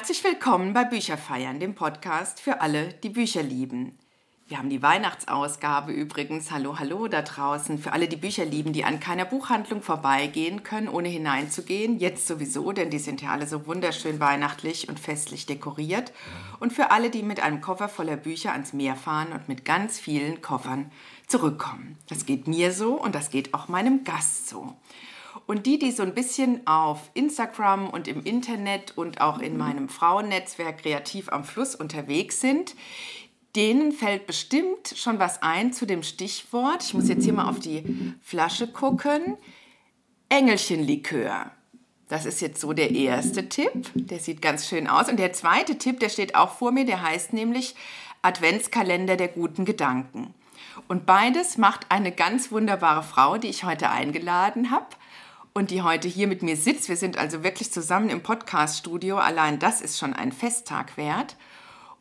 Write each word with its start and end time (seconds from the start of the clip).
Herzlich 0.00 0.24
willkommen 0.24 0.72
bei 0.72 0.84
Bücherfeiern, 0.84 1.60
dem 1.60 1.74
Podcast 1.74 2.40
für 2.40 2.62
alle, 2.62 2.88
die 3.02 3.10
Bücher 3.10 3.42
lieben. 3.42 3.98
Wir 4.48 4.56
haben 4.56 4.70
die 4.70 4.80
Weihnachtsausgabe 4.80 5.92
übrigens. 5.92 6.50
Hallo, 6.50 6.78
hallo 6.78 7.06
da 7.06 7.20
draußen. 7.20 7.78
Für 7.78 7.92
alle, 7.92 8.08
die 8.08 8.16
Bücher 8.16 8.46
lieben, 8.46 8.72
die 8.72 8.84
an 8.84 8.98
keiner 8.98 9.26
Buchhandlung 9.26 9.82
vorbeigehen 9.82 10.62
können, 10.62 10.88
ohne 10.88 11.10
hineinzugehen. 11.10 11.98
Jetzt 11.98 12.26
sowieso, 12.26 12.72
denn 12.72 12.88
die 12.88 12.98
sind 12.98 13.20
ja 13.20 13.32
alle 13.32 13.46
so 13.46 13.66
wunderschön 13.66 14.20
weihnachtlich 14.20 14.88
und 14.88 14.98
festlich 14.98 15.44
dekoriert. 15.44 16.14
Und 16.60 16.72
für 16.72 16.92
alle, 16.92 17.10
die 17.10 17.22
mit 17.22 17.42
einem 17.42 17.60
Koffer 17.60 17.90
voller 17.90 18.16
Bücher 18.16 18.52
ans 18.52 18.72
Meer 18.72 18.96
fahren 18.96 19.34
und 19.34 19.50
mit 19.50 19.66
ganz 19.66 20.00
vielen 20.00 20.40
Koffern 20.40 20.90
zurückkommen. 21.26 21.98
Das 22.08 22.24
geht 22.24 22.48
mir 22.48 22.72
so 22.72 22.94
und 22.94 23.14
das 23.14 23.28
geht 23.28 23.52
auch 23.52 23.68
meinem 23.68 24.02
Gast 24.04 24.48
so. 24.48 24.74
Und 25.46 25.66
die, 25.66 25.78
die 25.78 25.90
so 25.90 26.02
ein 26.02 26.14
bisschen 26.14 26.66
auf 26.66 27.10
Instagram 27.14 27.88
und 27.88 28.08
im 28.08 28.22
Internet 28.24 28.96
und 28.96 29.20
auch 29.20 29.38
in 29.38 29.56
meinem 29.56 29.88
Frauennetzwerk 29.88 30.82
kreativ 30.82 31.28
am 31.30 31.44
Fluss 31.44 31.74
unterwegs 31.74 32.40
sind, 32.40 32.74
denen 33.56 33.92
fällt 33.92 34.26
bestimmt 34.26 34.94
schon 34.94 35.18
was 35.18 35.42
ein 35.42 35.72
zu 35.72 35.86
dem 35.86 36.02
Stichwort. 36.02 36.84
Ich 36.84 36.94
muss 36.94 37.08
jetzt 37.08 37.24
hier 37.24 37.32
mal 37.32 37.48
auf 37.48 37.58
die 37.58 38.14
Flasche 38.22 38.68
gucken. 38.68 39.36
Engelchenlikör. 40.28 41.50
Das 42.08 42.26
ist 42.26 42.40
jetzt 42.40 42.60
so 42.60 42.72
der 42.72 42.90
erste 42.90 43.48
Tipp. 43.48 43.90
Der 43.94 44.18
sieht 44.18 44.42
ganz 44.42 44.68
schön 44.68 44.86
aus. 44.86 45.08
Und 45.08 45.18
der 45.18 45.32
zweite 45.32 45.78
Tipp, 45.78 46.00
der 46.00 46.08
steht 46.08 46.34
auch 46.34 46.50
vor 46.50 46.72
mir, 46.72 46.84
der 46.84 47.02
heißt 47.02 47.32
nämlich 47.32 47.74
Adventskalender 48.22 49.16
der 49.16 49.28
guten 49.28 49.64
Gedanken. 49.64 50.34
Und 50.88 51.06
beides 51.06 51.58
macht 51.58 51.86
eine 51.88 52.12
ganz 52.12 52.52
wunderbare 52.52 53.02
Frau, 53.02 53.38
die 53.38 53.48
ich 53.48 53.64
heute 53.64 53.90
eingeladen 53.90 54.70
habe 54.70 54.86
und 55.54 55.70
die 55.70 55.82
heute 55.82 56.08
hier 56.08 56.26
mit 56.26 56.42
mir 56.42 56.56
sitzt. 56.56 56.88
Wir 56.88 56.96
sind 56.96 57.18
also 57.18 57.42
wirklich 57.42 57.72
zusammen 57.72 58.08
im 58.08 58.22
Podcaststudio. 58.22 59.18
Allein 59.18 59.58
das 59.58 59.80
ist 59.80 59.98
schon 59.98 60.12
ein 60.12 60.32
Festtag 60.32 60.96
wert. 60.96 61.36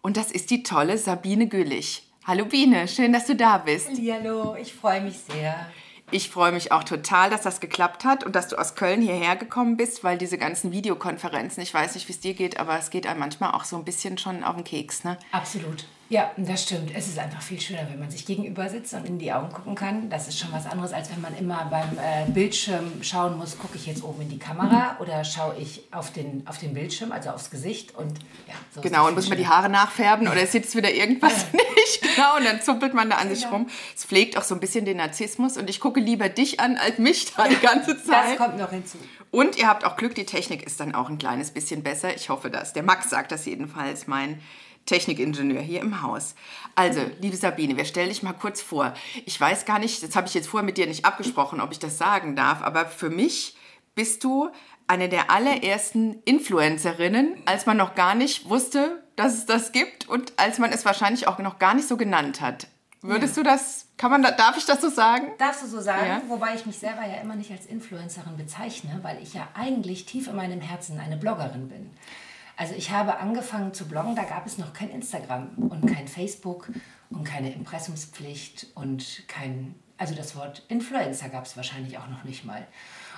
Und 0.01 0.17
das 0.17 0.31
ist 0.31 0.49
die 0.49 0.63
tolle 0.63 0.97
Sabine 0.97 1.47
Güllich. 1.47 2.07
Hallo 2.25 2.45
Biene, 2.45 2.87
schön, 2.87 3.11
dass 3.11 3.25
du 3.25 3.35
da 3.35 3.57
bist. 3.57 3.89
Hallo, 3.89 4.55
ich 4.55 4.73
freue 4.73 5.01
mich 5.01 5.17
sehr. 5.17 5.69
Ich 6.11 6.29
freue 6.29 6.51
mich 6.51 6.71
auch 6.71 6.83
total, 6.83 7.29
dass 7.29 7.41
das 7.41 7.59
geklappt 7.59 8.03
hat 8.03 8.23
und 8.23 8.35
dass 8.35 8.47
du 8.47 8.57
aus 8.57 8.75
Köln 8.75 9.01
hierher 9.01 9.35
gekommen 9.35 9.77
bist, 9.77 10.03
weil 10.03 10.17
diese 10.17 10.37
ganzen 10.37 10.71
Videokonferenzen, 10.71 11.61
ich 11.61 11.73
weiß 11.73 11.93
nicht, 11.93 12.07
wie 12.07 12.13
es 12.13 12.19
dir 12.19 12.33
geht, 12.33 12.59
aber 12.59 12.77
es 12.79 12.89
geht 12.89 13.05
einem 13.05 13.19
manchmal 13.19 13.51
auch 13.51 13.63
so 13.63 13.75
ein 13.75 13.85
bisschen 13.85 14.17
schon 14.17 14.43
auf 14.43 14.55
den 14.55 14.63
Keks, 14.63 15.03
ne? 15.03 15.17
Absolut. 15.31 15.85
Ja, 16.09 16.31
das 16.37 16.63
stimmt. 16.63 16.91
Es 16.95 17.07
ist 17.07 17.19
einfach 17.19 17.41
viel 17.41 17.61
schöner, 17.61 17.87
wenn 17.87 17.99
man 17.99 18.09
sich 18.09 18.25
gegenüber 18.25 18.67
sitzt 18.67 18.95
und 18.95 19.07
in 19.07 19.19
die 19.19 19.31
Augen 19.31 19.51
gucken 19.53 19.75
kann. 19.75 20.09
Das 20.09 20.27
ist 20.27 20.39
schon 20.39 20.51
was 20.51 20.65
anderes, 20.65 20.91
als 20.91 21.11
wenn 21.11 21.21
man 21.21 21.37
immer 21.37 21.67
beim 21.69 21.99
äh, 21.99 22.29
Bildschirm 22.31 23.03
schauen 23.03 23.37
muss, 23.37 23.59
gucke 23.59 23.77
ich 23.77 23.85
jetzt 23.85 24.03
oben 24.03 24.23
in 24.23 24.29
die 24.29 24.39
Kamera 24.39 24.97
oder 24.99 25.23
schaue 25.23 25.55
ich 25.59 25.83
auf 25.91 26.11
den, 26.11 26.47
auf 26.47 26.57
den 26.57 26.73
Bildschirm, 26.73 27.11
also 27.11 27.29
aufs 27.29 27.51
Gesicht. 27.51 27.93
Und, 27.95 28.17
ja, 28.47 28.55
so 28.73 28.81
genau, 28.81 29.07
und 29.07 29.13
muss 29.13 29.29
man 29.29 29.37
die 29.37 29.47
Haare 29.47 29.69
nachfärben 29.69 30.27
oder 30.27 30.47
sitzt 30.47 30.75
wieder 30.75 30.91
irgendwas 30.91 31.45
nicht. 31.53 31.65
Genau, 32.15 32.37
und 32.37 32.45
dann 32.45 32.61
zuppelt 32.61 32.93
man 32.93 33.09
da 33.09 33.17
an 33.17 33.29
sich 33.29 33.43
genau. 33.43 33.57
rum. 33.57 33.69
Es 33.95 34.03
pflegt 34.03 34.37
auch 34.37 34.43
so 34.43 34.53
ein 34.53 34.59
bisschen 34.59 34.83
den 34.83 34.97
Narzissmus 34.97 35.57
und 35.57 35.69
ich 35.69 35.79
gucke 35.79 35.99
lieber 35.99 36.27
dich 36.27 36.59
an 36.59 36.75
als 36.75 36.97
mich 36.97 37.33
da 37.33 37.47
die 37.47 37.55
ganze 37.55 38.01
Zeit. 38.03 38.31
Das 38.31 38.37
kommt 38.37 38.57
noch 38.57 38.71
hinzu. 38.71 38.97
Und 39.31 39.57
ihr 39.57 39.67
habt 39.67 39.85
auch 39.85 39.95
Glück, 39.95 40.15
die 40.15 40.25
Technik 40.25 40.63
ist 40.63 40.79
dann 40.79 40.93
auch 40.93 41.09
ein 41.09 41.17
kleines 41.17 41.51
bisschen 41.51 41.81
besser. 41.83 42.13
Ich 42.15 42.29
hoffe 42.29 42.49
das. 42.49 42.73
Der 42.73 42.83
Max 42.83 43.09
sagt 43.09 43.31
das 43.31 43.45
jedenfalls, 43.45 44.07
mein 44.07 44.41
Technikingenieur 44.89 45.61
hier 45.61 45.81
im 45.81 46.01
Haus. 46.01 46.35
Also, 46.75 47.01
liebe 47.21 47.35
Sabine, 47.35 47.77
wir 47.77 47.85
stellen 47.85 48.09
dich 48.09 48.23
mal 48.23 48.33
kurz 48.33 48.61
vor. 48.61 48.93
Ich 49.25 49.39
weiß 49.39 49.65
gar 49.65 49.79
nicht, 49.79 50.01
das 50.01 50.15
habe 50.15 50.27
ich 50.27 50.33
jetzt 50.33 50.47
vorher 50.47 50.65
mit 50.65 50.77
dir 50.77 50.87
nicht 50.87 51.05
abgesprochen, 51.05 51.61
ob 51.61 51.71
ich 51.71 51.79
das 51.79 51.97
sagen 51.97 52.35
darf, 52.35 52.61
aber 52.61 52.85
für 52.85 53.09
mich 53.09 53.55
bist 53.95 54.23
du 54.23 54.49
eine 54.87 55.07
der 55.07 55.29
allerersten 55.29 56.21
Influencerinnen, 56.25 57.35
als 57.45 57.67
man 57.67 57.77
noch 57.77 57.93
gar 57.93 58.15
nicht 58.15 58.49
wusste, 58.49 59.03
dass 59.15 59.33
es 59.33 59.45
das 59.45 59.71
gibt 59.71 60.09
und 60.09 60.33
als 60.37 60.57
man 60.57 60.71
es 60.71 60.83
wahrscheinlich 60.85 61.27
auch 61.27 61.37
noch 61.37 61.59
gar 61.59 61.75
nicht 61.75 61.87
so 61.87 61.95
genannt 61.95 62.41
hat. 62.41 62.67
Würdest 63.01 63.37
ja. 63.37 63.43
du 63.43 63.49
das, 63.49 63.87
kann 63.97 64.09
man, 64.09 64.23
darf 64.23 64.57
ich 64.57 64.65
das 64.65 64.81
so 64.81 64.89
sagen? 64.89 65.27
Darfst 65.37 65.63
du 65.63 65.67
so 65.67 65.79
sagen, 65.79 66.07
ja. 66.07 66.21
wobei 66.27 66.55
ich 66.55 66.65
mich 66.65 66.77
selber 66.79 67.05
ja 67.05 67.21
immer 67.21 67.35
nicht 67.35 67.51
als 67.51 67.65
Influencerin 67.65 68.35
bezeichne, 68.35 68.99
weil 69.03 69.21
ich 69.21 69.33
ja 69.33 69.47
eigentlich 69.53 70.05
tief 70.05 70.27
in 70.27 70.35
meinem 70.35 70.59
Herzen 70.59 70.99
eine 70.99 71.15
Bloggerin 71.15 71.69
bin. 71.69 71.91
Also 72.59 72.75
ich 72.75 72.91
habe 72.91 73.19
angefangen 73.19 73.73
zu 73.73 73.87
bloggen, 73.87 74.17
da 74.17 74.23
gab 74.23 74.45
es 74.45 74.57
noch 74.57 74.73
kein 74.73 74.89
Instagram 74.89 75.47
und 75.55 75.87
kein 75.87 76.09
Facebook 76.09 76.69
und 77.09 77.23
keine 77.23 77.53
Impressumspflicht 77.53 78.67
und 78.75 79.23
kein, 79.29 79.75
also 79.97 80.13
das 80.13 80.35
Wort 80.35 80.63
Influencer 80.67 81.29
gab 81.29 81.45
es 81.45 81.55
wahrscheinlich 81.55 81.97
auch 81.97 82.09
noch 82.09 82.25
nicht 82.25 82.43
mal. 82.43 82.67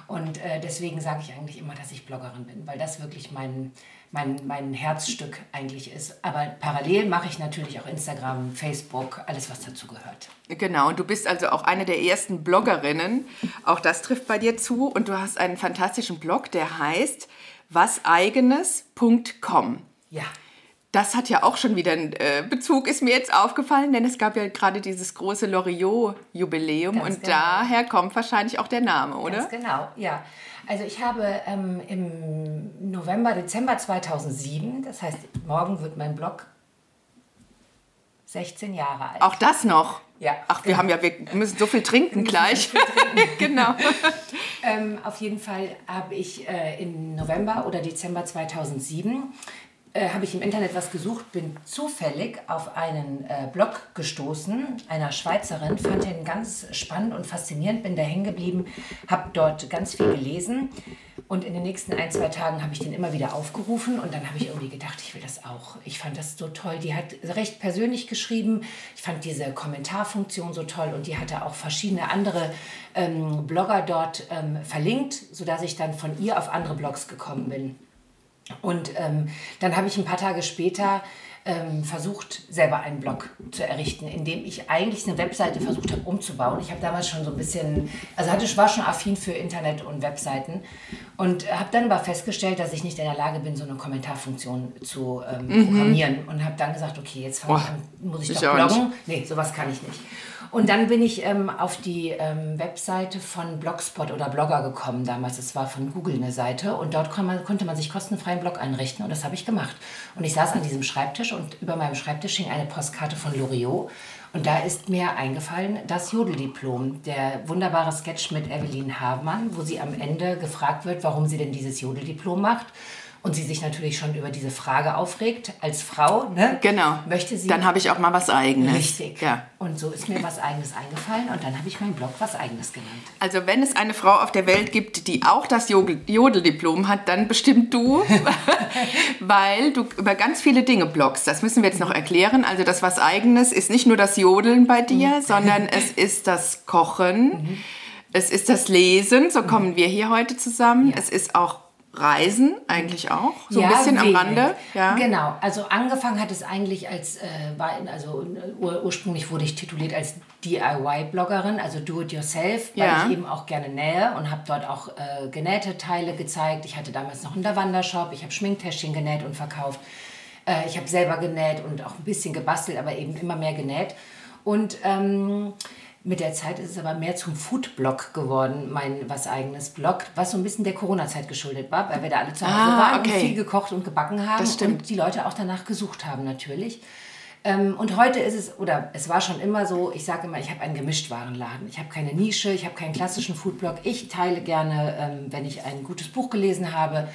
Und 0.06 0.38
äh, 0.38 0.60
deswegen 0.60 1.02
sage 1.02 1.24
ich 1.24 1.34
eigentlich 1.34 1.58
immer, 1.58 1.74
dass 1.74 1.92
ich 1.92 2.06
Bloggerin 2.06 2.46
bin, 2.46 2.68
weil 2.68 2.78
das 2.78 3.02
wirklich 3.02 3.32
mein, 3.32 3.72
mein, 4.12 4.40
mein 4.46 4.76
Herzstück 4.76 5.40
eigentlich 5.52 5.92
ist. 5.92 6.24
Aber 6.24 6.46
parallel 6.60 7.08
mache 7.08 7.28
ich 7.28 7.40
natürlich 7.40 7.80
auch 7.80 7.88
Instagram, 7.88 8.54
Facebook, 8.54 9.24
alles, 9.26 9.50
was 9.50 9.62
dazu 9.62 9.88
gehört. 9.88 10.30
Genau, 10.50 10.90
und 10.90 11.00
du 11.00 11.04
bist 11.04 11.26
also 11.26 11.50
auch 11.50 11.64
eine 11.64 11.86
der 11.86 12.00
ersten 12.00 12.44
Bloggerinnen. 12.44 13.26
Auch 13.64 13.80
das 13.80 14.04
trifft 14.04 14.28
bei 14.28 14.38
dir 14.38 14.56
zu. 14.56 14.86
Und 14.86 15.08
du 15.08 15.20
hast 15.20 15.40
einen 15.40 15.58
fantastischen 15.58 16.20
Blog, 16.20 16.52
der 16.52 16.78
heißt 16.78 17.28
waseigenes.com. 17.72 19.80
Ja. 20.10 20.24
Das 20.92 21.16
hat 21.16 21.30
ja 21.30 21.44
auch 21.44 21.56
schon 21.56 21.78
wieder 21.78 21.94
einen 21.94 22.12
äh, 22.14 22.44
Bezug, 22.50 22.88
ist 22.88 23.02
mir 23.02 23.12
jetzt 23.12 23.34
aufgefallen, 23.34 23.94
denn 23.94 24.04
es 24.04 24.18
gab 24.18 24.36
ja 24.36 24.50
gerade 24.50 24.82
dieses 24.82 25.16
große 25.16 25.46
Loriot-Jubiläum 25.46 27.00
und 27.00 27.24
genau. 27.24 27.38
daher 27.38 27.86
kommt 27.86 28.14
wahrscheinlich 28.14 28.60
auch 28.60 28.68
der 28.68 28.82
Name, 28.82 29.16
oder? 29.16 29.38
Ganz 29.38 29.52
genau, 29.52 29.88
ja. 29.96 30.22
Also 30.68 30.84
ich 30.84 31.02
habe 31.02 31.42
ähm, 31.48 31.82
im 31.88 32.92
November, 32.92 33.34
Dezember 33.34 33.78
2007, 33.78 34.84
das 34.84 35.02
heißt, 35.02 35.18
morgen 35.48 35.82
wird 35.82 35.96
mein 35.96 36.16
Blog 36.16 36.46
16 38.26 38.74
Jahre 38.74 39.12
alt. 39.12 39.22
Auch 39.22 39.36
das 39.36 39.64
noch? 39.64 40.02
Ja. 40.22 40.36
Ach, 40.48 40.64
wir 40.64 40.76
genau. 40.76 40.78
haben 40.78 40.90
ja, 40.90 41.02
wir 41.02 41.14
müssen 41.34 41.58
so 41.58 41.66
viel 41.66 41.82
trinken 41.82 42.24
gleich. 42.24 42.68
Viel 42.68 42.80
trinken. 42.80 43.38
genau. 43.40 43.76
ähm, 44.62 45.00
auf 45.04 45.20
jeden 45.20 45.40
Fall 45.40 45.76
habe 45.88 46.14
ich 46.14 46.48
äh, 46.48 46.82
im 46.82 47.16
November 47.16 47.66
oder 47.68 47.82
Dezember 47.82 48.24
2007 48.24 49.34
äh, 49.94 50.10
habe 50.10 50.24
ich 50.24 50.34
im 50.34 50.42
Internet 50.42 50.74
was 50.74 50.92
gesucht, 50.92 51.32
bin 51.32 51.58
zufällig 51.66 52.40
auf 52.48 52.76
einen 52.78 53.26
äh, 53.28 53.48
Blog 53.52 53.94
gestoßen 53.94 54.78
einer 54.88 55.12
Schweizerin, 55.12 55.78
fand 55.78 56.04
den 56.06 56.24
ganz 56.24 56.68
spannend 56.72 57.14
und 57.14 57.26
faszinierend, 57.26 57.84
bin 57.84 57.96
da 57.96 58.02
hängen 58.02 58.24
geblieben, 58.24 58.66
habe 59.08 59.30
dort 59.34 59.70
ganz 59.70 59.96
viel 59.96 60.12
gelesen 60.14 60.70
und 61.32 61.46
in 61.46 61.54
den 61.54 61.64
nächsten 61.64 61.94
ein, 61.94 62.12
zwei 62.12 62.28
Tagen 62.28 62.62
habe 62.62 62.74
ich 62.74 62.80
den 62.80 62.94
immer 62.94 63.14
wieder 63.14 63.34
aufgerufen 63.34 64.00
und 64.00 64.14
dann 64.14 64.28
habe 64.28 64.38
ich 64.38 64.48
irgendwie 64.48 64.68
gedacht, 64.68 65.00
ich 65.02 65.16
will 65.16 65.22
das 65.22 65.46
auch. 65.46 65.78
Ich 65.86 65.98
fand 65.98 66.18
das 66.18 66.38
so 66.38 66.50
toll. 66.50 66.78
Die 66.80 66.94
hat 66.94 67.16
recht 67.24 67.60
persönlich 67.60 68.08
geschrieben. 68.08 68.64
Ich 68.98 69.02
fand 69.02 69.24
diese 69.24 69.52
Kommentarfunktion 69.54 70.54
so 70.54 70.64
toll 70.64 70.92
und 70.94 71.08
die 71.08 71.18
hatte 71.18 71.46
auch 71.46 71.54
verschiedene 71.54 72.12
andere 72.12 72.54
ähm, 72.96 73.48
Blogger 73.48 73.82
dort 73.82 74.28
ähm, 74.30 74.58
verlinkt, 74.64 75.14
sodass 75.14 75.62
ich 75.62 75.78
dann 75.78 75.94
von 75.94 76.22
ihr 76.22 76.38
auf 76.38 76.50
andere 76.50 76.76
Blogs 76.76 77.08
gekommen 77.08 77.48
bin. 77.48 77.80
Und 78.62 78.92
ähm, 78.98 79.30
dann 79.60 79.76
habe 79.76 79.88
ich 79.88 79.98
ein 79.98 80.06
paar 80.06 80.18
Tage 80.18 80.44
später 80.44 81.02
ähm, 81.44 81.84
versucht, 81.84 82.42
selber 82.54 82.82
einen 82.82 83.00
Blog 83.00 83.30
zu 83.52 83.66
errichten, 83.66 84.08
in 84.08 84.26
dem 84.26 84.46
ich 84.46 84.70
eigentlich 84.70 85.08
eine 85.08 85.18
Webseite 85.18 85.60
versucht 85.60 85.92
habe 85.92 86.02
umzubauen. 86.04 86.60
Ich 86.62 86.70
habe 86.70 86.80
damals 86.82 87.10
schon 87.10 87.24
so 87.24 87.32
ein 87.32 87.38
bisschen, 87.38 87.90
also 88.16 88.30
hatte, 88.30 88.46
war 88.58 88.68
schon 88.68 88.84
affin 88.84 89.18
für 89.18 89.32
Internet 89.32 89.84
und 89.84 90.04
Webseiten 90.04 90.62
und 91.18 91.52
habe 91.52 91.70
dann 91.72 91.92
aber 91.92 92.04
festgestellt, 92.04 92.60
dass 92.60 92.74
ich 92.74 92.84
nicht 92.84 93.00
in 93.00 93.06
der 93.06 93.16
Lage 93.16 93.40
bin, 93.40 93.56
so 93.56 93.64
eine 93.64 93.74
Kommentarfunktion 93.74 94.74
zu 94.84 95.24
ähm, 95.28 95.48
mhm. 95.48 95.66
programmieren 95.68 96.28
und 96.28 96.46
habe 96.46 96.56
dann 96.58 96.74
gesagt, 96.74 97.00
okay, 97.00 97.22
jetzt 97.22 97.44
an, 97.50 97.60
muss 98.02 98.24
ich, 98.24 98.32
ich 98.32 98.40
doch 98.40 98.54
bloggen. 98.54 98.94
Nee, 99.08 99.26
sowas 99.28 99.52
kann 99.52 99.72
ich 99.72 99.82
nicht. 99.82 100.00
Und 100.52 100.68
dann 100.68 100.88
bin 100.88 101.02
ich 101.02 101.24
ähm, 101.24 101.50
auf 101.50 101.78
die 101.78 102.10
ähm, 102.10 102.60
Webseite 102.60 103.22
von 103.22 103.60
Blogspot 103.60 104.12
oder 104.12 104.30
Blogger 104.30 104.62
gekommen 104.64 105.06
damals. 105.06 105.40
Es 105.40 105.56
war 105.56 105.66
von 105.66 105.94
Google 105.94 106.16
eine 106.16 106.34
Seite 106.34 106.76
und 106.76 106.94
dort 106.94 107.18
man, 107.18 107.46
konnte 107.46 107.64
man 107.64 107.78
sich 107.78 107.90
kostenfrei 107.90 108.32
einen 108.32 108.42
Blog 108.42 108.60
einrichten 108.60 109.06
und 109.06 109.10
das 109.10 109.24
habe 109.24 109.34
ich 109.34 109.46
gemacht. 109.46 109.76
Und 110.16 110.26
ich 110.26 110.34
saß 110.34 110.52
an 110.52 110.64
diesem 110.64 110.84
Schreibtisch 110.84 111.32
und 111.32 111.62
über 111.62 111.78
meinem 111.78 111.96
Schreibtisch 111.96 112.36
hing 112.36 112.52
eine 112.52 112.66
Postkarte 112.66 113.16
von 113.16 113.34
Loriot 113.38 113.90
und 114.34 114.46
da 114.46 114.60
ist 114.60 114.90
mir 114.90 115.16
eingefallen 115.16 115.80
das 115.88 116.12
Jodeldiplom, 116.12 117.02
der 117.04 117.42
wunderbare 117.48 117.94
Sketch 117.94 118.32
mit 118.32 118.48
Evelyn 118.52 119.00
Havemann, 119.00 119.56
wo 119.56 119.62
sie 119.62 119.80
am 119.80 119.94
Ende 119.94 120.38
gefragt 120.38 120.86
wird, 120.86 121.04
warum 121.06 121.28
sie 121.28 121.38
denn 121.38 121.54
dieses 121.54 121.80
Jodeldiplom 121.80 122.42
macht 122.42 122.68
und 123.24 123.36
sie 123.36 123.44
sich 123.44 123.62
natürlich 123.62 124.00
schon 124.00 124.16
über 124.16 124.30
diese 124.30 124.50
Frage 124.50 124.96
aufregt, 124.96 125.54
als 125.62 125.84
Frau, 125.84 126.30
ne? 126.30 126.58
Genau. 126.62 126.98
Möchte 127.08 127.38
sie. 127.38 127.48
Dann 127.48 127.66
habe 127.66 127.78
ich 127.78 127.92
auch 127.92 128.00
mal 128.00 128.14
was 128.14 128.32
Eigenes. 128.32 128.74
Richtig. 128.74 129.22
Ja. 129.22 129.44
Und 129.60 129.78
so 129.78 129.92
ist 129.92 130.10
mir 130.10 130.24
was 130.24 130.40
Eigenes 130.40 130.74
eingefallen 130.76 131.30
und 131.30 131.44
dann 131.44 131.56
habe 131.56 131.68
ich 131.68 131.80
meinen 131.80 131.94
Blog 131.94 132.10
was 132.18 132.36
Eigenes 132.36 132.74
genannt. 132.74 133.04
Also, 133.20 133.46
wenn 133.46 133.62
es 133.62 133.76
eine 133.76 133.94
Frau 133.94 134.14
auf 134.14 134.32
der 134.32 134.48
Welt 134.48 134.72
gibt, 134.72 135.08
die 135.08 135.22
auch 135.22 135.46
das 135.46 135.70
Jodeldiplom 135.70 136.88
hat, 136.88 137.08
dann 137.08 137.28
bestimmt 137.28 137.72
du, 137.72 138.02
weil 139.20 139.72
du 139.74 139.86
über 139.98 140.16
ganz 140.16 140.42
viele 140.42 140.64
Dinge 140.64 140.88
bloggst. 140.88 141.28
Das 141.28 141.44
müssen 141.44 141.62
wir 141.62 141.70
jetzt 141.70 141.80
noch 141.80 141.92
erklären. 141.92 142.44
Also, 142.44 142.64
das 142.64 142.82
was 142.82 142.98
Eigenes 142.98 143.52
ist 143.52 143.70
nicht 143.70 143.86
nur 143.86 143.98
das 143.98 144.18
Jodeln 144.18 144.66
bei 144.66 144.82
dir, 144.82 145.18
mhm. 145.18 145.22
sondern 145.22 145.68
es 145.68 145.92
ist 145.96 146.26
das 146.26 146.66
Kochen. 146.66 147.30
Mhm. 147.30 147.58
Es 148.14 148.32
ist 148.32 148.50
das 148.50 148.68
Lesen, 148.68 149.30
so 149.30 149.44
kommen 149.44 149.76
wir 149.76 149.88
hier 149.88 150.10
heute 150.10 150.36
zusammen. 150.36 150.90
Ja. 150.90 150.96
Es 150.98 151.10
ist 151.10 151.36
auch 151.36 151.60
Reisen 151.94 152.56
eigentlich 152.70 153.12
auch, 153.12 153.34
so 153.50 153.60
ja, 153.60 153.68
ein 153.68 153.74
bisschen 153.78 154.00
wenig. 154.02 154.16
am 154.16 154.28
Rande. 154.28 154.56
Ja. 154.74 154.96
Genau, 154.96 155.36
also 155.42 155.66
angefangen 155.68 156.22
hat 156.22 156.32
es 156.32 156.42
eigentlich 156.42 156.88
als, 156.90 157.18
äh, 157.18 157.28
war- 157.58 157.74
also 157.92 158.26
ur 158.60 158.84
ursprünglich 158.86 159.30
wurde 159.30 159.44
ich 159.44 159.56
tituliert 159.56 159.94
als 159.94 160.16
DIY-Bloggerin, 160.46 161.60
also 161.60 161.80
Do-it-yourself, 161.80 162.72
weil 162.76 162.88
Ja. 162.88 163.06
ich 163.06 163.12
eben 163.12 163.26
auch 163.26 163.46
gerne 163.46 163.68
nähe 163.68 164.14
und 164.18 164.32
habe 164.32 164.42
dort 164.48 164.68
auch 164.70 164.90
äh, 164.90 165.28
genähte 165.30 165.78
Teile 165.78 166.16
gezeigt. 166.16 166.64
Ich 166.66 166.78
hatte 166.78 166.92
damals 166.94 167.24
noch 167.24 167.34
einen 167.34 167.44
Lavanda-Shop, 167.44 168.12
ich 168.14 168.22
habe 168.24 168.32
Schminktäschchen 168.32 168.94
genäht 168.94 169.26
und 169.26 169.36
verkauft. 169.36 169.80
Äh, 170.46 170.68
ich 170.68 170.78
habe 170.78 170.88
selber 170.88 171.18
genäht 171.18 171.62
und 171.66 171.86
auch 171.86 171.96
ein 172.00 172.04
bisschen 172.06 172.34
gebastelt, 172.34 172.78
aber 172.78 172.96
eben 172.96 173.16
immer 173.18 173.36
mehr 173.36 173.54
genäht. 173.54 173.96
Und 174.46 174.78
ähm, 174.84 175.54
mit 176.04 176.20
der 176.20 176.34
Zeit 176.34 176.58
ist 176.60 176.72
es 176.72 176.78
aber 176.80 176.96
mehr 176.96 177.16
zum 177.16 177.36
Food-Blog 177.36 178.14
geworden, 178.14 178.72
mein 178.72 179.08
was 179.08 179.28
eigenes 179.28 179.70
Blog, 179.70 180.00
was 180.16 180.32
so 180.32 180.38
ein 180.38 180.44
bisschen 180.44 180.64
der 180.64 180.74
Corona-Zeit 180.74 181.28
geschuldet 181.28 181.72
war, 181.72 181.90
weil 181.90 182.02
wir 182.02 182.10
da 182.10 182.18
alle 182.20 182.34
zu 182.34 182.46
Hause 182.46 182.56
Ah, 182.56 182.78
waren 182.94 183.00
okay. 183.02 183.14
und 183.14 183.20
viel 183.20 183.36
gekocht 183.36 183.72
und 183.72 183.84
gebacken 183.84 184.28
haben 184.28 184.44
und 184.46 184.90
die 184.90 184.96
Leute 184.96 185.26
auch 185.28 185.34
danach 185.34 185.66
gesucht 185.66 186.06
haben 186.06 186.24
natürlich. 186.24 186.82
Ähm, 187.44 187.76
und 187.78 187.98
heute 187.98 188.20
ist 188.20 188.36
es, 188.36 188.60
oder 188.60 188.92
es 188.94 189.10
war 189.10 189.20
schon 189.20 189.40
immer 189.40 189.66
so, 189.66 189.92
ich 189.92 190.06
sage 190.06 190.28
immer, 190.28 190.38
ich 190.38 190.52
habe 190.52 190.62
einen 190.62 190.76
Gemischtwarenladen. 190.76 191.68
Ich 191.68 191.80
habe 191.80 191.90
keine 191.90 192.14
Nische, 192.14 192.52
ich 192.52 192.66
habe 192.66 192.76
keinen 192.76 192.94
klassischen 192.94 193.34
Foodblog. 193.34 193.78
Ich 193.84 194.10
teile 194.10 194.42
gerne, 194.42 194.96
ähm, 195.00 195.26
wenn 195.32 195.46
ich 195.46 195.66
ein 195.66 195.84
gutes 195.84 196.08
Buch 196.08 196.30
gelesen 196.30 196.72
habe, 196.72 197.08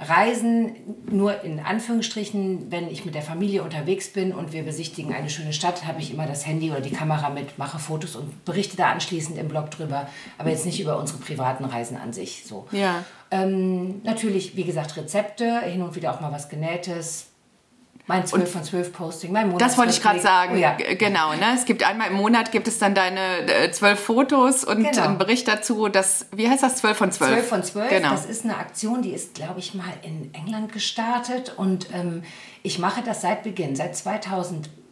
Reisen 0.00 0.74
nur 1.08 1.44
in 1.44 1.60
Anführungsstrichen, 1.60 2.72
wenn 2.72 2.88
ich 2.88 3.04
mit 3.04 3.14
der 3.14 3.22
Familie 3.22 3.62
unterwegs 3.62 4.12
bin 4.12 4.32
und 4.32 4.52
wir 4.52 4.64
besichtigen 4.64 5.14
eine 5.14 5.30
schöne 5.30 5.52
Stadt, 5.52 5.86
habe 5.86 6.00
ich 6.00 6.12
immer 6.12 6.26
das 6.26 6.44
Handy 6.44 6.72
oder 6.72 6.80
die 6.80 6.90
Kamera 6.90 7.30
mit, 7.30 7.56
mache 7.56 7.78
Fotos 7.78 8.16
und 8.16 8.44
berichte 8.44 8.76
da 8.76 8.90
anschließend 8.90 9.38
im 9.38 9.46
Blog 9.46 9.70
drüber, 9.70 10.08
aber 10.38 10.50
jetzt 10.50 10.66
nicht 10.66 10.80
über 10.80 10.98
unsere 10.98 11.18
privaten 11.20 11.64
Reisen 11.64 11.96
an 11.96 12.12
sich. 12.12 12.44
So. 12.44 12.66
Ja. 12.72 13.04
Ähm, 13.30 14.00
natürlich, 14.02 14.56
wie 14.56 14.64
gesagt, 14.64 14.96
Rezepte, 14.96 15.60
hin 15.60 15.82
und 15.82 15.94
wieder 15.94 16.12
auch 16.12 16.20
mal 16.20 16.32
was 16.32 16.48
Genähtes. 16.48 17.27
Mein 18.08 18.26
12 18.26 18.50
von 18.50 18.64
12 18.64 18.92
Posting, 18.92 19.32
mein 19.32 19.48
Monat. 19.48 19.60
Das 19.60 19.76
wollte 19.76 19.92
ich 19.92 20.00
gerade 20.02 20.18
sagen. 20.18 20.54
Oh, 20.54 20.58
ja. 20.58 20.72
Genau, 20.72 21.34
ne? 21.34 21.54
Es 21.54 21.66
gibt 21.66 21.86
einmal 21.86 22.08
im 22.08 22.14
Monat 22.14 22.50
gibt 22.50 22.66
es 22.66 22.78
dann 22.78 22.94
deine 22.94 23.70
zwölf 23.72 24.00
Fotos 24.00 24.64
und 24.64 24.82
Genau. 24.82 25.02
einen 25.04 25.18
Bericht 25.18 25.46
dazu. 25.46 25.88
Das, 25.88 26.24
wie 26.34 26.48
heißt 26.48 26.62
das? 26.62 26.76
Zwölf 26.76 26.96
von 26.96 27.12
zwölf. 27.12 27.32
12 27.32 27.48
von 27.48 27.62
12, 27.62 27.90
Genau. 27.90 28.10
das 28.10 28.24
ist 28.24 28.44
eine 28.44 28.56
Aktion, 28.56 29.02
die 29.02 29.12
ist, 29.12 29.34
glaube 29.34 29.60
ich, 29.60 29.74
mal 29.74 29.92
in 30.02 30.32
England 30.32 30.72
gestartet 30.72 31.52
und 31.58 31.88
ähm, 31.92 32.22
ich 32.62 32.78
mache 32.78 33.02
das 33.02 33.20
seit 33.20 33.42
Beginn, 33.42 33.76
seit 33.76 33.94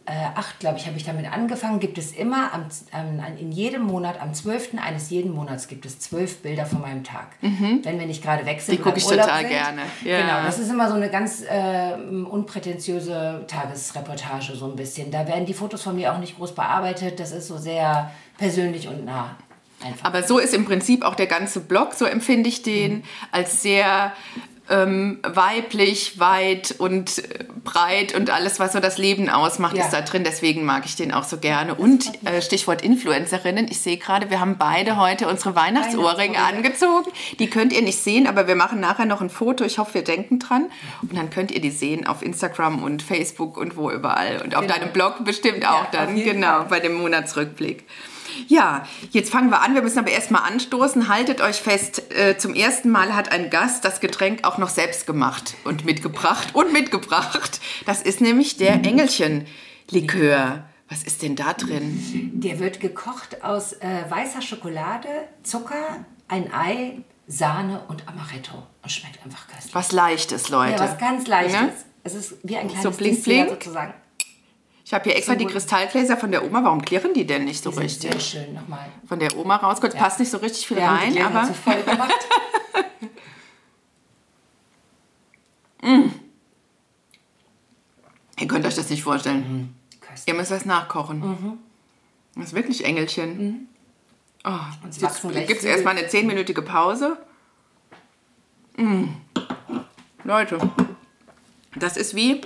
2008, 0.07 0.59
glaube 0.59 0.77
ich, 0.77 0.87
habe 0.87 0.97
ich 0.97 1.03
damit 1.03 1.31
angefangen, 1.31 1.79
gibt 1.79 1.97
es 1.97 2.13
immer 2.13 2.53
am, 2.53 2.65
ähm, 2.93 3.21
in 3.37 3.51
jedem 3.51 3.83
Monat, 3.83 4.21
am 4.21 4.33
12. 4.33 4.79
eines 4.81 5.09
jeden 5.09 5.33
Monats 5.33 5.67
gibt 5.67 5.85
es 5.85 5.99
zwölf 5.99 6.37
Bilder 6.37 6.65
von 6.65 6.81
meinem 6.81 7.03
Tag. 7.03 7.27
Wenn 7.41 7.99
wir 7.99 8.05
nicht 8.05 8.23
gerade 8.23 8.43
Mhm. 8.47 8.71
Die 8.71 8.77
gucke 8.77 8.97
ich 8.97 9.05
Urlaub 9.05 9.25
total 9.25 9.41
sind. 9.41 9.49
gerne. 9.49 9.81
Ja. 10.05 10.21
Genau, 10.21 10.43
das 10.45 10.59
ist 10.59 10.71
immer 10.71 10.87
so 10.87 10.95
eine 10.95 11.09
ganz 11.09 11.43
äh, 11.43 11.93
unprätentiöse 11.93 13.43
Tagesreportage 13.47 14.55
so 14.55 14.65
ein 14.65 14.75
bisschen. 14.75 15.11
Da 15.11 15.27
werden 15.27 15.45
die 15.45 15.53
Fotos 15.53 15.83
von 15.83 15.95
mir 15.95 16.13
auch 16.13 16.19
nicht 16.19 16.37
groß 16.37 16.55
bearbeitet, 16.55 17.19
das 17.19 17.31
ist 17.31 17.47
so 17.47 17.57
sehr 17.57 18.11
persönlich 18.37 18.87
und 18.87 19.03
nah. 19.05 19.35
Einfach. 19.83 20.05
Aber 20.05 20.23
so 20.23 20.39
ist 20.39 20.53
im 20.53 20.65
Prinzip 20.65 21.03
auch 21.03 21.13
der 21.13 21.27
ganze 21.27 21.59
Blog, 21.59 21.93
so 21.93 22.05
empfinde 22.05 22.49
ich 22.49 22.63
den, 22.63 23.03
als 23.31 23.61
sehr 23.61 24.11
ähm, 24.69 25.19
weiblich, 25.23 26.19
weit 26.19 26.75
und 26.77 27.19
äh, 27.19 27.45
breit 27.63 28.13
und 28.15 28.29
alles, 28.29 28.59
was 28.59 28.73
so 28.73 28.79
das 28.79 28.97
Leben 28.97 29.29
ausmacht, 29.29 29.75
Ja. 29.77 29.83
ist 29.85 29.91
da 29.93 30.01
drin. 30.01 30.23
Deswegen 30.25 30.63
mag 30.65 30.85
ich 30.85 30.95
den 30.95 31.13
auch 31.13 31.23
so 31.23 31.37
gerne. 31.37 31.75
Und 31.75 32.11
äh, 32.25 32.41
Stichwort 32.41 32.81
Influencerinnen. 32.81 33.67
Ich 33.69 33.79
sehe 33.79 33.97
gerade, 33.97 34.29
wir 34.29 34.39
haben 34.39 34.57
beide 34.57 34.97
heute 34.97 35.27
unsere 35.27 35.55
Weihnachtsohrringe 35.55 36.35
Weihnachtsohrringe. 36.35 36.37
angezogen. 36.39 37.11
Die 37.39 37.49
könnt 37.49 37.73
ihr 37.73 37.81
nicht 37.81 37.99
sehen, 37.99 38.27
aber 38.27 38.47
wir 38.47 38.55
machen 38.55 38.79
nachher 38.79 39.05
noch 39.05 39.21
ein 39.21 39.29
Foto. 39.29 39.63
Ich 39.63 39.77
hoffe, 39.77 39.95
wir 39.95 40.03
denken 40.03 40.39
dran. 40.39 40.65
Und 41.01 41.15
dann 41.17 41.29
könnt 41.29 41.51
ihr 41.51 41.61
die 41.61 41.71
sehen 41.71 42.07
auf 42.07 42.21
Instagram 42.21 42.83
und 42.83 43.01
Facebook 43.03 43.57
und 43.57 43.77
wo 43.77 43.89
überall. 43.91 44.41
Und 44.43 44.55
auf 44.55 44.61
Genau. 44.61 44.73
deinem 44.73 44.91
Blog 44.93 45.23
bestimmt 45.23 45.65
auch 45.67 45.81
auf 45.83 45.91
dann. 45.91 46.15
Genau, 46.15 46.47
Fall. 46.59 46.65
bei 46.69 46.79
dem 46.79 46.93
Monatsrückblick. 46.95 47.85
Ja, 48.47 48.85
jetzt 49.11 49.31
fangen 49.31 49.49
wir 49.49 49.61
an. 49.61 49.73
Wir 49.75 49.81
müssen 49.81 49.99
aber 49.99 50.11
erstmal 50.11 50.43
anstoßen. 50.43 51.07
Haltet 51.07 51.41
euch 51.41 51.57
fest, 51.57 52.03
äh, 52.11 52.37
zum 52.37 52.53
ersten 52.53 52.89
Mal 52.89 53.15
hat 53.15 53.31
ein 53.31 53.49
Gast 53.49 53.83
das 53.85 53.99
Getränk 53.99 54.43
auch 54.45 54.57
noch 54.57 54.69
selbst 54.69 55.07
gemacht 55.07 55.55
und 55.63 55.85
mitgebracht 55.85 56.49
und 56.53 56.71
mitgebracht. 56.73 57.59
Das 57.85 58.01
ist 58.01 58.21
nämlich 58.21 58.57
der 58.57 58.75
Engelchen-Likör. 58.83 60.63
Was 60.89 61.03
ist 61.03 61.21
denn 61.21 61.35
da 61.35 61.53
drin? 61.53 62.31
Der 62.35 62.59
wird 62.59 62.79
gekocht 62.79 63.43
aus 63.43 63.73
äh, 63.73 64.05
weißer 64.09 64.41
Schokolade, 64.41 65.09
Zucker, 65.43 66.05
ein 66.29 66.53
Ei, 66.53 66.99
Sahne 67.27 67.81
und 67.89 68.07
Amaretto. 68.07 68.63
Und 68.81 68.89
schmeckt 68.89 69.23
einfach 69.25 69.47
köstlich. 69.47 69.75
Was 69.75 69.91
Leichtes, 69.91 70.47
Leute. 70.49 70.75
Ja, 70.75 70.79
was 70.79 70.97
ganz 70.97 71.27
Leichtes. 71.27 71.59
Ne? 71.59 71.73
Es 72.03 72.13
ist 72.15 72.35
wie 72.43 72.55
ein 72.55 72.67
kleines 72.69 72.83
So 72.83 72.91
blink, 72.91 73.21
blink? 73.23 73.49
sozusagen. 73.49 73.93
Ich 74.87 74.93
habe 74.93 75.03
hier 75.03 75.17
extra 75.17 75.33
So 75.33 75.39
die. 75.39 75.45
Kristallgläser 75.47 76.15
von 76.15 76.31
der 76.31 76.45
Oma. 76.45 76.63
Warum 76.63 76.81
klirren 76.81 77.13
die 77.13 77.27
denn 77.27 77.43
nicht 77.43 77.61
so 77.61 77.71
Die 77.71 77.79
richtig? 77.79 78.09
sehr 78.09 78.21
schön 78.21 78.53
nochmal. 78.53 78.89
Von 79.05 79.19
der 79.19 79.37
Oma 79.37 79.57
raus. 79.57 79.81
Gut, 79.81 79.93
passt 79.93 80.17
nicht 80.17 80.31
so 80.31 80.37
richtig 80.37 80.65
viel 80.65 80.77
Wir 80.77 80.89
haben 80.89 81.11
die 81.11 81.19
rein, 81.19 81.35
aber 81.35 81.45
zu 81.45 81.53
voll 81.53 81.83
gemacht. 81.85 82.13
ihr 88.39 88.47
könnt 88.47 88.65
euch 88.65 88.75
das 88.75 88.89
nicht 88.89 89.03
vorstellen. 89.03 89.75
Köstlich. 89.99 90.27
Ihr 90.27 90.33
müsst 90.35 90.51
das 90.51 90.63
nachkochen. 90.63 91.59
Das 92.35 92.45
ist 92.45 92.53
wirklich 92.53 92.85
Engelchen. 92.85 93.67
Oh, 94.45 94.51
Und 94.85 94.95
jetzt 94.95 95.21
gibt 95.47 95.59
es 95.59 95.65
erstmal 95.65 95.97
eine 95.97 96.07
zehnminütige 96.07 96.61
Pause. 96.61 97.17
Mm. 98.77 99.07
Leute, 100.23 100.59
das 101.75 101.97
ist 101.97 102.15
wie 102.15 102.39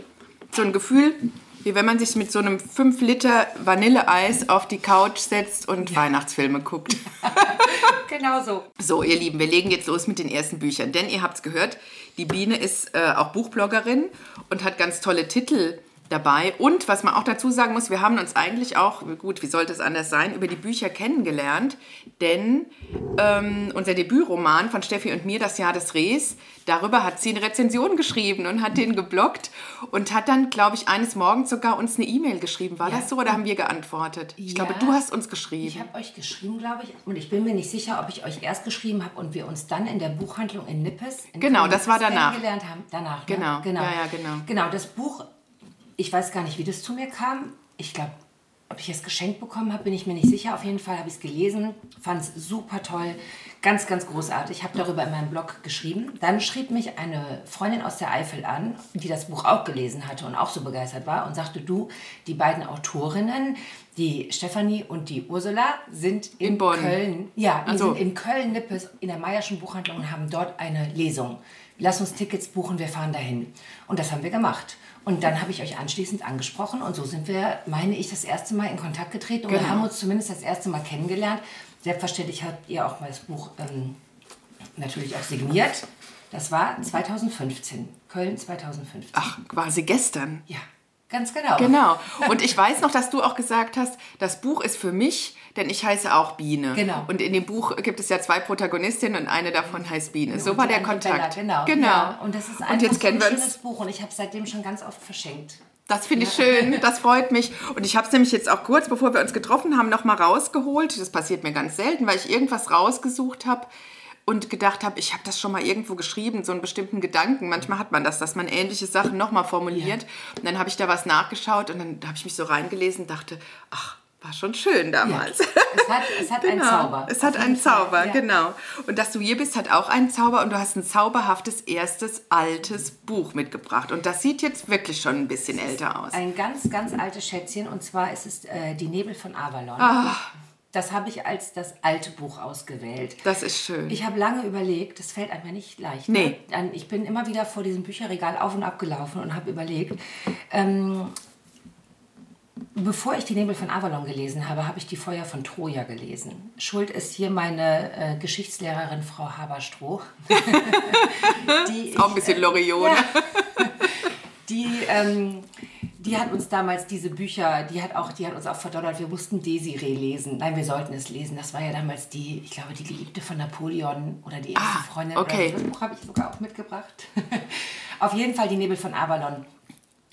so 0.52 0.64
ein 0.64 0.74
Gefühl, 0.74 1.14
wie 1.63 1.75
wenn 1.75 1.86
man 1.86 2.00
sich 2.00 2.16
mit 2.16 2.31
so 2.31 2.40
einem 2.40 2.60
5 2.60 3.02
Liter 3.02 3.48
Vanilleeis 3.63 4.50
auf 4.50 4.68
die 4.68 4.80
Couch 4.80 5.19
setzt 5.19 5.68
und 5.68 5.96
Weihnachtsfilme 5.96 6.62
guckt. 6.62 6.96
genau 8.10 8.44
so. 8.44 8.63
So, 8.80 9.04
ihr 9.04 9.18
Lieben, 9.18 9.40
wir 9.40 9.48
legen 9.48 9.72
jetzt 9.72 9.88
los 9.88 10.08
mit 10.08 10.19
den 10.19 10.30
ersten 10.30 10.60
Büchern. 10.60 10.92
Denn 10.92 11.10
ihr 11.10 11.22
habt 11.22 11.36
es 11.38 11.44
gehört, 11.44 11.78
die 12.18 12.25
Biene 12.25 12.58
ist 12.58 12.94
äh, 12.94 13.13
auch 13.16 13.31
Buchbloggerin 13.31 14.06
und 14.50 14.63
hat 14.63 14.78
ganz 14.78 15.02
tolle 15.02 15.27
Titel 15.27 15.80
dabei. 16.12 16.53
Und 16.58 16.88
was 16.88 17.03
man 17.03 17.13
auch 17.13 17.24
dazu 17.24 17.50
sagen 17.51 17.74
muss, 17.74 17.89
wir 17.89 18.01
haben 18.01 18.18
uns 18.20 18.36
eigentlich 18.36 18.77
auch, 18.77 19.03
gut, 19.18 19.41
wie 19.41 19.48
sollte 19.48 19.72
es 19.74 19.80
anders 19.80 20.10
sein, 20.10 20.36
über 20.36 20.48
die 20.48 20.56
Bücher 20.56 20.89
kennengelernt. 20.89 21.77
Denn 22.20 22.65
ähm, 23.18 23.72
unser 23.74 23.94
Debütroman 23.94 24.70
von 24.70 24.84
Steffi 24.84 25.12
und 25.12 25.25
mir, 25.25 25.39
Das 25.39 25.58
Jahr 25.58 25.74
des 25.74 25.94
Rehs, 25.94 26.38
darüber 26.65 27.03
hat 27.03 27.20
sie 27.20 27.30
eine 27.32 27.41
Rezension 27.41 27.96
geschrieben 27.96 28.46
und 28.46 28.62
hat 28.62 28.77
den 28.77 28.96
geblockt 28.96 29.50
und 29.91 30.13
hat 30.13 30.27
dann, 30.27 30.50
glaube 30.50 30.75
ich, 30.75 30.88
eines 30.88 31.15
Morgens 31.15 31.50
sogar 31.50 31.77
uns 31.77 31.96
eine 31.98 32.06
E-Mail 32.08 32.39
geschrieben. 32.39 32.77
War 32.80 32.89
Ja. 32.89 32.98
das 32.98 33.10
so 33.10 33.18
oder 33.18 33.32
haben 33.32 33.46
wir 33.46 33.56
geantwortet? 33.56 34.34
Ich 34.38 34.50
Ja. 34.58 34.65
glaube, 34.65 34.75
du 34.80 34.91
hast 34.91 35.12
uns 35.12 35.25
Ich 35.25 35.30
geschrieben. 35.32 35.80
habe 35.80 35.98
euch 35.98 36.13
geschrieben, 36.13 36.60
glaube 36.60 36.84
ich, 36.84 36.94
und 37.06 37.15
ich 37.15 37.30
bin 37.30 37.44
mir 37.44 37.53
nicht 37.53 37.70
sicher, 37.72 38.00
ob 38.01 38.10
ich 38.10 38.25
euch 38.25 38.44
erst 38.44 38.63
geschrieben 38.65 39.03
habe 39.03 39.20
und 39.20 39.34
wir 39.34 39.48
uns 39.48 39.68
dann 39.68 39.88
in 39.88 39.98
der 40.00 40.10
Buchhandlung 40.10 40.68
in 40.68 40.84
Nippes 40.84 41.25
in 41.34 41.39
Genau, 41.39 41.68
das 41.68 41.88
war 41.88 41.98
danach. 42.00 42.32
kennengelernt 42.32 42.63
haben. 42.70 42.84
Danach, 42.91 43.27
ne? 43.27 43.36
Genau. 43.36 43.62
genau. 43.62 43.82
Ja, 43.82 43.91
ja, 43.91 44.08
genau. 44.12 44.41
Genau, 44.46 44.70
das 44.70 44.86
Buch, 44.88 45.25
ich 46.01 46.12
weiß 46.12 46.31
gar 46.31 46.43
nicht, 46.43 46.58
wie 46.58 46.63
das 46.63 46.81
zu 46.81 46.93
mir 46.93 47.08
kam. 47.08 47.53
Ich 47.77 47.93
glaube, 47.93 48.12
ob 48.70 48.79
ich 48.79 48.89
es 48.89 49.03
geschenkt 49.03 49.39
bekommen 49.39 49.72
habe, 49.72 49.84
bin 49.84 49.93
ich 49.93 50.08
mir 50.08 50.15
nicht 50.15 50.27
sicher. 50.27 50.55
Auf 50.55 50.63
jeden 50.63 50.79
Fall 50.79 50.98
habe 50.98 51.08
ich 51.08 51.15
es 51.15 51.20
gelesen, 51.20 51.75
fand 52.01 52.22
es 52.22 52.34
super 52.36 52.81
toll, 52.81 53.13
ganz, 53.62 53.86
ganz 53.86 54.08
großartig. 54.08 54.58
Ich 54.58 54.63
habe 54.63 54.75
darüber 54.75 55.03
in 55.03 55.12
meinem 55.12 55.29
Blog 55.29 55.62
geschrieben. 55.62 56.13
Dann 56.20 56.41
schrieb 56.41 56.72
mich 56.72 56.98
eine 56.98 57.43
Freundin 57.46 57.84
aus 57.84 57.98
der 57.98 58.12
Eifel 58.12 58.46
an, 58.46 58.75
die 58.96 59.10
das 59.10 59.25
Buch 59.25 59.46
auch 59.46 59.63
gelesen 59.63 60.08
hatte 60.08 60.25
und 60.25 60.34
auch 60.34 60.50
so 60.50 60.63
begeistert 60.63 61.05
war 61.05 61.27
und 61.27 61.36
sagte, 61.36 61.60
du, 61.60 61.89
die 62.25 62.34
beiden 62.34 62.63
Autorinnen, 62.63 63.58
die 63.98 64.31
Stefanie 64.31 64.84
und 64.84 65.10
die 65.10 65.27
Ursula, 65.27 65.75
sind 65.91 66.31
in, 66.39 66.53
In. 66.53 66.58
Köln. 66.58 67.31
Ja, 67.36 67.63
die 67.70 67.77
so. 67.77 67.93
sind 67.93 68.01
in 68.01 68.13
Köln-Nippes 68.15 68.89
in 69.01 69.10
der 69.10 69.20
Meierschen 69.20 69.60
Buchhandlung 69.60 69.98
und 69.98 70.12
haben 70.12 70.31
dort 70.31 70.60
eine 70.60 70.91
Lesung. 70.96 71.38
Lass 71.77 72.00
uns 72.00 72.13
Tickets 72.13 72.48
buchen, 72.48 72.79
wir 72.79 72.88
fahren 72.88 73.12
dahin. 73.12 73.53
Und 73.88 74.00
das 74.00 74.12
haben 74.12 74.24
wir 74.24 74.29
gemacht. 74.29 74.77
Und 75.03 75.24
dann 75.24 75.41
habe 75.41 75.50
ich 75.51 75.62
euch 75.63 75.79
anschließend 75.79 76.24
angesprochen 76.24 76.81
und 76.84 76.96
so 76.96 77.03
sind 77.05 77.27
wir, 77.27 77.60
meine 77.65 77.96
ich, 77.98 78.10
das 78.12 78.24
erste 78.24 78.53
Mal 78.53 78.67
in 78.67 78.77
Kontakt 78.77 79.12
getreten 79.12 79.46
und 79.48 79.51
wir 79.51 79.58
Genau. 79.60 79.72
haben 79.72 79.84
uns 79.84 80.00
zumindest 80.00 80.29
das 80.29 80.41
erste 80.41 80.70
Mal 80.70 80.84
kennengelernt. 80.84 81.41
Selbstverständlich 81.84 82.43
habt 82.43 82.70
ihr 82.70 82.86
auch 82.86 83.00
mal 83.00 83.08
das 83.08 83.20
Buch 83.20 83.50
ähm, 83.58 83.96
natürlich 84.77 85.15
auch 85.15 85.24
signiert. 85.24 85.88
Das 86.31 86.51
war 86.51 86.79
2015, 86.81 87.89
Köln 88.10 88.38
2015. 88.38 89.10
Ach, 89.13 89.39
quasi 89.48 89.81
gestern. 89.84 90.43
Ja, 90.48 90.60
ganz 91.10 91.34
genau. 91.34 91.58
Genau. 91.58 92.00
Und 92.29 92.41
ich 92.43 92.55
weiß 92.55 92.81
noch, 92.81 92.91
dass 92.91 93.10
du 93.10 93.24
auch 93.24 93.36
gesagt 93.36 93.77
hast, 93.77 93.98
das 94.20 94.39
Buch 94.39 94.62
ist 94.62 94.77
für 94.77 94.91
mich, 94.91 95.36
denn 95.55 95.70
ich 95.70 95.84
heiße 95.84 96.13
auch 96.13 96.34
Biene. 96.34 96.74
Genau. 96.75 97.05
Und 97.08 97.22
in 97.22 97.34
dem 97.34 97.46
Buch 97.46 97.75
gibt 97.77 98.00
es 98.00 98.10
ja 98.10 98.22
zwei 98.22 98.39
Protagonistinnen 98.39 99.24
und 99.24 99.27
eine 99.27 99.51
davon 99.51 99.89
heißt 99.89 100.13
Biene. 100.13 100.39
So 100.39 100.51
Und 100.51 100.58
war 100.58 100.67
die 100.67 100.74
der 100.74 100.84
Kontakt. 100.84 101.36
Bella, 101.36 101.65
genau. 101.65 101.65
genau. 101.65 101.88
Ja, 101.88 102.20
und 102.24 102.36
das 102.36 102.50
ist 102.50 102.62
einfach 102.62 102.91
so 102.91 103.00
kennen 103.00 103.22
ein 103.22 103.31
wir 103.31 103.38
schönes. 103.38 103.58
Buch 103.58 103.79
und 103.79 103.89
ich 103.89 104.01
habe 104.01 104.10
es 104.10 104.17
seitdem 104.17 104.46
schon 104.46 104.63
ganz 104.63 104.84
oft 104.84 105.01
verschenkt. 105.01 105.55
Das 105.88 106.08
finde 106.08 106.25
ich 106.25 106.34
schön, 106.34 106.79
das 106.81 107.00
freut 107.00 107.31
mich. 107.31 107.51
Und 107.75 107.86
ich 107.86 107.96
habe 107.98 108.08
es 108.08 108.13
nämlich 108.13 108.31
jetzt 108.31 108.50
auch 108.50 108.63
kurz, 108.63 108.88
bevor 108.88 109.13
wir 109.13 109.22
uns 109.22 109.34
getroffen 109.34 109.77
haben, 109.77 109.89
noch 109.89 110.05
mal 110.05 110.15
rausgeholt. 110.15 111.00
Das 111.00 111.10
passiert 111.10 111.43
mir 111.43 111.51
ganz 111.51 111.75
selten, 111.75 112.08
weil 112.08 112.15
ich 112.15 112.29
irgendwas 112.29 112.72
rausgesucht 112.72 113.46
habe, 113.46 113.67
und 114.25 114.50
gedacht 114.50 114.84
habe, 114.84 115.00
ich 115.00 115.13
habe 115.13 115.24
das 115.25 115.39
schon 115.39 115.51
mal 115.51 115.62
irgendwo 115.63 115.96
geschrieben, 115.96 116.43
so 116.43 116.51
einen 116.51 116.62
bestimmten 116.62 117.01
Gedanken. 117.01 117.50
Manchmal 117.50 117.79
hat 117.79 117.91
man 117.91 118.03
das, 118.03 118.20
dass 118.20 118.36
man 118.36 118.48
ähnliche 118.48 118.86
Sachen 118.86 119.17
nochmal 119.17 119.43
formuliert. 119.43 120.03
Ja. 120.03 120.08
Und 120.38 120.46
dann 120.46 120.60
habe 120.60 120.70
ich 120.70 120.77
da 120.77 120.88
was 120.88 121.05
nachgeschaut 121.05 121.70
und 121.70 121.79
dann 121.79 122.00
habe 122.05 122.15
ich 122.15 122.24
mich 122.24 122.36
so 122.36 122.43
reingelesen 122.43 123.03
und 123.03 123.10
dachte, 123.10 123.39
ach, 123.72 123.98
war 124.22 124.34
schon 124.34 124.54
schön 124.54 124.92
damals. 124.92 125.40
Ja. 125.40 125.46
Es 125.75 125.90
hat, 125.90 126.04
es 126.20 126.32
hat 126.32 126.42
genau. 126.42 126.51
einen 126.51 126.62
Zauber. 126.62 127.08
Es 127.10 127.24
hat 127.24 127.38
einen 127.38 127.58
Zauber, 127.58 128.06
ja. 128.06 128.12
genau. 128.12 128.54
Und 128.86 128.98
dass 129.00 129.12
du 129.12 129.20
hier 129.20 129.36
bist, 129.36 129.56
hat 129.56 129.72
auch 129.72 129.90
einen 129.90 130.12
Zauber 130.12 130.44
und 130.44 130.51
du 130.51 130.60
hast 130.60 130.75
ein 130.75 130.84
zauberhaftes 130.84 131.62
erstes 131.62 132.24
altes 132.30 132.92
Buch 132.92 133.34
mitgebracht. 133.34 133.92
Und 133.92 134.06
das 134.06 134.22
sieht 134.22 134.42
jetzt 134.42 134.70
wirklich 134.70 135.01
schon 135.01 135.16
ein 135.16 135.28
bisschen 135.28 135.58
älter 135.58 136.00
aus. 136.00 136.13
Ein 136.13 136.36
ganz, 136.36 136.70
ganz 136.70 136.94
altes 136.94 137.28
Schätzchen 137.28 137.68
und 137.68 137.84
zwar 137.84 138.13
ist 138.13 138.25
es 138.25 138.46
äh, 138.46 138.75
Die 138.75 138.88
Nebel 138.88 139.16
von 139.16 139.36
Avalon. 139.36 139.78
Ach. 139.80 140.32
Das 140.72 140.94
habe 140.94 141.10
ich 141.10 141.25
als 141.25 141.51
das 141.51 141.74
alte 141.82 142.12
Buch 142.12 142.38
ausgewählt. 142.38 143.18
Das 143.25 143.44
ist 143.44 143.58
schön. 143.66 143.90
Ich 143.90 144.06
habe 144.06 144.18
lange 144.18 144.44
überlegt, 144.44 145.00
das 145.00 145.12
fällt 145.12 145.30
einem 145.30 145.51
nicht 145.51 145.80
leicht. 145.80 146.08
Ne? 146.08 146.38
Nee. 146.50 146.58
Ne? 146.62 146.70
Ich 146.74 146.88
bin 146.88 147.06
immer 147.06 147.28
wieder 147.28 147.46
vor 147.46 147.63
diesem 147.63 147.84
Bücherregal 147.84 148.38
auf 148.38 148.56
und 148.56 148.63
ab 148.63 148.80
gelaufen 148.80 149.22
und 149.22 149.36
habe 149.36 149.50
überlegt, 149.50 150.00
ähm, 150.51 151.10
Bevor 152.75 153.15
ich 153.15 153.25
die 153.25 153.34
Nebel 153.34 153.56
von 153.56 153.70
Avalon 153.70 154.06
gelesen 154.06 154.48
habe, 154.48 154.68
habe 154.68 154.77
ich 154.77 154.88
die 154.88 154.96
Feuer 154.96 155.25
von 155.25 155.44
Troja 155.44 155.84
gelesen. 155.84 156.51
Schuld 156.58 156.89
ist 156.89 157.13
hier 157.13 157.30
meine 157.30 157.91
äh, 157.96 158.18
Geschichtslehrerin 158.18 159.03
Frau 159.03 159.30
Haberstroh. 159.38 160.01
die 161.70 161.98
auch 161.98 162.10
ein 162.10 162.15
bisschen 162.15 162.39
Loriot. 162.39 162.88
Äh, 162.88 162.94
ja, 162.94 163.03
die, 164.50 164.68
ähm, 164.88 165.44
die 166.00 166.18
hat 166.18 166.32
uns 166.32 166.50
damals 166.50 166.88
diese 166.88 167.10
Bücher, 167.10 167.63
die 167.63 167.82
hat, 167.82 167.96
auch, 167.96 168.12
die 168.12 168.25
hat 168.25 168.36
uns 168.36 168.48
auch 168.48 168.56
verdonnert, 168.56 169.00
wir 169.00 169.08
mussten 169.08 169.41
Desiree 169.41 169.94
lesen. 169.94 170.38
Nein, 170.38 170.56
wir 170.56 170.65
sollten 170.65 170.94
es 170.94 171.10
lesen. 171.10 171.38
Das 171.38 171.53
war 171.53 171.62
ja 171.62 171.72
damals 171.72 172.10
die, 172.10 172.41
ich 172.44 172.51
glaube, 172.51 172.74
die 172.74 172.84
Geliebte 172.84 173.22
von 173.22 173.38
Napoleon 173.38 174.22
oder 174.25 174.39
die 174.39 174.53
erste 174.53 174.80
ah, 174.80 174.86
Freundin. 174.91 175.18
Okay. 175.18 175.51
Das 175.51 175.63
Buch 175.63 175.82
habe 175.82 175.94
ich 175.94 176.06
sogar 176.06 176.34
auch 176.34 176.39
mitgebracht. 176.39 177.08
Auf 178.00 178.13
jeden 178.13 178.34
Fall 178.34 178.48
die 178.48 178.58
Nebel 178.58 178.77
von 178.77 178.96
Avalon 178.96 179.46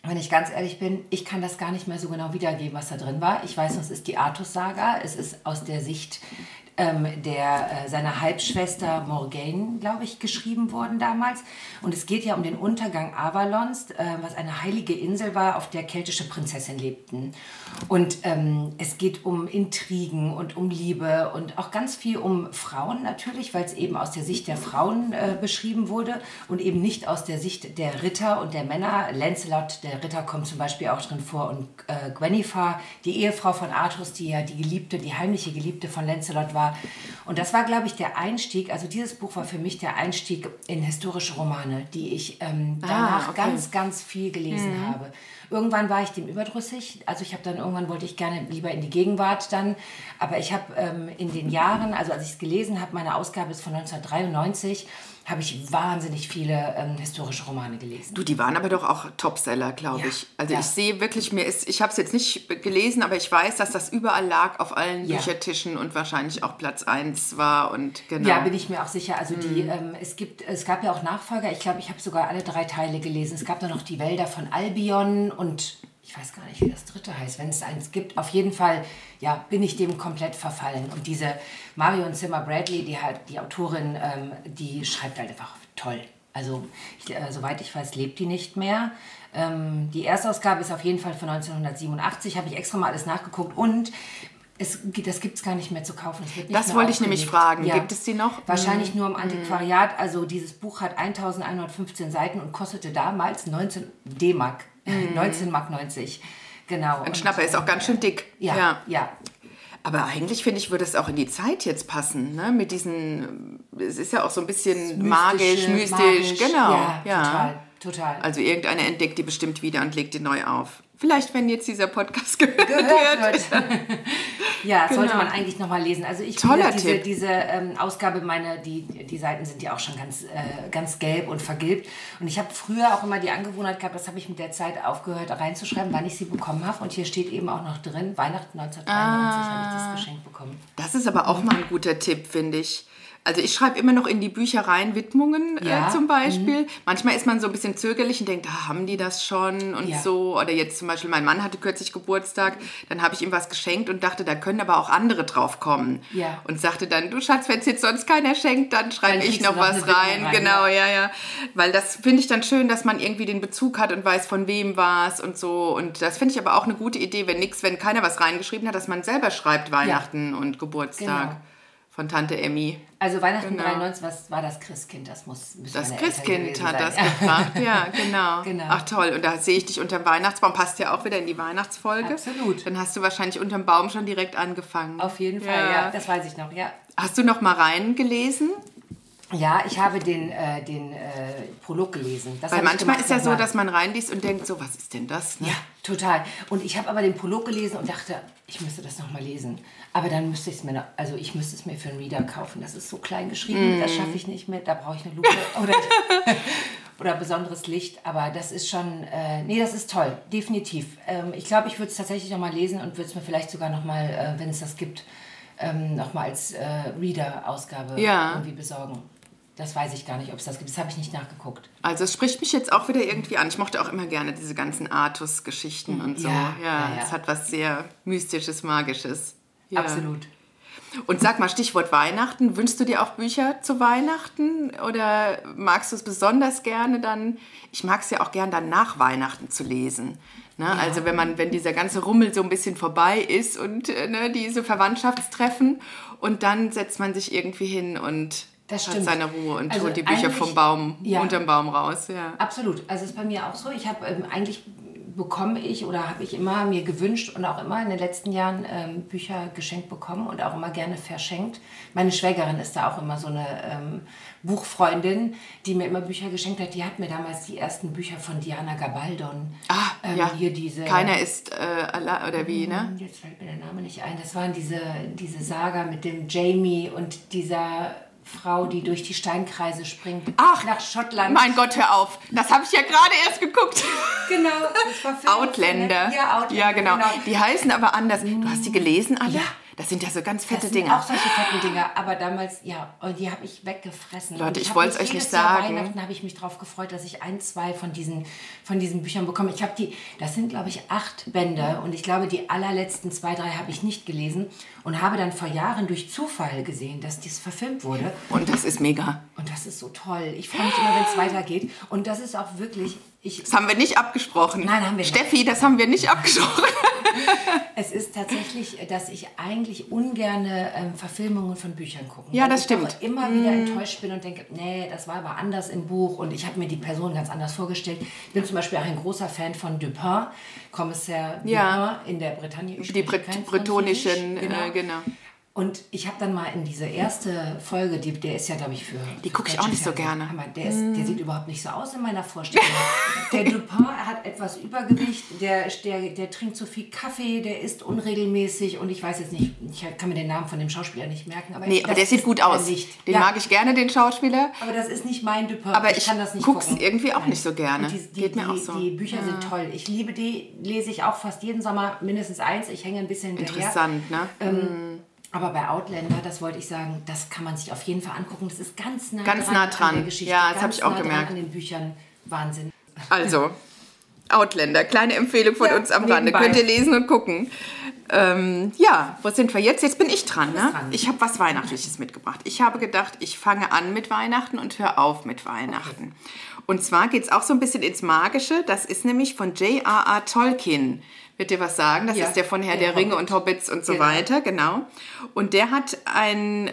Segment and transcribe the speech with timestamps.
[0.09, 2.89] wenn ich ganz ehrlich bin, ich kann das gar nicht mehr so genau wiedergeben, was
[2.89, 3.43] da drin war.
[3.45, 5.01] Ich weiß, es ist die Artus-Saga.
[5.03, 6.21] Es ist aus der Sicht
[6.79, 11.43] ähm, der, äh, seiner Halbschwester Morgaine, glaube ich, geschrieben worden damals.
[11.83, 15.69] Und es geht ja um den Untergang Avalons, äh, was eine heilige Insel war, auf
[15.69, 17.33] der keltische Prinzessinnen lebten.
[17.89, 23.03] Und ähm, es geht um Intrigen und um Liebe und auch ganz viel um Frauen
[23.03, 27.09] natürlich, weil es eben aus der Sicht der Frauen äh, beschrieben wurde und eben nicht
[27.09, 29.09] aus der Sicht der Ritter und der Männer.
[29.13, 33.71] Lancelot, der Ritter, kommt zum Beispiel auch drin vor und äh, Gwennifer, die Ehefrau von
[33.71, 36.68] Artus, die ja die Geliebte, die heimliche Geliebte von Lancelot war,
[37.27, 38.73] und das war, glaube ich, der Einstieg.
[38.73, 42.87] Also dieses Buch war für mich der Einstieg in historische Romane, die ich ähm, ah,
[42.87, 43.43] danach ah, okay.
[43.43, 44.87] ganz, ganz viel gelesen mhm.
[44.87, 45.13] habe.
[45.51, 47.01] Irgendwann war ich dem überdrüssig.
[47.07, 49.77] Also ich habe dann irgendwann wollte ich gerne lieber in die Gegenwart dann.
[50.19, 53.51] Aber ich habe ähm, in den Jahren, also als ich es gelesen habe, meine Ausgabe
[53.51, 54.87] ist von 1993
[55.29, 58.15] habe ich wahnsinnig viele ähm, historische Romane gelesen.
[58.15, 60.27] Du, die waren aber doch auch Topseller, glaube ja, ich.
[60.37, 60.61] Also ja.
[60.61, 63.71] ich sehe wirklich, mir ist, ich habe es jetzt nicht gelesen, aber ich weiß, dass
[63.71, 65.17] das überall lag auf allen ja.
[65.17, 68.29] Büchertischen und wahrscheinlich auch Platz 1 war und genau.
[68.29, 69.19] Ja, bin ich mir auch sicher.
[69.19, 69.71] Also die, mhm.
[69.71, 71.53] ähm, es gibt, es gab ja auch Nachfolger.
[71.53, 73.35] Ich glaube, ich habe sogar alle drei Teile gelesen.
[73.35, 75.77] Es gab da noch die Wälder von Albion und
[76.09, 78.17] ich weiß gar nicht, wie das dritte heißt, wenn es eins gibt.
[78.17, 78.83] Auf jeden Fall,
[79.21, 80.87] ja, bin ich dem komplett verfallen.
[80.91, 81.35] Und diese
[81.77, 86.01] Marion Zimmer Bradley, die halt die Autorin, ähm, die schreibt halt einfach toll.
[86.33, 86.67] Also,
[86.99, 88.93] ich, äh, soweit ich weiß, lebt die nicht mehr.
[89.35, 93.59] Ähm, die Erstausgabe ist auf jeden Fall von 1987, habe ich extra mal alles nachgeguckt.
[93.59, 93.93] Und
[94.57, 96.25] es, das gibt es gar nicht mehr zu kaufen.
[96.49, 97.65] das wollte ich nämlich fragen.
[97.65, 97.75] Ja.
[97.75, 98.41] Gibt es die noch?
[98.47, 99.01] Wahrscheinlich mhm.
[99.01, 99.99] nur im Antiquariat.
[99.99, 104.65] Also dieses Buch hat 1115 Seiten und kostete damals 19 D-Mark.
[104.89, 105.15] Mhm.
[105.15, 106.21] 19 Mark 90.
[106.67, 107.03] Genau.
[107.03, 108.27] Ein Schnapper ist auch ganz schön dick.
[108.39, 108.83] Ja, ja.
[108.87, 109.09] ja.
[109.83, 112.53] Aber eigentlich finde ich, würde es auch in die Zeit jetzt passen, ne?
[112.53, 116.39] Mit diesen, es ist ja auch so ein bisschen magisch, mystisch, magisch.
[116.39, 116.73] genau.
[116.73, 118.17] Ja, ja, total, total.
[118.21, 120.83] Also irgendeine entdeckt die bestimmt wieder und legt die neu auf.
[120.99, 123.53] Vielleicht, wenn jetzt dieser Podcast gehört, gehört wird.
[124.65, 125.01] ja, genau.
[125.01, 126.05] sollte man eigentlich nochmal lesen.
[126.05, 127.05] Also ich Toller diese, Tipp.
[127.05, 131.29] diese ähm, Ausgabe, meine, die, die Seiten sind ja auch schon ganz, äh, ganz gelb
[131.29, 131.89] und vergilbt.
[132.19, 134.85] Und ich habe früher auch immer die Angewohnheit gehabt, das habe ich mit der Zeit
[134.85, 136.83] aufgehört reinzuschreiben, wann ich sie bekommen habe.
[136.83, 140.59] Und hier steht eben auch noch drin, Weihnachten 1993 ah, habe ich das geschenkt bekommen.
[140.75, 142.87] Das ist aber auch mal ein guter Tipp, finde ich.
[143.29, 145.89] Also ich schreibe immer noch in die Büchereien Widmungen äh, ja.
[145.89, 146.63] äh, zum Beispiel.
[146.63, 146.67] Mhm.
[146.87, 149.87] Manchmal ist man so ein bisschen zögerlich und denkt, ah, haben die das schon und
[149.87, 149.99] ja.
[149.99, 150.41] so.
[150.41, 152.57] Oder jetzt zum Beispiel, mein Mann hatte kürzlich Geburtstag,
[152.89, 156.03] dann habe ich ihm was geschenkt und dachte, da können aber auch andere drauf kommen.
[156.11, 156.41] Ja.
[156.45, 159.57] Und sagte dann, du Schatz, wenn es jetzt sonst keiner schenkt, dann schreibe ich noch,
[159.57, 160.25] noch was rein.
[160.25, 160.33] rein.
[160.33, 161.11] Genau, ja, ja.
[161.53, 164.47] Weil das finde ich dann schön, dass man irgendwie den Bezug hat und weiß, von
[164.47, 165.77] wem war es und so.
[165.77, 168.67] Und das finde ich aber auch eine gute Idee, wenn nix, wenn keiner was reingeschrieben
[168.67, 171.29] hat, dass man selber schreibt Weihnachten und Geburtstag.
[171.29, 171.41] Genau
[171.99, 172.79] von Tante Emmy.
[173.01, 173.65] Also Weihnachten genau.
[173.71, 175.09] 93, was war das Christkind?
[175.09, 178.43] Das muss Das Christkind hat das gefragt, ja, genau.
[178.43, 178.67] genau.
[178.69, 181.27] Ach toll, und da sehe ich dich unter dem Weihnachtsbaum, passt ja auch wieder in
[181.27, 182.11] die Weihnachtsfolge.
[182.11, 182.65] Absolut.
[182.65, 185.01] Dann hast du wahrscheinlich unterm Baum schon direkt angefangen.
[185.01, 186.71] Auf jeden Fall, ja, ja das weiß ich noch, ja.
[186.97, 188.51] Hast du noch mal reingelesen?
[189.33, 190.99] Ja, ich habe den, äh, den äh,
[191.63, 192.39] Prolog gelesen.
[192.41, 195.07] Das Weil manchmal ist ja so, dass man reinliest und denkt, so, was ist denn
[195.07, 195.41] das?
[195.41, 195.49] Ne?
[195.49, 196.25] Ja, total.
[196.49, 198.15] Und ich habe aber den Prolog gelesen und dachte,
[198.47, 199.61] ich müsste das nochmal lesen.
[199.93, 202.63] Aber dann müsste ich es mir, also ich müsste es mir für einen Reader kaufen.
[202.63, 203.81] Das ist so klein geschrieben, mm.
[203.83, 204.61] das schaffe ich nicht mehr.
[204.61, 205.29] Da brauche ich eine Lupe
[205.63, 205.75] oder,
[206.99, 208.01] oder besonderes Licht.
[208.05, 210.97] Aber das ist schon, äh, nee, das ist toll, definitiv.
[211.07, 213.69] Ähm, ich glaube, ich würde es tatsächlich nochmal lesen und würde es mir vielleicht sogar
[213.69, 215.05] nochmal, äh, wenn es das gibt,
[215.59, 216.65] ähm, nochmal als äh,
[216.99, 218.33] Reader-Ausgabe ja.
[218.33, 219.03] irgendwie besorgen.
[219.59, 220.71] Das weiß ich gar nicht, ob es das gibt.
[220.71, 221.69] Das habe ich nicht nachgeguckt.
[221.83, 223.49] Also es spricht mich jetzt auch wieder irgendwie an.
[223.49, 226.29] Ich mochte auch immer gerne diese ganzen Artus-Geschichten und so.
[226.29, 229.35] Ja, ja, ja, es hat was sehr Mystisches, Magisches.
[229.69, 229.81] Ja.
[229.81, 230.29] Absolut.
[231.07, 232.57] Und sag mal, Stichwort Weihnachten.
[232.57, 237.37] Wünschst du dir auch Bücher zu Weihnachten oder magst du es besonders gerne dann?
[237.73, 240.19] Ich mag es ja auch gern dann nach Weihnachten zu lesen.
[240.57, 240.67] Ne?
[240.67, 240.75] Ja.
[240.75, 244.31] Also wenn man, wenn dieser ganze Rummel so ein bisschen vorbei ist und äh, ne,
[244.31, 245.81] diese Verwandtschaftstreffen
[246.21, 248.99] und dann setzt man sich irgendwie hin und das stimmt.
[248.99, 252.09] Hat seine Ruhe und also holt die Bücher vom Baum, ja, unterm Baum raus.
[252.09, 252.35] Ja.
[252.39, 252.83] Absolut.
[252.87, 253.71] Also ist bei mir auch so.
[253.71, 254.63] Ich habe ähm, eigentlich
[255.19, 258.65] bekomme ich oder habe ich immer mir gewünscht und auch immer in den letzten Jahren
[258.71, 261.61] ähm, Bücher geschenkt bekommen und auch immer gerne verschenkt.
[261.93, 264.03] Meine Schwägerin ist da auch immer so eine ähm,
[264.45, 265.35] Buchfreundin,
[265.67, 266.73] die mir immer Bücher geschenkt hat.
[266.75, 269.53] Die hat mir damals die ersten Bücher von Diana Gabaldon.
[269.67, 270.31] Ah, ähm, ja.
[270.35, 271.99] Hier diese, Keiner ist äh,
[272.29, 272.89] oder wie, ne?
[272.89, 274.17] Hm, jetzt fällt mir der Name nicht ein.
[274.23, 274.81] Das waren diese,
[275.15, 277.91] diese Saga mit dem Jamie und dieser
[278.29, 280.33] Frau, die durch die Steinkreise springt.
[280.37, 281.35] Ach, nach Schottland.
[281.35, 282.19] Mein Gott, hör auf.
[282.31, 283.83] Das habe ich ja gerade erst geguckt.
[284.29, 284.51] Genau.
[285.03, 286.13] Das war Outlander.
[286.15, 286.55] Ja, Outlander.
[286.55, 286.95] Ja, genau.
[286.97, 287.09] genau.
[287.27, 288.23] Die heißen aber anders.
[288.23, 289.33] Du hast die gelesen alle?
[289.33, 289.43] Ja.
[289.79, 290.87] Das sind ja so ganz fette das Dinger.
[290.87, 291.91] Sind auch solche fetten Dinger.
[291.95, 294.37] Aber damals, ja, und die habe ich weggefressen.
[294.37, 295.63] Leute, ich, ich wollte es euch nicht sagen.
[295.63, 298.27] Jahr Weihnachten habe ich mich darauf gefreut, dass ich ein, zwei von diesen,
[298.65, 299.53] von diesen Büchern bekomme.
[299.55, 303.37] Ich habe die, das sind glaube ich acht Bände und ich glaube die allerletzten zwei,
[303.37, 304.51] drei habe ich nicht gelesen
[304.89, 308.11] und habe dann vor Jahren durch Zufall gesehen, dass dies verfilmt wurde.
[308.31, 309.23] Und das ist mega.
[309.37, 310.35] Und das ist so toll.
[310.39, 311.71] Ich freue mich immer, wenn es weitergeht.
[311.91, 312.97] Und das ist auch wirklich.
[313.21, 314.65] Ich, das haben wir nicht abgesprochen.
[314.65, 315.15] Nein, haben wir nicht.
[315.15, 316.65] Steffi, das haben wir nicht abgesprochen.
[317.75, 322.29] es ist tatsächlich, dass ich eigentlich ungerne ähm, Verfilmungen von Büchern gucke.
[322.31, 322.97] Ja, das stimmt.
[323.01, 323.67] Ich immer wieder mm.
[323.67, 326.69] enttäuscht bin und denke, nee, das war aber anders im Buch und ich habe mir
[326.69, 327.99] die Person ganz anders vorgestellt.
[328.01, 330.27] Ich bin zum Beispiel auch ein großer Fan von Dupin,
[330.71, 331.95] Kommissar ja.
[331.95, 332.81] Dupin in der Bretagne.
[332.81, 334.67] Die Bret bretonischen, genau.
[334.67, 335.03] Äh, genau.
[335.59, 338.85] Und ich habe dann mal in diese erste Folge, die, der ist ja, glaube ich,
[338.85, 338.95] für.
[339.25, 340.31] Die gucke ich auch nicht so gerne.
[340.55, 342.65] Der, ist, der sieht überhaupt nicht so aus in meiner Vorstellung.
[343.33, 348.79] der Dupin hat etwas Übergewicht, der, der, der trinkt zu viel Kaffee, der isst unregelmäßig
[348.79, 351.57] und ich weiß jetzt nicht, ich kann mir den Namen von dem Schauspieler nicht merken.
[351.57, 352.67] Aber nee, aber der sieht gut aus.
[352.67, 352.79] Den
[353.09, 353.19] ja.
[353.19, 354.53] mag ich gerne, den Schauspieler.
[354.61, 355.73] Aber das ist nicht mein Dupin.
[355.73, 356.81] Aber ich, ich kann das nicht guck's gucken.
[356.81, 357.89] irgendwie auch nicht so gerne.
[357.89, 358.79] Die, die, Geht mir die, auch so.
[358.79, 359.25] Die Bücher ja.
[359.25, 359.69] sind toll.
[359.73, 362.69] Ich liebe die, lese ich auch fast jeden Sommer mindestens eins.
[362.69, 363.57] Ich hänge ein bisschen hinterher.
[363.57, 364.29] Interessant, ne?
[364.39, 365.01] Ähm, mhm.
[365.31, 368.49] Aber bei Outlander, das wollte ich sagen, das kann man sich auf jeden Fall angucken.
[368.49, 369.89] Das ist ganz nah ganz dran, nah dran.
[369.89, 370.31] an der Geschichte.
[370.31, 371.31] Ja, das habe ich auch nah gemerkt.
[371.31, 371.95] an den Büchern.
[372.25, 372.73] Wahnsinn.
[373.11, 373.51] Also,
[374.29, 376.33] Outlander, kleine Empfehlung von ja, uns am Rande.
[376.33, 377.51] Könnt ihr lesen und gucken.
[378.11, 379.83] Ähm, ja, wo sind wir jetzt?
[379.83, 380.53] Jetzt bin ich dran.
[380.53, 380.71] Ne?
[380.73, 380.89] Dran.
[380.93, 382.41] Ich habe was Weihnachtliches mitgebracht.
[382.45, 386.15] Ich habe gedacht, ich fange an mit Weihnachten und höre auf mit Weihnachten.
[386.15, 386.63] Okay.
[386.67, 388.65] Und zwar geht es auch so ein bisschen ins Magische.
[388.67, 390.25] Das ist nämlich von J.R.R.
[390.25, 391.03] Tolkien.
[391.39, 392.09] Wird dir was sagen?
[392.09, 392.27] Das ja.
[392.27, 394.05] ist der von Herr der, der Ringe und Hobbits und so genau.
[394.05, 394.83] weiter, genau.
[395.35, 396.71] Und der hat ein,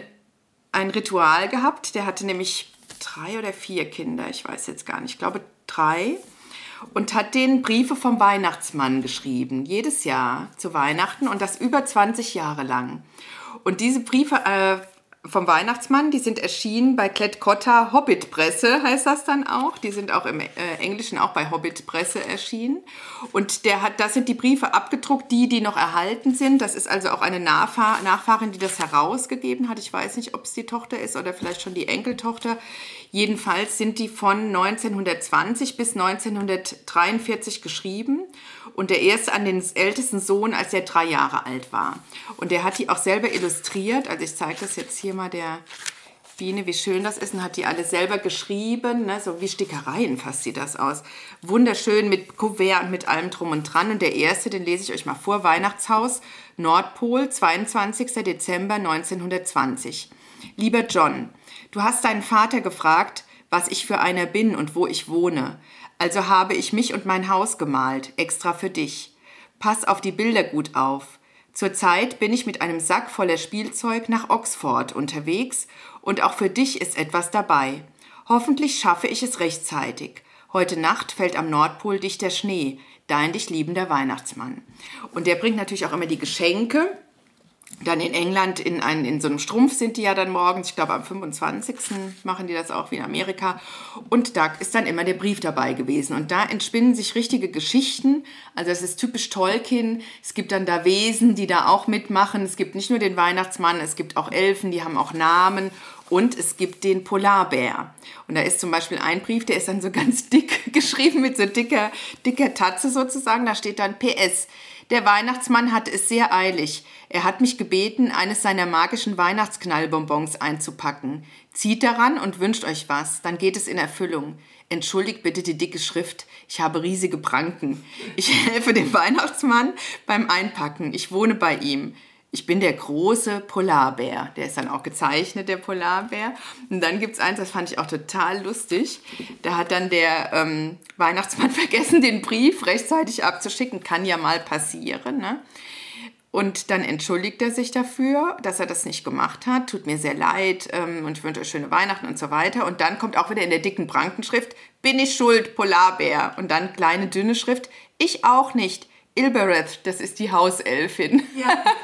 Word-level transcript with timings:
ein 0.72 0.90
Ritual 0.90 1.48
gehabt. 1.48 1.94
Der 1.94 2.04
hatte 2.04 2.26
nämlich 2.26 2.74
drei 2.98 3.38
oder 3.38 3.52
vier 3.52 3.88
Kinder, 3.88 4.28
ich 4.28 4.46
weiß 4.46 4.66
jetzt 4.66 4.84
gar 4.84 5.00
nicht, 5.00 5.12
ich 5.12 5.18
glaube 5.18 5.40
drei. 5.68 6.18
Und 6.92 7.14
hat 7.14 7.34
den 7.34 7.62
Briefe 7.62 7.96
vom 7.96 8.20
Weihnachtsmann 8.20 9.00
geschrieben, 9.00 9.64
jedes 9.64 10.04
Jahr 10.04 10.48
zu 10.58 10.74
Weihnachten 10.74 11.26
und 11.26 11.40
das 11.40 11.58
über 11.58 11.86
20 11.86 12.34
Jahre 12.34 12.64
lang. 12.64 13.02
Und 13.64 13.80
diese 13.80 14.00
Briefe 14.00 14.34
äh, 14.44 14.78
vom 15.28 15.46
Weihnachtsmann. 15.46 16.10
Die 16.10 16.18
sind 16.18 16.38
erschienen 16.38 16.96
bei 16.96 17.08
Klett-Cotta 17.08 17.92
Hobbit 17.92 18.30
Presse, 18.30 18.82
heißt 18.82 19.06
das 19.06 19.24
dann 19.24 19.46
auch. 19.46 19.78
Die 19.78 19.90
sind 19.90 20.12
auch 20.12 20.26
im 20.26 20.40
äh, 20.40 20.46
Englischen 20.78 21.18
auch 21.18 21.30
bei 21.30 21.50
Hobbit 21.50 21.86
Presse 21.86 22.24
erschienen. 22.24 22.82
Und 23.32 23.64
der 23.64 23.82
hat, 23.82 24.00
das 24.00 24.14
sind 24.14 24.28
die 24.28 24.34
Briefe 24.34 24.74
abgedruckt, 24.74 25.30
die, 25.30 25.48
die 25.48 25.60
noch 25.60 25.76
erhalten 25.76 26.34
sind. 26.34 26.60
Das 26.60 26.74
ist 26.74 26.88
also 26.88 27.10
auch 27.10 27.22
eine 27.22 27.40
Nachfahr 27.40 28.02
Nachfahrin, 28.02 28.52
die 28.52 28.58
das 28.58 28.78
herausgegeben 28.78 29.68
hat. 29.68 29.78
Ich 29.78 29.92
weiß 29.92 30.16
nicht, 30.16 30.34
ob 30.34 30.44
es 30.44 30.52
die 30.52 30.66
Tochter 30.66 30.98
ist 30.98 31.16
oder 31.16 31.32
vielleicht 31.32 31.62
schon 31.62 31.74
die 31.74 31.88
Enkeltochter. 31.88 32.58
Jedenfalls 33.10 33.78
sind 33.78 33.98
die 33.98 34.08
von 34.08 34.54
1920 34.54 35.76
bis 35.76 35.96
1943 35.96 37.62
geschrieben 37.62 38.24
und 38.76 38.90
der 38.90 39.00
erste 39.00 39.32
an 39.32 39.46
den 39.46 39.64
ältesten 39.74 40.20
Sohn, 40.20 40.52
als 40.52 40.74
er 40.74 40.82
drei 40.82 41.06
Jahre 41.06 41.46
alt 41.46 41.72
war. 41.72 41.98
Und 42.36 42.50
der 42.50 42.62
hat 42.62 42.78
die 42.78 42.90
auch 42.90 42.98
selber 42.98 43.32
illustriert. 43.32 44.06
Also 44.06 44.22
ich 44.22 44.36
zeige 44.36 44.60
das 44.60 44.76
jetzt 44.76 44.98
hier 44.98 45.14
mal 45.14 45.30
der 45.30 45.60
Biene, 46.36 46.66
wie 46.66 46.74
schön 46.74 47.02
das 47.02 47.16
ist 47.16 47.32
und 47.32 47.42
hat 47.42 47.56
die 47.56 47.64
alle 47.64 47.82
selber 47.82 48.18
geschrieben, 48.18 49.06
ne? 49.06 49.18
so 49.24 49.40
wie 49.40 49.48
Stickereien 49.48 50.18
fasst 50.18 50.42
sie 50.42 50.52
das 50.52 50.76
aus. 50.76 51.02
Wunderschön 51.40 52.10
mit 52.10 52.36
Kuvert 52.36 52.82
und 52.82 52.90
mit 52.90 53.08
allem 53.08 53.30
drum 53.30 53.52
und 53.52 53.62
dran. 53.62 53.90
Und 53.90 54.02
der 54.02 54.14
erste, 54.14 54.50
den 54.50 54.66
lese 54.66 54.84
ich 54.84 54.92
euch 54.92 55.06
mal 55.06 55.14
vor, 55.14 55.42
Weihnachtshaus, 55.42 56.20
Nordpol, 56.58 57.30
22. 57.30 58.12
Dezember 58.24 58.74
1920. 58.74 60.10
Lieber 60.56 60.80
John, 60.80 61.30
du 61.70 61.82
hast 61.82 62.04
deinen 62.04 62.22
Vater 62.22 62.60
gefragt, 62.60 63.24
was 63.48 63.68
ich 63.68 63.86
für 63.86 64.00
einer 64.00 64.26
bin 64.26 64.54
und 64.54 64.74
wo 64.74 64.86
ich 64.86 65.08
wohne. 65.08 65.58
Also 65.98 66.26
habe 66.28 66.54
ich 66.54 66.72
mich 66.72 66.92
und 66.94 67.06
mein 67.06 67.28
Haus 67.28 67.58
gemalt, 67.58 68.12
extra 68.16 68.52
für 68.52 68.70
dich. 68.70 69.14
Pass 69.58 69.84
auf 69.84 70.00
die 70.00 70.12
Bilder 70.12 70.44
gut 70.44 70.74
auf. 70.74 71.18
Zurzeit 71.52 72.18
bin 72.18 72.34
ich 72.34 72.44
mit 72.44 72.60
einem 72.60 72.80
Sack 72.80 73.10
voller 73.10 73.38
Spielzeug 73.38 74.10
nach 74.10 74.28
Oxford 74.28 74.92
unterwegs 74.92 75.66
und 76.02 76.22
auch 76.22 76.34
für 76.34 76.50
dich 76.50 76.82
ist 76.82 76.98
etwas 76.98 77.30
dabei. 77.30 77.82
Hoffentlich 78.28 78.78
schaffe 78.78 79.06
ich 79.06 79.22
es 79.22 79.40
rechtzeitig. 79.40 80.22
Heute 80.52 80.78
Nacht 80.78 81.12
fällt 81.12 81.36
am 81.36 81.48
Nordpol 81.48 81.98
dichter 81.98 82.30
Schnee. 82.30 82.78
Dein 83.06 83.32
dich 83.32 83.50
liebender 83.50 83.88
Weihnachtsmann. 83.88 84.62
Und 85.14 85.26
der 85.26 85.36
bringt 85.36 85.56
natürlich 85.56 85.86
auch 85.86 85.92
immer 85.92 86.06
die 86.06 86.18
Geschenke 86.18 86.98
dann 87.84 88.00
in 88.00 88.14
England 88.14 88.58
in, 88.58 88.80
ein, 88.80 89.04
in 89.04 89.20
so 89.20 89.28
einem 89.28 89.38
Strumpf 89.38 89.74
sind 89.74 89.96
die 89.96 90.02
ja 90.02 90.14
dann 90.14 90.30
morgens, 90.30 90.70
ich 90.70 90.76
glaube 90.76 90.94
am 90.94 91.04
25. 91.04 91.76
machen 92.24 92.46
die 92.46 92.54
das 92.54 92.70
auch 92.70 92.90
wie 92.90 92.96
in 92.96 93.02
Amerika. 93.02 93.60
Und 94.08 94.36
da 94.36 94.46
ist 94.58 94.74
dann 94.74 94.86
immer 94.86 95.04
der 95.04 95.14
Brief 95.14 95.40
dabei 95.40 95.74
gewesen. 95.74 96.16
Und 96.16 96.30
da 96.30 96.44
entspinnen 96.44 96.94
sich 96.94 97.14
richtige 97.14 97.48
Geschichten. 97.48 98.24
Also 98.54 98.70
es 98.70 98.82
ist 98.82 98.96
typisch 98.96 99.28
Tolkien. 99.28 100.02
Es 100.22 100.32
gibt 100.32 100.52
dann 100.52 100.64
da 100.64 100.84
Wesen, 100.84 101.34
die 101.34 101.46
da 101.46 101.68
auch 101.68 101.86
mitmachen. 101.86 102.42
Es 102.42 102.56
gibt 102.56 102.74
nicht 102.74 102.88
nur 102.88 102.98
den 102.98 103.16
Weihnachtsmann, 103.16 103.78
es 103.80 103.94
gibt 103.94 104.16
auch 104.16 104.32
Elfen, 104.32 104.70
die 104.70 104.82
haben 104.82 104.96
auch 104.96 105.12
Namen. 105.12 105.70
Und 106.08 106.38
es 106.38 106.56
gibt 106.56 106.84
den 106.84 107.04
Polarbär. 107.04 107.92
Und 108.28 108.36
da 108.36 108.42
ist 108.42 108.60
zum 108.60 108.70
Beispiel 108.70 108.98
ein 108.98 109.20
Brief, 109.22 109.44
der 109.44 109.56
ist 109.56 109.68
dann 109.68 109.80
so 109.80 109.90
ganz 109.92 110.28
dick 110.28 110.72
geschrieben 110.72 111.20
mit 111.20 111.36
so 111.36 111.46
dicker, 111.46 111.90
dicker 112.24 112.54
Tatze 112.54 112.90
sozusagen. 112.90 113.44
Da 113.44 113.54
steht 113.54 113.78
dann 113.78 113.98
PS. 113.98 114.46
Der 114.90 115.04
Weihnachtsmann 115.04 115.72
hat 115.72 115.88
es 115.88 116.08
sehr 116.08 116.32
eilig. 116.32 116.84
Er 117.08 117.24
hat 117.24 117.40
mich 117.40 117.58
gebeten, 117.58 118.12
eines 118.12 118.42
seiner 118.42 118.66
magischen 118.66 119.18
Weihnachtsknallbonbons 119.18 120.40
einzupacken. 120.40 121.24
Zieht 121.52 121.82
daran 121.82 122.18
und 122.18 122.38
wünscht 122.38 122.64
euch 122.64 122.88
was, 122.88 123.20
dann 123.22 123.38
geht 123.38 123.56
es 123.56 123.66
in 123.66 123.78
Erfüllung. 123.78 124.38
Entschuldigt 124.68 125.22
bitte 125.22 125.42
die 125.42 125.58
dicke 125.58 125.78
Schrift. 125.78 126.26
Ich 126.48 126.60
habe 126.60 126.82
riesige 126.82 127.18
Pranken. 127.18 127.84
Ich 128.14 128.32
helfe 128.46 128.72
dem 128.72 128.92
Weihnachtsmann 128.92 129.74
beim 130.06 130.30
Einpacken. 130.30 130.94
Ich 130.94 131.10
wohne 131.10 131.34
bei 131.34 131.56
ihm. 131.56 131.94
Ich 132.30 132.44
bin 132.44 132.60
der 132.60 132.72
große 132.72 133.40
Polarbär. 133.40 134.32
Der 134.36 134.46
ist 134.46 134.56
dann 134.56 134.68
auch 134.68 134.82
gezeichnet, 134.82 135.48
der 135.48 135.56
Polarbär. 135.56 136.34
Und 136.68 136.80
dann 136.82 137.00
gibt 137.00 137.14
es 137.14 137.20
eins, 137.20 137.38
das 137.38 137.50
fand 137.50 137.70
ich 137.70 137.78
auch 137.78 137.86
total 137.86 138.42
lustig. 138.42 139.00
Da 139.42 139.56
hat 139.56 139.70
dann 139.70 139.88
der 139.88 140.32
ähm, 140.32 140.76
Weihnachtsmann 140.96 141.50
vergessen, 141.52 142.02
den 142.02 142.22
Brief 142.22 142.66
rechtzeitig 142.66 143.24
abzuschicken. 143.24 143.82
Kann 143.82 144.04
ja 144.04 144.16
mal 144.16 144.40
passieren. 144.40 145.18
Ne? 145.18 145.40
Und 146.36 146.70
dann 146.70 146.82
entschuldigt 146.82 147.40
er 147.40 147.50
sich 147.50 147.70
dafür, 147.70 148.36
dass 148.42 148.60
er 148.60 148.66
das 148.66 148.84
nicht 148.84 149.04
gemacht 149.04 149.46
hat. 149.46 149.70
Tut 149.70 149.86
mir 149.86 149.96
sehr 149.96 150.12
leid 150.12 150.68
ähm, 150.72 151.06
und 151.06 151.16
ich 151.16 151.24
wünsche 151.24 151.40
euch 151.40 151.48
schöne 151.48 151.70
Weihnachten 151.70 152.06
und 152.06 152.18
so 152.18 152.30
weiter. 152.30 152.66
Und 152.66 152.82
dann 152.82 152.98
kommt 152.98 153.16
auch 153.16 153.30
wieder 153.30 153.42
in 153.42 153.48
der 153.48 153.60
dicken 153.60 153.86
Brankenschrift, 153.86 154.54
bin 154.82 154.98
ich 154.98 155.16
schuld, 155.16 155.56
Polarbär. 155.56 156.34
Und 156.36 156.50
dann 156.50 156.74
kleine 156.74 157.06
dünne 157.06 157.34
Schrift, 157.34 157.70
ich 157.96 158.26
auch 158.26 158.52
nicht. 158.52 158.86
Ilbereth, 159.16 159.80
das 159.84 160.00
ist 160.00 160.18
die 160.18 160.30
Hauselfin. 160.30 161.22
Ja. 161.36 161.48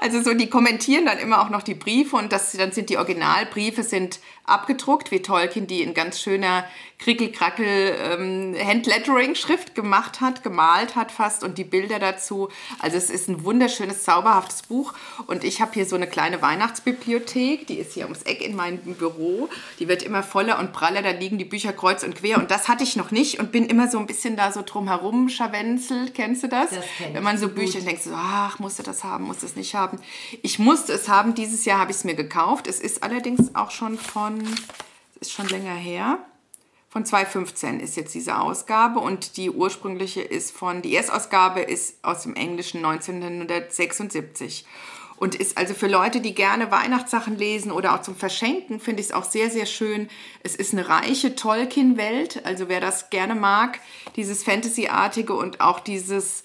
Also 0.00 0.22
so, 0.22 0.34
die 0.34 0.48
kommentieren 0.48 1.06
dann 1.06 1.18
immer 1.18 1.40
auch 1.40 1.50
noch 1.50 1.62
die 1.62 1.74
Briefe 1.74 2.16
und 2.16 2.32
das, 2.32 2.52
dann 2.52 2.72
sind 2.72 2.88
die 2.88 2.98
Originalbriefe 2.98 3.82
sind 3.82 4.20
abgedruckt, 4.48 5.10
wie 5.10 5.22
Tolkien 5.22 5.66
die 5.66 5.82
in 5.82 5.94
ganz 5.94 6.20
schöner 6.20 6.64
Krickelkrackel 6.98 7.94
ähm, 8.02 8.56
Handlettering-Schrift 8.58 9.76
gemacht 9.76 10.20
hat, 10.20 10.42
gemalt 10.42 10.96
hat 10.96 11.12
fast 11.12 11.44
und 11.44 11.56
die 11.56 11.64
Bilder 11.64 12.00
dazu. 12.00 12.48
Also 12.80 12.96
es 12.96 13.08
ist 13.08 13.28
ein 13.28 13.44
wunderschönes, 13.44 14.02
zauberhaftes 14.02 14.62
Buch 14.62 14.94
und 15.28 15.44
ich 15.44 15.60
habe 15.60 15.74
hier 15.74 15.86
so 15.86 15.94
eine 15.94 16.08
kleine 16.08 16.42
Weihnachtsbibliothek, 16.42 17.68
die 17.68 17.78
ist 17.78 17.92
hier 17.92 18.04
ums 18.04 18.22
Eck 18.22 18.44
in 18.44 18.56
meinem 18.56 18.78
Büro. 18.78 19.48
Die 19.78 19.86
wird 19.86 20.02
immer 20.02 20.24
voller 20.24 20.58
und 20.58 20.72
praller, 20.72 21.02
da 21.02 21.10
liegen 21.10 21.38
die 21.38 21.44
Bücher 21.44 21.72
kreuz 21.72 22.02
und 22.02 22.16
quer 22.16 22.38
und 22.38 22.50
das 22.50 22.66
hatte 22.66 22.82
ich 22.82 22.96
noch 22.96 23.12
nicht 23.12 23.38
und 23.38 23.52
bin 23.52 23.66
immer 23.66 23.88
so 23.88 23.98
ein 23.98 24.06
bisschen 24.06 24.36
da 24.36 24.50
so 24.50 24.62
drumherum 24.62 25.28
scharwenzelt. 25.28 26.14
Kennst 26.14 26.42
du 26.42 26.48
das? 26.48 26.70
das 26.70 26.84
Wenn 27.12 27.22
man 27.22 27.38
so 27.38 27.48
Bücher 27.48 27.80
denkt, 27.80 28.02
so, 28.02 28.10
ach, 28.12 28.58
musste 28.58 28.82
das 28.82 29.04
haben, 29.04 29.24
musste 29.24 29.46
es 29.46 29.54
nicht 29.54 29.76
haben. 29.76 30.00
Ich 30.42 30.58
musste 30.58 30.94
es 30.94 31.08
haben, 31.08 31.34
dieses 31.34 31.64
Jahr 31.64 31.78
habe 31.78 31.92
ich 31.92 31.98
es 31.98 32.04
mir 32.04 32.14
gekauft. 32.14 32.66
Es 32.66 32.80
ist 32.80 33.04
allerdings 33.04 33.54
auch 33.54 33.70
schon 33.70 33.98
von, 33.98 34.37
ist 35.20 35.32
schon 35.32 35.48
länger 35.48 35.74
her 35.74 36.18
von 36.90 37.04
2015 37.04 37.80
ist 37.80 37.96
jetzt 37.96 38.14
diese 38.14 38.40
Ausgabe 38.40 39.00
und 39.00 39.36
die 39.36 39.50
ursprüngliche 39.50 40.22
ist 40.22 40.52
von, 40.52 40.80
die 40.80 40.94
Erstausgabe 40.94 41.60
ist 41.60 42.02
aus 42.02 42.22
dem 42.22 42.34
Englischen 42.34 42.84
1976 42.84 44.64
und 45.16 45.34
ist 45.34 45.58
also 45.58 45.74
für 45.74 45.88
Leute, 45.88 46.22
die 46.22 46.34
gerne 46.34 46.70
Weihnachtssachen 46.70 47.36
lesen 47.36 47.72
oder 47.72 47.94
auch 47.94 48.00
zum 48.00 48.16
Verschenken, 48.16 48.80
finde 48.80 49.00
ich 49.02 49.08
es 49.08 49.12
auch 49.12 49.24
sehr, 49.24 49.50
sehr 49.50 49.66
schön. 49.66 50.08
Es 50.42 50.56
ist 50.56 50.72
eine 50.72 50.88
reiche 50.88 51.34
Tolkien-Welt, 51.34 52.46
also 52.46 52.70
wer 52.70 52.80
das 52.80 53.10
gerne 53.10 53.34
mag, 53.34 53.80
dieses 54.16 54.42
Fantasy-artige 54.42 55.34
und 55.34 55.60
auch 55.60 55.80
dieses 55.80 56.42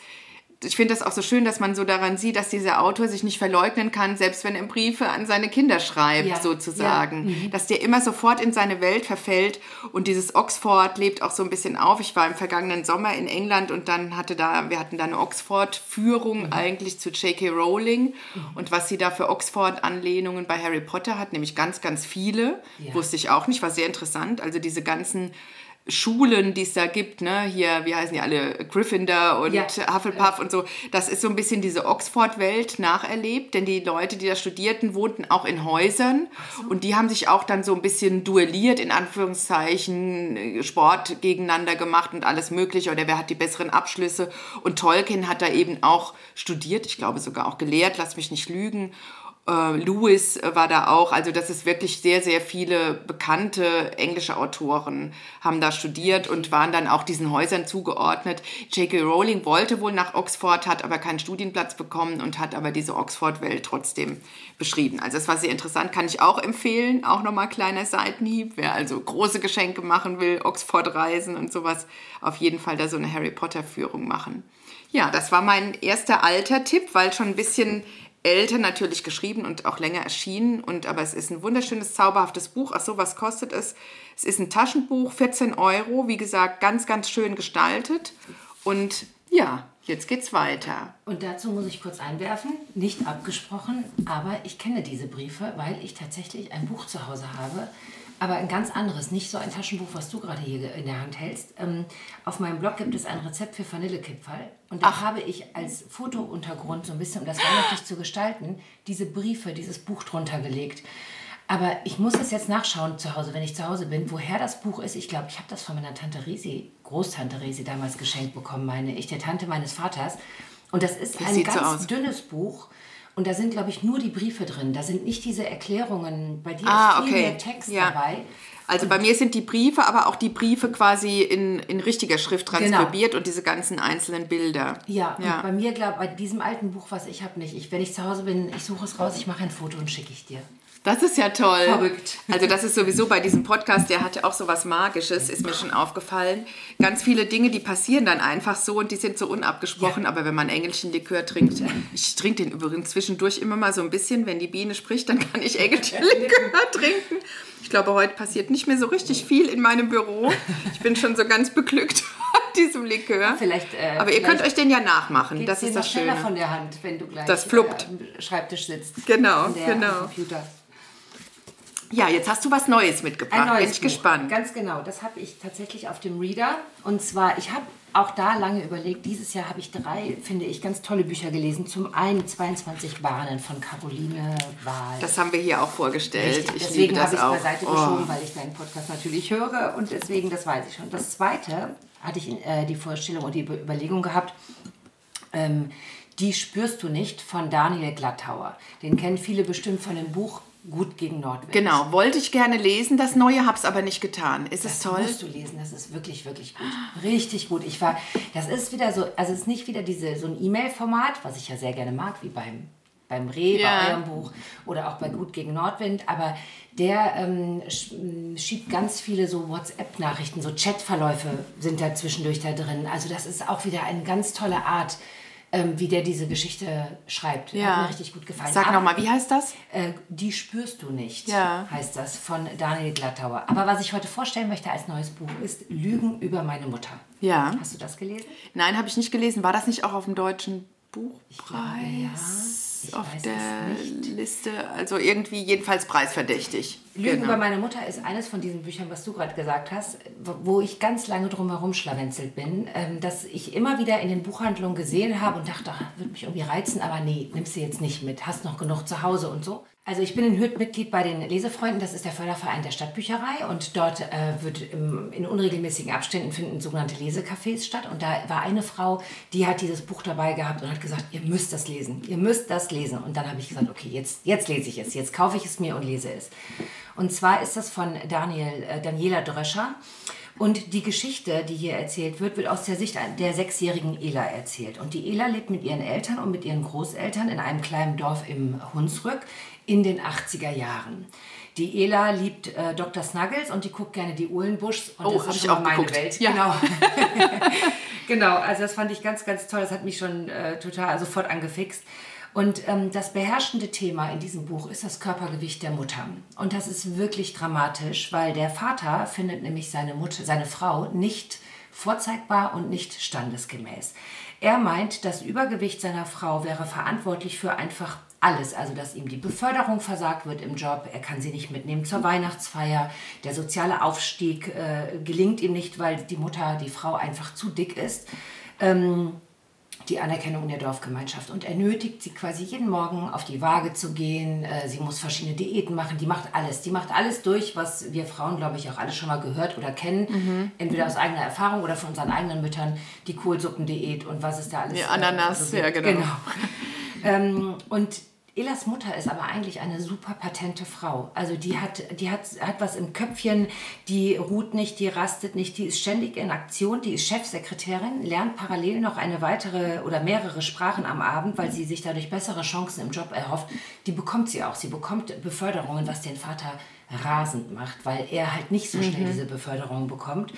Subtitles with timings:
[0.63, 3.23] ich finde das auch so schön, dass man so daran sieht, dass dieser Autor sich
[3.23, 6.39] nicht verleugnen kann, selbst wenn er Briefe an seine Kinder schreibt, ja.
[6.39, 7.30] sozusagen.
[7.30, 7.36] Ja.
[7.36, 7.52] Mhm.
[7.52, 9.60] Dass der immer sofort in seine Welt verfällt
[9.91, 11.99] und dieses Oxford lebt auch so ein bisschen auf.
[11.99, 15.19] Ich war im vergangenen Sommer in England und dann hatte da, wir hatten da eine
[15.19, 16.54] Oxford-Führung mhm.
[16.54, 17.49] eigentlich zu J.K.
[17.49, 18.41] Rowling mhm.
[18.56, 22.93] und was sie da für Oxford-Anlehnungen bei Harry Potter hat, nämlich ganz, ganz viele, ja.
[22.93, 24.41] wusste ich auch nicht, war sehr interessant.
[24.41, 25.32] Also diese ganzen
[25.88, 29.67] Schulen, die es da gibt, ne, hier, wie heißen die alle, Gryffindor und ja.
[29.93, 34.28] Hufflepuff und so, das ist so ein bisschen diese Oxford-Welt nacherlebt, denn die Leute, die
[34.28, 36.28] da studierten, wohnten auch in Häusern.
[36.56, 36.69] So.
[36.69, 42.13] und die haben sich auch dann so ein bisschen duelliert, in Anführungszeichen, Sport gegeneinander gemacht
[42.13, 42.91] und alles mögliche.
[42.91, 44.32] Oder wer hat die besseren Abschlüsse?
[44.62, 48.48] Und Tolkien hat da eben auch studiert, ich glaube sogar auch gelehrt, lass mich nicht
[48.48, 48.93] lügen
[49.48, 51.12] äh, Lewis war da auch.
[51.12, 56.72] Also das ist wirklich sehr, sehr viele bekannte englische Autoren haben da studiert und waren
[56.72, 58.42] dann auch diesen Häusern zugeordnet.
[58.72, 59.02] J.K.
[59.02, 63.66] Rowling wollte wohl nach Oxford, hat aber keinen Studienplatz bekommen und hat aber diese Oxford-Welt
[63.66, 64.22] trotzdem
[64.58, 65.00] beschrieben.
[65.02, 67.04] Also das war sehr interessant, kann ich auch empfehlen.
[67.04, 68.54] Auch nochmal kleiner Seitenhieb.
[68.56, 71.86] Wer also große Geschenke machen will, Oxford-Reisen und sowas,
[72.22, 74.44] auf jeden Fall da so eine Harry Potter-Führung machen.
[74.94, 77.84] Ja, das war mein erster alter Tipp, weil schon ein bisschen
[78.24, 80.62] älter natürlich geschrieben und auch länger erschienen.
[80.62, 82.72] Und, aber es ist ein wunderschönes, zauberhaftes Buch.
[82.74, 83.76] Ach so, was kostet es?
[84.16, 86.08] Es ist ein Taschenbuch, 14 Euro.
[86.08, 88.14] Wie gesagt, ganz, ganz schön gestaltet.
[88.64, 90.94] Und ja, jetzt geht's weiter.
[91.06, 95.94] Und dazu muss ich kurz einwerfen, nicht abgesprochen, aber ich kenne diese Briefe, weil ich
[95.94, 97.68] tatsächlich ein Buch zu Hause habe,
[98.24, 101.20] aber ein ganz anderes, nicht so ein Taschenbuch, was du gerade hier in der Hand
[101.20, 101.56] hältst.
[101.58, 101.84] Ähm,
[102.24, 106.86] auf meinem Blog gibt es ein Rezept für Vanillekipferl und da habe ich als Fotountergrund,
[106.86, 110.84] so ein bisschen, um das weihnachtlich zu gestalten, diese Briefe, dieses Buch drunter gelegt.
[111.50, 114.62] Aber ich muss es jetzt nachschauen zu Hause, wenn ich zu Hause bin, woher das
[114.62, 114.96] Buch ist.
[114.96, 118.96] Ich glaube, ich habe das von meiner Tante Risi, Großtante Risi damals geschenkt bekommen, meine
[118.96, 120.18] ich, der Tante meines Vaters.
[120.72, 122.70] Und das ist das ein ganz so dünnes Buch
[123.15, 124.73] und da sind, glaube ich, nur die Briefe drin.
[124.73, 126.41] Da sind nicht diese Erklärungen.
[126.43, 127.21] Bei dir ah, ist viel okay.
[127.21, 127.91] mehr Text ja.
[127.91, 128.17] dabei.
[128.65, 132.17] Also und bei mir sind die Briefe, aber auch die Briefe quasi in, in richtiger
[132.17, 132.60] Schrift genau.
[132.60, 133.19] transkribiert genau.
[133.19, 134.80] und diese ganzen einzelnen Bilder.
[134.88, 135.41] Ja, ja.
[135.41, 137.56] bei mir, glaube bei diesem alten Buch, was ich habe, nicht.
[137.56, 139.91] Ich, wenn ich zu Hause bin, ich suche es raus, ich mache ein Foto und
[139.91, 140.41] schicke ich dir.
[140.84, 141.63] Das ist ja toll.
[141.63, 142.17] Verrückt.
[142.30, 145.46] Also das ist sowieso bei diesem Podcast, der hat ja auch so was Magisches, ist
[145.46, 146.46] mir schon aufgefallen.
[146.82, 150.04] Ganz viele Dinge, die passieren dann einfach so und die sind so unabgesprochen.
[150.04, 150.10] Ja.
[150.10, 151.62] Aber wenn man Engelchenlikör trinkt,
[151.93, 155.19] ich trinke den übrigens zwischendurch immer mal so ein bisschen, wenn die Biene spricht, dann
[155.19, 157.15] kann ich Engelchenlikör trinken.
[157.62, 160.34] Ich glaube, heute passiert nicht mehr so richtig viel in meinem Büro.
[160.74, 162.04] Ich bin schon so ganz beglückt
[162.58, 163.36] diesem Likör.
[163.38, 165.46] Vielleicht, äh, Aber ihr könnt euch den ja nachmachen.
[165.46, 166.17] Das ist das Schöne.
[166.17, 167.88] von der Hand, wenn du gleich das fluppt.
[167.89, 169.06] am Schreibtisch sitzt.
[169.06, 170.02] Genau, genau.
[170.02, 170.43] Computer.
[171.94, 173.40] Ja, jetzt hast du was Neues mitgebracht.
[173.40, 173.84] Ein neues Bin ich Buch.
[173.84, 174.30] gespannt.
[174.30, 174.82] Ganz genau.
[174.82, 176.58] Das habe ich tatsächlich auf dem Reader.
[176.84, 179.06] Und zwar, ich habe auch da lange überlegt.
[179.06, 181.68] Dieses Jahr habe ich drei, finde ich, ganz tolle Bücher gelesen.
[181.68, 184.98] Zum einen 22 Bahnen von Caroline Wahl.
[185.02, 186.38] Das haben wir hier auch vorgestellt.
[186.38, 186.56] Richtig.
[186.56, 187.72] Ich deswegen habe ich es beiseite oh.
[187.72, 189.76] geschoben, weil ich deinen Podcast natürlich höre.
[189.78, 190.90] Und deswegen, das weiß ich schon.
[190.90, 194.34] Das zweite hatte ich äh, die Vorstellung und die Überlegung gehabt.
[195.32, 195.70] Ähm,
[196.18, 198.58] die spürst du nicht von Daniel Glattauer.
[198.82, 201.52] Den kennen viele bestimmt von dem Buch Gut gegen Nordwind.
[201.52, 204.47] Genau, wollte ich gerne lesen, das Neue habe es aber nicht getan.
[204.47, 204.99] Ist das es toll?
[204.99, 207.04] Das musst du lesen, das ist wirklich, wirklich gut.
[207.04, 207.65] Richtig gut.
[207.65, 207.97] Ich war,
[208.34, 211.49] das ist wieder so, also es ist nicht wieder diese, so ein E-Mail-Format, was ich
[211.49, 212.69] ja sehr gerne mag, wie beim
[213.13, 213.80] beim Reh, ja.
[213.80, 214.32] bei eurem Buch
[214.65, 216.36] oder auch bei Gut gegen Nordwind, aber
[216.71, 217.62] der ähm,
[218.38, 222.88] schiebt ganz viele so WhatsApp-Nachrichten, so Chatverläufe sind da zwischendurch da drin.
[222.91, 224.97] Also das ist auch wieder eine ganz tolle Art,
[225.54, 227.54] ähm, wie der diese Geschichte schreibt.
[227.54, 227.68] Ja.
[227.68, 228.52] Hat mir richtig gut gefallen.
[228.52, 229.54] Sag nochmal, wie heißt das?
[229.72, 231.68] Äh, die spürst du nicht, ja.
[231.70, 233.44] heißt das, von Daniel Glattauer.
[233.48, 237.00] Aber was ich heute vorstellen möchte als neues Buch ist Lügen über meine Mutter.
[237.22, 237.56] Ja.
[237.60, 238.26] Hast du das gelesen?
[238.56, 239.44] Nein, habe ich nicht gelesen.
[239.44, 242.68] War das nicht auch auf dem deutschen Buchpreis?
[242.68, 243.36] Ich auf der
[244.15, 246.80] Liste, also irgendwie jedenfalls preisverdächtig.
[246.96, 247.26] Lügen genau.
[247.26, 249.98] über meine Mutter ist eines von diesen Büchern, was du gerade gesagt hast,
[250.43, 254.22] wo ich ganz lange drum herum schlawenzelt bin, ähm, dass ich immer wieder in den
[254.22, 257.82] Buchhandlungen gesehen habe und dachte, ach, würde mich irgendwie reizen, aber nee, nimmst du jetzt
[257.82, 259.65] nicht mit, hast noch genug zu Hause und so.
[259.86, 263.46] Also ich bin in Hürth Mitglied bei den Lesefreunden, das ist der Förderverein der Stadtbücherei.
[263.50, 267.89] Und dort äh, wird im, in unregelmäßigen Abständen finden sogenannte Lesecafés statt.
[267.91, 271.19] Und da war eine Frau, die hat dieses Buch dabei gehabt und hat gesagt, ihr
[271.19, 273.00] müsst das lesen, ihr müsst das lesen.
[273.00, 275.60] Und dann habe ich gesagt, okay, jetzt, jetzt lese ich es, jetzt kaufe ich es
[275.60, 276.30] mir und lese es.
[276.96, 279.76] Und zwar ist das von Daniel, äh, Daniela Dröscher.
[280.39, 284.80] Und die Geschichte, die hier erzählt wird, wird aus der Sicht der sechsjährigen Ela erzählt.
[284.80, 288.28] Und die Ela lebt mit ihren Eltern und mit ihren Großeltern in einem kleinen Dorf
[288.28, 289.19] im Hunsrück
[289.65, 291.08] in den 80er Jahren.
[291.58, 293.04] Die Ela liebt äh, Dr.
[293.04, 294.89] Snuggles und die guckt gerne die Uhlenbuschs.
[294.97, 295.95] Und oh, das ist schon auch meine geguckt.
[295.95, 296.19] Welt.
[296.19, 296.32] Ja.
[296.32, 296.56] Genau.
[298.08, 299.62] genau, also das fand ich ganz, ganz toll.
[299.62, 301.84] Das hat mich schon äh, total sofort angefixt.
[302.34, 306.08] Und ähm, das beherrschende Thema in diesem Buch ist das Körpergewicht der Mutter.
[306.38, 311.38] Und das ist wirklich dramatisch, weil der Vater findet nämlich seine Mutter, seine Frau nicht
[311.71, 313.93] vorzeigbar und nicht standesgemäß.
[314.41, 318.54] Er meint, das Übergewicht seiner Frau wäre verantwortlich für einfach alles.
[318.54, 322.04] Also, dass ihm die Beförderung versagt wird im Job, er kann sie nicht mitnehmen zur
[322.04, 322.90] Weihnachtsfeier,
[323.24, 327.78] der soziale Aufstieg äh, gelingt ihm nicht, weil die Mutter, die Frau einfach zu dick
[327.78, 328.08] ist.
[328.60, 329.14] Ähm,
[329.90, 333.94] die Anerkennung der Dorfgemeinschaft und er nötigt sie quasi jeden Morgen auf die Waage zu
[333.94, 334.46] gehen.
[334.46, 336.62] Äh, sie muss verschiedene Diäten machen, die macht alles.
[336.62, 339.72] Die macht alles durch, was wir Frauen, glaube ich, auch alle schon mal gehört oder
[339.72, 340.08] kennen.
[340.10, 340.52] Mhm.
[340.58, 342.78] Entweder aus eigener Erfahrung oder von unseren eigenen Müttern.
[343.08, 344.80] Die Kohlsuppendiät und was ist da alles.
[344.80, 346.00] Ja, Ananas, äh, also, ja, genau.
[346.00, 346.12] genau.
[347.04, 348.00] ähm, und
[348.36, 351.12] Elas Mutter ist aber eigentlich eine super patente Frau.
[351.13, 353.48] Also die hat, die hat, hat was im Köpfchen,
[353.88, 358.36] die ruht nicht, die rastet nicht, die ist ständig in Aktion, die ist Chefsekretärin, lernt
[358.36, 362.82] parallel noch eine weitere oder mehrere Sprachen am Abend, weil sie sich dadurch bessere Chancen
[362.82, 363.48] im Job erhofft.
[363.86, 364.56] Die bekommt sie auch.
[364.56, 366.54] Sie bekommt Beförderungen, was den Vater
[367.04, 369.08] rasend macht, weil er halt nicht so schnell mhm.
[369.12, 370.34] diese Beförderung bekommt.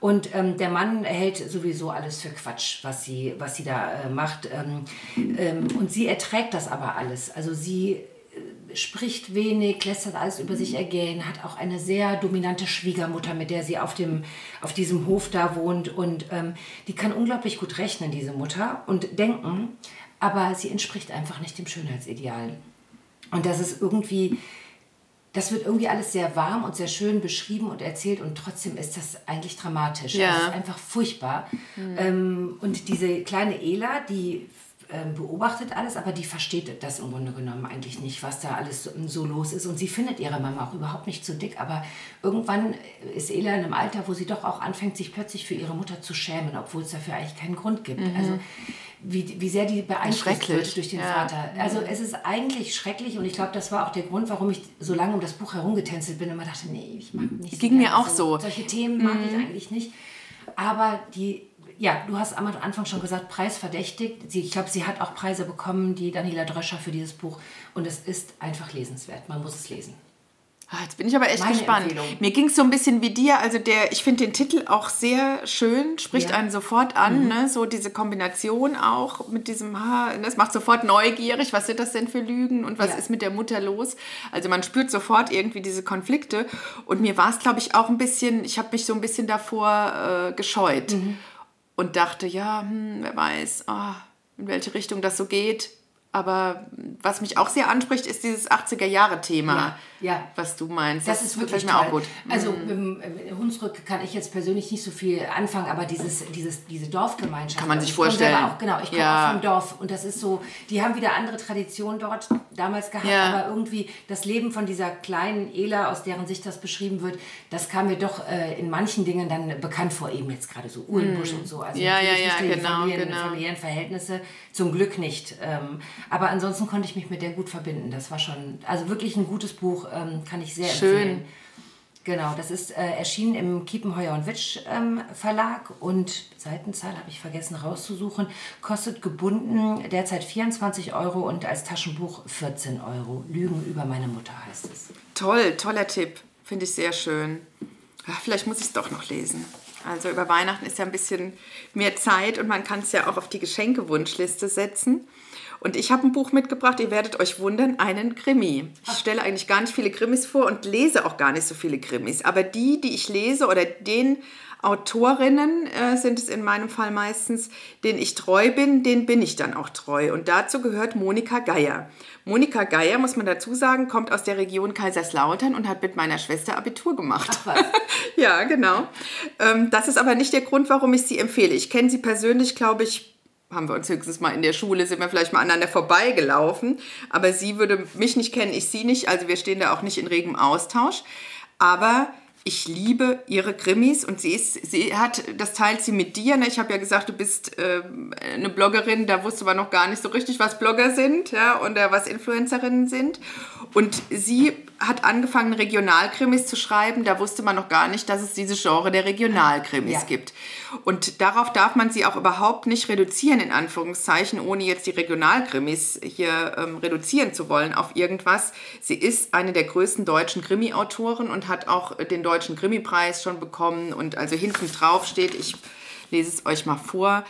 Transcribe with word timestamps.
Und 0.00 0.34
ähm, 0.34 0.56
der 0.56 0.68
Mann 0.68 1.04
hält 1.04 1.36
sowieso 1.36 1.90
alles 1.90 2.20
für 2.20 2.28
Quatsch, 2.28 2.84
was 2.84 3.04
sie, 3.04 3.34
was 3.38 3.56
sie 3.56 3.64
da 3.64 4.02
äh, 4.02 4.10
macht. 4.10 4.48
Ähm, 4.52 4.84
ähm, 5.38 5.68
und 5.78 5.90
sie 5.90 6.06
erträgt 6.06 6.54
das 6.54 6.68
aber 6.68 6.96
alles. 6.96 7.30
Also 7.30 7.54
sie 7.54 7.92
äh, 7.92 8.76
spricht 8.76 9.34
wenig, 9.34 9.84
lässt 9.84 10.06
das 10.06 10.14
alles 10.14 10.38
über 10.38 10.54
sich 10.54 10.74
ergehen, 10.74 11.26
hat 11.26 11.44
auch 11.44 11.56
eine 11.56 11.78
sehr 11.78 12.16
dominante 12.16 12.66
Schwiegermutter, 12.66 13.32
mit 13.32 13.50
der 13.50 13.62
sie 13.62 13.78
auf, 13.78 13.94
dem, 13.94 14.24
auf 14.60 14.74
diesem 14.74 15.06
Hof 15.06 15.30
da 15.30 15.56
wohnt. 15.56 15.96
Und 15.96 16.26
ähm, 16.30 16.54
die 16.88 16.94
kann 16.94 17.12
unglaublich 17.12 17.58
gut 17.58 17.78
rechnen, 17.78 18.10
diese 18.10 18.32
Mutter, 18.32 18.82
und 18.86 19.18
denken, 19.18 19.76
aber 20.20 20.54
sie 20.54 20.70
entspricht 20.70 21.10
einfach 21.10 21.40
nicht 21.40 21.58
dem 21.58 21.66
Schönheitsideal. 21.66 22.56
Und 23.30 23.46
das 23.46 23.60
ist 23.60 23.80
irgendwie 23.80 24.38
das 25.36 25.52
wird 25.52 25.66
irgendwie 25.66 25.88
alles 25.88 26.12
sehr 26.12 26.34
warm 26.34 26.64
und 26.64 26.74
sehr 26.74 26.88
schön 26.88 27.20
beschrieben 27.20 27.68
und 27.68 27.82
erzählt 27.82 28.22
und 28.22 28.38
trotzdem 28.38 28.78
ist 28.78 28.96
das 28.96 29.18
eigentlich 29.26 29.56
dramatisch. 29.56 30.14
Ja. 30.14 30.28
Also 30.28 30.40
es 30.40 30.48
ist 30.48 30.54
einfach 30.54 30.78
furchtbar. 30.78 31.48
Mhm. 31.76 31.96
Ähm, 31.98 32.56
und 32.62 32.88
diese 32.88 33.22
kleine 33.22 33.60
Ela, 33.60 34.00
die 34.08 34.48
ähm, 34.88 35.14
beobachtet 35.14 35.76
alles, 35.76 35.96
aber 35.96 36.12
die 36.12 36.24
versteht 36.24 36.82
das 36.82 37.00
im 37.00 37.10
Grunde 37.10 37.32
genommen 37.32 37.66
eigentlich 37.66 38.00
nicht, 38.00 38.22
was 38.22 38.40
da 38.40 38.52
alles 38.54 38.88
so 39.06 39.26
los 39.26 39.52
ist. 39.52 39.66
Und 39.66 39.78
sie 39.78 39.88
findet 39.88 40.20
ihre 40.20 40.40
Mama 40.40 40.64
auch 40.64 40.74
überhaupt 40.74 41.06
nicht 41.06 41.24
zu 41.24 41.34
dick, 41.34 41.60
aber 41.60 41.84
irgendwann 42.22 42.74
ist 43.14 43.30
Ela 43.30 43.56
in 43.56 43.64
einem 43.64 43.74
Alter, 43.74 44.04
wo 44.06 44.14
sie 44.14 44.26
doch 44.26 44.42
auch 44.42 44.62
anfängt, 44.62 44.96
sich 44.96 45.12
plötzlich 45.12 45.46
für 45.46 45.54
ihre 45.54 45.74
Mutter 45.74 46.00
zu 46.00 46.14
schämen, 46.14 46.56
obwohl 46.56 46.82
es 46.82 46.92
dafür 46.92 47.14
eigentlich 47.14 47.36
keinen 47.36 47.56
Grund 47.56 47.84
gibt. 47.84 48.00
Mhm. 48.00 48.16
Also 48.16 48.38
wie, 49.08 49.40
wie 49.40 49.48
sehr 49.48 49.66
die 49.66 49.82
beeinflusst 49.82 50.48
wird 50.48 50.76
durch 50.76 50.90
den 50.90 50.98
ja. 50.98 51.12
Vater. 51.12 51.50
Also 51.58 51.80
es 51.80 52.00
ist 52.00 52.14
eigentlich 52.24 52.74
schrecklich 52.74 53.16
und 53.16 53.24
ich 53.24 53.34
glaube, 53.34 53.52
das 53.52 53.70
war 53.70 53.86
auch 53.86 53.92
der 53.92 54.02
Grund, 54.02 54.28
warum 54.28 54.50
ich 54.50 54.62
so 54.80 54.94
lange 54.94 55.14
um 55.14 55.20
das 55.20 55.32
Buch 55.34 55.54
herumgetänzelt 55.54 56.18
bin 56.18 56.28
und 56.28 56.34
immer 56.34 56.44
dachte, 56.44 56.68
nee, 56.68 56.96
ich 56.98 57.14
mag 57.14 57.30
nicht. 57.30 57.60
Ging 57.60 57.72
so 57.72 57.78
mir 57.78 57.96
auch 57.96 58.08
so. 58.08 58.36
Solche 58.38 58.66
Themen 58.66 59.02
mag 59.02 59.14
mhm. 59.14 59.28
ich 59.28 59.34
eigentlich 59.34 59.70
nicht. 59.70 59.92
Aber 60.56 60.98
die, 61.14 61.42
ja, 61.78 62.02
du 62.08 62.18
hast 62.18 62.36
am 62.36 62.46
Anfang 62.46 62.84
schon 62.84 63.00
gesagt, 63.00 63.28
preisverdächtig. 63.28 64.16
Sie, 64.26 64.40
ich 64.40 64.50
glaube, 64.50 64.68
sie 64.68 64.84
hat 64.84 65.00
auch 65.00 65.14
Preise 65.14 65.44
bekommen, 65.44 65.94
die 65.94 66.10
Daniela 66.10 66.44
Dröscher 66.44 66.78
für 66.78 66.90
dieses 66.90 67.12
Buch. 67.12 67.38
Und 67.74 67.86
es 67.86 68.00
ist 68.00 68.34
einfach 68.40 68.72
lesenswert. 68.72 69.28
Man 69.28 69.40
muss 69.40 69.54
es 69.54 69.70
lesen. 69.70 69.94
Ah, 70.68 70.78
jetzt 70.82 70.98
bin 70.98 71.06
ich 71.06 71.14
aber 71.14 71.30
echt 71.30 71.38
Meine 71.38 71.52
gespannt. 71.52 71.92
Empfehlung. 71.92 72.06
Mir 72.18 72.32
ging 72.32 72.46
es 72.46 72.56
so 72.56 72.62
ein 72.62 72.70
bisschen 72.70 73.00
wie 73.00 73.10
dir. 73.10 73.38
Also 73.38 73.58
der, 73.58 73.92
ich 73.92 74.02
finde 74.02 74.24
den 74.24 74.32
Titel 74.32 74.64
auch 74.66 74.88
sehr 74.88 75.46
schön, 75.46 75.96
spricht 76.00 76.30
ja. 76.30 76.36
einen 76.36 76.50
sofort 76.50 76.96
an. 76.96 77.22
Mhm. 77.22 77.28
Ne? 77.28 77.48
So 77.48 77.66
diese 77.66 77.90
Kombination 77.90 78.74
auch 78.74 79.28
mit 79.28 79.46
diesem 79.46 79.78
Haar. 79.78 80.18
Das 80.18 80.36
macht 80.36 80.52
sofort 80.52 80.82
neugierig. 80.82 81.52
Was 81.52 81.66
sind 81.66 81.78
das 81.78 81.92
denn 81.92 82.08
für 82.08 82.18
Lügen 82.18 82.64
und 82.64 82.80
was 82.80 82.90
ja. 82.90 82.96
ist 82.96 83.10
mit 83.10 83.22
der 83.22 83.30
Mutter 83.30 83.60
los? 83.60 83.96
Also 84.32 84.48
man 84.48 84.64
spürt 84.64 84.90
sofort 84.90 85.30
irgendwie 85.30 85.60
diese 85.60 85.84
Konflikte. 85.84 86.46
Und 86.84 87.00
mir 87.00 87.16
war 87.16 87.30
es, 87.30 87.38
glaube 87.38 87.60
ich, 87.60 87.76
auch 87.76 87.88
ein 87.88 87.98
bisschen, 87.98 88.44
ich 88.44 88.58
habe 88.58 88.70
mich 88.72 88.86
so 88.86 88.94
ein 88.94 89.00
bisschen 89.00 89.28
davor 89.28 90.30
äh, 90.30 90.32
gescheut 90.32 90.94
mhm. 90.94 91.16
und 91.76 91.94
dachte, 91.94 92.26
ja, 92.26 92.62
hm, 92.62 92.98
wer 93.02 93.14
weiß, 93.14 93.66
oh, 93.68 93.94
in 94.38 94.48
welche 94.48 94.74
Richtung 94.74 95.00
das 95.00 95.16
so 95.16 95.26
geht. 95.26 95.70
Aber 96.16 96.64
was 97.02 97.20
mich 97.20 97.36
auch 97.36 97.50
sehr 97.50 97.68
anspricht, 97.68 98.06
ist 98.06 98.24
dieses 98.24 98.50
80er-Jahre-Thema, 98.50 99.76
ja, 100.00 100.12
ja. 100.12 100.22
was 100.34 100.56
du 100.56 100.66
meinst. 100.66 101.06
Das, 101.06 101.18
das 101.18 101.26
ist 101.26 101.38
wirklich 101.38 101.66
mir 101.66 101.78
auch 101.78 101.90
gut. 101.90 102.04
Also 102.30 102.52
mhm. 102.52 103.02
im 103.28 103.38
Hunsrück 103.38 103.84
kann 103.84 104.02
ich 104.02 104.14
jetzt 104.14 104.32
persönlich 104.32 104.72
nicht 104.72 104.82
so 104.82 104.90
viel 104.90 105.20
anfangen, 105.26 105.66
aber 105.66 105.84
dieses, 105.84 106.24
dieses, 106.32 106.64
diese 106.64 106.86
Dorfgemeinschaft. 106.86 107.58
Kann 107.58 107.68
man 107.68 107.82
sich 107.82 107.92
vorstellen. 107.92 108.34
Auch, 108.34 108.56
genau, 108.56 108.78
ich 108.82 108.88
komme 108.88 109.02
ja. 109.02 109.26
auch 109.26 109.32
vom 109.32 109.42
Dorf 109.42 109.78
und 109.78 109.90
das 109.90 110.06
ist 110.06 110.18
so, 110.18 110.40
die 110.70 110.80
haben 110.80 110.96
wieder 110.96 111.12
andere 111.12 111.36
Traditionen 111.36 112.00
dort 112.00 112.30
damals 112.50 112.90
gehabt, 112.90 113.10
ja. 113.10 113.34
aber 113.34 113.48
irgendwie 113.50 113.90
das 114.08 114.24
Leben 114.24 114.52
von 114.52 114.64
dieser 114.64 114.88
kleinen 114.88 115.54
Ela, 115.54 115.90
aus 115.92 116.02
deren 116.02 116.26
Sicht 116.26 116.46
das 116.46 116.62
beschrieben 116.62 117.02
wird, 117.02 117.18
das 117.50 117.68
kam 117.68 117.88
mir 117.88 117.96
doch 117.96 118.26
äh, 118.26 118.58
in 118.58 118.70
manchen 118.70 119.04
Dingen 119.04 119.28
dann 119.28 119.60
bekannt 119.60 119.92
vor, 119.92 120.10
eben 120.10 120.30
jetzt 120.30 120.50
gerade 120.50 120.70
so 120.70 120.86
Uhlenbusch 120.88 121.32
mhm. 121.32 121.40
und 121.40 121.46
so. 121.46 121.60
Also 121.60 121.78
ja, 121.78 122.00
ja, 122.00 122.14
ja, 122.14 122.54
genau, 122.54 122.80
Familien, 122.80 123.08
genau. 123.08 123.20
familiären 123.20 123.56
Verhältnisse, 123.56 124.22
zum 124.52 124.72
Glück 124.72 124.96
nicht. 124.96 125.34
Ähm, 125.42 125.80
aber 126.10 126.30
ansonsten 126.30 126.66
konnte 126.66 126.88
ich 126.88 126.96
mich 126.96 127.10
mit 127.10 127.22
der 127.22 127.30
gut 127.30 127.48
verbinden. 127.48 127.90
Das 127.90 128.10
war 128.10 128.18
schon, 128.18 128.58
also 128.66 128.88
wirklich 128.88 129.16
ein 129.16 129.26
gutes 129.26 129.52
Buch, 129.52 129.86
ähm, 129.92 130.22
kann 130.28 130.42
ich 130.42 130.54
sehr 130.54 130.68
Schön. 130.68 130.96
empfehlen. 130.96 131.24
Genau, 132.06 132.34
das 132.36 132.52
ist 132.52 132.70
äh, 132.70 132.74
erschienen 132.74 133.34
im 133.34 133.64
Kiepenheuer 133.66 134.14
und 134.14 134.28
Witsch 134.28 134.60
ähm, 134.70 135.02
Verlag 135.12 135.72
und 135.80 136.26
Seitenzahl 136.36 136.92
habe 136.92 137.08
ich 137.08 137.18
vergessen 137.18 137.56
rauszusuchen. 137.56 138.28
Kostet 138.60 139.02
gebunden 139.02 139.82
derzeit 139.90 140.22
24 140.22 140.94
Euro 140.94 141.28
und 141.28 141.44
als 141.44 141.64
Taschenbuch 141.64 142.22
14 142.28 142.80
Euro. 142.80 143.24
Lügen 143.28 143.64
über 143.66 143.84
meine 143.84 144.06
Mutter 144.06 144.32
heißt 144.46 144.66
es. 144.72 144.90
Toll, 145.14 145.56
toller 145.56 145.88
Tipp. 145.88 146.20
Finde 146.44 146.64
ich 146.64 146.74
sehr 146.74 146.92
schön. 146.92 147.40
Ach, 148.06 148.20
vielleicht 148.20 148.46
muss 148.46 148.60
ich 148.60 148.66
es 148.66 148.72
doch 148.72 148.92
noch 148.92 149.08
lesen. 149.08 149.44
Also 149.84 150.08
über 150.08 150.28
Weihnachten 150.28 150.64
ist 150.64 150.78
ja 150.78 150.84
ein 150.84 150.92
bisschen 150.92 151.32
mehr 151.74 151.96
Zeit 151.96 152.38
und 152.38 152.46
man 152.46 152.62
kann 152.62 152.80
es 152.80 152.92
ja 152.92 153.08
auch 153.08 153.16
auf 153.16 153.28
die 153.28 153.40
Geschenkewunschliste 153.40 154.48
setzen. 154.48 155.08
Und 155.60 155.76
ich 155.76 155.90
habe 155.90 156.06
ein 156.06 156.12
Buch 156.12 156.32
mitgebracht, 156.32 156.80
ihr 156.80 156.90
werdet 156.90 157.20
euch 157.20 157.40
wundern, 157.40 157.78
einen 157.78 158.14
Krimi. 158.14 158.68
Ich 158.86 158.98
stelle 158.98 159.22
eigentlich 159.22 159.46
gar 159.46 159.60
nicht 159.60 159.74
viele 159.74 159.90
Krimis 159.90 160.26
vor 160.26 160.46
und 160.46 160.64
lese 160.64 161.06
auch 161.06 161.16
gar 161.16 161.32
nicht 161.32 161.46
so 161.46 161.54
viele 161.54 161.78
Krimis. 161.78 162.24
Aber 162.24 162.42
die, 162.42 162.80
die 162.80 162.94
ich 162.94 163.08
lese 163.08 163.46
oder 163.46 163.64
den 163.64 164.18
Autorinnen 164.62 165.66
äh, 165.66 165.96
sind 165.96 166.18
es 166.18 166.28
in 166.28 166.42
meinem 166.42 166.68
Fall 166.68 166.90
meistens, 166.90 167.50
denen 167.84 167.98
ich 167.98 168.14
treu 168.14 168.50
bin, 168.50 168.82
denen 168.82 169.06
bin 169.06 169.22
ich 169.22 169.36
dann 169.36 169.54
auch 169.54 169.68
treu. 169.68 170.12
Und 170.12 170.28
dazu 170.28 170.60
gehört 170.60 170.96
Monika 170.96 171.40
Geier. 171.40 171.90
Monika 172.24 172.64
Geier, 172.64 172.98
muss 172.98 173.16
man 173.16 173.26
dazu 173.26 173.54
sagen, 173.54 173.86
kommt 173.86 174.10
aus 174.10 174.24
der 174.24 174.38
Region 174.38 174.74
Kaiserslautern 174.74 175.54
und 175.54 175.68
hat 175.68 175.82
mit 175.82 175.94
meiner 175.94 176.18
Schwester 176.18 176.56
Abitur 176.56 176.96
gemacht. 176.96 177.38
Ach 177.46 177.54
ja, 178.16 178.44
genau. 178.44 178.88
Ähm, 179.38 179.70
das 179.70 179.88
ist 179.88 179.98
aber 179.98 180.14
nicht 180.14 180.32
der 180.32 180.40
Grund, 180.40 180.68
warum 180.70 180.92
ich 180.94 181.02
sie 181.02 181.18
empfehle. 181.18 181.54
Ich 181.54 181.70
kenne 181.70 181.90
sie 181.90 181.98
persönlich, 181.98 182.56
glaube 182.56 182.82
ich, 182.82 183.15
haben 183.50 183.68
wir 183.68 183.74
uns 183.74 183.88
höchstens 183.88 184.20
mal 184.20 184.30
in 184.30 184.42
der 184.42 184.52
Schule, 184.52 184.86
sind 184.86 185.00
wir 185.00 185.08
vielleicht 185.08 185.32
mal 185.32 185.40
aneinander 185.40 185.68
vorbeigelaufen. 185.68 186.78
Aber 187.10 187.32
sie 187.32 187.58
würde 187.58 187.86
mich 187.94 188.16
nicht 188.16 188.34
kennen, 188.34 188.52
ich 188.52 188.68
sie 188.68 188.84
nicht. 188.84 189.08
Also 189.08 189.28
wir 189.28 189.36
stehen 189.36 189.60
da 189.60 189.72
auch 189.72 189.82
nicht 189.82 189.98
in 189.98 190.06
regem 190.06 190.36
Austausch. 190.36 191.02
Aber 191.58 192.08
ich 192.46 192.68
liebe 192.68 193.18
ihre 193.26 193.54
Krimis 193.54 194.04
und 194.04 194.20
sie 194.20 194.32
ist, 194.32 194.70
sie 194.70 194.96
hat, 194.96 195.24
das 195.36 195.52
teilt 195.52 195.82
sie 195.82 195.90
mit 195.90 196.16
dir. 196.16 196.36
Ne? 196.36 196.46
Ich 196.46 196.60
habe 196.60 196.72
ja 196.72 196.78
gesagt, 196.78 197.08
du 197.08 197.12
bist 197.12 197.58
äh, 197.58 197.82
eine 198.34 198.48
Bloggerin, 198.48 199.08
da 199.08 199.24
wusste 199.24 199.44
man 199.44 199.56
noch 199.56 199.68
gar 199.70 199.88
nicht 199.88 200.00
so 200.00 200.10
richtig, 200.10 200.38
was 200.38 200.56
Blogger 200.60 200.94
sind 200.94 201.32
ja, 201.32 201.56
und 201.56 201.76
äh, 201.76 201.90
was 201.90 202.06
Influencerinnen 202.06 202.88
sind. 202.88 203.18
Und 203.74 204.00
sie 204.10 204.52
hat 204.78 205.04
angefangen, 205.04 205.54
Regionalkrimis 205.54 206.46
zu 206.46 206.54
schreiben. 206.54 207.04
Da 207.04 207.18
wusste 207.18 207.42
man 207.42 207.56
noch 207.56 207.68
gar 207.68 207.88
nicht, 207.88 208.08
dass 208.08 208.22
es 208.22 208.34
diese 208.34 208.54
Genre 208.54 208.90
der 208.90 209.06
Regionalkrimis 209.06 209.92
ja. 209.92 210.00
gibt. 210.06 210.34
Und 210.84 211.20
darauf 211.20 211.52
darf 211.52 211.76
man 211.76 211.90
sie 211.90 212.04
auch 212.04 212.16
überhaupt 212.16 212.66
nicht 212.66 212.88
reduzieren, 212.88 213.40
in 213.40 213.52
Anführungszeichen, 213.52 214.38
ohne 214.38 214.64
jetzt 214.64 214.86
die 214.86 214.90
Regionalkrimis 214.90 216.00
hier 216.02 216.56
ähm, 216.58 216.76
reduzieren 216.76 217.32
zu 217.32 217.48
wollen 217.48 217.74
auf 217.74 217.96
irgendwas. 217.96 218.52
Sie 218.80 218.94
ist 218.94 219.32
eine 219.32 219.52
der 219.52 219.64
größten 219.64 220.04
deutschen 220.04 220.42
Krimi-Autoren 220.42 221.30
und 221.30 221.48
hat 221.48 221.68
auch 221.68 221.96
den 221.96 222.22
Deutschen 222.22 222.35
Krimi-Preis 222.38 223.22
schon 223.22 223.40
bekommen. 223.40 223.92
Und 223.92 224.18
also 224.18 224.36
hinten 224.36 224.70
drauf 224.70 225.06
steht, 225.06 225.34
ich 225.34 225.54
lese 226.10 226.28
es 226.28 226.46
euch 226.46 226.66
mal 226.66 226.76
vor, 226.76 227.24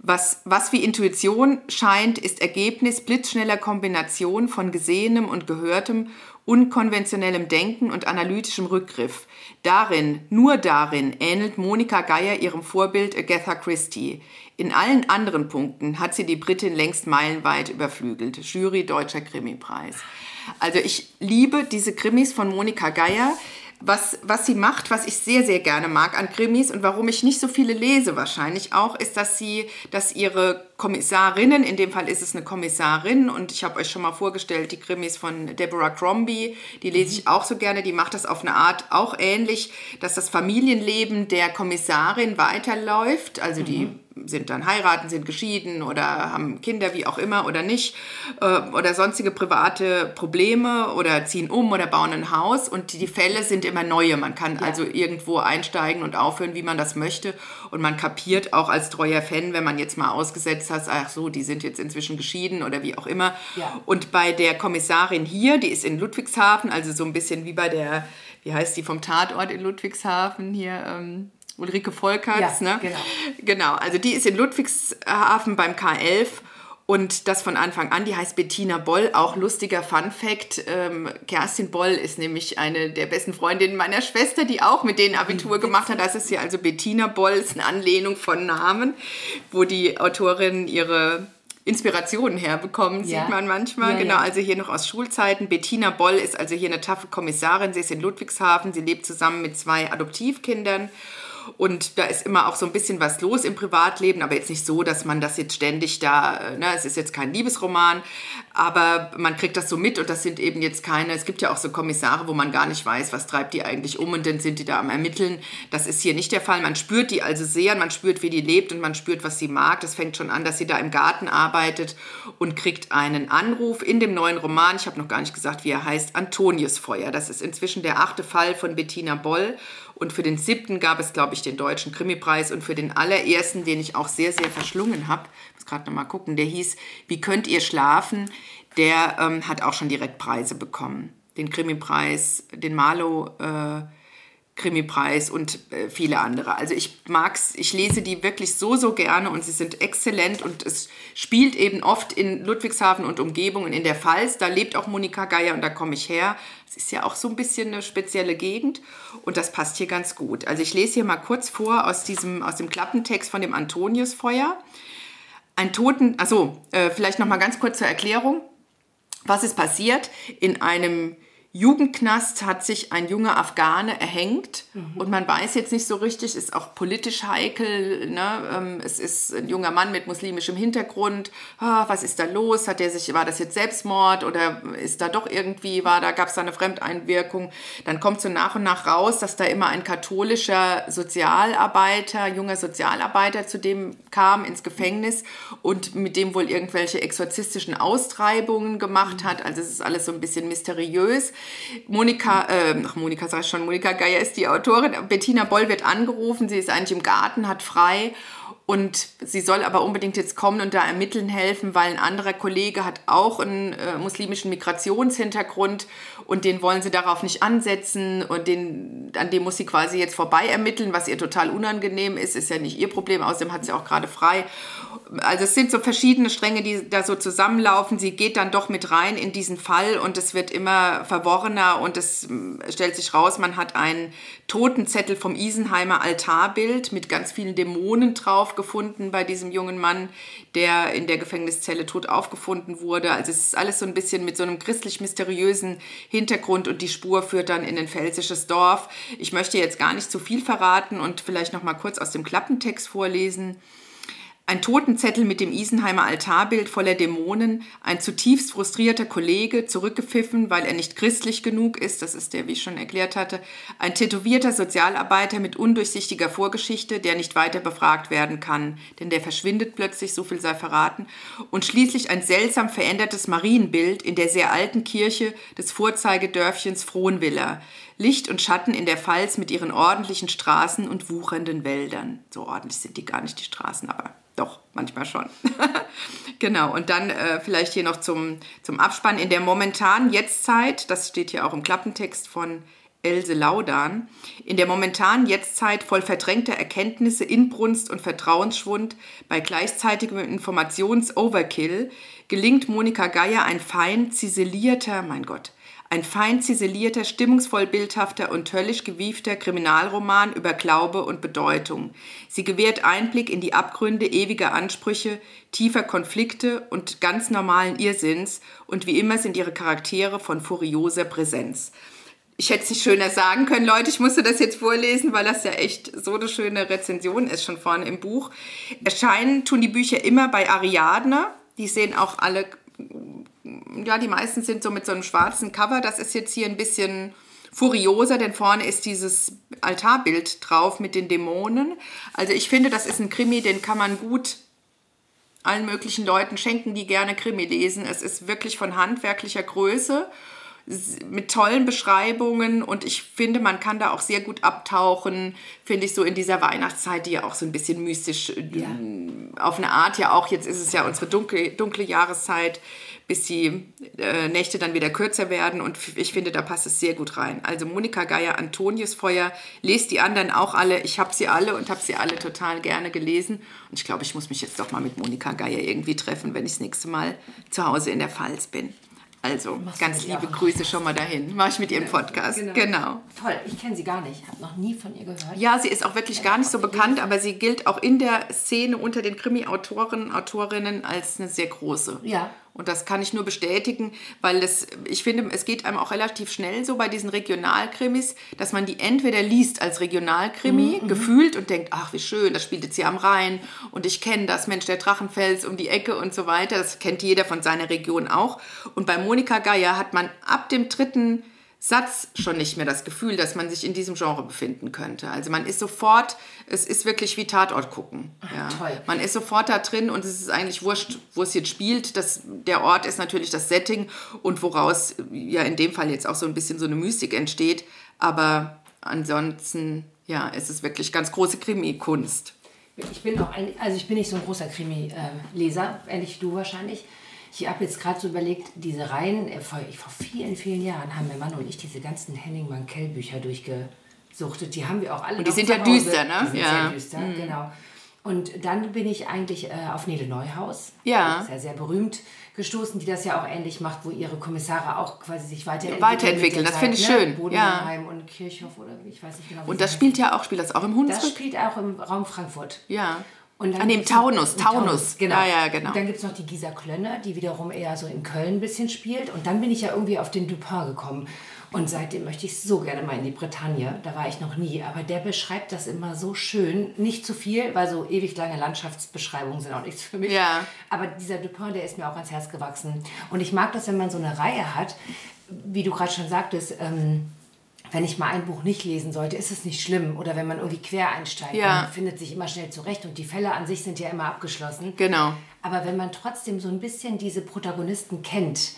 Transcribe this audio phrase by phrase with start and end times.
[0.00, 6.10] was, was wie Intuition scheint, ist Ergebnis blitzschneller Kombination von Gesehenem und Gehörtem,
[6.44, 9.26] unkonventionellem Denken und analytischem Rückgriff.
[9.64, 14.22] Darin, nur darin, ähnelt Monika Geier ihrem Vorbild Agatha Christie.
[14.56, 18.38] In allen anderen Punkten hat sie die Britin längst meilenweit überflügelt.
[18.38, 19.96] Jury Deutscher Krimipreis.
[20.60, 23.36] Also ich liebe diese Krimis von Monika Geier
[23.80, 27.22] was, was sie macht, was ich sehr, sehr gerne mag an Krimis und warum ich
[27.22, 32.08] nicht so viele lese wahrscheinlich auch, ist, dass sie, dass ihre Kommissarinnen, in dem Fall
[32.08, 35.90] ist es eine Kommissarin und ich habe euch schon mal vorgestellt, die Krimis von Deborah
[35.90, 39.72] Crombie, die lese ich auch so gerne, die macht das auf eine Art auch ähnlich,
[39.98, 46.02] dass das Familienleben der Kommissarin weiterläuft, also die mhm sind dann heiraten, sind geschieden oder
[46.32, 47.94] haben Kinder, wie auch immer oder nicht,
[48.40, 53.42] äh, oder sonstige private Probleme oder ziehen um oder bauen ein Haus und die Fälle
[53.42, 54.16] sind immer neue.
[54.16, 54.62] Man kann ja.
[54.62, 57.34] also irgendwo einsteigen und aufhören, wie man das möchte
[57.70, 61.28] und man kapiert auch als treuer Fan, wenn man jetzt mal ausgesetzt hat, ach so,
[61.28, 63.34] die sind jetzt inzwischen geschieden oder wie auch immer.
[63.56, 63.80] Ja.
[63.86, 67.68] Und bei der Kommissarin hier, die ist in Ludwigshafen, also so ein bisschen wie bei
[67.68, 68.06] der,
[68.42, 72.78] wie heißt die vom Tatort in Ludwigshafen hier, ähm, Ulrike Volkerts, ja, ne?
[72.80, 72.98] Genau.
[73.42, 76.28] genau, also die ist in Ludwigshafen beim K11
[76.90, 80.64] und das von Anfang an, die heißt Bettina Boll, auch lustiger Fun Fact.
[80.66, 85.14] Ähm, Kerstin Boll ist nämlich eine der besten Freundinnen meiner Schwester, die auch mit denen
[85.14, 86.00] Abitur gemacht hat.
[86.00, 88.94] Das ist hier also Bettina Boll, ist eine Anlehnung von Namen,
[89.52, 91.26] wo die Autorin ihre
[91.66, 93.20] Inspirationen herbekommen, ja.
[93.20, 93.92] sieht man manchmal.
[93.92, 94.20] Ja, genau, ja.
[94.20, 95.50] also hier noch aus Schulzeiten.
[95.50, 97.74] Bettina Boll ist also hier eine taffe Kommissarin.
[97.74, 98.72] Sie ist in Ludwigshafen.
[98.72, 100.88] Sie lebt zusammen mit zwei Adoptivkindern
[101.56, 104.66] und da ist immer auch so ein bisschen was los im Privatleben, aber jetzt nicht
[104.66, 108.02] so, dass man das jetzt ständig da, äh, ne, es ist jetzt kein Liebesroman,
[108.52, 111.50] aber man kriegt das so mit und das sind eben jetzt keine, es gibt ja
[111.50, 114.40] auch so Kommissare, wo man gar nicht weiß, was treibt die eigentlich um und dann
[114.40, 115.38] sind die da am Ermitteln.
[115.70, 116.60] Das ist hier nicht der Fall.
[116.60, 119.48] Man spürt die also sehr, man spürt, wie die lebt und man spürt, was sie
[119.48, 119.80] mag.
[119.80, 121.96] Das fängt schon an, dass sie da im Garten arbeitet
[122.38, 125.70] und kriegt einen Anruf in dem neuen Roman, ich habe noch gar nicht gesagt, wie
[125.70, 127.10] er heißt, Antoniusfeuer.
[127.10, 129.56] Das ist inzwischen der achte Fall von Bettina Boll
[129.98, 132.52] und für den siebten gab es, glaube ich, den Deutschen Krimipreis.
[132.52, 136.04] Und für den allerersten, den ich auch sehr, sehr verschlungen habe, muss gerade noch mal
[136.04, 136.76] gucken, der hieß
[137.08, 138.30] Wie könnt ihr schlafen?
[138.76, 141.12] Der ähm, hat auch schon direkt Preise bekommen.
[141.36, 143.30] Den Krimipreis, den Marlow.
[143.40, 143.82] Äh,
[144.58, 146.58] Krimipreis und äh, viele andere.
[146.58, 150.66] Also ich mag's, ich lese die wirklich so, so gerne und sie sind exzellent und
[150.66, 154.36] es spielt eben oft in Ludwigshafen und Umgebungen in der Pfalz.
[154.36, 156.36] Da lebt auch Monika Geier und da komme ich her.
[156.68, 158.82] Es ist ja auch so ein bisschen eine spezielle Gegend
[159.22, 160.46] und das passt hier ganz gut.
[160.46, 164.58] Also ich lese hier mal kurz vor aus diesem, aus dem Klappentext von dem Antoniusfeuer.
[165.56, 168.42] Ein Toten, also äh, vielleicht noch mal ganz kurz zur Erklärung.
[169.24, 170.10] Was ist passiert?
[170.40, 171.16] In einem
[171.58, 174.92] Jugendknast hat sich ein junger Afghane erhängt mhm.
[174.94, 178.08] und man weiß jetzt nicht so richtig, ist auch politisch heikel.
[178.08, 178.30] Ne?
[178.54, 181.32] Ähm, es ist ein junger Mann mit muslimischem Hintergrund.
[181.58, 182.68] Ah, was ist da los?
[182.68, 186.28] Hat er sich, war das jetzt Selbstmord oder ist da doch irgendwie, war da, gab
[186.28, 187.50] es da eine Fremdeinwirkung?
[187.84, 193.48] Dann kommt so nach und nach raus, dass da immer ein katholischer Sozialarbeiter, junger Sozialarbeiter
[193.48, 195.24] zu dem kam ins Gefängnis
[195.62, 199.44] und mit dem wohl irgendwelche exorzistischen Austreibungen gemacht hat.
[199.44, 201.32] Also es ist alles so ein bisschen mysteriös.
[201.86, 204.92] Monika, äh, ach, Monika sag ich schon, Monika Geier ist die Autorin.
[205.08, 208.14] Bettina Boll wird angerufen, sie ist eigentlich im Garten, hat frei
[208.68, 212.84] und sie soll aber unbedingt jetzt kommen und da ermitteln helfen, weil ein anderer Kollege
[212.84, 215.86] hat auch einen äh, muslimischen Migrationshintergrund
[216.26, 220.14] und den wollen sie darauf nicht ansetzen und den, an dem muss sie quasi jetzt
[220.14, 223.72] vorbei ermitteln, was ihr total unangenehm ist, ist ja nicht ihr Problem, außerdem hat sie
[223.72, 224.44] auch gerade frei.
[225.22, 227.98] Also es sind so verschiedene Stränge, die da so zusammenlaufen.
[227.98, 231.96] Sie geht dann doch mit rein in diesen Fall und es wird immer verworrener und
[231.96, 234.12] es äh, stellt sich raus, man hat einen
[234.46, 240.10] Totenzettel vom Isenheimer Altarbild mit ganz vielen Dämonen drauf gefunden bei diesem jungen Mann,
[240.54, 243.12] der in der Gefängniszelle tot aufgefunden wurde.
[243.12, 245.78] Also es ist alles so ein bisschen mit so einem christlich-mysteriösen
[246.10, 248.88] Hintergrund und die Spur führt dann in ein pfälzisches Dorf.
[249.18, 252.24] Ich möchte jetzt gar nicht zu viel verraten und vielleicht noch mal kurz aus dem
[252.24, 253.56] Klappentext vorlesen.
[254.48, 260.72] Ein Totenzettel mit dem Isenheimer Altarbild voller Dämonen, ein zutiefst frustrierter Kollege, zurückgepfiffen, weil er
[260.72, 263.42] nicht christlich genug ist, das ist der, wie ich schon erklärt hatte,
[263.78, 269.74] ein tätowierter Sozialarbeiter mit undurchsichtiger Vorgeschichte, der nicht weiter befragt werden kann, denn der verschwindet
[269.74, 271.08] plötzlich, so viel sei verraten,
[271.50, 277.60] und schließlich ein seltsam verändertes Marienbild in der sehr alten Kirche des Vorzeigedörfchens Frohnwiller,
[277.98, 282.20] Licht und Schatten in der Pfalz mit ihren ordentlichen Straßen und wuchernden Wäldern.
[282.30, 285.28] So ordentlich sind die gar nicht, die Straßen, aber doch, manchmal schon.
[286.38, 289.18] genau, und dann äh, vielleicht hier noch zum, zum Abspann.
[289.18, 292.62] In der momentanen Jetztzeit, das steht hier auch im Klappentext von
[293.02, 294.08] Else Laudan,
[294.44, 298.96] in der momentanen Jetztzeit voll verdrängter Erkenntnisse, Inbrunst und Vertrauensschwund
[299.28, 301.90] bei gleichzeitigem Informations-Overkill
[302.26, 305.52] gelingt Monika Geier ein fein ziselierter, mein Gott,
[305.90, 311.94] ein fein ziselierter, stimmungsvoll bildhafter und höllisch gewiefter Kriminalroman über Glaube und Bedeutung.
[312.28, 315.18] Sie gewährt Einblick in die Abgründe ewiger Ansprüche,
[315.50, 321.72] tiefer Konflikte und ganz normalen Irrsinns und wie immer sind ihre Charaktere von furioser Präsenz.
[322.36, 323.90] Ich hätte es nicht schöner sagen können, Leute.
[323.90, 327.58] Ich musste das jetzt vorlesen, weil das ja echt so eine schöne Rezension ist, schon
[327.58, 328.30] vorne im Buch.
[328.84, 331.28] Erscheinen tun die Bücher immer bei Ariadne.
[331.56, 332.44] Die sehen auch alle
[333.84, 335.80] ja, die meisten sind so mit so einem schwarzen Cover.
[335.80, 337.14] Das ist jetzt hier ein bisschen
[337.52, 341.74] furioser, denn vorne ist dieses Altarbild drauf mit den Dämonen.
[342.14, 344.36] Also ich finde, das ist ein Krimi, den kann man gut
[345.42, 347.86] allen möglichen Leuten schenken, die gerne Krimi lesen.
[347.86, 350.08] Es ist wirklich von handwerklicher Größe
[351.08, 355.34] mit tollen Beschreibungen und ich finde, man kann da auch sehr gut abtauchen,
[355.64, 358.66] finde ich so in dieser Weihnachtszeit, die ja auch so ein bisschen mystisch ja.
[359.42, 362.60] auf eine Art ja auch, jetzt ist es ja unsere dunkle, dunkle Jahreszeit,
[363.08, 365.62] bis die äh, Nächte dann wieder kürzer werden.
[365.62, 367.40] Und ich finde, da passt es sehr gut rein.
[367.42, 369.32] Also Monika Geier, Antonius Feuer,
[369.62, 370.82] lest die anderen auch alle.
[370.82, 373.40] Ich habe sie alle und habe sie alle total gerne gelesen.
[373.70, 376.44] Und ich glaube, ich muss mich jetzt doch mal mit Monika Geier irgendwie treffen, wenn
[376.44, 377.16] ich das nächste Mal
[377.50, 378.74] zu Hause in der Pfalz bin.
[379.20, 381.34] Also Machst ganz liebe Grüße schon mal dahin.
[381.34, 382.38] Mache ich mit ihrem Podcast.
[382.38, 382.52] Genau.
[382.52, 383.00] genau.
[383.20, 384.26] Toll, ich kenne sie gar nicht.
[384.28, 385.36] Habe noch nie von ihr gehört.
[385.36, 388.28] Ja, sie ist auch wirklich gar nicht so bekannt, aber sie gilt auch in der
[388.32, 392.00] Szene unter den Krimi-Autoren, Autorinnen als eine sehr große.
[392.04, 392.30] Ja.
[392.58, 396.30] Und das kann ich nur bestätigen, weil das, ich finde, es geht einem auch relativ
[396.30, 400.88] schnell so bei diesen Regionalkrimis, dass man die entweder liest als Regionalkrimi, mhm, mhm.
[400.88, 403.40] gefühlt und denkt, ach, wie schön, das spielt jetzt hier am Rhein
[403.70, 406.58] und ich kenne das, Mensch, der Drachenfels um die Ecke und so weiter.
[406.58, 408.40] Das kennt jeder von seiner Region auch.
[408.74, 411.22] Und bei Monika Geier hat man ab dem dritten
[411.60, 415.10] Satz schon nicht mehr das Gefühl, dass man sich in diesem Genre befinden könnte.
[415.10, 418.12] Also man ist sofort, es ist wirklich wie Tatort gucken.
[418.34, 418.48] Ja.
[418.48, 418.80] Toll.
[418.86, 421.96] Man ist sofort da drin und es ist eigentlich wurscht, wo es jetzt spielt.
[421.96, 423.88] Das, der Ort ist natürlich das Setting
[424.22, 427.64] und woraus ja in dem Fall jetzt auch so ein bisschen so eine Mystik entsteht.
[427.98, 432.34] Aber ansonsten, ja, es ist wirklich ganz große Krimi-Kunst.
[432.92, 436.34] Ich bin auch ein, also ich bin nicht so ein großer Krimi-Leser, äh, ähnlich du
[436.34, 436.84] wahrscheinlich.
[437.32, 441.08] Ich habe jetzt gerade so überlegt, diese Reihen, äh, vor, vor vielen, vielen Jahren haben
[441.08, 444.54] mein Mann und ich diese ganzen Henning Mankell Bücher durchgesuchtet.
[444.54, 445.18] Die haben wir auch alle.
[445.18, 446.20] Und die sind ja düster, ne?
[446.22, 446.50] Die sind ja.
[446.50, 447.14] sehr düster, mhm.
[447.14, 447.50] genau.
[448.04, 451.24] Und dann bin ich eigentlich äh, auf Nele Neuhaus, ja.
[451.28, 452.00] sehr, sehr berühmt,
[452.36, 455.82] gestoßen, die das ja auch ähnlich macht, wo ihre Kommissare auch quasi sich weiterentwickeln.
[455.82, 456.94] Weiterentwickeln, das finde ich ne?
[456.94, 457.16] schön.
[457.16, 457.90] Bodenheim ja.
[457.90, 459.42] und Kirchhoff oder ich weiß nicht genau.
[459.46, 461.00] Und das spielt ja auch, spielt das auch im Hunsrück?
[461.00, 462.60] Das spielt auch im Raum Frankfurt.
[462.68, 463.04] Ja.
[463.40, 464.66] Und dann An dem Taunus, Taunus.
[464.66, 464.98] Taunus.
[464.98, 465.14] Genau.
[465.14, 465.68] Ja, ja, genau.
[465.68, 468.40] Und dann gibt es noch die Gisa Klönner, die wiederum eher so in Köln ein
[468.40, 469.14] bisschen spielt.
[469.14, 471.08] Und dann bin ich ja irgendwie auf den Dupin gekommen.
[471.52, 473.78] Und seitdem möchte ich so gerne mal in die Bretagne.
[473.84, 474.62] Da war ich noch nie.
[474.64, 476.72] Aber der beschreibt das immer so schön.
[476.76, 480.12] Nicht zu viel, weil so ewig lange Landschaftsbeschreibungen sind auch nichts für mich.
[480.12, 480.44] Ja.
[480.68, 482.82] Aber dieser Dupin, der ist mir auch ans Herz gewachsen.
[483.10, 484.74] Und ich mag das, wenn man so eine Reihe hat,
[485.28, 487.12] wie du gerade schon sagtest, ähm,
[487.70, 489.96] wenn ich mal ein Buch nicht lesen sollte, ist es nicht schlimm.
[489.96, 491.62] Oder wenn man irgendwie quer einsteigt, ja.
[491.62, 494.74] man findet sich immer schnell zurecht und die Fälle an sich sind ja immer abgeschlossen.
[494.76, 495.12] Genau.
[495.42, 498.52] Aber wenn man trotzdem so ein bisschen diese Protagonisten kennt,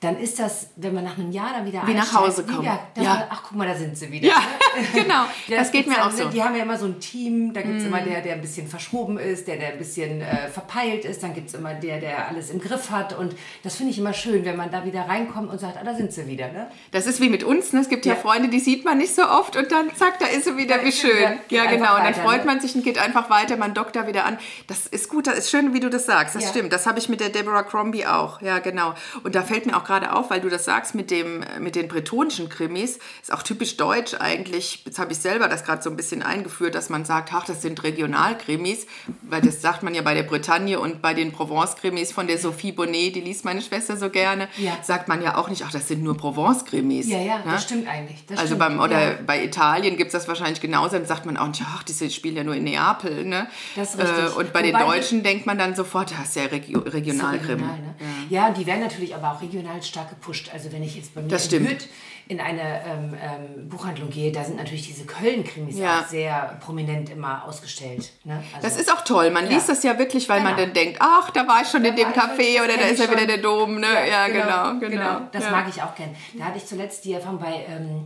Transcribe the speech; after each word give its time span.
dann 0.00 0.16
ist 0.16 0.38
das, 0.38 0.68
wenn 0.76 0.94
man 0.94 1.02
nach 1.04 1.18
einem 1.18 1.32
Jahr 1.32 1.50
dann 1.54 1.66
wieder 1.66 1.84
Wie 1.86 1.92
nach 1.94 2.12
Hause 2.14 2.44
kommt. 2.44 2.64
Ja. 2.64 2.78
man, 2.96 3.22
ach, 3.30 3.42
guck 3.48 3.56
mal, 3.58 3.66
da 3.66 3.74
sind 3.74 3.96
sie 3.98 4.10
wieder. 4.12 4.28
Ja, 4.28 4.42
genau. 4.94 5.24
Ja, 5.48 5.56
Das 5.58 5.72
geht 5.72 5.88
mir 5.88 5.94
dann- 5.96 6.04
auch 6.04 6.10
so. 6.12 6.28
Die 6.28 6.40
haben 6.42 6.54
ja 6.54 6.62
immer 6.62 6.78
so 6.78 6.86
ein 6.86 7.00
Team, 7.00 7.52
da 7.52 7.62
gibt 7.62 7.78
es 7.78 7.82
Mhm. 7.82 7.88
immer 7.88 8.00
der, 8.02 8.20
der 8.20 8.34
ein 8.34 8.40
bisschen 8.40 8.68
verschoben 8.68 9.18
ist, 9.18 9.48
der, 9.48 9.56
der 9.56 9.72
ein 9.72 9.78
bisschen 9.78 10.20
äh, 10.20 10.48
verpeilt 10.48 11.04
ist, 11.04 11.22
dann 11.24 11.34
gibt 11.34 11.48
es 11.48 11.54
immer 11.54 11.74
der, 11.74 11.98
der 11.98 12.28
alles 12.28 12.50
im 12.50 12.60
Griff 12.60 12.90
hat 12.90 13.18
und 13.18 13.34
das 13.64 13.74
finde 13.74 13.90
ich 13.92 13.98
immer 13.98 14.12
schön, 14.12 14.44
wenn 14.44 14.56
man 14.56 14.70
da 14.70 14.84
wieder 14.84 15.08
reinkommt 15.08 15.50
und 15.50 15.58
sagt, 15.58 15.76
ah, 15.76 15.84
da 15.84 15.94
sind 15.94 16.12
sie 16.12 16.26
wieder, 16.28 16.46
ne? 16.52 16.68
Das 16.92 17.06
ist 17.06 17.20
wie 17.20 17.28
mit 17.28 17.42
uns. 17.42 17.72
Ne? 17.72 17.80
Es 17.80 17.88
gibt 17.88 18.06
ja. 18.06 18.14
Ja. 18.14 18.20
Freunde, 18.20 18.48
die 18.50 18.60
sieht 18.60 18.84
man 18.84 18.98
nicht 18.98 19.14
so 19.14 19.22
oft 19.28 19.56
und 19.56 19.72
dann 19.72 19.94
zack, 19.96 20.18
da 20.20 20.26
ist 20.26 20.44
sie 20.44 20.56
wieder, 20.56 20.84
wie 20.84 20.92
schön. 20.92 21.38
Ja, 21.48 21.62
einfach 21.62 21.72
genau. 21.74 21.90
Und 21.96 21.98
dann 21.98 22.06
weiter, 22.06 22.22
freut 22.22 22.40
ne? 22.40 22.46
man 22.46 22.60
sich 22.60 22.74
und 22.76 22.84
geht 22.84 22.98
einfach 22.98 23.30
weiter, 23.30 23.56
man 23.56 23.74
dockt 23.74 23.96
da 23.96 24.06
wieder 24.06 24.24
an. 24.24 24.38
Das 24.68 24.86
ist 24.86 25.08
gut, 25.08 25.26
das 25.26 25.38
ist 25.38 25.50
schön, 25.50 25.74
wie 25.74 25.80
du 25.80 25.90
das 25.90 26.06
sagst. 26.06 26.36
Das 26.36 26.44
Ja. 26.44 26.50
stimmt. 26.50 26.72
Das 26.72 26.86
habe 26.86 26.98
ich 27.00 27.08
mit 27.08 27.18
der 27.20 27.30
Deborah 27.30 27.64
Crombie 27.64 28.06
auch. 28.06 28.40
Ja, 28.42 28.60
genau. 28.60 28.94
Und 29.24 29.34
da 29.34 29.42
fällt 29.42 29.66
mir 29.66 29.76
auch 29.76 29.84
gerade 29.88 30.12
auf, 30.14 30.30
weil 30.30 30.40
du 30.40 30.48
das 30.48 30.64
sagst 30.64 30.94
mit, 30.94 31.10
dem, 31.10 31.42
mit 31.58 31.74
den 31.74 31.88
bretonischen 31.88 32.48
Krimis, 32.48 32.98
ist 33.20 33.32
auch 33.32 33.42
typisch 33.42 33.76
deutsch 33.76 34.14
eigentlich. 34.20 34.82
Jetzt 34.84 34.98
habe 35.00 35.10
ich 35.12 35.18
selber 35.18 35.48
das 35.48 35.64
gerade 35.64 35.82
so 35.82 35.90
ein 35.90 35.96
bisschen 35.96 36.22
eingeführt, 36.22 36.74
dass 36.76 36.88
man 36.90 37.04
sagt, 37.04 37.30
ach, 37.34 37.44
das 37.44 37.60
sind 37.62 37.82
Regionalkrimis, 37.82 38.86
weil 39.22 39.40
das 39.40 39.60
sagt 39.62 39.82
man 39.82 39.94
ja 39.94 40.02
bei 40.02 40.14
der 40.14 40.22
Bretagne 40.22 40.78
und 40.78 41.02
bei 41.02 41.14
den 41.14 41.32
Provence-Krimis 41.32 42.12
von 42.12 42.26
der 42.26 42.38
Sophie 42.38 42.72
Bonnet, 42.72 43.16
die 43.16 43.20
liest 43.20 43.44
meine 43.44 43.62
Schwester 43.62 43.96
so 43.96 44.10
gerne, 44.10 44.48
Ja. 44.58 44.72
sagt 44.82 45.08
man 45.08 45.22
ja 45.22 45.36
auch 45.36 45.48
nicht, 45.48 45.64
ach, 45.66 45.72
das 45.72 45.88
sind 45.88 46.02
nur 46.02 46.16
Provence-Krimis. 46.16 47.08
Ja, 47.08 47.18
ja, 47.18 47.38
Ne? 47.38 47.44
das 47.52 47.62
stimmt 47.64 47.88
eigentlich. 47.88 48.24
Das 48.26 48.38
Also 48.38 48.54
stimmt. 48.56 48.60
beim, 48.76 48.80
oder 48.80 49.00
ja. 49.12 49.18
bei 49.26 49.42
Italien 49.42 49.96
gibt 49.96 50.08
es 50.08 50.12
das 50.12 50.28
wahrscheinlich 50.28 50.60
genauso, 50.60 50.96
dann 50.96 51.06
sagt 51.06 51.26
man 51.26 51.36
auch 51.36 51.48
nicht, 51.48 51.62
ach, 51.66 51.82
diese 51.82 52.10
spielen 52.10 52.36
ja 52.36 52.44
nur 52.44 52.54
in 52.54 52.64
Neapel. 52.64 53.24
Ne? 53.24 53.48
Das 53.76 53.94
ist 53.94 54.00
richtig. 54.00 54.18
Äh, 54.24 54.38
und 54.38 54.52
bei 54.52 54.62
den 54.62 54.74
Wobei 54.74 54.84
die- 54.84 54.90
Deutschen 54.98 55.22
denkt 55.22 55.46
man 55.46 55.56
dann 55.58 55.74
sofort, 55.74 56.10
das 56.10 56.28
ist 56.28 56.36
ja 56.36 56.44
Regio 56.44 56.80
So 56.80 56.90
Regionalkrim. 56.90 57.50
regional, 57.60 57.78
ne? 57.80 57.94
Ja, 58.30 58.50
die 58.50 58.66
werden 58.66 58.80
natürlich 58.80 59.14
aber 59.14 59.32
auch 59.32 59.40
regional 59.42 59.77
stark 59.86 60.10
gepusht. 60.10 60.50
Also 60.52 60.72
wenn 60.72 60.82
ich 60.82 60.96
jetzt 60.96 61.14
bei 61.14 61.20
mir 61.22 61.28
Das 61.28 61.52
in. 61.52 61.66
Hürth 61.68 61.86
in 62.30 62.40
eine 62.40 62.60
ähm, 62.84 63.14
ähm, 63.14 63.68
Buchhandlung 63.70 64.10
gehe, 64.10 64.30
da 64.30 64.44
sind 64.44 64.56
natürlich 64.58 64.86
diese 64.86 65.06
Köln-Krimis 65.06 65.78
Ja. 65.78 66.00
auch 66.00 66.06
sehr 66.08 66.58
prominent 66.62 67.08
immer 67.08 67.42
ausgestellt. 67.46 68.12
Ne? 68.24 68.42
Also, 68.54 68.68
Das 68.68 68.78
ist 68.78 68.92
auch 68.92 69.02
toll. 69.02 69.30
Man 69.30 69.44
Ja. 69.46 69.52
liest 69.52 69.70
das 69.70 69.82
ja 69.82 69.98
wirklich, 69.98 70.28
weil 70.28 70.42
man 70.42 70.54
Genau. 70.54 70.66
dann 70.66 70.74
denkt, 70.74 70.98
ach, 71.00 71.30
da 71.30 71.48
war 71.48 71.62
ich 71.62 71.68
schon 71.68 71.82
in 71.86 71.96
dem 71.96 72.04
schon, 72.12 72.12
Café 72.12 72.56
das 72.56 72.64
oder 72.66 72.76
da 72.76 72.84
ist 72.84 72.98
ja 73.00 73.06
wieder 73.10 73.18
schon. 73.20 73.28
der 73.28 73.38
Dom. 73.38 73.80
Ne? 73.80 73.86
Ja, 74.10 74.26
genau, 74.28 74.78
genau. 74.78 75.20
Das 75.32 75.44
ja. 75.44 75.50
mag 75.52 75.68
ich 75.70 75.80
auch 75.82 75.94
gern. 75.94 76.10
Da 76.34 76.44
hatte 76.44 76.58
ich 76.58 76.66
zuletzt 76.66 77.02
die 77.06 77.14
Erfahrung 77.14 77.38
bei 77.38 77.64
ähm, 77.66 78.04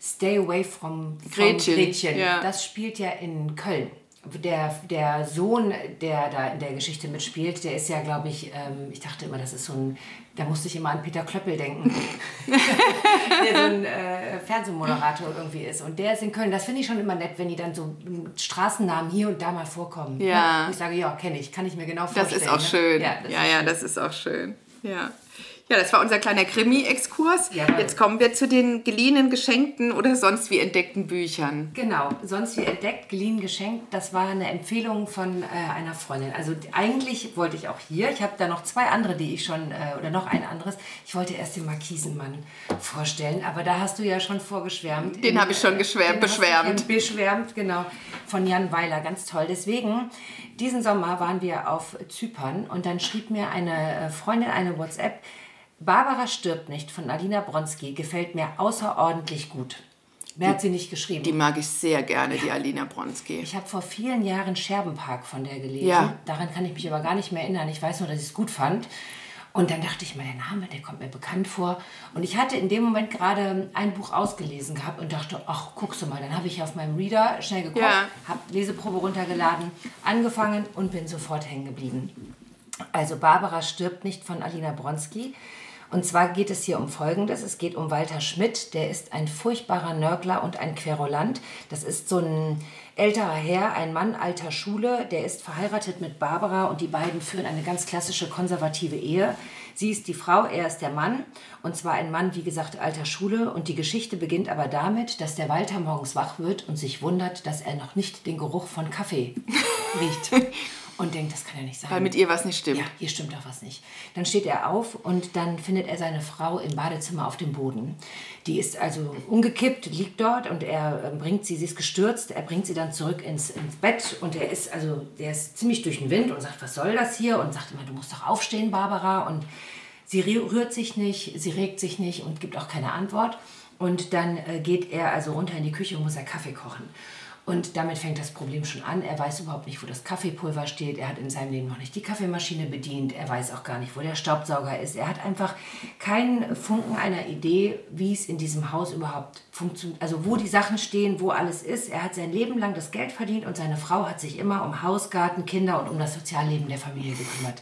Stay 0.00 0.38
Away 0.38 0.62
from, 0.64 1.18
from 1.18 1.30
Gretchen, 1.32 1.74
Gretchen. 1.74 2.18
ja. 2.18 2.40
Das 2.42 2.64
spielt 2.64 2.98
ja 3.00 3.10
in 3.10 3.54
Köln. 3.56 3.90
Der, 4.24 4.72
der 4.88 5.26
Sohn, 5.26 5.74
der 6.00 6.28
da 6.30 6.46
in 6.52 6.60
der 6.60 6.72
Geschichte 6.74 7.08
mitspielt, 7.08 7.64
der 7.64 7.74
ist 7.74 7.88
ja, 7.88 8.02
glaube 8.02 8.28
ich, 8.28 8.52
ähm, 8.54 8.88
ich 8.92 9.00
dachte 9.00 9.24
immer, 9.24 9.36
das 9.38 9.52
ist 9.52 9.64
so 9.64 9.72
ein, 9.72 9.98
da 10.36 10.44
musste 10.44 10.68
ich 10.68 10.76
immer 10.76 10.90
an 10.90 11.02
Peter 11.02 11.22
Klöppel 11.24 11.56
denken, 11.56 11.90
der 12.46 13.56
so 13.56 13.74
ein 13.74 13.84
äh, 13.84 14.38
Fernsehmoderator 14.40 15.28
irgendwie 15.36 15.64
ist. 15.64 15.82
Und 15.82 15.98
der 15.98 16.14
ist 16.14 16.22
in 16.22 16.32
Köln. 16.32 16.50
Das 16.50 16.64
finde 16.64 16.80
ich 16.80 16.86
schon 16.86 16.98
immer 16.98 17.14
nett, 17.14 17.32
wenn 17.36 17.48
die 17.48 17.56
dann 17.56 17.74
so 17.74 17.94
Straßennamen 18.36 19.10
hier 19.10 19.28
und 19.28 19.40
da 19.42 19.52
mal 19.52 19.66
vorkommen. 19.66 20.20
Ja. 20.20 20.64
Ne? 20.64 20.70
Ich 20.70 20.76
sage, 20.76 20.94
ja, 20.94 21.10
kenne 21.12 21.38
ich, 21.38 21.52
kann 21.52 21.66
ich 21.66 21.76
mir 21.76 21.86
genau 21.86 22.02
Das 22.04 22.12
vorstellen. 22.12 22.42
ist 22.42 22.48
auch 22.48 22.56
ne? 22.56 22.60
schön. 22.62 23.00
Ja, 23.02 23.08
Ja, 23.08 23.22
das 23.22 23.32
ja, 23.32 23.40
ist 23.42 23.52
schön. 23.56 23.66
das 23.66 23.82
ist 23.82 23.98
auch 23.98 24.12
schön. 24.12 24.54
Ja. 24.82 25.10
Ja, 25.68 25.78
das 25.78 25.92
war 25.92 26.00
unser 26.00 26.18
kleiner 26.18 26.44
Krimi-Exkurs. 26.44 27.50
Jawohl. 27.54 27.78
Jetzt 27.78 27.96
kommen 27.96 28.20
wir 28.20 28.34
zu 28.34 28.46
den 28.46 28.84
geliehenen, 28.84 29.30
geschenkten 29.30 29.92
oder 29.92 30.16
sonst 30.16 30.50
wie 30.50 30.58
entdeckten 30.58 31.06
Büchern. 31.06 31.70
Genau, 31.72 32.10
sonst 32.22 32.56
wie 32.58 32.64
entdeckt, 32.64 33.08
geliehen, 33.08 33.40
geschenkt. 33.40 33.94
Das 33.94 34.12
war 34.12 34.28
eine 34.28 34.50
Empfehlung 34.50 35.06
von 35.06 35.42
äh, 35.42 35.46
einer 35.74 35.94
Freundin. 35.94 36.32
Also 36.36 36.52
eigentlich 36.72 37.36
wollte 37.36 37.56
ich 37.56 37.68
auch 37.68 37.78
hier, 37.88 38.10
ich 38.10 38.22
habe 38.22 38.32
da 38.36 38.48
noch 38.48 38.64
zwei 38.64 38.86
andere, 38.86 39.16
die 39.16 39.34
ich 39.34 39.44
schon, 39.44 39.70
äh, 39.70 39.98
oder 39.98 40.10
noch 40.10 40.26
ein 40.26 40.44
anderes. 40.44 40.76
Ich 41.06 41.14
wollte 41.14 41.34
erst 41.34 41.56
den 41.56 41.64
Markisenmann 41.64 42.38
vorstellen, 42.80 43.44
aber 43.44 43.62
da 43.62 43.78
hast 43.80 43.98
du 43.98 44.02
ja 44.02 44.20
schon 44.20 44.40
vorgeschwärmt. 44.40 45.24
Den 45.24 45.40
habe 45.40 45.52
ich 45.52 45.58
schon 45.58 45.78
geschwärmt, 45.78 46.22
hast 46.22 46.36
du 46.36 46.40
beschwärmt. 46.42 46.88
Beschwärmt, 46.88 47.54
genau. 47.54 47.86
Von 48.26 48.46
Jan 48.46 48.72
Weiler, 48.72 49.00
ganz 49.00 49.24
toll. 49.24 49.46
Deswegen, 49.48 50.10
diesen 50.58 50.82
Sommer 50.82 51.18
waren 51.20 51.40
wir 51.40 51.70
auf 51.70 51.96
Zypern 52.08 52.66
und 52.68 52.84
dann 52.84 53.00
schrieb 53.00 53.30
mir 53.30 53.48
eine 53.48 54.06
äh, 54.06 54.10
Freundin 54.10 54.50
eine 54.50 54.76
WhatsApp, 54.76 55.22
Barbara 55.84 56.26
stirbt 56.26 56.68
nicht 56.68 56.90
von 56.90 57.10
Alina 57.10 57.40
Bronski, 57.40 57.92
gefällt 57.92 58.34
mir 58.34 58.48
außerordentlich 58.58 59.50
gut. 59.50 59.76
Wer 60.36 60.48
hat 60.48 60.60
sie 60.62 60.70
nicht 60.70 60.88
geschrieben? 60.88 61.24
Die 61.24 61.32
mag 61.32 61.58
ich 61.58 61.66
sehr 61.66 62.02
gerne, 62.02 62.36
die 62.38 62.50
Alina 62.50 62.84
Bronski. 62.86 63.40
Ich 63.40 63.54
habe 63.54 63.66
vor 63.66 63.82
vielen 63.82 64.24
Jahren 64.24 64.56
Scherbenpark 64.56 65.26
von 65.26 65.44
der 65.44 65.60
gelesen. 65.60 65.88
Ja. 65.88 66.14
Daran 66.24 66.52
kann 66.52 66.64
ich 66.64 66.72
mich 66.72 66.90
aber 66.90 67.02
gar 67.02 67.14
nicht 67.14 67.32
mehr 67.32 67.42
erinnern. 67.42 67.68
Ich 67.68 67.82
weiß 67.82 68.00
nur, 68.00 68.08
dass 68.08 68.18
ich 68.18 68.28
es 68.28 68.34
gut 68.34 68.50
fand. 68.50 68.88
Und 69.52 69.70
dann 69.70 69.82
dachte 69.82 70.06
ich 70.06 70.16
mir, 70.16 70.22
der 70.22 70.32
Name, 70.34 70.66
der 70.72 70.80
kommt 70.80 71.00
mir 71.00 71.08
bekannt 71.08 71.46
vor. 71.46 71.78
Und 72.14 72.22
ich 72.22 72.38
hatte 72.38 72.56
in 72.56 72.70
dem 72.70 72.82
Moment 72.82 73.10
gerade 73.10 73.68
ein 73.74 73.92
Buch 73.92 74.10
ausgelesen 74.10 74.74
gehabt 74.74 74.98
und 74.98 75.12
dachte, 75.12 75.42
ach, 75.46 75.74
guckst 75.74 76.00
du 76.00 76.06
mal. 76.06 76.18
Dann 76.22 76.34
habe 76.34 76.46
ich 76.46 76.62
auf 76.62 76.74
meinem 76.74 76.96
Reader 76.96 77.42
schnell 77.42 77.64
geguckt, 77.64 77.84
Ja. 77.84 78.06
habe 78.26 78.40
Leseprobe 78.50 78.96
runtergeladen, 78.96 79.70
angefangen 80.02 80.64
und 80.74 80.92
bin 80.92 81.06
sofort 81.06 81.44
hängen 81.50 81.66
geblieben. 81.66 82.34
Also 82.92 83.16
Barbara 83.16 83.60
stirbt 83.60 84.04
nicht 84.04 84.24
von 84.24 84.42
Alina 84.42 84.70
Bronski. 84.72 85.34
Und 85.92 86.06
zwar 86.06 86.30
geht 86.30 86.50
es 86.50 86.64
hier 86.64 86.78
um 86.78 86.88
Folgendes. 86.88 87.42
Es 87.42 87.58
geht 87.58 87.74
um 87.74 87.90
Walter 87.90 88.22
Schmidt. 88.22 88.72
Der 88.72 88.88
ist 88.88 89.12
ein 89.12 89.28
furchtbarer 89.28 89.92
Nörgler 89.92 90.42
und 90.42 90.58
ein 90.58 90.74
Querulant. 90.74 91.42
Das 91.68 91.84
ist 91.84 92.08
so 92.08 92.16
ein 92.18 92.58
älterer 92.96 93.34
Herr, 93.34 93.74
ein 93.74 93.92
Mann 93.92 94.14
alter 94.14 94.50
Schule. 94.52 95.06
Der 95.10 95.26
ist 95.26 95.42
verheiratet 95.42 96.00
mit 96.00 96.18
Barbara 96.18 96.64
und 96.64 96.80
die 96.80 96.86
beiden 96.86 97.20
führen 97.20 97.44
eine 97.44 97.62
ganz 97.62 97.84
klassische 97.84 98.30
konservative 98.30 98.96
Ehe. 98.96 99.36
Sie 99.74 99.90
ist 99.90 100.08
die 100.08 100.14
Frau, 100.14 100.46
er 100.46 100.66
ist 100.66 100.78
der 100.78 100.90
Mann. 100.90 101.24
Und 101.62 101.76
zwar 101.76 101.92
ein 101.92 102.10
Mann, 102.10 102.34
wie 102.34 102.42
gesagt, 102.42 102.78
alter 102.78 103.04
Schule. 103.04 103.52
Und 103.52 103.68
die 103.68 103.74
Geschichte 103.74 104.16
beginnt 104.16 104.48
aber 104.48 104.68
damit, 104.68 105.20
dass 105.20 105.34
der 105.34 105.50
Walter 105.50 105.78
morgens 105.78 106.16
wach 106.16 106.38
wird 106.38 106.66
und 106.70 106.76
sich 106.76 107.02
wundert, 107.02 107.46
dass 107.46 107.60
er 107.60 107.74
noch 107.74 107.96
nicht 107.96 108.24
den 108.24 108.38
Geruch 108.38 108.66
von 108.66 108.88
Kaffee 108.88 109.34
riecht. 110.00 110.46
Und 111.02 111.14
denkt, 111.14 111.32
das 111.32 111.44
kann 111.44 111.58
ja 111.58 111.64
nicht 111.66 111.80
sein. 111.80 111.90
Weil 111.90 112.00
mit 112.00 112.14
ihr 112.14 112.28
was 112.28 112.44
nicht 112.44 112.58
stimmt. 112.58 112.78
Ja, 112.78 112.84
hier 112.98 113.08
stimmt 113.08 113.32
doch 113.32 113.44
was 113.44 113.60
nicht. 113.62 113.82
Dann 114.14 114.24
steht 114.24 114.46
er 114.46 114.70
auf 114.70 114.94
und 114.94 115.34
dann 115.34 115.58
findet 115.58 115.88
er 115.88 115.98
seine 115.98 116.20
Frau 116.20 116.58
im 116.60 116.76
Badezimmer 116.76 117.26
auf 117.26 117.36
dem 117.36 117.52
Boden. 117.52 117.96
Die 118.46 118.58
ist 118.60 118.76
also 118.76 119.14
umgekippt, 119.28 119.86
liegt 119.86 120.20
dort 120.20 120.48
und 120.48 120.62
er 120.62 121.12
äh, 121.12 121.16
bringt 121.16 121.44
sie, 121.44 121.56
sie 121.56 121.64
ist 121.64 121.76
gestürzt, 121.76 122.30
er 122.30 122.42
bringt 122.42 122.66
sie 122.66 122.74
dann 122.74 122.92
zurück 122.92 123.24
ins, 123.24 123.50
ins 123.50 123.74
Bett 123.76 124.16
und 124.20 124.36
er 124.36 124.48
ist 124.50 124.72
also, 124.72 125.04
der 125.18 125.32
ist 125.32 125.58
ziemlich 125.58 125.82
durch 125.82 125.98
den 125.98 126.10
Wind 126.10 126.30
und 126.30 126.40
sagt, 126.40 126.62
was 126.62 126.74
soll 126.74 126.94
das 126.94 127.18
hier? 127.18 127.40
Und 127.40 127.52
sagt 127.52 127.72
immer, 127.72 127.82
du 127.82 127.92
musst 127.92 128.12
doch 128.12 128.26
aufstehen, 128.28 128.70
Barbara. 128.70 129.26
Und 129.26 129.44
sie 130.06 130.22
rü- 130.22 130.52
rührt 130.52 130.72
sich 130.72 130.96
nicht, 130.96 131.40
sie 131.40 131.50
regt 131.50 131.80
sich 131.80 131.98
nicht 131.98 132.22
und 132.22 132.40
gibt 132.40 132.56
auch 132.56 132.68
keine 132.68 132.92
Antwort. 132.92 133.38
Und 133.78 134.12
dann 134.12 134.36
äh, 134.36 134.60
geht 134.60 134.92
er 134.92 135.12
also 135.12 135.32
runter 135.32 135.56
in 135.56 135.64
die 135.64 135.72
Küche 135.72 135.96
und 135.96 136.04
muss 136.04 136.14
er 136.14 136.22
Kaffee 136.22 136.52
kochen. 136.52 136.88
Und 137.44 137.76
damit 137.76 137.98
fängt 137.98 138.20
das 138.20 138.30
Problem 138.30 138.64
schon 138.64 138.84
an. 138.84 139.02
Er 139.02 139.18
weiß 139.18 139.40
überhaupt 139.40 139.66
nicht, 139.66 139.82
wo 139.82 139.86
das 139.88 140.04
Kaffeepulver 140.04 140.68
steht. 140.68 140.96
Er 140.96 141.08
hat 141.08 141.18
in 141.18 141.28
seinem 141.28 141.50
Leben 141.50 141.66
noch 141.66 141.78
nicht 141.78 141.92
die 141.92 142.00
Kaffeemaschine 142.00 142.66
bedient. 142.66 143.12
Er 143.12 143.28
weiß 143.28 143.52
auch 143.52 143.64
gar 143.64 143.80
nicht, 143.80 143.96
wo 143.96 144.00
der 144.00 144.14
Staubsauger 144.14 144.78
ist. 144.78 144.94
Er 144.94 145.08
hat 145.08 145.24
einfach 145.24 145.56
keinen 145.98 146.54
Funken 146.54 146.94
einer 146.94 147.26
Idee, 147.26 147.80
wie 147.90 148.12
es 148.12 148.26
in 148.26 148.38
diesem 148.38 148.70
Haus 148.70 148.92
überhaupt 148.92 149.42
funktioniert. 149.50 150.00
Also 150.00 150.24
wo 150.24 150.36
die 150.36 150.46
Sachen 150.46 150.78
stehen, 150.78 151.18
wo 151.18 151.30
alles 151.30 151.64
ist. 151.64 151.88
Er 151.88 152.04
hat 152.04 152.14
sein 152.14 152.32
Leben 152.32 152.60
lang 152.60 152.74
das 152.74 152.92
Geld 152.92 153.10
verdient 153.10 153.44
und 153.44 153.56
seine 153.56 153.76
Frau 153.76 154.08
hat 154.08 154.20
sich 154.20 154.38
immer 154.38 154.64
um 154.64 154.82
Haus, 154.82 155.10
Garten, 155.10 155.44
Kinder 155.44 155.82
und 155.82 155.90
um 155.90 155.98
das 155.98 156.14
Sozialleben 156.14 156.68
der 156.68 156.78
Familie 156.78 157.16
gekümmert. 157.16 157.60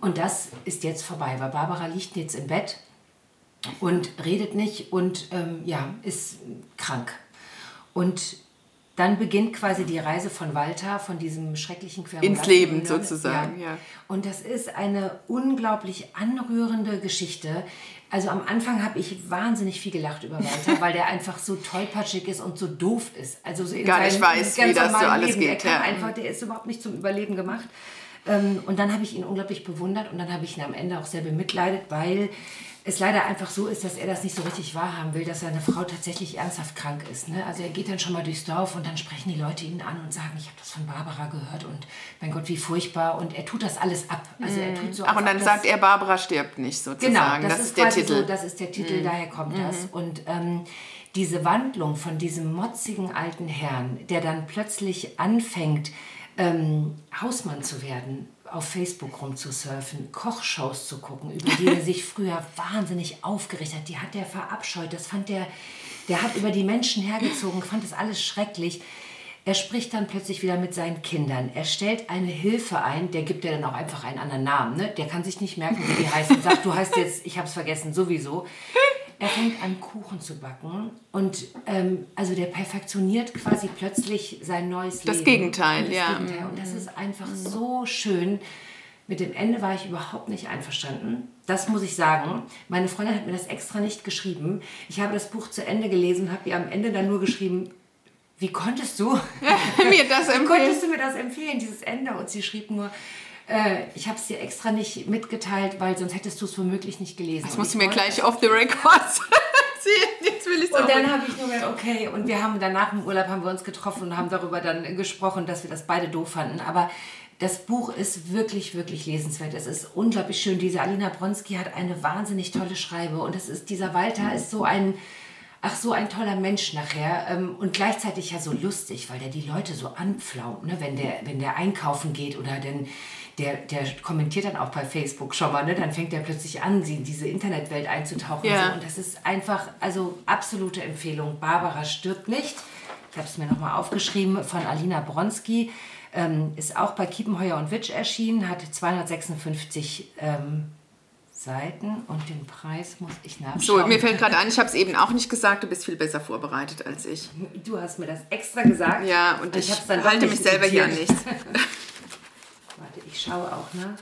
Und 0.00 0.16
das 0.16 0.48
ist 0.64 0.84
jetzt 0.84 1.02
vorbei, 1.02 1.36
weil 1.38 1.50
Barbara 1.50 1.86
liegt 1.86 2.16
jetzt 2.16 2.34
im 2.34 2.46
Bett 2.46 2.78
und 3.80 4.08
redet 4.24 4.54
nicht 4.54 4.92
und 4.92 5.28
ähm, 5.32 5.60
ja, 5.66 5.94
ist 6.02 6.38
krank. 6.78 7.12
Und 7.92 8.45
dann 8.96 9.18
beginnt 9.18 9.52
quasi 9.52 9.84
die 9.84 9.98
Reise 9.98 10.30
von 10.30 10.54
Walter, 10.54 10.98
von 10.98 11.18
diesem 11.18 11.54
schrecklichen 11.54 12.04
Querulanten. 12.04 12.38
Ins 12.38 12.46
Leben 12.46 12.84
sozusagen, 12.86 13.60
ja. 13.60 13.76
Und 14.08 14.24
das 14.24 14.40
ist 14.40 14.74
eine 14.74 15.20
unglaublich 15.28 16.08
anrührende 16.14 16.98
Geschichte. 16.98 17.62
Also 18.10 18.30
am 18.30 18.42
Anfang 18.46 18.82
habe 18.82 18.98
ich 18.98 19.30
wahnsinnig 19.30 19.80
viel 19.80 19.92
gelacht 19.92 20.24
über 20.24 20.36
Walter, 20.38 20.80
weil 20.80 20.94
der 20.94 21.06
einfach 21.06 21.38
so 21.38 21.56
tollpatschig 21.56 22.26
ist 22.26 22.40
und 22.40 22.58
so 22.58 22.66
doof 22.66 23.10
ist. 23.20 23.38
Also 23.44 23.66
so 23.66 23.76
in 23.76 23.84
Gar 23.84 24.00
nicht 24.00 24.20
weiß, 24.20 24.56
wie 24.56 24.72
das 24.72 24.90
so 24.90 24.96
alles 24.96 25.36
Leben. 25.36 25.40
geht, 25.40 25.64
Der 25.64 25.72
ja. 25.72 25.80
einfach, 25.82 26.12
der 26.14 26.30
ist 26.30 26.40
überhaupt 26.40 26.66
nicht 26.66 26.82
zum 26.82 26.94
Überleben 26.94 27.36
gemacht. 27.36 27.66
Ähm, 28.26 28.62
und 28.66 28.78
dann 28.78 28.92
habe 28.92 29.02
ich 29.02 29.14
ihn 29.14 29.24
unglaublich 29.24 29.62
bewundert 29.62 30.10
und 30.10 30.18
dann 30.18 30.32
habe 30.32 30.44
ich 30.44 30.56
ihn 30.56 30.64
am 30.64 30.72
Ende 30.72 30.98
auch 30.98 31.04
sehr 31.04 31.20
bemitleidet, 31.20 31.82
weil 31.90 32.30
es 32.86 33.00
leider 33.00 33.26
einfach 33.26 33.50
so 33.50 33.66
ist, 33.66 33.82
dass 33.82 33.96
er 33.96 34.06
das 34.06 34.22
nicht 34.22 34.36
so 34.36 34.42
richtig 34.42 34.72
wahrhaben 34.76 35.12
will, 35.12 35.24
dass 35.24 35.40
seine 35.40 35.60
Frau 35.60 35.82
tatsächlich 35.82 36.38
ernsthaft 36.38 36.76
krank 36.76 37.02
ist. 37.10 37.28
Ne? 37.28 37.44
Also 37.44 37.64
er 37.64 37.70
geht 37.70 37.88
dann 37.88 37.98
schon 37.98 38.12
mal 38.12 38.22
durchs 38.22 38.44
Dorf 38.44 38.76
und 38.76 38.86
dann 38.86 38.96
sprechen 38.96 39.32
die 39.32 39.40
Leute 39.40 39.64
ihn 39.64 39.82
an 39.82 40.00
und 40.04 40.14
sagen, 40.14 40.30
ich 40.38 40.46
habe 40.46 40.56
das 40.56 40.70
von 40.70 40.86
Barbara 40.86 41.26
gehört 41.26 41.64
und 41.64 41.84
mein 42.20 42.30
Gott, 42.30 42.48
wie 42.48 42.56
furchtbar. 42.56 43.18
Und 43.18 43.36
er 43.36 43.44
tut 43.44 43.64
das 43.64 43.76
alles 43.76 44.08
ab. 44.08 44.22
Also 44.40 44.60
er 44.60 44.72
tut 44.74 44.94
so, 44.94 45.04
Ach, 45.04 45.16
und 45.16 45.26
dann 45.26 45.40
sagt 45.40 45.66
er, 45.66 45.78
Barbara 45.78 46.16
stirbt 46.16 46.58
nicht 46.58 46.80
sozusagen. 46.80 47.42
Genau, 47.42 47.48
das, 47.48 47.58
das, 47.58 47.66
ist, 47.66 47.76
der 47.76 47.84
quasi 47.86 48.00
Titel. 48.02 48.14
Mhm. 48.14 48.20
So, 48.20 48.26
das 48.26 48.44
ist 48.44 48.60
der 48.60 48.70
Titel, 48.70 49.02
daher 49.02 49.26
kommt 49.30 49.58
das. 49.58 49.88
Und 49.90 50.22
ähm, 50.26 50.62
diese 51.16 51.44
Wandlung 51.44 51.96
von 51.96 52.18
diesem 52.18 52.52
motzigen 52.52 53.12
alten 53.12 53.48
Herrn, 53.48 53.98
der 54.08 54.20
dann 54.20 54.46
plötzlich 54.46 55.18
anfängt, 55.18 55.90
ähm, 56.38 56.94
Hausmann 57.20 57.64
zu 57.64 57.82
werden 57.82 58.28
auf 58.52 58.68
Facebook 58.68 59.20
rumzusurfen, 59.20 60.12
Kochshows 60.12 60.88
zu 60.88 60.98
gucken, 60.98 61.30
über 61.30 61.50
die 61.56 61.66
er 61.66 61.80
sich 61.80 62.04
früher 62.04 62.44
wahnsinnig 62.56 63.22
aufgeregt 63.22 63.74
hat. 63.74 63.88
Die 63.88 63.98
hat 63.98 64.14
er 64.14 64.24
verabscheut. 64.24 64.92
Das 64.92 65.06
fand 65.06 65.28
der, 65.28 65.46
der 66.08 66.22
hat 66.22 66.36
über 66.36 66.50
die 66.50 66.64
Menschen 66.64 67.02
hergezogen, 67.02 67.62
fand 67.62 67.84
das 67.84 67.92
alles 67.92 68.22
schrecklich. 68.22 68.80
Er 69.44 69.54
spricht 69.54 69.94
dann 69.94 70.08
plötzlich 70.08 70.42
wieder 70.42 70.58
mit 70.58 70.74
seinen 70.74 71.02
Kindern. 71.02 71.50
Er 71.54 71.64
stellt 71.64 72.10
eine 72.10 72.26
Hilfe 72.26 72.82
ein, 72.82 73.12
der 73.12 73.22
gibt 73.22 73.44
ja 73.44 73.52
dann 73.52 73.64
auch 73.64 73.74
einfach 73.74 74.02
einen 74.02 74.18
anderen 74.18 74.42
Namen. 74.42 74.76
Ne? 74.76 74.92
Der 74.96 75.06
kann 75.06 75.22
sich 75.22 75.40
nicht 75.40 75.56
merken, 75.56 75.84
wie 75.86 76.02
die 76.02 76.08
heißt 76.08 76.32
und 76.32 76.42
sagt, 76.42 76.64
du 76.64 76.74
heißt 76.74 76.96
jetzt, 76.96 77.24
ich 77.24 77.38
habe 77.38 77.46
es 77.46 77.54
vergessen, 77.54 77.94
sowieso. 77.94 78.46
Er 79.18 79.28
fängt 79.28 79.62
an, 79.62 79.80
Kuchen 79.80 80.20
zu 80.20 80.38
backen 80.38 80.90
und 81.12 81.46
ähm, 81.66 82.06
also 82.14 82.34
der 82.34 82.46
perfektioniert 82.46 83.32
quasi 83.32 83.68
plötzlich 83.68 84.40
sein 84.42 84.68
neues 84.68 85.00
das 85.00 85.18
Leben. 85.18 85.24
Gegenteil, 85.24 85.84
das 85.84 85.94
ja. 85.94 86.12
Gegenteil. 86.18 86.46
Und 86.46 86.58
das 86.58 86.74
ist 86.74 86.96
einfach 86.98 87.28
so 87.34 87.86
schön. 87.86 88.40
Mit 89.08 89.20
dem 89.20 89.32
Ende 89.32 89.62
war 89.62 89.74
ich 89.74 89.86
überhaupt 89.86 90.28
nicht 90.28 90.48
einverstanden. 90.48 91.28
Das 91.46 91.68
muss 91.68 91.82
ich 91.82 91.94
sagen. 91.94 92.42
Meine 92.68 92.88
Freundin 92.88 93.14
hat 93.14 93.26
mir 93.26 93.32
das 93.32 93.46
extra 93.46 93.80
nicht 93.80 94.04
geschrieben. 94.04 94.60
Ich 94.88 95.00
habe 95.00 95.14
das 95.14 95.30
Buch 95.30 95.48
zu 95.48 95.64
Ende 95.64 95.88
gelesen 95.88 96.26
und 96.26 96.32
habe 96.32 96.48
ihr 96.48 96.56
am 96.56 96.68
Ende 96.68 96.92
dann 96.92 97.06
nur 97.06 97.20
geschrieben, 97.20 97.70
wie 98.38 98.52
konntest 98.52 99.00
du 99.00 99.12
mir 99.88 100.04
das 100.08 100.28
wie 100.28 100.32
empfehlen? 100.32 100.46
konntest 100.46 100.82
du 100.82 100.88
mir 100.88 100.98
das 100.98 101.14
empfehlen, 101.14 101.58
dieses 101.58 101.82
Ende? 101.82 102.12
Und 102.12 102.28
sie 102.28 102.42
schrieb 102.42 102.70
nur, 102.70 102.90
äh, 103.48 103.84
ich 103.94 104.08
habe 104.08 104.18
es 104.18 104.26
dir 104.26 104.40
extra 104.40 104.72
nicht 104.72 105.06
mitgeteilt, 105.08 105.78
weil 105.78 105.96
sonst 105.96 106.14
hättest 106.14 106.40
du 106.40 106.46
es 106.46 106.58
womöglich 106.58 107.00
nicht 107.00 107.16
gelesen. 107.16 107.46
Das 107.46 107.56
musst 107.56 107.74
du 107.74 107.78
mir 107.78 107.88
gleich 107.88 108.24
off 108.24 108.38
the 108.40 108.46
record. 108.46 109.02
Jetzt 110.20 110.46
will 110.46 110.62
ich 110.62 110.72
Und 110.72 110.88
dann 110.88 111.10
habe 111.10 111.22
ich 111.28 111.36
nur 111.36 111.48
gedacht, 111.48 111.72
okay, 111.72 112.08
und 112.08 112.26
wir 112.26 112.42
haben 112.42 112.58
danach 112.58 112.92
im 112.92 113.04
Urlaub 113.06 113.28
haben 113.28 113.44
wir 113.44 113.50
uns 113.50 113.64
getroffen 113.64 114.04
und 114.04 114.16
haben 114.16 114.30
darüber 114.30 114.60
dann 114.60 114.96
gesprochen, 114.96 115.46
dass 115.46 115.62
wir 115.62 115.70
das 115.70 115.86
beide 115.86 116.08
doof 116.08 116.30
fanden. 116.30 116.60
Aber 116.60 116.90
das 117.38 117.66
Buch 117.66 117.94
ist 117.94 118.32
wirklich, 118.32 118.74
wirklich 118.74 119.06
lesenswert. 119.06 119.54
Es 119.54 119.66
ist 119.66 119.90
unglaublich 119.94 120.40
schön. 120.40 120.58
Diese 120.58 120.80
Alina 120.80 121.10
Bronski 121.10 121.54
hat 121.54 121.74
eine 121.74 122.02
wahnsinnig 122.02 122.50
tolle 122.50 122.76
Schreibe 122.76 123.18
und 123.18 123.36
es 123.36 123.48
ist, 123.48 123.68
dieser 123.70 123.94
Walter 123.94 124.34
ist 124.34 124.50
so 124.50 124.64
ein, 124.64 124.94
ach 125.60 125.76
so 125.76 125.92
ein 125.92 126.08
toller 126.08 126.36
Mensch 126.36 126.72
nachher 126.72 127.26
ähm, 127.28 127.56
und 127.58 127.74
gleichzeitig 127.74 128.30
ja 128.30 128.38
so 128.38 128.52
lustig, 128.52 129.10
weil 129.10 129.18
der 129.18 129.28
die 129.28 129.42
Leute 129.42 129.74
so 129.74 129.88
anpflaumt, 129.88 130.64
ne? 130.64 130.76
wenn, 130.80 130.96
der, 130.96 131.20
wenn 131.24 131.38
der 131.38 131.56
einkaufen 131.56 132.12
geht 132.12 132.38
oder 132.38 132.58
denn 132.58 132.88
der, 133.38 133.56
der 133.56 133.84
kommentiert 134.02 134.46
dann 134.46 134.56
auch 134.56 134.70
bei 134.70 134.84
Facebook 134.84 135.34
schon 135.34 135.52
mal, 135.52 135.64
ne? 135.64 135.74
dann 135.74 135.92
fängt 135.92 136.12
er 136.14 136.20
plötzlich 136.20 136.62
an, 136.62 136.82
sie 136.82 136.96
in 136.96 137.04
diese 137.04 137.28
Internetwelt 137.28 137.86
einzutauchen. 137.86 138.48
Ja. 138.48 138.68
So. 138.68 138.74
Und 138.74 138.84
das 138.84 138.96
ist 138.96 139.26
einfach, 139.26 139.68
also 139.80 140.18
absolute 140.24 140.82
Empfehlung. 140.82 141.38
Barbara 141.38 141.84
stirbt 141.84 142.28
nicht. 142.28 142.56
Ich 143.10 143.18
habe 143.18 143.28
es 143.28 143.36
mir 143.38 143.46
nochmal 143.46 143.78
aufgeschrieben 143.78 144.42
von 144.42 144.64
Alina 144.64 145.00
Bronski. 145.00 145.70
Ähm, 146.14 146.52
ist 146.56 146.76
auch 146.76 146.92
bei 146.92 147.04
Kiepenheuer 147.04 147.58
und 147.58 147.70
Witsch 147.70 147.90
erschienen, 147.90 148.48
hat 148.48 148.62
256 148.62 150.12
ähm, 150.18 150.70
Seiten 151.30 152.04
und 152.08 152.26
den 152.30 152.46
Preis 152.46 152.96
muss 153.00 153.12
ich 153.22 153.40
nachschauen. 153.40 153.60
So, 153.60 153.86
mir 153.86 154.00
fällt 154.00 154.18
gerade 154.18 154.38
ein, 154.38 154.48
ich 154.48 154.58
habe 154.58 154.68
es 154.68 154.74
eben 154.74 154.96
auch 154.96 155.10
nicht 155.10 155.28
gesagt, 155.28 155.62
du 155.62 155.66
bist 155.66 155.84
viel 155.84 155.96
besser 155.96 156.20
vorbereitet 156.20 156.86
als 156.86 157.04
ich. 157.04 157.28
Du 157.64 157.78
hast 157.78 157.98
mir 157.98 158.06
das 158.06 158.20
extra 158.30 158.62
gesagt. 158.62 159.06
Ja, 159.06 159.38
und 159.42 159.54
ich, 159.54 159.68
doch 159.68 160.04
halte 160.04 160.26
mich 160.26 160.40
selber 160.40 160.64
hier 160.66 160.84
an 160.84 160.94
nichts. 160.94 161.14
Ich 163.16 163.22
schaue 163.22 163.46
auch 163.46 163.72
nach. 163.72 163.98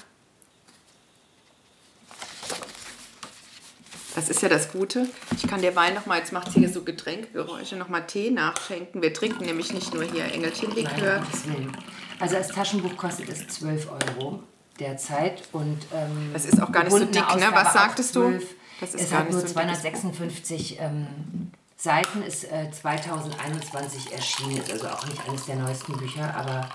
Das 4.17 4.29
ist 4.29 4.43
ja 4.43 4.49
das 4.49 4.73
Gute. 4.73 5.09
Ich 5.37 5.47
kann 5.47 5.63
der 5.63 5.77
Wein 5.77 5.95
noch 5.95 6.07
mal, 6.07 6.19
jetzt 6.19 6.33
macht 6.33 6.51
sie 6.51 6.59
hier 6.59 6.69
so 6.69 6.83
Getränkgeräusche, 6.83 7.77
noch 7.77 7.89
mal 7.89 8.01
Tee 8.01 8.33
nachschenken. 8.33 9.03
Wir 9.03 9.15
trinken 9.15 9.45
nämlich 9.45 9.73
nicht 9.73 9.95
nur 9.95 10.03
hier 10.03 10.25
Engelchenlikör. 10.25 11.25
Also 12.19 12.37
als 12.37 12.49
Taschenbuch 12.49 12.97
kostet 12.97 13.29
es 13.29 13.47
12 13.47 13.89
Euro 13.89 14.43
derzeit 14.81 15.45
und 15.53 15.79
ähm, 15.95 16.31
Das 16.33 16.45
ist 16.45 16.61
auch 16.61 16.73
gar 16.73 16.83
nicht 16.83 16.93
so 16.93 17.05
dick, 17.05 17.37
ne? 17.37 17.51
Was 17.53 17.73
sagtest 17.73 18.17
du? 18.17 18.31
12. 18.31 18.45
Das 18.81 18.95
ist 18.95 19.03
es 19.03 19.11
gar 19.11 19.21
hat 19.21 19.31
nur 19.31 19.41
so 19.41 19.57
ein 19.59 19.69
dickes 19.69 20.01
256 20.01 20.81
ähm, 20.81 21.53
Seiten, 21.77 22.23
ist 22.23 22.51
äh, 22.51 22.69
2021 22.69 24.13
erschienen, 24.13 24.57
ist 24.57 24.73
also 24.73 24.89
auch 24.89 25.07
nicht 25.07 25.29
eines 25.29 25.47
der 25.47 25.57
neuesten 25.57 25.97
Bücher, 25.97 26.35
aber 26.37 26.69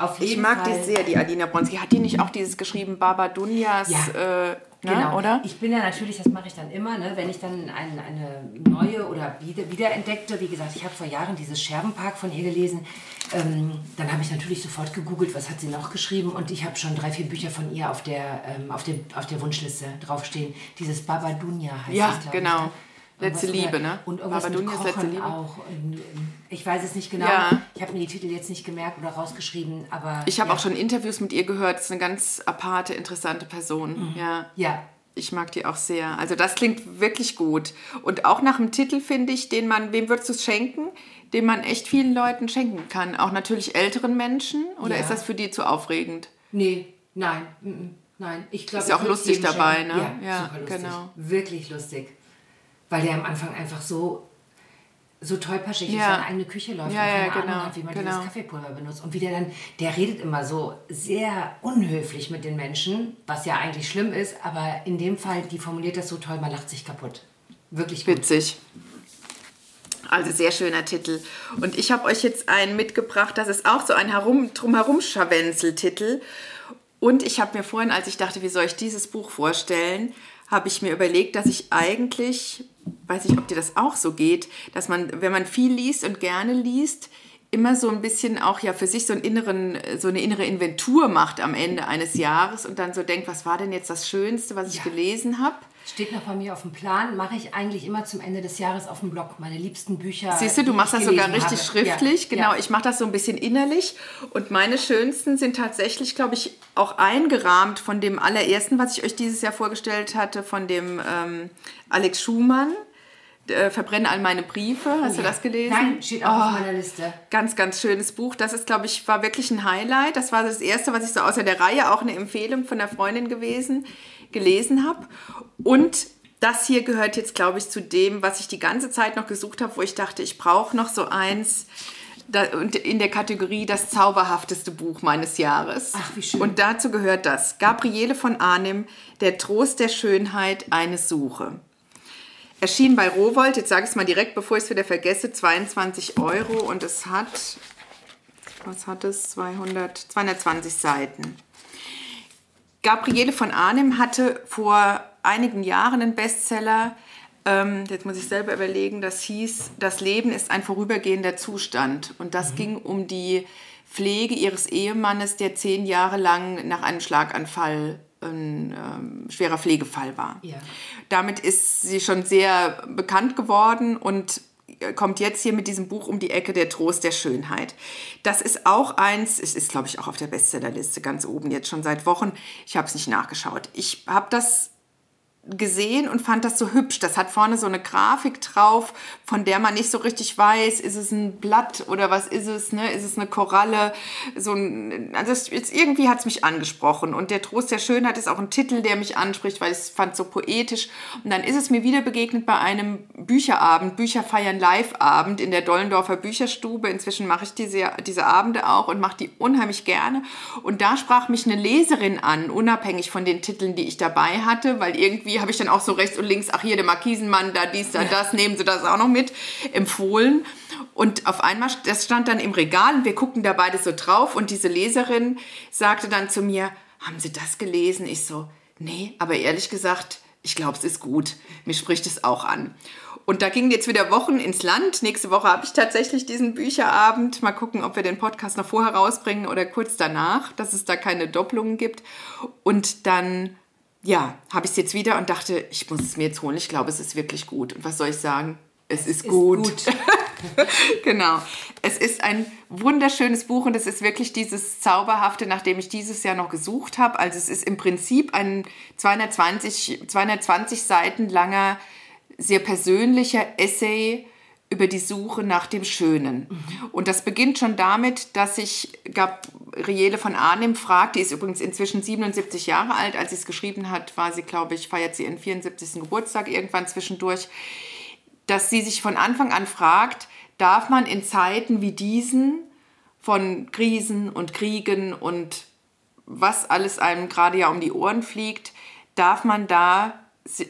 auf 0.00 0.18
jeden 0.18 0.32
Ich 0.32 0.38
mag 0.38 0.64
Fall. 0.66 0.78
die 0.78 0.84
sehr, 0.84 1.02
die 1.04 1.16
Alina 1.16 1.46
Bronski. 1.46 1.76
Hat 1.76 1.92
die 1.92 1.98
nicht 1.98 2.20
auch 2.20 2.30
dieses 2.30 2.56
geschrieben, 2.56 2.98
Baba 2.98 3.28
Dunjas, 3.28 3.88
Ja. 3.90 3.98
äh, 4.14 4.48
ne, 4.50 4.56
Genau, 4.82 5.18
oder? 5.18 5.40
Ich 5.44 5.58
bin 5.60 5.72
ja 5.72 5.78
natürlich, 5.78 6.16
das 6.18 6.26
mache 6.28 6.48
ich 6.48 6.54
dann 6.54 6.70
immer, 6.70 6.96
ne, 6.98 7.12
wenn 7.14 7.28
ich 7.28 7.38
dann 7.38 7.68
ein, 7.70 7.98
eine 7.98 8.50
neue 8.70 9.06
oder 9.06 9.36
wieder, 9.40 9.70
wiederentdeckte, 9.70 10.40
wie 10.40 10.48
gesagt, 10.48 10.74
ich 10.74 10.84
habe 10.84 10.94
vor 10.94 11.06
Jahren 11.06 11.36
dieses 11.36 11.62
Scherbenpark 11.62 12.16
von 12.16 12.32
ihr 12.32 12.44
gelesen, 12.44 12.86
ähm, 13.32 13.72
dann 13.96 14.10
habe 14.10 14.22
ich 14.22 14.30
natürlich 14.30 14.62
sofort 14.62 14.92
gegoogelt, 14.94 15.34
was 15.34 15.50
hat 15.50 15.60
sie 15.60 15.68
noch 15.68 15.90
geschrieben 15.90 16.30
und 16.30 16.50
ich 16.50 16.64
habe 16.64 16.76
schon 16.76 16.94
drei, 16.96 17.10
vier 17.10 17.26
Bücher 17.26 17.50
von 17.50 17.72
ihr 17.74 17.90
auf 17.90 18.02
der, 18.02 18.42
ähm, 18.46 18.70
auf 18.70 18.82
dem, 18.82 19.04
auf 19.14 19.26
der 19.26 19.40
Wunschliste 19.40 19.84
draufstehen. 20.04 20.54
Dieses 20.78 21.02
Baba 21.02 21.32
Dunja 21.34 21.72
heißt 21.86 21.96
Ja, 21.96 22.14
es, 22.16 22.20
glaub 22.22 22.32
genau. 22.32 22.56
Ich, 22.56 22.62
ne? 22.64 22.70
Letzte 23.20 23.46
Liebe, 23.48 23.78
ne? 23.80 23.98
Und 24.06 24.20
irgendwas 24.20 24.42
Baba 24.44 24.56
mit 24.56 24.66
Dunjas 24.66 24.84
letzte 24.84 25.00
Kochen 25.00 25.12
Liebe. 25.12 25.24
auch. 25.26 25.56
Ich 26.48 26.64
weiß 26.66 26.82
es 26.84 26.94
nicht 26.94 27.10
genau. 27.10 27.26
Ja. 27.26 27.62
Ich 27.74 27.82
habe 27.82 27.92
mir 27.92 28.00
die 28.00 28.06
Titel 28.06 28.26
jetzt 28.26 28.48
nicht 28.50 28.64
gemerkt 28.64 28.98
oder 28.98 29.10
rausgeschrieben, 29.10 29.84
aber... 29.90 30.22
Ich 30.26 30.40
habe 30.40 30.48
ja. 30.50 30.56
auch 30.56 30.60
schon 30.60 30.74
Interviews 30.76 31.20
mit 31.20 31.32
ihr 31.32 31.44
gehört. 31.44 31.76
Das 31.76 31.84
ist 31.86 31.90
eine 31.92 32.00
ganz 32.00 32.42
aparte, 32.46 32.94
interessante 32.94 33.46
Person. 33.46 34.14
Ja. 34.16 34.46
Ja, 34.56 34.82
Ich 35.14 35.32
mag 35.32 35.52
die 35.52 35.64
auch 35.66 35.76
sehr. 35.76 36.18
Also 36.18 36.34
das 36.34 36.54
klingt 36.54 37.00
wirklich 37.00 37.36
gut. 37.36 37.74
Und 38.02 38.24
auch 38.24 38.42
nach 38.42 38.56
dem 38.56 38.72
Titel 38.72 39.00
finde 39.00 39.32
ich, 39.32 39.48
den 39.48 39.68
man, 39.68 39.92
wem 39.92 40.08
würdest 40.08 40.28
du 40.28 40.32
es 40.32 40.42
schenken? 40.44 40.88
Den 41.32 41.44
man 41.44 41.60
echt 41.60 41.86
vielen 41.86 42.14
Leuten 42.14 42.48
schenken 42.48 42.88
kann. 42.88 43.14
Auch 43.16 43.30
natürlich 43.30 43.74
älteren 43.76 44.16
Menschen. 44.16 44.64
Oder 44.80 44.96
Ja. 44.96 45.02
ist 45.02 45.10
das 45.10 45.22
für 45.22 45.34
die 45.34 45.50
zu 45.50 45.64
aufregend? 45.68 46.28
Nee, 46.52 46.92
nein, 47.14 47.46
nein. 48.18 48.46
Ich 48.50 48.66
glaube, 48.66 48.82
Ist 48.82 48.88
ja 48.88 48.96
auch 48.96 49.04
lustig 49.06 49.40
dabei, 49.40 49.76
schenken. 49.76 49.96
ne? 49.96 50.10
Ja, 50.22 50.28
Ja, 50.28 50.42
super 50.46 50.60
lustig. 50.60 50.76
genau. 50.82 51.10
Wirklich 51.14 51.70
lustig. 51.70 52.08
Weil 52.90 53.02
der 53.02 53.14
am 53.14 53.24
Anfang 53.24 53.54
einfach 53.54 53.80
so, 53.80 54.28
so 55.20 55.36
tollpatschig 55.36 55.90
Ja. 55.90 56.00
ist, 56.00 56.06
seine 56.06 56.26
eigene 56.26 56.44
Küche 56.44 56.74
läuft 56.74 56.92
Ja, 56.92 57.02
und 57.02 57.08
ja, 57.08 57.28
keine 57.28 57.30
genau, 57.30 57.52
Ahnung 57.54 57.66
hat, 57.66 57.76
wie 57.76 57.82
man 57.82 57.94
genau. 57.94 58.10
dieses 58.10 58.24
Kaffeepulver 58.24 58.70
benutzt. 58.70 59.02
Und 59.02 59.12
wie 59.14 59.20
der 59.20 59.30
dann, 59.32 59.46
der 59.78 59.96
redet 59.96 60.20
immer 60.20 60.44
so 60.44 60.74
sehr 60.88 61.56
unhöflich 61.62 62.30
mit 62.30 62.44
den 62.44 62.56
Menschen, 62.56 63.16
was 63.26 63.46
ja 63.46 63.56
eigentlich 63.58 63.88
schlimm 63.88 64.12
ist, 64.12 64.36
aber 64.42 64.82
in 64.84 64.98
dem 64.98 65.16
Fall, 65.16 65.42
die 65.42 65.58
formuliert 65.58 65.96
das 65.96 66.08
so 66.08 66.16
toll, 66.16 66.38
man 66.40 66.50
lacht 66.50 66.68
sich 66.68 66.84
kaputt. 66.84 67.22
Wirklich 67.70 68.04
gut. 68.04 68.16
Witzig. 68.16 68.58
Also 70.08 70.32
sehr 70.32 70.50
schöner 70.50 70.84
Titel. 70.84 71.20
Und 71.60 71.78
ich 71.78 71.92
habe 71.92 72.04
euch 72.06 72.24
jetzt 72.24 72.48
einen 72.48 72.74
mitgebracht, 72.74 73.38
das 73.38 73.46
ist 73.46 73.64
auch 73.64 73.86
so 73.86 73.92
ein 73.92 74.08
Herum, 74.10 74.52
Drumherum-Scharwenzel-Titel. 74.54 76.20
Und 76.98 77.22
ich 77.22 77.38
habe 77.40 77.56
mir 77.56 77.62
vorhin, 77.62 77.92
als 77.92 78.08
ich 78.08 78.16
dachte, 78.16 78.42
wie 78.42 78.48
soll 78.48 78.64
ich 78.64 78.74
dieses 78.74 79.06
Buch 79.06 79.30
vorstellen, 79.30 80.12
habe 80.48 80.66
ich 80.66 80.82
mir 80.82 80.92
überlegt, 80.92 81.36
dass 81.36 81.46
ich 81.46 81.66
eigentlich, 81.70 82.64
weiß 83.06 83.26
ich, 83.26 83.36
ob 83.36 83.48
dir 83.48 83.56
das 83.56 83.76
auch 83.76 83.96
so 83.96 84.12
geht, 84.12 84.48
dass 84.74 84.88
man, 84.88 85.20
wenn 85.20 85.32
man 85.32 85.46
viel 85.46 85.72
liest 85.72 86.04
und 86.04 86.20
gerne 86.20 86.52
liest, 86.52 87.10
immer 87.50 87.74
so 87.74 87.90
ein 87.90 88.00
bisschen 88.00 88.38
auch 88.38 88.60
ja 88.60 88.72
für 88.72 88.86
sich 88.86 89.06
so, 89.06 89.12
einen 89.12 89.22
inneren, 89.22 89.76
so 89.98 90.08
eine 90.08 90.20
innere 90.20 90.44
Inventur 90.44 91.08
macht 91.08 91.40
am 91.40 91.54
Ende 91.54 91.88
eines 91.88 92.14
Jahres 92.14 92.64
und 92.64 92.78
dann 92.78 92.94
so 92.94 93.02
denkt, 93.02 93.26
was 93.26 93.44
war 93.44 93.58
denn 93.58 93.72
jetzt 93.72 93.90
das 93.90 94.08
Schönste, 94.08 94.54
was 94.54 94.68
ich 94.68 94.76
Ja. 94.76 94.84
gelesen 94.84 95.38
habe? 95.40 95.56
Steht 95.92 96.12
noch 96.12 96.20
bei 96.22 96.34
mir 96.34 96.52
auf 96.52 96.62
dem 96.62 96.72
Plan, 96.72 97.16
mache 97.16 97.34
ich 97.34 97.52
eigentlich 97.52 97.84
immer 97.84 98.04
zum 98.04 98.20
Ende 98.20 98.40
des 98.40 98.58
Jahres 98.58 98.86
auf 98.86 99.00
dem 99.00 99.10
Blog. 99.10 99.34
Meine 99.38 99.56
liebsten 99.58 99.98
Bücher. 99.98 100.36
Siehst 100.38 100.56
du, 100.56 100.62
du 100.64 100.72
machst 100.72 100.94
das 100.94 101.04
sogar 101.04 101.28
richtig 101.28 101.44
habe. 101.44 101.56
schriftlich. 101.62 102.22
Ja, 102.24 102.28
Genau, 102.30 102.52
ja. 102.52 102.58
ich 102.58 102.70
mache 102.70 102.82
das 102.82 102.98
so 102.98 103.04
ein 103.06 103.12
bisschen 103.12 103.36
innerlich. 103.36 103.96
Und 104.30 104.50
meine 104.50 104.78
schönsten 104.78 105.36
sind 105.36 105.56
tatsächlich, 105.56 106.14
glaube 106.14 106.34
ich, 106.34 106.52
auch 106.74 106.96
eingerahmt 106.98 107.80
von 107.80 108.00
dem 108.00 108.18
allerersten, 108.18 108.78
was 108.78 108.96
ich 108.96 109.04
euch 109.04 109.16
dieses 109.16 109.42
Jahr 109.42 109.52
vorgestellt 109.52 110.14
hatte, 110.14 110.42
von 110.42 110.68
dem 110.68 111.00
ähm, 111.06 111.50
Alex 111.88 112.22
Schumann. 112.22 112.72
Äh, 113.48 113.70
Verbrenne 113.70 114.08
all 114.08 114.20
meine 114.20 114.42
Briefe. 114.44 114.90
Hast 115.02 115.16
du 115.18 115.22
Ja. 115.22 115.28
das 115.28 115.42
gelesen? 115.42 115.72
Nein, 115.72 116.02
steht 116.02 116.24
auch 116.24 116.46
auf 116.46 116.52
meiner 116.52 116.72
Liste. 116.72 117.12
Ganz, 117.30 117.56
ganz 117.56 117.80
schönes 117.80 118.12
Buch. 118.12 118.36
Das 118.36 118.52
ist, 118.52 118.66
glaube 118.66 118.86
ich, 118.86 119.08
war 119.08 119.22
wirklich 119.22 119.50
ein 119.50 119.64
Highlight. 119.64 120.14
Das 120.14 120.30
war 120.30 120.44
das 120.44 120.60
erste, 120.60 120.92
was 120.92 121.02
ich 121.04 121.12
so 121.12 121.20
außer 121.20 121.42
der 121.42 121.58
Reihe 121.58 121.90
auch 121.90 122.00
eine 122.02 122.14
Empfehlung 122.14 122.64
von 122.64 122.78
der 122.78 122.86
Freundin 122.86 123.28
gewesen, 123.28 123.86
gelesen 124.32 124.86
habe. 124.86 125.06
Und 125.62 126.06
das 126.40 126.66
hier 126.66 126.82
gehört 126.82 127.16
jetzt, 127.16 127.34
glaube 127.34 127.58
ich, 127.58 127.68
zu 127.68 127.82
dem, 127.82 128.22
was 128.22 128.40
ich 128.40 128.48
die 128.48 128.58
ganze 128.58 128.90
Zeit 128.90 129.16
noch 129.16 129.26
gesucht 129.26 129.60
habe, 129.60 129.76
wo 129.76 129.82
ich 129.82 129.94
dachte, 129.94 130.22
ich 130.22 130.38
brauche 130.38 130.76
noch 130.76 130.88
so 130.88 131.06
eins. 131.06 131.66
Und 132.52 132.76
in 132.76 132.98
der 133.00 133.10
Kategorie 133.10 133.66
das 133.66 133.90
zauberhafteste 133.90 134.70
Buch 134.70 135.02
meines 135.02 135.36
Jahres. 135.36 135.92
Ach, 135.96 136.10
wie 136.14 136.22
schön. 136.22 136.40
Und 136.40 136.58
dazu 136.60 136.90
gehört 136.90 137.26
das. 137.26 137.58
Gabriele 137.58 138.14
von 138.14 138.36
Arnim, 138.36 138.86
Der 139.20 139.36
Trost 139.36 139.80
der 139.80 139.88
Schönheit, 139.88 140.66
eine 140.70 140.96
Suche. 140.96 141.58
Erschien 142.60 142.94
bei 142.94 143.08
Rowold, 143.08 143.56
jetzt 143.56 143.70
sage 143.70 143.84
ich 143.84 143.90
es 143.90 143.96
mal 143.96 144.04
direkt, 144.04 144.34
bevor 144.34 144.58
ich 144.58 144.64
es 144.64 144.70
wieder 144.70 144.84
vergesse, 144.84 145.32
22 145.32 146.18
Euro 146.18 146.70
und 146.70 146.82
es 146.82 147.06
hat, 147.06 147.56
was 148.66 148.86
hat 148.86 149.04
es, 149.04 149.30
200, 149.30 149.96
220 149.96 150.72
Seiten. 150.72 151.36
Gabriele 152.82 153.32
von 153.32 153.50
Arnim 153.50 153.98
hatte 153.98 154.40
vor 154.46 155.02
einigen 155.22 155.62
Jahren 155.62 156.02
einen 156.02 156.14
Bestseller, 156.14 156.96
ähm, 157.44 157.84
jetzt 157.88 158.04
muss 158.04 158.16
ich 158.16 158.28
selber 158.28 158.54
überlegen, 158.54 159.00
das 159.00 159.22
hieß, 159.22 159.72
das 159.78 160.00
Leben 160.00 160.30
ist 160.30 160.50
ein 160.50 160.62
vorübergehender 160.62 161.36
Zustand. 161.36 162.14
Und 162.18 162.34
das 162.34 162.54
ging 162.54 162.76
um 162.76 163.06
die 163.06 163.46
Pflege 163.90 164.34
ihres 164.34 164.66
Ehemannes, 164.66 165.36
der 165.36 165.54
zehn 165.54 165.86
Jahre 165.86 166.16
lang 166.16 166.68
nach 166.68 166.82
einem 166.82 167.00
Schlaganfall 167.00 168.00
ein 168.22 168.74
ähm, 168.76 169.30
schwerer 169.30 169.56
Pflegefall 169.56 170.16
war. 170.18 170.38
Ja. 170.42 170.56
Damit 171.08 171.40
ist 171.40 171.82
sie 171.82 172.00
schon 172.00 172.22
sehr 172.24 172.82
bekannt 172.86 173.34
geworden 173.34 173.96
und 173.96 174.42
kommt 174.94 175.20
jetzt 175.20 175.42
hier 175.42 175.52
mit 175.52 175.66
diesem 175.66 175.88
Buch 175.88 176.08
um 176.08 176.18
die 176.18 176.30
Ecke, 176.30 176.52
Der 176.52 176.68
Trost 176.68 177.04
der 177.04 177.12
Schönheit. 177.12 177.74
Das 178.22 178.40
ist 178.40 178.66
auch 178.66 178.96
eins, 178.96 179.38
es 179.38 179.54
ist, 179.54 179.70
glaube 179.70 179.88
ich, 179.88 179.98
auch 179.98 180.08
auf 180.08 180.16
der 180.16 180.26
Bestsellerliste 180.26 181.00
ganz 181.00 181.24
oben 181.24 181.50
jetzt 181.50 181.68
schon 181.68 181.82
seit 181.82 182.06
Wochen. 182.06 182.32
Ich 182.66 182.76
habe 182.76 182.86
es 182.86 182.94
nicht 182.94 183.08
nachgeschaut. 183.08 183.68
Ich 183.72 184.04
habe 184.06 184.26
das 184.30 184.70
gesehen 185.48 186.06
und 186.08 186.20
fand 186.20 186.44
das 186.44 186.58
so 186.58 186.72
hübsch. 186.72 186.98
Das 186.98 187.16
hat 187.16 187.30
vorne 187.30 187.56
so 187.56 187.66
eine 187.66 187.80
Grafik 187.80 188.40
drauf, 188.42 188.92
von 189.24 189.44
der 189.44 189.58
man 189.58 189.74
nicht 189.74 189.90
so 189.90 189.98
richtig 189.98 190.36
weiß, 190.36 190.80
ist 190.80 190.96
es 190.96 191.12
ein 191.12 191.40
Blatt 191.40 191.84
oder 191.88 192.10
was 192.10 192.26
ist 192.26 192.46
es, 192.46 192.72
ne? 192.72 192.92
Ist 192.92 193.04
es 193.04 193.16
eine 193.16 193.26
Koralle? 193.26 193.92
So 194.36 194.52
ein, 194.52 195.12
also 195.14 195.32
jetzt 195.50 195.74
irgendwie 195.74 196.08
hat 196.08 196.18
es 196.20 196.24
mich 196.26 196.44
angesprochen. 196.44 197.14
Und 197.14 197.30
der 197.30 197.40
Trost 197.40 197.70
der 197.70 197.78
Schönheit 197.78 198.18
ist 198.18 198.28
auch 198.28 198.38
ein 198.38 198.50
Titel, 198.50 198.82
der 198.82 198.96
mich 198.96 199.16
anspricht, 199.16 199.60
weil 199.60 199.72
ich 199.72 199.78
es 199.78 199.88
fand 199.88 200.14
so 200.14 200.24
poetisch. 200.24 200.88
Und 201.24 201.30
dann 201.30 201.42
ist 201.42 201.56
es 201.56 201.70
mir 201.70 201.82
wieder 201.82 202.02
begegnet 202.02 202.44
bei 202.44 202.58
einem 202.58 202.98
Bücherabend, 203.16 203.96
Bücherfeiern 203.96 204.58
Live-Abend 204.58 205.40
in 205.40 205.50
der 205.50 205.62
Dollendorfer 205.62 206.16
Bücherstube. 206.16 206.88
Inzwischen 206.88 207.26
mache 207.26 207.44
ich 207.44 207.54
diese, 207.54 207.92
diese 208.06 208.26
Abende 208.26 208.68
auch 208.68 208.88
und 208.88 209.00
mache 209.00 209.16
die 209.16 209.30
unheimlich 209.38 209.86
gerne. 209.86 210.22
Und 210.62 210.82
da 210.82 210.98
sprach 210.98 211.30
mich 211.30 211.46
eine 211.46 211.56
Leserin 211.56 212.18
an, 212.18 212.50
unabhängig 212.50 213.10
von 213.10 213.24
den 213.24 213.40
Titeln, 213.40 213.74
die 213.74 213.88
ich 213.88 213.96
dabei 213.96 214.40
hatte, 214.40 214.80
weil 214.80 214.98
irgendwie 214.98 215.29
habe 215.38 215.50
ich 215.50 215.56
dann 215.56 215.68
auch 215.68 215.80
so 215.80 215.92
rechts 215.92 216.18
und 216.18 216.24
links, 216.24 216.48
ach 216.50 216.62
hier 216.62 216.76
der 216.76 216.84
Markisenmann, 216.84 217.52
da 217.54 217.66
dies, 217.66 217.92
da 217.92 218.04
das, 218.04 218.32
nehmen 218.32 218.56
Sie 218.56 218.64
das 218.64 218.84
auch 218.84 218.98
noch 218.98 219.08
mit, 219.08 219.32
empfohlen. 219.72 220.44
Und 220.94 221.26
auf 221.26 221.42
einmal, 221.42 221.70
das 221.84 222.04
stand 222.04 222.28
dann 222.28 222.40
im 222.40 222.52
Regal 222.52 222.94
und 222.96 223.04
wir 223.04 223.14
guckten 223.14 223.42
da 223.42 223.52
beide 223.52 223.78
so 223.78 223.92
drauf 223.94 224.34
und 224.34 224.50
diese 224.50 224.68
Leserin 224.68 225.38
sagte 225.70 226.08
dann 226.08 226.30
zu 226.30 226.42
mir, 226.42 226.70
haben 227.00 227.18
Sie 227.18 227.32
das 227.32 227.58
gelesen? 227.58 228.06
Ich 228.06 228.24
so, 228.24 228.48
nee, 228.78 229.14
aber 229.18 229.36
ehrlich 229.36 229.70
gesagt, 229.70 230.20
ich 230.42 230.56
glaube, 230.56 230.78
es 230.78 230.84
ist 230.84 231.00
gut. 231.00 231.36
Mir 231.64 231.74
spricht 231.74 232.06
es 232.06 232.24
auch 232.24 232.44
an. 232.44 232.74
Und 233.26 233.42
da 233.42 233.48
gingen 233.48 233.70
jetzt 233.70 233.86
wieder 233.86 234.10
Wochen 234.10 234.38
ins 234.38 234.62
Land. 234.64 235.02
Nächste 235.02 235.30
Woche 235.30 235.46
habe 235.46 235.64
ich 235.64 235.72
tatsächlich 235.72 236.26
diesen 236.26 236.54
Bücherabend. 236.54 237.42
Mal 237.42 237.52
gucken, 237.52 237.84
ob 237.84 237.94
wir 237.94 238.02
den 238.02 238.18
Podcast 238.18 238.56
noch 238.56 238.66
vorher 238.66 238.94
rausbringen 238.94 239.46
oder 239.46 239.66
kurz 239.66 239.96
danach, 239.96 240.52
dass 240.52 240.72
es 240.72 240.84
da 240.84 240.96
keine 240.96 241.28
Doppelungen 241.28 241.76
gibt. 241.76 242.02
Und 242.64 243.06
dann 243.06 243.56
ja, 244.02 244.38
habe 244.52 244.66
ich 244.66 244.72
es 244.72 244.76
jetzt 244.76 244.94
wieder 244.94 245.18
und 245.18 245.28
dachte, 245.28 245.66
ich 245.70 245.90
muss 245.90 246.00
es 246.00 246.16
mir 246.16 246.28
jetzt 246.28 246.42
holen. 246.42 246.56
Ich 246.56 246.68
glaube, 246.68 246.88
es 246.88 247.00
ist 247.00 247.16
wirklich 247.16 247.46
gut. 247.46 247.74
Und 247.74 247.84
was 247.84 247.98
soll 247.98 248.08
ich 248.08 248.16
sagen? 248.16 248.58
Es, 248.88 249.02
es 249.02 249.06
ist, 249.06 249.24
ist 249.24 249.28
gut. 249.28 249.62
gut. 249.62 249.84
genau. 251.04 251.40
Es 251.82 251.98
ist 251.98 252.22
ein 252.24 252.46
wunderschönes 252.70 253.44
Buch 253.44 253.66
und 253.66 253.76
es 253.76 253.86
ist 253.86 254.02
wirklich 254.02 254.32
dieses 254.32 254.80
Zauberhafte, 254.80 255.46
nach 255.46 255.62
dem 255.62 255.78
ich 255.78 255.88
dieses 255.88 256.22
Jahr 256.22 256.34
noch 256.34 256.48
gesucht 256.48 256.98
habe. 256.98 257.18
Also 257.18 257.36
es 257.38 257.48
ist 257.48 257.64
im 257.64 257.76
Prinzip 257.76 258.34
ein 258.34 258.64
220, 258.96 260.08
220 260.08 260.82
Seiten 260.82 261.28
langer, 261.28 261.78
sehr 262.38 262.60
persönlicher 262.60 263.46
Essay 263.58 264.26
über 264.70 264.86
die 264.86 265.00
Suche 265.00 265.42
nach 265.42 265.66
dem 265.66 265.84
Schönen. 265.84 266.46
Mhm. 266.48 266.90
Und 266.92 267.08
das 267.08 267.22
beginnt 267.22 267.58
schon 267.58 267.74
damit, 267.74 268.36
dass 268.36 268.56
sich 268.56 268.92
Gabriele 269.12 270.16
von 270.16 270.36
Arnim 270.36 270.76
fragt, 270.76 271.16
die 271.16 271.20
ist 271.20 271.32
übrigens 271.32 271.60
inzwischen 271.60 272.02
77 272.02 272.66
Jahre 272.66 272.94
alt, 272.94 273.16
als 273.16 273.30
sie 273.30 273.36
es 273.36 273.46
geschrieben 273.46 273.90
hat, 273.90 274.16
war 274.16 274.32
sie, 274.32 274.42
glaube 274.42 274.76
ich, 274.76 274.86
feiert 274.86 275.16
sie 275.16 275.24
ihren 275.24 275.38
74. 275.38 276.02
Geburtstag 276.02 276.48
irgendwann 276.48 276.86
zwischendurch, 276.86 277.48
dass 278.46 278.70
sie 278.70 278.80
sich 278.80 279.02
von 279.02 279.16
Anfang 279.16 279.52
an 279.52 279.66
fragt, 279.66 280.28
darf 280.56 280.88
man 280.88 281.04
in 281.04 281.24
Zeiten 281.24 281.80
wie 281.80 281.92
diesen 281.92 282.60
von 283.20 283.70
Krisen 283.72 284.30
und 284.30 284.54
Kriegen 284.54 285.12
und 285.12 285.64
was 286.26 286.70
alles 286.70 287.00
einem 287.00 287.28
gerade 287.28 287.58
ja 287.58 287.68
um 287.68 287.80
die 287.80 287.92
Ohren 287.92 288.22
fliegt, 288.22 288.72
darf 289.16 289.42
man 289.44 289.66
da 289.66 290.20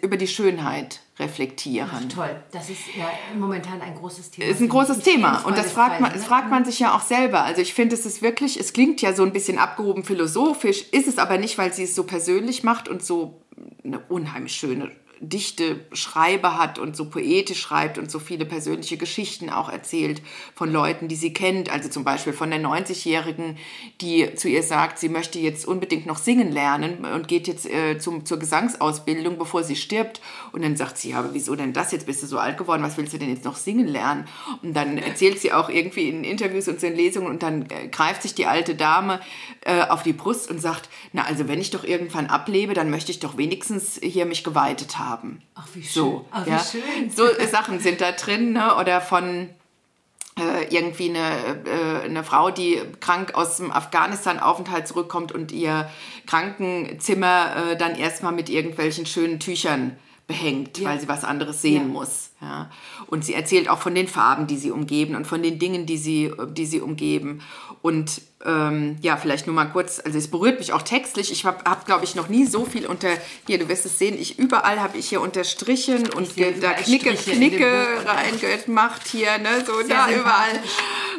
über 0.00 0.16
die 0.16 0.26
Schönheit 0.26 1.00
reflektieren. 1.20 1.88
Ach, 1.92 2.12
toll, 2.12 2.42
das 2.50 2.70
ist 2.70 2.80
ja 2.96 3.08
momentan 3.38 3.80
ein 3.80 3.94
großes 3.94 4.30
Thema. 4.32 4.48
Ist 4.48 4.60
ein 4.60 4.68
großes 4.68 5.00
Thema 5.00 5.44
und 5.44 5.56
das 5.56 5.70
fragt 5.72 6.00
man, 6.00 6.12
das 6.12 6.24
fragt 6.24 6.50
man 6.50 6.64
sich 6.64 6.80
ja 6.80 6.96
auch 6.96 7.02
selber. 7.02 7.44
Also 7.44 7.60
ich 7.60 7.74
finde, 7.74 7.94
es 7.94 8.06
ist 8.06 8.22
wirklich, 8.22 8.58
es 8.58 8.72
klingt 8.72 9.00
ja 9.02 9.12
so 9.12 9.22
ein 9.22 9.32
bisschen 9.32 9.58
abgehoben 9.58 10.02
philosophisch, 10.02 10.82
ist 10.90 11.06
es 11.06 11.18
aber 11.18 11.38
nicht, 11.38 11.58
weil 11.58 11.72
sie 11.72 11.84
es 11.84 11.94
so 11.94 12.04
persönlich 12.04 12.64
macht 12.64 12.88
und 12.88 13.04
so 13.04 13.42
eine 13.84 14.00
unheimlich 14.08 14.54
schöne 14.54 14.90
dichte 15.20 15.80
Schreiber 15.92 16.56
hat 16.56 16.78
und 16.78 16.96
so 16.96 17.04
poetisch 17.04 17.60
schreibt 17.60 17.98
und 17.98 18.10
so 18.10 18.18
viele 18.18 18.46
persönliche 18.46 18.96
Geschichten 18.96 19.50
auch 19.50 19.68
erzählt 19.68 20.22
von 20.54 20.72
Leuten, 20.72 21.08
die 21.08 21.14
sie 21.14 21.34
kennt. 21.34 21.70
Also 21.70 21.90
zum 21.90 22.04
Beispiel 22.04 22.32
von 22.32 22.50
der 22.50 22.60
90-Jährigen, 22.60 23.58
die 24.00 24.34
zu 24.34 24.48
ihr 24.48 24.62
sagt, 24.62 24.98
sie 24.98 25.10
möchte 25.10 25.38
jetzt 25.38 25.66
unbedingt 25.66 26.06
noch 26.06 26.16
singen 26.16 26.50
lernen 26.50 27.04
und 27.04 27.28
geht 27.28 27.48
jetzt 27.48 27.68
äh, 27.68 27.98
zum, 27.98 28.24
zur 28.24 28.38
Gesangsausbildung, 28.38 29.36
bevor 29.36 29.62
sie 29.62 29.76
stirbt. 29.76 30.22
Und 30.52 30.62
dann 30.62 30.76
sagt 30.76 30.96
sie, 30.96 31.10
ja, 31.10 31.18
aber 31.18 31.34
wieso 31.34 31.54
denn 31.54 31.74
das? 31.74 31.92
Jetzt 31.92 32.06
bist 32.06 32.22
du 32.22 32.26
so 32.26 32.38
alt 32.38 32.56
geworden, 32.56 32.82
was 32.82 32.96
willst 32.96 33.12
du 33.12 33.18
denn 33.18 33.28
jetzt 33.28 33.44
noch 33.44 33.56
singen 33.56 33.88
lernen? 33.88 34.26
Und 34.62 34.74
dann 34.74 34.96
erzählt 34.96 35.38
sie 35.38 35.52
auch 35.52 35.68
irgendwie 35.68 36.08
in 36.08 36.24
Interviews 36.24 36.66
und 36.66 36.82
in 36.82 36.96
Lesungen 36.96 37.28
und 37.28 37.42
dann 37.42 37.66
äh, 37.70 37.88
greift 37.88 38.22
sich 38.22 38.34
die 38.34 38.46
alte 38.46 38.74
Dame 38.74 39.20
äh, 39.66 39.82
auf 39.82 40.02
die 40.02 40.14
Brust 40.14 40.50
und 40.50 40.62
sagt, 40.62 40.88
na 41.12 41.24
also 41.24 41.46
wenn 41.46 41.60
ich 41.60 41.70
doch 41.70 41.84
irgendwann 41.84 42.28
ablebe, 42.28 42.72
dann 42.72 42.88
möchte 42.88 43.12
ich 43.12 43.20
doch 43.20 43.36
wenigstens 43.36 44.00
hier 44.02 44.24
mich 44.24 44.44
geweitet 44.44 44.98
haben 44.98 45.09
haben. 45.10 45.42
Ach, 45.54 45.66
wie 45.74 45.82
schön. 45.82 45.92
So, 45.92 46.24
Ach, 46.30 46.46
ja. 46.46 46.58
schön. 46.58 47.10
so 47.10 47.26
Sachen 47.50 47.80
sind 47.80 48.00
da 48.00 48.12
drin. 48.12 48.54
Ne? 48.54 48.76
Oder 48.76 49.02
von 49.02 49.50
äh, 50.38 50.74
irgendwie 50.74 51.10
eine, 51.10 51.62
äh, 51.66 52.04
eine 52.04 52.24
Frau, 52.24 52.50
die 52.50 52.80
krank 53.00 53.34
aus 53.34 53.58
dem 53.58 53.70
Afghanistan-Aufenthalt 53.70 54.88
zurückkommt 54.88 55.32
und 55.32 55.52
ihr 55.52 55.90
Krankenzimmer 56.26 57.72
äh, 57.72 57.76
dann 57.76 57.94
erstmal 57.96 58.32
mit 58.32 58.48
irgendwelchen 58.48 59.04
schönen 59.06 59.40
Tüchern 59.40 59.98
behängt, 60.30 60.78
ja. 60.78 60.88
weil 60.88 61.00
sie 61.00 61.08
was 61.08 61.24
anderes 61.24 61.60
sehen 61.60 61.88
ja. 61.88 61.92
muss. 61.92 62.30
Ja. 62.40 62.70
Und 63.08 63.24
sie 63.24 63.34
erzählt 63.34 63.68
auch 63.68 63.80
von 63.80 63.96
den 63.96 64.06
Farben, 64.06 64.46
die 64.46 64.56
sie 64.56 64.70
umgeben 64.70 65.16
und 65.16 65.26
von 65.26 65.42
den 65.42 65.58
Dingen, 65.58 65.86
die 65.86 65.98
sie, 65.98 66.32
die 66.52 66.66
sie 66.66 66.80
umgeben. 66.80 67.42
Und 67.82 68.22
ähm, 68.46 68.96
ja, 69.02 69.16
vielleicht 69.16 69.46
nur 69.46 69.56
mal 69.56 69.66
kurz, 69.66 70.00
also 70.02 70.16
es 70.16 70.30
berührt 70.30 70.60
mich 70.60 70.72
auch 70.72 70.82
textlich. 70.82 71.32
Ich 71.32 71.44
habe, 71.44 71.64
hab, 71.68 71.84
glaube 71.84 72.04
ich, 72.04 72.14
noch 72.14 72.28
nie 72.28 72.46
so 72.46 72.64
viel 72.64 72.86
unter, 72.86 73.08
hier, 73.46 73.58
du 73.58 73.68
wirst 73.68 73.84
es 73.84 73.98
sehen, 73.98 74.16
ich 74.18 74.38
überall 74.38 74.80
habe 74.80 74.96
ich 74.96 75.08
hier 75.08 75.20
unterstrichen 75.20 76.08
und 76.10 76.30
da 76.62 76.72
Knicke, 76.74 77.12
Knicke 77.14 77.86
reingemacht 78.06 79.08
hier, 79.08 79.36
ne, 79.38 79.64
so 79.66 79.72
da 79.88 80.10
überall. 80.10 80.60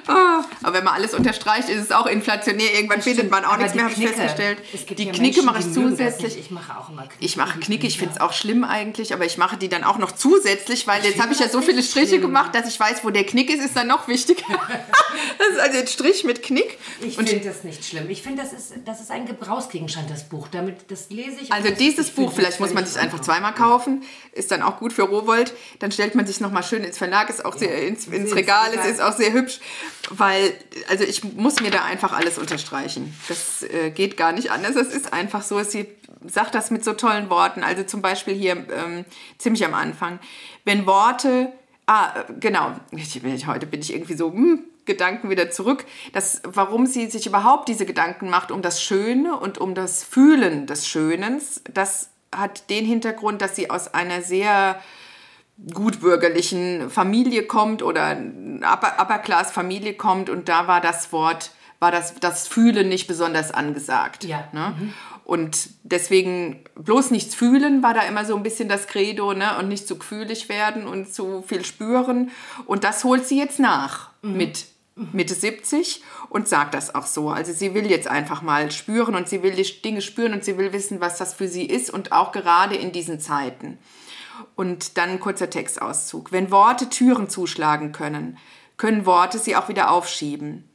Oh, 0.08 0.44
aber 0.64 0.78
wenn 0.78 0.84
man 0.84 0.96
alles 0.96 1.14
unterstreicht, 1.14 1.70
ist 1.70 1.82
es 1.82 1.92
auch 1.92 2.06
inflationär. 2.06 2.74
Irgendwann 2.76 3.02
findet 3.02 3.30
man 3.30 3.46
auch 3.46 3.58
nichts 3.58 3.76
mehr, 3.76 3.86
habe 3.86 3.94
ich 3.94 4.08
festgestellt. 4.08 4.58
Die 4.98 5.06
ja 5.06 5.12
Knicke 5.12 5.44
mache 5.44 5.60
ich 5.60 5.72
zusätzlich. 5.72 6.38
Ich 6.38 6.52
mache 6.52 6.78
auch 6.78 6.90
immer 6.90 7.04
Knicke. 7.04 7.16
Ich 7.20 7.38
mache 7.38 7.60
Knicke, 7.60 7.88
ich 7.88 7.98
finde 7.98 8.16
es 8.16 8.22
auch 8.22 8.34
schlimm 8.34 8.64
eigentlich, 8.64 9.14
aber 9.14 9.26
ich 9.26 9.38
mache 9.38 9.58
die 9.58 9.70
dann 9.70 9.84
auch 9.84 9.98
noch 9.98 10.12
zusätzlich, 10.12 10.88
weil 10.88 11.04
jetzt 11.04 11.22
habe 11.22 11.34
ich 11.34 11.40
ja 11.40 11.50
so 11.50 11.62
viele 11.62 11.84
Striche 11.84 12.08
schlimm. 12.08 12.22
gemacht, 12.22 12.56
dass 12.56 12.68
ich 12.68 12.80
weiß, 12.80 13.04
wo 13.04 13.10
der 13.10 13.26
Knick 13.26 13.50
ist, 13.50 13.64
ist 13.64 13.76
dann 13.76 13.88
noch 13.88 14.08
wichtiger. 14.08 14.46
das 15.38 15.48
ist 15.50 15.60
also 15.60 15.80
ein 15.80 15.88
Strich 15.88 16.24
mit 16.24 16.44
Knick. 16.44 16.78
Ich 17.02 17.16
finde 17.16 17.40
das 17.40 17.64
nicht 17.64 17.86
schlimm. 17.86 18.10
Ich 18.10 18.22
finde, 18.22 18.44
das 18.44 18.54
ist, 18.54 18.74
das 18.86 19.02
ist 19.02 19.12
ein 19.12 19.26
Gebrauchsgegenstand, 19.26 20.10
das 20.10 20.24
Buch. 20.24 20.48
Damit, 20.52 20.90
das 20.90 21.10
lese 21.10 21.42
ich. 21.42 21.52
Also 21.52 21.70
dieses 21.70 22.10
Buch, 22.10 22.32
vielleicht 22.34 22.60
muss 22.60 22.74
man 22.74 22.86
sich 22.86 22.98
einfach 22.98 23.20
zweimal 23.20 23.54
kaufen, 23.54 24.04
ist 24.34 24.52
dann 24.52 24.62
auch 24.62 24.78
gut 24.78 24.94
für 24.94 25.04
Rowold. 25.04 25.54
Dann 25.80 25.92
stellt 25.92 26.16
man 26.16 26.26
sich 26.26 26.40
nochmal 26.40 26.64
schön 26.64 26.84
ins 26.84 26.98
Verlag, 26.98 27.30
ist 27.30 27.46
auch 27.46 27.58
sehr, 27.58 27.88
ins, 27.88 28.08
ins 28.08 28.36
Regal, 28.36 28.72
es 28.74 28.86
ist 28.86 29.02
auch 29.02 29.16
sehr 29.16 29.34
hübsch, 29.34 29.60
weil, 30.10 30.54
also 30.90 31.04
ich 31.04 31.24
muss 31.24 31.62
mir 31.62 31.72
da 31.72 31.84
einfach 31.84 32.12
alles 32.12 32.38
unterstreichen. 32.38 33.16
Das 33.28 33.64
äh, 33.64 33.92
geht 33.92 34.18
gar 34.18 34.32
nicht 34.32 34.52
anders. 34.52 34.76
Es 34.76 34.94
ist 34.94 35.14
einfach 35.14 35.44
so, 35.44 35.62
sie 35.64 35.88
sagt 36.26 36.56
das 36.56 36.72
mit 36.72 36.84
so 36.84 36.94
tollen 36.94 37.30
Worten. 37.30 37.64
Also 37.64 37.84
zum 37.84 38.02
Beispiel 38.02 38.34
hier 38.34 38.54
ähm, 38.54 39.06
ziemlich 39.38 39.64
am 39.66 39.74
Anfang. 39.74 40.20
Wenn 40.66 40.86
Worte 40.86 41.52
Ah, 41.92 42.14
äh, 42.16 42.34
genau. 42.40 42.72
Ich, 42.92 43.48
heute 43.48 43.66
bin 43.66 43.82
ich 43.82 43.94
irgendwie 43.94 44.14
so, 44.14 44.32
hm, 44.32 44.64
Gedanken 44.86 45.30
wieder 45.30 45.52
zurück, 45.52 45.86
dass, 46.14 46.42
warum 46.46 46.86
sie 46.86 47.08
sich 47.08 47.28
überhaupt 47.28 47.68
diese 47.68 47.86
Gedanken 47.86 48.30
macht 48.30 48.50
um 48.50 48.62
das 48.62 48.82
Schöne 48.82 49.38
und 49.38 49.58
um 49.58 49.76
das 49.76 50.04
Fühlen 50.04 50.66
des 50.68 50.88
Schönens, 50.88 51.62
das 51.72 52.10
hat 52.34 52.70
den 52.70 52.86
Hintergrund, 52.86 53.42
dass 53.42 53.56
sie 53.56 53.70
aus 53.70 53.94
einer 53.94 54.22
sehr 54.22 54.82
gutbürgerlichen 55.74 56.90
Familie 56.90 57.44
kommt 57.44 57.84
oder 57.84 58.18
Upper, 58.58 59.00
Upper 59.00 59.20
Class 59.20 59.52
Familie 59.52 59.94
kommt 59.94 60.30
und 60.30 60.50
da 60.50 60.68
war 60.68 60.82
das 60.82 61.12
Wort, 61.12 61.52
war 61.80 61.92
das, 61.92 62.16
das 62.20 62.48
Fühlen 62.48 62.90
nicht 62.90 63.08
besonders 63.08 63.52
angesagt. 63.52 64.24
Ja. 64.24 64.48
Ne? 64.52 64.76
Mhm. 64.80 64.94
Und 65.24 65.70
deswegen 65.84 66.64
bloß 66.76 67.12
nichts 67.12 67.36
fühlen 67.36 67.84
war 67.84 67.94
da 67.94 68.02
immer 68.02 68.26
so 68.26 68.36
ein 68.36 68.44
bisschen 68.44 68.68
das 68.68 68.88
Credo, 68.88 69.34
ne? 69.34 69.58
Und 69.60 69.70
nicht 69.70 69.88
zu 69.88 69.98
gefühlig 69.98 70.50
werden 70.50 70.88
und 70.88 71.14
zu 71.14 71.44
viel 71.44 71.64
spüren. 71.64 72.32
Und 72.66 72.84
das 72.84 73.04
holt 73.04 73.26
sie 73.26 73.38
jetzt 73.38 73.60
nach 73.60 74.10
mhm. 74.24 74.38
mit 74.38 74.66
Mitte 74.96 75.34
70 75.34 76.04
und 76.30 76.48
sagt 76.48 76.74
das 76.74 76.94
auch 76.96 77.06
so. 77.06 77.30
Also 77.30 77.54
sie 77.54 77.74
will 77.74 77.90
jetzt 77.90 78.08
einfach 78.08 78.42
mal 78.42 78.72
spüren 78.72 79.16
und 79.16 79.30
sie 79.30 79.42
will 79.42 79.54
die 79.54 79.82
Dinge 79.82 80.02
spüren 80.02 80.34
und 80.34 80.44
sie 80.44 80.58
will 80.58 80.74
wissen, 80.74 81.00
was 81.00 81.18
das 81.18 81.34
für 81.34 81.48
sie 81.48 81.66
ist 81.66 81.90
und 81.90 82.12
auch 82.12 82.32
gerade 82.32 82.76
in 82.76 82.92
diesen 82.92 83.20
Zeiten. 83.20 83.78
Und 84.56 84.98
dann 84.98 85.12
ein 85.12 85.20
kurzer 85.20 85.50
Textauszug. 85.50 86.32
Wenn 86.32 86.52
Worte 86.52 86.90
Türen 86.90 87.30
zuschlagen 87.30 87.92
können, 87.92 88.38
können 88.78 89.06
Worte 89.06 89.40
sie 89.40 89.56
auch 89.56 89.70
wieder 89.70 89.92
aufschieben. 89.92 90.68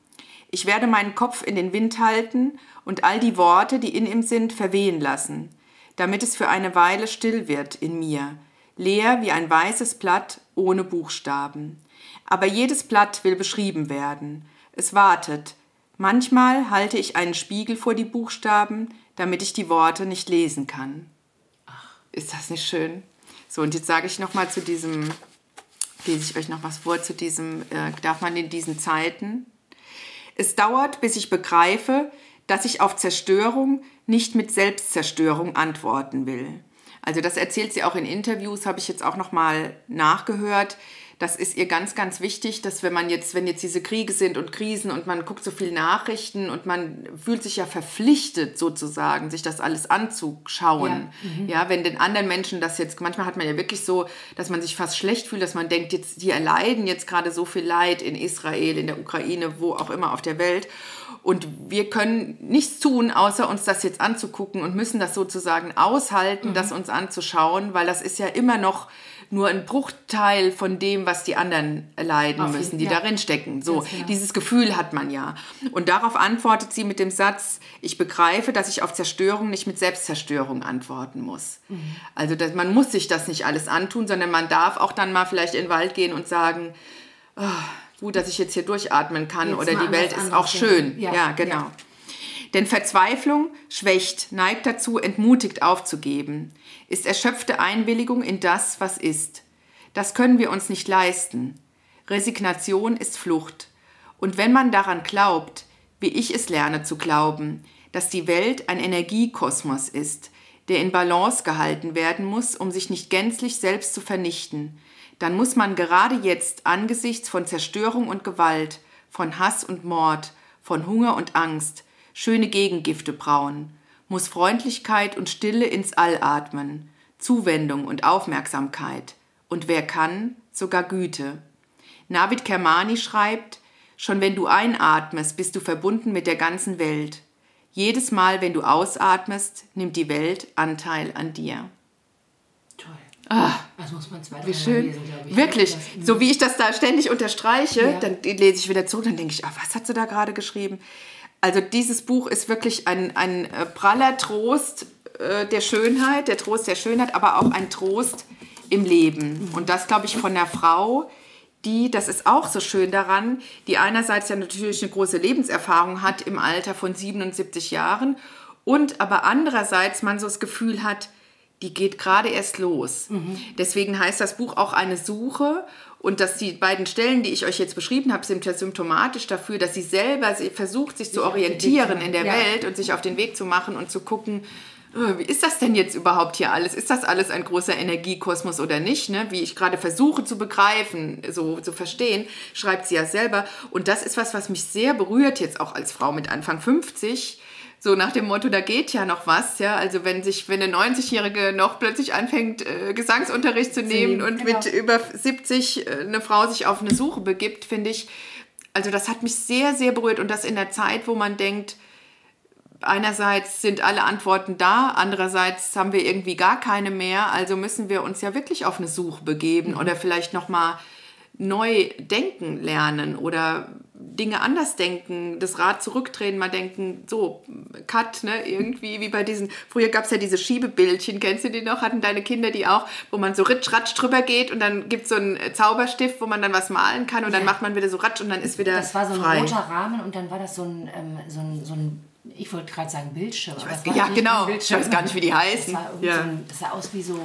Ich 0.51 0.67
werde 0.67 0.87
meinen 0.87 1.15
Kopf 1.15 1.43
in 1.43 1.57
den 1.57 1.73
Wind 1.73 1.99
halten 1.99 2.59
und 2.85 3.05
all 3.05 3.19
die 3.21 3.37
Worte, 3.37 3.79
die 3.79 3.97
in 3.97 4.07
ihm 4.07 4.23
sind, 4.23 4.53
verwehen 4.53 5.01
lassen, 5.01 5.51
damit 5.97 6.23
es 6.23 6.37
für 6.37 6.49
eine 6.49 6.75
Weile 6.75 7.09
still 7.09 7.49
wird 7.49 7.75
in 7.75 7.99
mir, 7.99 8.39
leer 8.77 9.23
wie 9.23 9.33
ein 9.33 9.51
weißes 9.51 9.97
Blatt 9.97 10.41
ohne 10.55 10.85
Buchstaben. 10.85 11.81
Aber 12.27 12.47
jedes 12.47 12.85
Blatt 12.85 13.25
will 13.25 13.37
beschrieben 13.37 13.91
werden. 13.91 14.45
Es 14.73 14.95
wartet. 14.95 15.57
Manchmal 15.99 16.71
halte 16.71 16.99
ich 16.99 17.17
einen 17.17 17.35
Spiegel 17.35 17.77
vor 17.77 17.95
die 17.95 18.05
Buchstaben, 18.05 18.89
damit 19.17 19.43
ich 19.43 19.53
die 19.53 19.69
Worte 19.69 20.07
nicht 20.07 20.29
lesen 20.29 20.67
kann. 20.67 21.11
Ach, 21.67 21.97
ist 22.13 22.33
das 22.33 22.51
nicht 22.51 22.67
schön? 22.67 23.03
So, 23.57 23.63
und 23.63 23.73
jetzt 23.73 23.87
sage 23.87 24.07
ich 24.07 24.19
noch 24.19 24.35
mal 24.35 24.51
zu 24.51 24.61
diesem, 24.61 25.11
lese 26.05 26.31
ich 26.31 26.37
euch 26.37 26.51
noch 26.51 26.63
was 26.63 26.77
vor 26.77 27.03
zu 27.03 27.15
diesem, 27.15 27.63
äh, 27.71 27.91
darf 28.03 28.21
man 28.21 28.37
in 28.37 28.51
diesen 28.51 28.79
Zeiten? 28.79 29.47
Es 30.35 30.57
dauert, 30.57 31.01
bis 31.01 31.17
ich 31.17 31.31
begreife, 31.31 32.13
dass 32.47 32.67
ich 32.67 32.83
auf 32.83 32.97
Zerstörung 32.97 33.83
nicht 34.07 34.35
mit 34.35 34.53
Selbstzerstörung 34.53 35.57
antworten 35.57 36.27
will. 36.27 36.63
Also 37.01 37.23
das 37.23 37.39
erzählt 37.39 37.73
sie 37.73 37.83
auch 37.83 37.95
in 37.95 38.05
Interviews, 38.05 38.67
habe 38.67 38.79
ich 38.79 38.89
jetzt 38.89 39.03
auch 39.03 39.17
noch 39.17 39.33
mal 39.33 39.75
nachgehört 39.89 40.77
das 41.19 41.35
ist 41.35 41.57
ihr 41.57 41.65
ganz, 41.65 41.95
ganz 41.95 42.21
wichtig, 42.21 42.61
dass 42.61 42.83
wenn 42.83 42.93
man 42.93 43.09
jetzt, 43.09 43.35
wenn 43.35 43.47
jetzt 43.47 43.63
diese 43.63 43.81
Kriege 43.81 44.13
sind 44.13 44.37
und 44.37 44.53
Krisen 44.53 44.91
und 44.91 45.07
man 45.07 45.25
guckt 45.25 45.43
so 45.43 45.51
viel 45.51 45.73
Nachrichten 45.73 46.51
und 46.51 46.67
man 46.67 47.09
fühlt 47.17 47.43
sich 47.43 47.57
ja 47.57 47.65
verpflichtet 47.65 48.59
sozusagen, 48.59 49.31
sich 49.31 49.41
das 49.41 49.63
alles 49.63 49.89
anzuschauen. 49.89 51.09
Ja, 51.23 51.31
mhm. 51.31 51.49
ja 51.49 51.69
wenn 51.71 51.85
den 51.85 51.97
anderen 51.97 52.29
Menschen 52.29 52.61
das 52.61 52.77
jetzt, 52.77 53.01
manchmal 53.01 53.27
hat 53.27 53.39
man 53.39 53.47
ja 53.47 53.57
wirklich 53.57 53.83
so, 53.83 54.07
dass 54.35 54.51
man 54.51 54.61
sich 54.61 54.77
fast 54.77 54.99
schlecht 54.99 55.27
fühlt, 55.27 55.41
dass 55.41 55.55
man 55.55 55.71
denkt, 55.71 55.95
jetzt, 55.95 56.21
die 56.21 56.31
erleiden 56.31 56.87
jetzt 56.87 57.07
gerade 57.07 57.33
so 57.33 57.47
viel 57.47 57.65
Leid 57.65 58.03
in 58.03 58.15
Israel, 58.15 58.77
in 58.77 58.87
der 58.87 58.99
Ukraine, 58.99 59.59
wo 59.59 59.73
auch 59.73 59.89
immer 59.89 60.13
auf 60.13 60.21
der 60.21 60.39
Welt. 60.39 60.69
Und 61.23 61.49
wir 61.69 61.89
können 61.89 62.37
nichts 62.41 62.79
tun, 62.79 63.11
außer 63.11 63.49
uns 63.49 63.65
das 63.65 63.83
jetzt 63.83 64.03
anzugucken 64.03 64.61
und 64.61 64.77
müssen 64.77 65.01
das 65.01 65.15
sozusagen 65.15 65.77
aushalten, 65.79 66.51
mhm. 66.51 66.55
das 66.55 66.73
uns 66.73 66.91
anzuschauen, 66.91 67.73
weil 67.73 67.87
das 67.87 68.03
ist 68.03 68.19
ja 68.19 68.27
immer 68.27 68.59
noch 68.59 68.89
nur 69.31 69.49
ein 69.49 69.65
Bruchteil 69.67 70.53
von 70.53 70.79
dem, 70.79 71.07
was 71.07 71.25
die 71.25 71.37
anderen 71.37 71.89
leiden 72.01 72.43
Auf 72.43 72.53
müssen, 72.53 72.79
die 72.79 72.85
ja. 72.85 72.91
darin 72.91 73.19
stecken. 73.19 73.63
So, 73.63 73.81
genau. 73.81 74.07
dieses 74.07 74.33
Gefühl 74.33 74.77
hat 74.77 74.93
man 74.93 75.11
ja. 75.11 75.35
Und 75.73 75.89
darauf 75.89 76.17
antwortet 76.17 76.73
sie 76.73 76.85
mit 76.85 76.99
dem 76.99 77.11
Satz, 77.11 77.61
ich 77.81 77.99
begreife, 77.99 78.53
dass 78.53 78.69
ich 78.69 78.83
auf 78.83 78.95
Zerstörung 78.95 79.51
nicht 79.51 79.67
mit 79.67 79.79
Selbstzerstörung 79.79 80.63
antworten 80.63 81.21
muss. 81.21 81.59
Mhm. 81.69 81.97
Also 82.15 82.35
dass, 82.35 82.55
man 82.55 82.73
muss 82.73 82.93
sich 82.93 83.09
das 83.09 83.29
nicht 83.29 83.47
alles 83.47 83.69
antun, 83.69 84.07
sondern 84.07 84.31
man 84.31 84.49
darf 84.49 84.77
auch 84.77 84.93
dann 84.93 85.13
mal 85.13 85.27
vielleicht 85.27 85.55
in 85.55 85.63
den 85.63 85.71
Wald 85.71 85.95
gehen 85.95 86.13
und 86.13 86.29
sagen, 86.29 86.73
oh, 87.37 87.45
gut, 88.01 88.17
dass 88.17 88.29
ich 88.29 88.39
jetzt 88.39 88.55
hier 88.55 88.65
durchatmen 88.65 89.29
kann 89.29 89.51
jetzt 89.51 89.59
oder 89.59 89.75
die 89.75 89.91
Welt 89.91 90.13
ist 90.13 90.33
auch 90.33 90.47
schön. 90.47 90.99
Ja, 90.99 91.13
ja 91.13 91.33
genau. 91.33 91.55
Ja. 91.55 91.73
Denn 92.55 92.67
Verzweiflung 92.67 93.51
schwächt, 93.69 94.33
neigt 94.33 94.67
dazu, 94.67 94.99
entmutigt 94.99 95.63
aufzugeben, 95.63 96.53
ist 96.89 97.07
erschöpfte 97.07 97.61
Einwilligung 97.61 98.23
in 98.23 98.41
das, 98.41 98.81
was 98.81 98.99
ist. 98.99 99.43
Das 99.95 100.15
können 100.15 100.39
wir 100.39 100.51
uns 100.51 100.69
nicht 100.69 100.89
leisten. 100.89 101.55
Resignation 102.09 102.97
ist 102.97 103.19
Flucht. 103.19 103.69
Und 104.19 104.37
wenn 104.37 104.53
man 104.53 104.71
daran 104.71 105.03
glaubt, 105.03 105.65
wie 106.01 106.09
ich 106.09 106.35
es 106.35 106.49
lerne 106.49 106.83
zu 106.83 106.97
glauben, 106.97 107.65
dass 107.93 108.09
die 108.09 108.27
Welt 108.27 108.69
ein 108.69 108.79
Energiekosmos 108.79 109.89
ist, 109.89 110.31
der 110.69 110.81
in 110.81 110.93
Balance 110.93 111.45
gehalten 111.45 111.95
werden 111.95 112.25
muss, 112.25 112.57
um 112.57 112.71
sich 112.71 112.91
nicht 112.91 113.11
gänzlich 113.11 113.57
selbst 113.57 113.95
zu 113.95 114.01
vernichten, 114.01 114.79
dann 115.19 115.37
muss 115.37 115.57
man 115.57 115.75
gerade 115.75 116.17
jetzt 116.17 116.67
angesichts 116.67 117.29
von 117.29 117.47
Zerstörung 117.47 118.09
und 118.09 118.25
Gewalt, 118.25 118.81
von 119.11 119.39
Hass 119.39 119.65
und 119.65 119.85
Mord, 119.85 120.33
von 120.63 120.87
Hunger 120.87 121.17
und 121.17 121.35
Angst, 121.35 121.85
schöne 122.13 122.49
Gegengifte 122.49 123.13
brauen, 123.13 123.76
muss 124.09 124.29
Freundlichkeit 124.29 125.17
und 125.17 125.29
Stille 125.29 125.67
ins 125.67 125.93
All 125.95 126.19
atmen, 126.21 126.89
Zuwendung 127.19 127.87
und 127.87 128.05
Aufmerksamkeit 128.05 129.15
und 129.49 129.69
wer 129.69 129.87
kann, 129.87 130.37
sogar 130.53 130.83
Güte. 130.83 131.39
Navid 132.09 132.45
Kermani 132.45 132.97
schreibt, 132.97 133.61
schon 133.97 134.21
wenn 134.21 134.35
du 134.35 134.47
einatmest, 134.47 135.37
bist 135.37 135.57
du 135.57 135.61
verbunden 135.61 136.13
mit 136.13 136.27
der 136.27 136.37
ganzen 136.37 136.79
Welt. 136.79 137.23
Jedes 137.73 138.11
Mal, 138.11 138.41
wenn 138.41 138.53
du 138.53 138.63
ausatmest, 138.63 139.65
nimmt 139.75 139.97
die 139.97 140.09
Welt 140.09 140.49
Anteil 140.57 141.13
an 141.15 141.33
dir. 141.33 141.69
Toll. 142.79 142.93
Ah, 143.29 143.59
das 143.77 143.93
muss 143.93 144.11
man 144.11 144.23
zwei, 144.23 144.47
wie 144.47 144.55
schön. 144.55 144.87
Lesen, 144.87 145.03
ich. 145.27 145.37
Wirklich. 145.37 145.77
so 146.01 146.21
wie 146.21 146.31
ich 146.31 146.39
das 146.39 146.57
da 146.57 146.73
ständig 146.73 147.11
unterstreiche, 147.11 147.83
ja. 147.83 148.01
dann 148.01 148.23
lese 148.23 148.61
ich 148.61 148.69
wieder 148.69 148.87
zurück, 148.87 149.07
dann 149.07 149.17
denke 149.17 149.35
ich, 149.35 149.45
ach, 149.45 149.53
was 149.61 149.75
hat 149.75 149.87
sie 149.87 149.95
da 149.95 150.05
gerade 150.05 150.33
geschrieben? 150.33 150.79
Also 151.41 151.61
dieses 151.61 152.03
Buch 152.03 152.27
ist 152.27 152.49
wirklich 152.49 152.89
ein, 152.89 153.17
ein 153.17 153.45
äh, 153.47 153.67
praller 153.67 154.17
Trost 154.17 154.87
äh, 155.19 155.47
der 155.47 155.61
Schönheit, 155.61 156.29
der 156.29 156.37
Trost 156.37 156.67
der 156.67 156.75
Schönheit, 156.75 157.15
aber 157.15 157.39
auch 157.39 157.51
ein 157.51 157.71
Trost 157.71 158.27
im 158.71 158.85
Leben. 158.85 159.51
Und 159.55 159.69
das, 159.69 159.87
glaube 159.87 160.07
ich, 160.07 160.17
von 160.17 160.35
der 160.35 160.47
Frau, 160.47 161.11
die, 161.65 161.91
das 161.91 162.09
ist 162.09 162.27
auch 162.27 162.47
so 162.49 162.61
schön 162.61 162.91
daran, 162.91 163.41
die 163.67 163.79
einerseits 163.79 164.29
ja 164.29 164.37
natürlich 164.37 164.83
eine 164.83 164.93
große 164.93 165.19
Lebenserfahrung 165.19 166.03
hat 166.03 166.23
im 166.23 166.39
Alter 166.39 166.75
von 166.75 166.95
77 166.95 167.71
Jahren 167.71 168.17
und 168.65 169.01
aber 169.01 169.25
andererseits 169.25 170.03
man 170.03 170.19
so 170.19 170.27
das 170.27 170.41
Gefühl 170.41 170.83
hat, 170.83 171.09
die 171.63 171.73
geht 171.73 171.99
gerade 171.99 172.29
erst 172.29 172.59
los. 172.59 173.07
Mhm. 173.09 173.39
Deswegen 173.59 173.99
heißt 173.99 174.21
das 174.21 174.37
Buch 174.37 174.57
auch 174.57 174.73
eine 174.73 174.97
Suche 174.97 175.65
und 176.07 176.21
dass 176.21 176.37
die 176.37 176.53
beiden 176.53 176.87
Stellen, 176.87 177.25
die 177.25 177.33
ich 177.33 177.47
euch 177.47 177.59
jetzt 177.59 177.75
beschrieben 177.75 178.13
habe, 178.13 178.25
sind 178.25 178.47
ja 178.47 178.55
symptomatisch 178.55 179.27
dafür, 179.27 179.59
dass 179.59 179.75
sie 179.75 179.83
selber 179.83 180.37
versucht, 180.55 180.99
sich, 180.99 181.09
sich 181.09 181.17
zu 181.17 181.25
orientieren 181.25 182.01
in 182.01 182.13
der 182.13 182.25
ja. 182.25 182.33
Welt 182.33 182.65
und 182.65 182.77
sich 182.77 182.93
auf 182.93 183.01
den 183.01 183.17
Weg 183.17 183.37
zu 183.37 183.45
machen 183.45 183.75
und 183.75 183.91
zu 183.91 183.99
gucken, 183.99 184.45
oh, 184.95 185.19
wie 185.19 185.25
ist 185.25 185.43
das 185.43 185.59
denn 185.59 185.75
jetzt 185.75 185.97
überhaupt 185.97 186.37
hier 186.37 186.53
alles? 186.53 186.75
Ist 186.75 186.91
das 186.91 187.03
alles 187.03 187.31
ein 187.31 187.43
großer 187.43 187.77
Energiekosmos 187.77 188.61
oder 188.61 188.79
nicht? 188.79 189.09
Ne? 189.09 189.27
Wie 189.31 189.41
ich 189.41 189.57
gerade 189.57 189.79
versuche 189.79 190.23
zu 190.23 190.39
begreifen, 190.39 191.23
so 191.29 191.59
zu 191.59 191.73
verstehen, 191.73 192.29
schreibt 192.55 192.87
sie 192.87 192.95
ja 192.95 193.05
selber. 193.05 193.45
Und 193.73 193.89
das 193.89 194.05
ist 194.05 194.17
was, 194.17 194.33
was 194.33 194.49
mich 194.49 194.63
sehr 194.63 194.95
berührt 194.95 195.41
jetzt 195.41 195.59
auch 195.59 195.75
als 195.75 195.91
Frau 195.91 196.13
mit 196.13 196.31
Anfang 196.31 196.61
50 196.61 197.41
so 197.79 197.95
nach 197.95 198.13
dem 198.13 198.27
Motto, 198.27 198.49
da 198.49 198.61
geht 198.61 198.93
ja 198.93 199.05
noch 199.05 199.27
was, 199.27 199.59
ja. 199.59 199.77
Also 199.77 200.05
wenn 200.05 200.23
sich, 200.23 200.49
wenn 200.49 200.63
eine 200.63 200.75
90-Jährige 200.77 201.53
noch 201.53 201.79
plötzlich 201.79 202.15
anfängt, 202.15 202.65
äh, 202.67 202.95
Gesangsunterricht 202.95 203.75
zu 203.75 203.83
nehmen 203.83 204.23
und 204.23 204.45
genau. 204.45 204.59
mit 204.59 204.73
über 204.73 204.99
70 204.99 205.87
äh, 205.87 206.01
eine 206.01 206.21
Frau 206.21 206.47
sich 206.49 206.67
auf 206.67 206.81
eine 206.81 206.95
Suche 206.95 207.21
begibt, 207.21 207.65
finde 207.65 207.91
ich, 207.91 208.09
also 208.73 208.91
das 208.91 209.09
hat 209.09 209.23
mich 209.23 209.35
sehr, 209.35 209.75
sehr 209.75 209.93
berührt 209.93 210.21
und 210.21 210.31
das 210.31 210.45
in 210.45 210.55
der 210.55 210.71
Zeit, 210.71 211.07
wo 211.07 211.15
man 211.15 211.37
denkt, 211.37 211.77
einerseits 212.81 213.63
sind 213.63 213.83
alle 213.83 214.05
Antworten 214.05 214.59
da, 214.59 214.91
andererseits 214.91 215.75
haben 215.77 215.93
wir 215.93 216.05
irgendwie 216.05 216.37
gar 216.37 216.61
keine 216.61 216.91
mehr, 216.91 217.33
also 217.33 217.57
müssen 217.57 217.89
wir 217.89 218.03
uns 218.03 218.21
ja 218.21 218.35
wirklich 218.35 218.67
auf 218.67 218.79
eine 218.79 218.89
Suche 218.89 219.25
begeben 219.25 219.73
mhm. 219.73 219.79
oder 219.79 219.97
vielleicht 219.97 220.33
noch 220.33 220.49
mal 220.49 220.79
neu 221.39 221.91
denken 221.99 222.63
lernen 222.63 223.17
oder 223.17 223.69
Dinge 223.99 224.41
anders 224.41 224.77
denken, 224.77 225.39
das 225.39 225.59
Rad 225.59 225.83
zurückdrehen, 225.83 226.39
mal 226.39 226.49
denken, 226.51 227.05
so, 227.07 227.43
Cut, 227.87 228.25
ne, 228.25 228.47
irgendwie, 228.47 229.01
wie 229.01 229.09
bei 229.09 229.23
diesen, 229.23 229.51
früher 229.69 229.89
gab 229.89 230.05
es 230.05 230.11
ja 230.11 230.19
diese 230.19 230.39
Schiebebildchen, 230.39 231.21
kennst 231.21 231.45
du 231.45 231.51
die 231.51 231.63
noch? 231.63 231.83
Hatten 231.83 232.01
deine 232.01 232.23
Kinder 232.23 232.51
die 232.51 232.67
auch, 232.67 232.87
wo 233.11 233.19
man 233.19 233.35
so 233.35 233.43
ritsch, 233.43 233.73
ratsch 233.73 233.95
drüber 233.95 234.23
geht 234.23 234.51
und 234.51 234.61
dann 234.61 234.89
gibt 234.89 235.05
es 235.05 235.09
so 235.11 235.17
einen 235.17 235.39
Zauberstift, 235.55 236.21
wo 236.21 236.27
man 236.27 236.43
dann 236.43 236.53
was 236.53 236.71
malen 236.71 237.07
kann 237.07 237.25
und 237.25 237.33
ja. 237.33 237.39
dann 237.39 237.47
macht 237.47 237.63
man 237.63 237.75
wieder 237.75 237.89
so 237.89 237.97
ratsch 237.99 238.21
und 238.21 238.29
dann 238.29 238.43
ist 238.43 238.59
wieder 238.59 238.77
Das 238.77 238.95
war 238.95 239.07
so 239.07 239.15
ein 239.15 239.21
frei. 239.21 239.41
roter 239.41 239.57
Rahmen 239.57 240.01
und 240.01 240.15
dann 240.15 240.31
war 240.31 240.39
das 240.39 240.57
so 240.57 240.65
ein, 240.65 240.91
ähm, 240.95 241.19
so 241.29 241.41
ein, 241.41 241.65
so 241.65 241.75
ein 241.75 242.05
ich 242.35 242.53
wollte 242.53 242.73
gerade 242.73 242.91
sagen 242.91 243.15
Bildschirm. 243.15 243.57
Weiß, 243.57 243.83
ja, 243.95 244.09
genau. 244.09 244.49
Ich 244.49 244.71
weiß 244.71 244.91
gar 244.91 245.03
nicht, 245.03 245.15
wie 245.15 245.21
die 245.21 245.33
heißen. 245.33 245.73
Das, 245.73 245.83
ja. 246.01 246.15
so 246.17 246.21
ein, 246.23 246.45
das 246.49 246.59
sah 246.59 246.71
aus 246.71 246.93
wie 246.93 247.03
so 247.03 247.19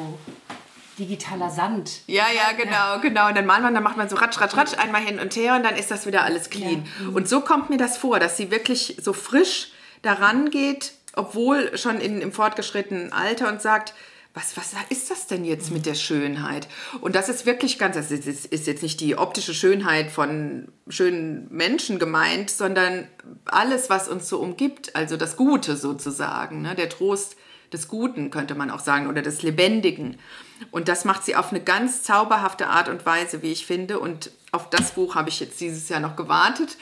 digitaler 1.00 1.50
Sand. 1.50 2.02
Ja, 2.08 2.26
ja, 2.36 2.52
genau, 2.56 3.00
genau. 3.02 3.28
Und 3.30 3.38
dann 3.38 3.46
malt 3.46 3.64
man, 3.64 3.74
dann 3.74 3.84
macht 3.84 3.98
man 3.98 4.10
so 4.10 4.16
ratsch, 4.16 4.40
ratsch, 4.40 4.56
ratsch 4.56 4.78
einmal 4.78 5.02
hin 5.02 5.20
und 5.20 5.36
her 5.36 5.56
und 5.56 5.64
dann 5.64 5.76
ist 5.76 5.92
das 5.92 6.06
wieder 6.06 6.24
alles 6.24 6.50
clean. 6.50 6.86
Ja. 7.00 7.08
Mhm. 7.08 7.16
Und 7.16 7.30
so 7.30 7.42
kommt 7.42 7.70
mir 7.70 7.78
das 7.78 7.98
vor, 7.98 8.20
dass 8.20 8.38
sie 8.38 8.52
wirklich 8.52 8.98
so 9.02 9.14
frisch 9.14 9.72
daran 10.02 10.50
geht, 10.50 10.94
obwohl 11.16 11.78
schon 11.78 12.00
in, 12.00 12.22
im 12.22 12.32
fortgeschrittenen 12.32 13.14
Alter 13.14 13.50
und 13.50 13.62
sagt, 13.62 13.94
was, 14.34 14.56
was 14.56 14.74
ist 14.90 15.12
das 15.12 15.28
denn 15.28 15.44
jetzt 15.44 15.72
mit 15.72 15.86
der 15.86 15.94
Schönheit? 15.94 16.70
Und 17.02 17.16
das 17.16 17.28
ist 17.28 17.46
wirklich 17.46 17.78
ganz, 17.78 17.98
das 17.98 18.12
ist, 18.12 18.46
ist, 18.46 18.68
jetzt 18.68 18.82
nicht 18.82 19.02
die 19.02 19.18
optische 19.18 19.54
Schönheit 19.54 20.10
von 20.10 20.70
schönen 20.88 21.48
Menschen 21.50 22.00
gemeint, 22.00 22.50
sondern 22.50 23.08
alles, 23.46 23.90
was 23.90 24.08
uns 24.08 24.30
so 24.30 24.40
umgibt, 24.40 24.96
also 24.96 25.18
das 25.18 25.36
Gute 25.36 25.76
sozusagen, 25.76 26.62
ne? 26.62 26.76
der 26.76 26.88
Trost 26.88 27.36
des 27.74 27.90
Guten, 27.90 28.32
könnte 28.32 28.56
man 28.56 28.72
auch 28.72 28.80
sagen, 28.80 29.08
oder 29.08 29.22
des 29.22 29.42
Lebendigen. 29.42 30.18
Und 30.70 30.88
das 30.88 31.06
macht 31.06 31.24
sie 31.24 31.36
auf 31.36 31.50
eine 31.50 31.62
ganz 31.62 32.04
zauberhafte 32.04 32.68
Art 32.68 32.88
und 32.88 33.06
Weise, 33.06 33.42
wie 33.42 33.52
ich 33.52 33.66
finde. 33.66 34.00
Und 34.00 34.32
auf 34.52 34.70
das 34.70 34.92
Buch 34.92 35.16
habe 35.16 35.30
ich 35.30 35.40
jetzt 35.40 35.60
dieses 35.60 35.90
Jahr 35.90 36.00
noch 36.00 36.16
gewartet. 36.16 36.78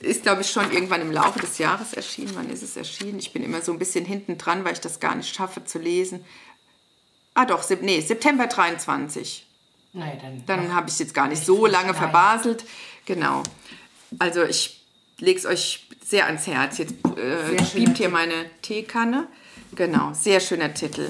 Ist, 0.00 0.22
glaube 0.22 0.42
ich, 0.42 0.50
schon 0.50 0.70
irgendwann 0.70 1.00
im 1.00 1.12
Laufe 1.12 1.40
des 1.40 1.58
Jahres 1.58 1.94
erschienen. 1.94 2.32
Wann 2.34 2.50
ist 2.50 2.62
es 2.62 2.76
erschienen? 2.76 3.18
Ich 3.18 3.32
bin 3.32 3.42
immer 3.42 3.62
so 3.62 3.72
ein 3.72 3.78
bisschen 3.78 4.04
hinten 4.04 4.36
dran, 4.38 4.64
weil 4.64 4.74
ich 4.74 4.80
das 4.80 5.00
gar 5.00 5.14
nicht 5.14 5.34
schaffe 5.34 5.64
zu 5.64 5.78
lesen. 5.78 6.24
Ah 7.34 7.46
doch, 7.46 7.64
nee, 7.80 8.00
September 8.00 8.46
23. 8.46 9.46
Nein, 9.94 10.18
dann 10.20 10.46
dann 10.46 10.74
habe 10.74 10.88
ich 10.88 10.94
es 10.94 10.98
jetzt 11.00 11.14
gar 11.14 11.28
nicht 11.28 11.44
so 11.44 11.66
lange 11.66 11.94
verbaselt. 11.94 12.64
Genau. 13.04 13.42
Also 14.18 14.42
ich 14.44 14.84
lege 15.18 15.38
es 15.38 15.46
euch 15.46 15.86
sehr 16.04 16.26
ans 16.26 16.46
Herz. 16.46 16.78
Jetzt 16.78 16.94
äh, 17.16 17.86
hier 17.94 18.08
meine 18.08 18.50
Teekanne. 18.62 19.28
Genau, 19.74 20.12
sehr 20.12 20.40
schöner 20.40 20.74
Titel. 20.74 21.08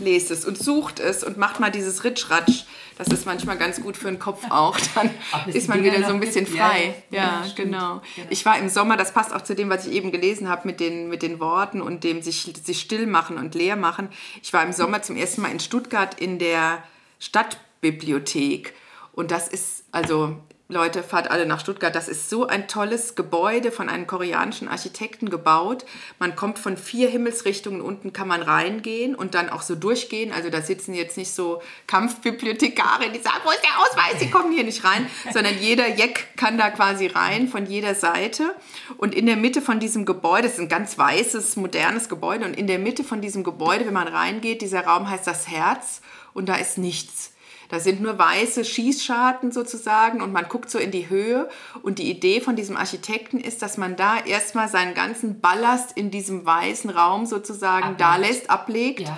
Lest 0.00 0.30
es 0.30 0.44
und 0.44 0.58
sucht 0.58 0.98
es 0.98 1.22
und 1.22 1.36
macht 1.36 1.60
mal 1.60 1.70
dieses 1.70 2.02
Ritschratsch. 2.02 2.64
Das 2.98 3.08
ist 3.08 3.24
manchmal 3.24 3.56
ganz 3.56 3.80
gut 3.80 3.96
für 3.96 4.08
den 4.08 4.18
Kopf 4.18 4.44
auch. 4.50 4.76
Dann 4.94 5.10
ist 5.46 5.68
man 5.68 5.82
wieder 5.82 6.04
so 6.06 6.12
ein 6.12 6.20
bisschen 6.20 6.46
frei. 6.46 6.94
Ja, 7.10 7.16
ja, 7.16 7.22
ja 7.22 7.52
genau. 7.54 8.02
genau. 8.16 8.26
Ich 8.30 8.44
war 8.44 8.58
im 8.58 8.68
Sommer, 8.68 8.96
das 8.96 9.12
passt 9.12 9.32
auch 9.32 9.42
zu 9.42 9.54
dem, 9.54 9.70
was 9.70 9.86
ich 9.86 9.94
eben 9.94 10.10
gelesen 10.10 10.48
habe 10.48 10.66
mit 10.66 10.80
den, 10.80 11.08
mit 11.08 11.22
den 11.22 11.40
Worten 11.40 11.80
und 11.80 12.04
dem 12.04 12.20
sich, 12.20 12.52
sich 12.62 12.80
still 12.80 13.06
machen 13.06 13.38
und 13.38 13.54
leer 13.54 13.76
machen. 13.76 14.08
Ich 14.42 14.52
war 14.52 14.64
im 14.64 14.72
Sommer 14.72 15.02
zum 15.02 15.16
ersten 15.16 15.42
Mal 15.42 15.52
in 15.52 15.60
Stuttgart 15.60 16.20
in 16.20 16.38
der 16.38 16.82
Stadtbibliothek. 17.20 18.74
Und 19.12 19.30
das 19.30 19.48
ist, 19.48 19.84
also 19.92 20.36
Leute, 20.70 21.02
fahrt 21.02 21.30
alle 21.30 21.46
nach 21.46 21.58
Stuttgart. 21.58 21.94
Das 21.94 22.08
ist 22.08 22.30
so 22.30 22.46
ein 22.46 22.68
tolles 22.68 23.16
Gebäude 23.16 23.72
von 23.72 23.88
einem 23.88 24.06
koreanischen 24.06 24.68
Architekten 24.68 25.28
gebaut. 25.28 25.84
Man 26.20 26.36
kommt 26.36 26.60
von 26.60 26.76
vier 26.76 27.08
Himmelsrichtungen, 27.08 27.80
unten 27.80 28.12
kann 28.12 28.28
man 28.28 28.40
reingehen 28.40 29.16
und 29.16 29.34
dann 29.34 29.50
auch 29.50 29.62
so 29.62 29.74
durchgehen. 29.74 30.32
Also 30.32 30.48
da 30.48 30.62
sitzen 30.62 30.94
jetzt 30.94 31.16
nicht 31.16 31.34
so 31.34 31.60
Kampfbibliothekare, 31.88 33.10
die 33.10 33.18
sagen, 33.18 33.40
wo 33.44 33.50
ist 33.50 33.64
der 33.64 33.80
Ausweis? 33.80 34.20
Sie 34.20 34.30
kommen 34.30 34.52
hier 34.52 34.62
nicht 34.62 34.84
rein, 34.84 35.06
sondern 35.32 35.58
jeder 35.58 35.88
Jeck 35.88 36.36
kann 36.36 36.56
da 36.56 36.70
quasi 36.70 37.08
rein 37.08 37.48
von 37.48 37.66
jeder 37.66 37.96
Seite. 37.96 38.54
Und 38.96 39.14
in 39.14 39.26
der 39.26 39.36
Mitte 39.36 39.62
von 39.62 39.80
diesem 39.80 40.04
Gebäude, 40.04 40.44
das 40.44 40.52
ist 40.52 40.60
ein 40.60 40.68
ganz 40.68 40.96
weißes, 40.96 41.56
modernes 41.56 42.08
Gebäude, 42.08 42.44
und 42.44 42.56
in 42.56 42.68
der 42.68 42.78
Mitte 42.78 43.02
von 43.02 43.20
diesem 43.20 43.42
Gebäude, 43.42 43.86
wenn 43.86 43.94
man 43.94 44.08
reingeht, 44.08 44.62
dieser 44.62 44.86
Raum 44.86 45.10
heißt 45.10 45.26
das 45.26 45.48
Herz 45.48 46.00
und 46.32 46.48
da 46.48 46.54
ist 46.54 46.78
nichts. 46.78 47.32
Da 47.70 47.80
sind 47.80 48.00
nur 48.00 48.18
weiße 48.18 48.64
Schießscharten 48.64 49.52
sozusagen 49.52 50.20
und 50.20 50.32
man 50.32 50.48
guckt 50.48 50.70
so 50.70 50.78
in 50.78 50.90
die 50.90 51.08
Höhe. 51.08 51.48
Und 51.82 51.98
die 51.98 52.10
Idee 52.10 52.40
von 52.40 52.56
diesem 52.56 52.76
Architekten 52.76 53.38
ist, 53.38 53.62
dass 53.62 53.78
man 53.78 53.96
da 53.96 54.18
erstmal 54.18 54.68
seinen 54.68 54.94
ganzen 54.94 55.40
Ballast 55.40 55.96
in 55.96 56.10
diesem 56.10 56.44
weißen 56.44 56.90
Raum 56.90 57.26
sozusagen 57.26 57.84
ablegt. 57.84 58.00
da 58.00 58.16
lässt, 58.16 58.50
ablegt. 58.50 59.00
Ja 59.00 59.16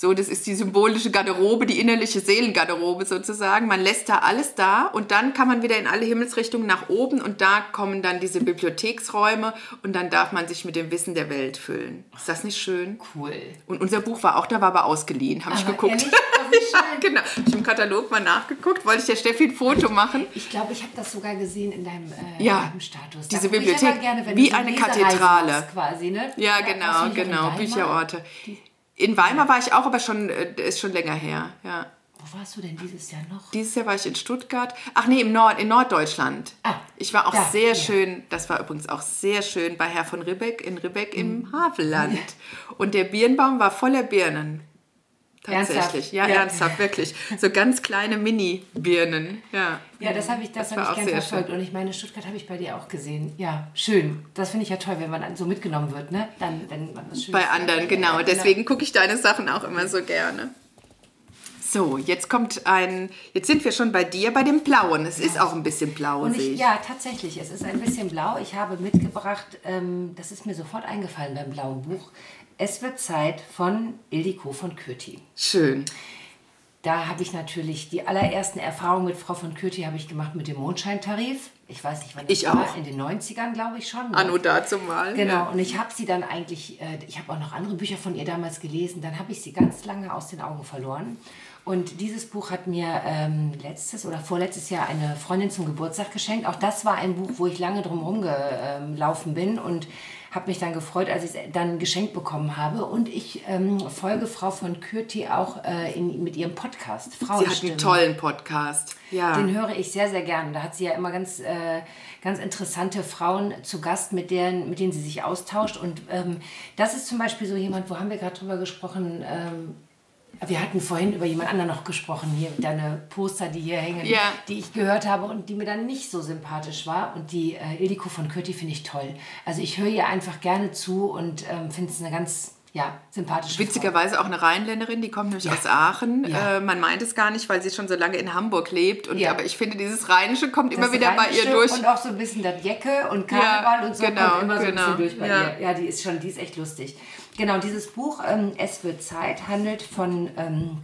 so, 0.00 0.14
das 0.14 0.28
ist 0.28 0.46
die 0.46 0.54
symbolische 0.54 1.10
Garderobe, 1.10 1.66
die 1.66 1.78
innerliche 1.78 2.20
Seelengarderobe 2.20 3.04
sozusagen. 3.04 3.66
Man 3.66 3.82
lässt 3.82 4.08
da 4.08 4.20
alles 4.20 4.54
da 4.54 4.86
und 4.86 5.10
dann 5.10 5.34
kann 5.34 5.46
man 5.46 5.62
wieder 5.62 5.76
in 5.76 5.86
alle 5.86 6.06
Himmelsrichtungen 6.06 6.66
nach 6.66 6.88
oben 6.88 7.20
und 7.20 7.42
da 7.42 7.60
kommen 7.60 8.00
dann 8.00 8.18
diese 8.18 8.40
Bibliotheksräume 8.40 9.52
und 9.82 9.92
dann 9.92 10.08
darf 10.08 10.32
man 10.32 10.48
sich 10.48 10.64
mit 10.64 10.74
dem 10.74 10.90
Wissen 10.90 11.14
der 11.14 11.28
Welt 11.28 11.58
füllen. 11.58 12.04
Ist 12.16 12.30
das 12.30 12.44
nicht 12.44 12.56
schön? 12.56 12.98
Cool. 13.14 13.34
Und 13.66 13.82
unser 13.82 14.00
Buch 14.00 14.22
war 14.22 14.36
auch 14.36 14.46
da, 14.46 14.62
war 14.62 14.68
aber 14.68 14.86
ausgeliehen, 14.86 15.44
habe 15.44 15.56
ich 15.56 15.66
geguckt. 15.66 16.00
ja, 16.00 16.80
genau. 17.02 17.20
Hab 17.20 17.46
ich 17.46 17.52
im 17.52 17.62
Katalog 17.62 18.10
mal 18.10 18.20
nachgeguckt, 18.20 18.86
wollte 18.86 19.00
ich 19.00 19.06
der 19.06 19.16
Steffi 19.16 19.48
ein 19.48 19.54
Foto 19.54 19.90
machen. 19.90 20.24
Ich 20.34 20.48
glaube, 20.48 20.72
ich 20.72 20.80
habe 20.80 20.92
das 20.96 21.12
sogar 21.12 21.34
gesehen 21.34 21.72
in 21.72 21.84
deinem, 21.84 22.10
äh, 22.38 22.42
ja, 22.42 22.70
deinem 22.70 22.80
Status. 22.80 23.28
Da 23.28 23.36
diese 23.36 23.50
Bibliothek, 23.50 24.00
gerne, 24.00 24.24
wie 24.34 24.48
so 24.48 24.56
eine 24.56 24.74
Kathedrale. 24.74 25.68
Quasi, 25.70 26.10
ne? 26.10 26.32
Ja, 26.38 26.62
genau, 26.62 27.10
genau, 27.14 27.50
Bücherorte. 27.50 28.24
Die 28.46 28.56
in 29.00 29.16
Weimar 29.16 29.48
war 29.48 29.58
ich 29.58 29.72
auch, 29.72 29.86
aber 29.86 29.98
schon 29.98 30.28
äh, 30.28 30.52
ist 30.56 30.80
schon 30.80 30.92
länger 30.92 31.14
her. 31.14 31.50
Ja. 31.62 31.86
Wo 32.18 32.38
warst 32.38 32.56
du 32.56 32.60
denn 32.60 32.76
dieses 32.76 33.10
Jahr 33.10 33.22
noch? 33.30 33.50
Dieses 33.50 33.74
Jahr 33.74 33.86
war 33.86 33.94
ich 33.94 34.04
in 34.04 34.14
Stuttgart. 34.14 34.74
Ach 34.92 35.06
nee, 35.06 35.22
im 35.22 35.32
Nord, 35.32 35.58
in 35.58 35.68
Norddeutschland. 35.68 36.52
Ah, 36.62 36.74
ich 36.96 37.14
war 37.14 37.26
auch 37.26 37.32
da, 37.32 37.44
sehr 37.44 37.70
ja. 37.70 37.74
schön, 37.74 38.24
das 38.28 38.50
war 38.50 38.60
übrigens 38.60 38.88
auch 38.88 39.00
sehr 39.00 39.40
schön 39.40 39.78
bei 39.78 39.86
Herr 39.86 40.04
von 40.04 40.20
Ribbeck 40.20 40.60
in 40.60 40.76
Ribbeck 40.76 41.14
mhm. 41.14 41.20
im 41.20 41.52
Havelland. 41.52 42.18
Und 42.78 42.92
der 42.92 43.04
Birnbaum 43.04 43.58
war 43.58 43.70
voller 43.70 44.02
Birnen. 44.02 44.60
Tatsächlich, 45.42 45.74
ernsthaft? 45.76 46.12
ja, 46.12 46.28
ja, 46.28 46.34
ernsthaft, 46.34 46.78
wirklich. 46.78 47.14
So 47.38 47.48
ganz 47.48 47.80
kleine 47.80 48.18
Mini-Birnen, 48.18 49.42
ja. 49.52 49.80
Ja, 49.98 50.12
das 50.12 50.28
habe 50.28 50.42
ich, 50.42 50.52
das, 50.52 50.68
das 50.68 50.78
hab 50.78 50.90
ich 50.90 51.04
gern 51.04 51.08
verfolgt. 51.08 51.46
Schön. 51.48 51.56
Und 51.56 51.62
ich 51.62 51.72
meine, 51.72 51.94
Stuttgart 51.94 52.26
habe 52.26 52.36
ich 52.36 52.46
bei 52.46 52.58
dir 52.58 52.76
auch 52.76 52.88
gesehen. 52.88 53.32
Ja, 53.38 53.68
schön. 53.72 54.24
Das 54.34 54.50
finde 54.50 54.64
ich 54.64 54.70
ja 54.70 54.76
toll, 54.76 54.96
wenn 54.98 55.10
man 55.10 55.36
so 55.36 55.46
mitgenommen 55.46 55.92
wird, 55.94 56.12
ne? 56.12 56.28
Dann, 56.38 56.68
wenn 56.68 56.92
man 56.92 57.06
was 57.10 57.24
Schönes 57.24 57.40
Bei 57.40 57.48
anderen, 57.48 57.88
genau. 57.88 58.18
Ja, 58.18 58.22
Deswegen 58.22 58.66
gucke 58.66 58.82
ich 58.82 58.92
deine 58.92 59.16
Sachen 59.16 59.48
auch 59.48 59.64
immer 59.64 59.88
so 59.88 60.02
gerne. 60.02 60.50
So, 61.70 61.98
jetzt 61.98 62.28
kommt 62.28 62.66
ein, 62.66 63.10
jetzt 63.32 63.46
sind 63.46 63.64
wir 63.64 63.70
schon 63.70 63.92
bei 63.92 64.02
dir, 64.02 64.32
bei 64.32 64.42
dem 64.42 64.60
Blauen. 64.60 65.06
Es 65.06 65.18
ja. 65.18 65.26
ist 65.26 65.40
auch 65.40 65.52
ein 65.52 65.62
bisschen 65.62 65.94
blau, 65.94 66.22
Und 66.22 66.36
ich, 66.36 66.54
ich. 66.54 66.58
Ja, 66.58 66.80
tatsächlich, 66.84 67.40
es 67.40 67.50
ist 67.50 67.64
ein 67.64 67.80
bisschen 67.80 68.08
blau. 68.08 68.38
Ich 68.42 68.54
habe 68.54 68.76
mitgebracht, 68.76 69.46
ähm, 69.64 70.12
das 70.16 70.32
ist 70.32 70.46
mir 70.46 70.54
sofort 70.54 70.84
eingefallen 70.84 71.36
beim 71.36 71.50
blauen 71.50 71.82
Buch, 71.82 72.10
es 72.60 72.82
wird 72.82 73.00
Zeit 73.00 73.40
von 73.40 73.94
Ildiko 74.10 74.52
von 74.52 74.76
Kürti. 74.76 75.18
Schön. 75.34 75.86
Da 76.82 77.06
habe 77.06 77.22
ich 77.22 77.32
natürlich 77.32 77.88
die 77.88 78.06
allerersten 78.06 78.58
Erfahrungen 78.58 79.06
mit 79.06 79.16
Frau 79.16 79.32
von 79.32 79.54
Kürti 79.54 79.82
habe 79.82 79.96
ich 79.96 80.08
gemacht 80.08 80.34
mit 80.34 80.46
dem 80.46 80.58
Mondscheintarif. 80.58 81.50
Ich 81.68 81.82
weiß 81.82 82.02
nicht, 82.02 82.16
wann 82.16 82.26
das 82.26 82.38
ich 82.38 82.46
war. 82.46 82.62
Auch. 82.62 82.76
In 82.76 82.84
den 82.84 83.00
90ern, 83.00 83.54
glaube 83.54 83.78
ich 83.78 83.88
schon. 83.88 84.14
Anno 84.14 84.36
dazu 84.36 84.76
mal. 84.76 85.14
Genau. 85.14 85.32
Ja. 85.32 85.42
Und 85.48 85.58
ich 85.58 85.78
habe 85.78 85.88
sie 85.94 86.04
dann 86.04 86.22
eigentlich, 86.22 86.80
äh, 86.82 86.98
ich 87.08 87.18
habe 87.18 87.32
auch 87.32 87.38
noch 87.38 87.52
andere 87.52 87.74
Bücher 87.74 87.96
von 87.96 88.14
ihr 88.14 88.26
damals 88.26 88.60
gelesen. 88.60 89.00
Dann 89.00 89.18
habe 89.18 89.32
ich 89.32 89.40
sie 89.40 89.52
ganz 89.52 89.86
lange 89.86 90.12
aus 90.12 90.28
den 90.28 90.42
Augen 90.42 90.62
verloren. 90.62 91.16
Und 91.64 92.00
dieses 92.00 92.28
Buch 92.28 92.50
hat 92.50 92.66
mir 92.66 93.02
ähm, 93.06 93.52
letztes 93.62 94.04
oder 94.04 94.18
vorletztes 94.18 94.68
Jahr 94.68 94.86
eine 94.86 95.16
Freundin 95.16 95.50
zum 95.50 95.64
Geburtstag 95.64 96.12
geschenkt. 96.12 96.46
Auch 96.46 96.56
das 96.56 96.84
war 96.84 96.96
ein 96.96 97.14
Buch, 97.14 97.30
wo 97.36 97.46
ich 97.46 97.58
lange 97.58 97.80
drum 97.80 98.02
rumgelaufen 98.02 99.32
bin 99.32 99.58
und 99.58 99.86
habe 100.30 100.48
mich 100.48 100.60
dann 100.60 100.72
gefreut, 100.72 101.08
als 101.10 101.24
ich 101.24 101.34
es 101.34 101.52
dann 101.52 101.78
geschenkt 101.78 102.14
bekommen 102.14 102.56
habe. 102.56 102.84
Und 102.84 103.08
ich 103.08 103.42
ähm, 103.48 103.80
folge 103.80 104.26
Frau 104.26 104.50
von 104.50 104.78
Kürti 104.80 105.26
auch 105.26 105.64
äh, 105.64 105.92
in, 105.92 106.22
mit 106.22 106.36
ihrem 106.36 106.54
Podcast. 106.54 107.18
Sie 107.18 107.26
hat 107.26 107.64
einen 107.64 107.78
tollen 107.78 108.16
Podcast. 108.16 108.94
Ja. 109.10 109.36
Den 109.36 109.52
höre 109.52 109.70
ich 109.70 109.90
sehr, 109.90 110.08
sehr 110.08 110.22
gern. 110.22 110.52
Da 110.52 110.62
hat 110.62 110.76
sie 110.76 110.84
ja 110.84 110.92
immer 110.92 111.10
ganz, 111.10 111.40
äh, 111.40 111.82
ganz 112.22 112.38
interessante 112.38 113.02
Frauen 113.02 113.54
zu 113.62 113.80
Gast, 113.80 114.12
mit 114.12 114.30
denen, 114.30 114.70
mit 114.70 114.78
denen 114.78 114.92
sie 114.92 115.02
sich 115.02 115.24
austauscht. 115.24 115.76
Und 115.76 116.02
ähm, 116.10 116.36
das 116.76 116.94
ist 116.94 117.08
zum 117.08 117.18
Beispiel 117.18 117.48
so 117.48 117.56
jemand, 117.56 117.90
wo 117.90 117.98
haben 117.98 118.10
wir 118.10 118.16
gerade 118.16 118.38
drüber 118.38 118.56
gesprochen, 118.56 119.24
ähm, 119.26 119.74
wir 120.46 120.60
hatten 120.60 120.80
vorhin 120.80 121.12
über 121.12 121.26
jemand 121.26 121.50
anderen 121.50 121.68
noch 121.68 121.84
gesprochen, 121.84 122.30
hier 122.36 122.50
deine 122.58 123.02
Poster, 123.10 123.48
die 123.48 123.60
hier 123.60 123.76
hängen, 123.76 124.06
ja. 124.06 124.32
die 124.48 124.58
ich 124.58 124.72
gehört 124.72 125.06
habe 125.06 125.26
und 125.26 125.48
die 125.48 125.54
mir 125.54 125.66
dann 125.66 125.86
nicht 125.86 126.10
so 126.10 126.22
sympathisch 126.22 126.86
war. 126.86 127.14
Und 127.14 127.32
die 127.32 127.56
äh, 127.56 127.82
Ildiko 127.82 128.08
von 128.08 128.28
Kürti 128.28 128.52
finde 128.52 128.72
ich 128.72 128.82
toll. 128.82 129.14
Also 129.44 129.60
ich 129.60 129.78
höre 129.78 129.88
ihr 129.88 130.06
einfach 130.06 130.40
gerne 130.40 130.72
zu 130.72 131.10
und 131.10 131.44
ähm, 131.50 131.70
finde 131.70 131.90
es 131.92 132.00
eine 132.00 132.10
ganz 132.10 132.54
ja, 132.72 133.00
sympathische 133.10 133.58
Witzigerweise 133.58 134.14
Frau. 134.14 134.22
auch 134.22 134.26
eine 134.26 134.40
Rheinländerin, 134.40 135.02
die 135.02 135.10
kommt 135.10 135.30
nämlich 135.30 135.44
ja. 135.44 135.52
aus 135.52 135.66
Aachen. 135.66 136.24
Ja. 136.28 136.58
Äh, 136.58 136.60
man 136.60 136.78
meint 136.78 137.02
es 137.02 137.16
gar 137.16 137.32
nicht, 137.32 137.48
weil 137.48 137.60
sie 137.62 137.70
schon 137.70 137.88
so 137.88 137.96
lange 137.96 138.16
in 138.16 138.32
Hamburg 138.32 138.70
lebt. 138.70 139.08
Und, 139.08 139.18
ja. 139.18 139.32
Aber 139.32 139.44
ich 139.44 139.56
finde, 139.56 139.76
dieses 139.76 140.08
Rheinische 140.08 140.50
kommt 140.50 140.72
das 140.72 140.78
immer 140.78 140.92
wieder 140.92 141.08
Rheinische 141.08 141.42
bei 141.42 141.50
ihr 141.50 141.52
durch. 141.52 141.72
Und 141.72 141.84
auch 141.84 141.96
so 141.96 142.10
ein 142.10 142.18
bisschen 142.18 142.44
das 142.44 142.62
Jecke 142.62 143.08
und 143.10 143.26
Karneval 143.26 143.88
und 143.88 143.96
so 143.96 144.04
genau, 144.04 144.28
kommt 144.28 144.42
immer 144.44 144.60
so 144.60 144.66
genau. 144.66 144.86
ein 144.86 144.96
bisschen 144.96 145.18
durch 145.18 145.18
bei 145.18 145.26
ihr. 145.26 145.56
Ja, 145.60 145.74
die 145.74 145.86
ist 145.86 146.02
schon, 146.02 146.20
die 146.20 146.28
ist 146.28 146.38
echt 146.38 146.56
lustig. 146.56 146.96
Genau, 147.40 147.56
dieses 147.56 147.90
Buch 147.90 148.20
ähm, 148.28 148.52
Es 148.58 148.84
wird 148.84 149.02
Zeit 149.02 149.48
handelt 149.48 149.80
von 149.80 150.28
ähm, 150.36 150.76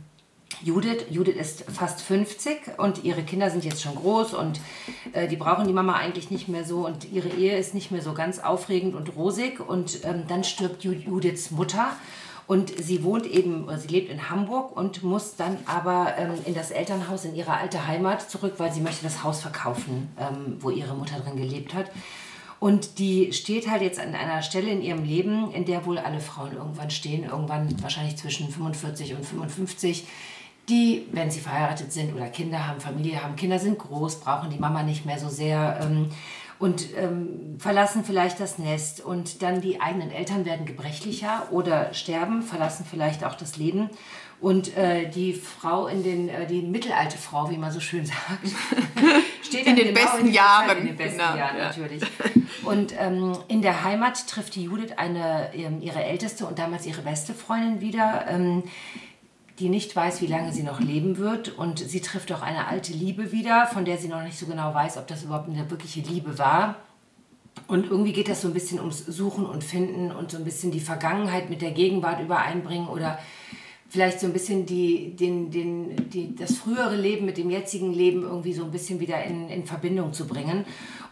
Judith. 0.62 1.04
Judith 1.10 1.36
ist 1.36 1.64
fast 1.70 2.00
50 2.00 2.78
und 2.78 3.04
ihre 3.04 3.22
Kinder 3.24 3.50
sind 3.50 3.62
jetzt 3.62 3.82
schon 3.82 3.94
groß 3.94 4.32
und 4.32 4.58
äh, 5.12 5.28
die 5.28 5.36
brauchen 5.36 5.66
die 5.66 5.74
Mama 5.74 5.92
eigentlich 5.96 6.30
nicht 6.30 6.48
mehr 6.48 6.64
so 6.64 6.86
und 6.86 7.12
ihre 7.12 7.28
Ehe 7.28 7.58
ist 7.58 7.74
nicht 7.74 7.90
mehr 7.90 8.00
so 8.00 8.14
ganz 8.14 8.38
aufregend 8.38 8.94
und 8.94 9.14
rosig 9.16 9.60
und 9.60 10.02
ähm, 10.06 10.22
dann 10.28 10.44
stirbt 10.44 10.82
Judiths 10.82 11.50
Mutter 11.50 11.90
und 12.46 12.72
sie 12.82 13.04
wohnt 13.04 13.26
eben, 13.26 13.68
sie 13.76 13.88
lebt 13.88 14.10
in 14.10 14.30
Hamburg 14.30 14.74
und 14.74 15.02
muss 15.02 15.36
dann 15.36 15.58
aber 15.66 16.14
ähm, 16.16 16.38
in 16.46 16.54
das 16.54 16.70
Elternhaus 16.70 17.26
in 17.26 17.34
ihre 17.34 17.52
alte 17.52 17.86
Heimat 17.86 18.30
zurück, 18.30 18.54
weil 18.56 18.72
sie 18.72 18.80
möchte 18.80 19.04
das 19.04 19.22
Haus 19.22 19.42
verkaufen, 19.42 20.08
ähm, 20.18 20.56
wo 20.60 20.70
ihre 20.70 20.94
Mutter 20.94 21.18
drin 21.18 21.36
gelebt 21.36 21.74
hat. 21.74 21.90
Und 22.58 22.98
die 22.98 23.32
steht 23.32 23.70
halt 23.70 23.82
jetzt 23.82 24.00
an 24.00 24.14
einer 24.14 24.42
Stelle 24.42 24.70
in 24.70 24.82
ihrem 24.82 25.04
Leben, 25.04 25.52
in 25.52 25.64
der 25.64 25.84
wohl 25.84 25.98
alle 25.98 26.20
Frauen 26.20 26.56
irgendwann 26.56 26.90
stehen, 26.90 27.24
irgendwann 27.24 27.80
wahrscheinlich 27.82 28.16
zwischen 28.16 28.48
45 28.48 29.14
und 29.14 29.24
55, 29.24 30.06
die, 30.68 31.06
wenn 31.12 31.30
sie 31.30 31.40
verheiratet 31.40 31.92
sind 31.92 32.14
oder 32.14 32.28
Kinder 32.28 32.66
haben, 32.66 32.80
Familie 32.80 33.22
haben, 33.22 33.36
Kinder 33.36 33.58
sind 33.58 33.78
groß, 33.78 34.20
brauchen 34.20 34.50
die 34.50 34.58
Mama 34.58 34.82
nicht 34.82 35.06
mehr 35.06 35.18
so 35.18 35.28
sehr 35.28 35.80
ähm, 35.82 36.10
und 36.58 36.94
ähm, 36.96 37.56
verlassen 37.58 38.04
vielleicht 38.04 38.40
das 38.40 38.58
Nest 38.58 39.00
und 39.00 39.42
dann 39.42 39.60
die 39.60 39.80
eigenen 39.80 40.10
Eltern 40.10 40.44
werden 40.44 40.66
gebrechlicher 40.66 41.48
oder 41.50 41.92
sterben, 41.92 42.42
verlassen 42.42 42.86
vielleicht 42.88 43.24
auch 43.24 43.34
das 43.34 43.56
Leben 43.56 43.90
und 44.40 44.76
äh, 44.76 45.08
die 45.08 45.32
Frau 45.32 45.86
in 45.86 46.02
den, 46.02 46.28
äh, 46.28 46.46
die 46.46 46.60
mittelalte 46.60 47.16
Frau, 47.16 47.50
wie 47.50 47.56
man 47.56 47.72
so 47.72 47.80
schön 47.80 48.04
sagt, 48.06 48.18
steht 49.42 49.66
in 49.66 49.76
den 49.76 49.94
genau 49.94 50.00
besten 50.00 50.26
in 50.26 50.32
Jahren. 50.32 50.78
In 50.78 50.86
den 50.86 50.96
besten 50.96 51.18
genau, 51.18 51.36
Jahren, 51.36 51.56
ja. 51.56 51.64
natürlich. 51.64 52.02
Und 52.64 52.94
ähm, 52.98 53.36
in 53.48 53.62
der 53.62 53.84
Heimat 53.84 54.26
trifft 54.26 54.56
die 54.56 54.64
Judith 54.64 54.92
eine, 54.96 55.50
ähm, 55.54 55.80
ihre 55.80 56.02
älteste 56.02 56.46
und 56.46 56.58
damals 56.58 56.84
ihre 56.84 57.02
beste 57.02 57.32
Freundin 57.32 57.80
wieder, 57.80 58.24
ähm, 58.28 58.64
die 59.58 59.68
nicht 59.68 59.96
weiß, 59.96 60.20
wie 60.20 60.26
lange 60.26 60.52
sie 60.52 60.62
noch 60.62 60.80
leben 60.80 61.18
wird. 61.18 61.56
Und 61.56 61.78
sie 61.78 62.00
trifft 62.00 62.32
auch 62.32 62.42
eine 62.42 62.66
alte 62.66 62.92
Liebe 62.92 63.32
wieder, 63.32 63.66
von 63.66 63.84
der 63.84 63.98
sie 63.98 64.08
noch 64.08 64.22
nicht 64.22 64.38
so 64.38 64.46
genau 64.46 64.74
weiß, 64.74 64.98
ob 64.98 65.06
das 65.06 65.24
überhaupt 65.24 65.48
eine 65.48 65.70
wirkliche 65.70 66.00
Liebe 66.00 66.38
war. 66.38 66.76
Und 67.66 67.90
irgendwie 67.90 68.12
geht 68.12 68.28
das 68.28 68.42
so 68.42 68.48
ein 68.48 68.54
bisschen 68.54 68.78
ums 68.78 68.98
Suchen 69.06 69.46
und 69.46 69.64
Finden 69.64 70.12
und 70.12 70.30
so 70.30 70.36
ein 70.36 70.44
bisschen 70.44 70.70
die 70.70 70.80
Vergangenheit 70.80 71.50
mit 71.50 71.62
der 71.62 71.72
Gegenwart 71.72 72.20
übereinbringen 72.20 72.88
oder 72.88 73.18
vielleicht 73.88 74.20
so 74.20 74.26
ein 74.26 74.32
bisschen 74.32 74.66
die, 74.66 75.16
den, 75.16 75.50
den, 75.50 76.10
die, 76.10 76.34
das 76.36 76.56
frühere 76.56 76.96
Leben 76.96 77.24
mit 77.24 77.38
dem 77.38 77.50
jetzigen 77.50 77.92
Leben 77.92 78.22
irgendwie 78.22 78.52
so 78.52 78.64
ein 78.64 78.70
bisschen 78.70 79.00
wieder 79.00 79.22
in, 79.24 79.48
in 79.48 79.64
Verbindung 79.64 80.12
zu 80.12 80.26
bringen. 80.26 80.64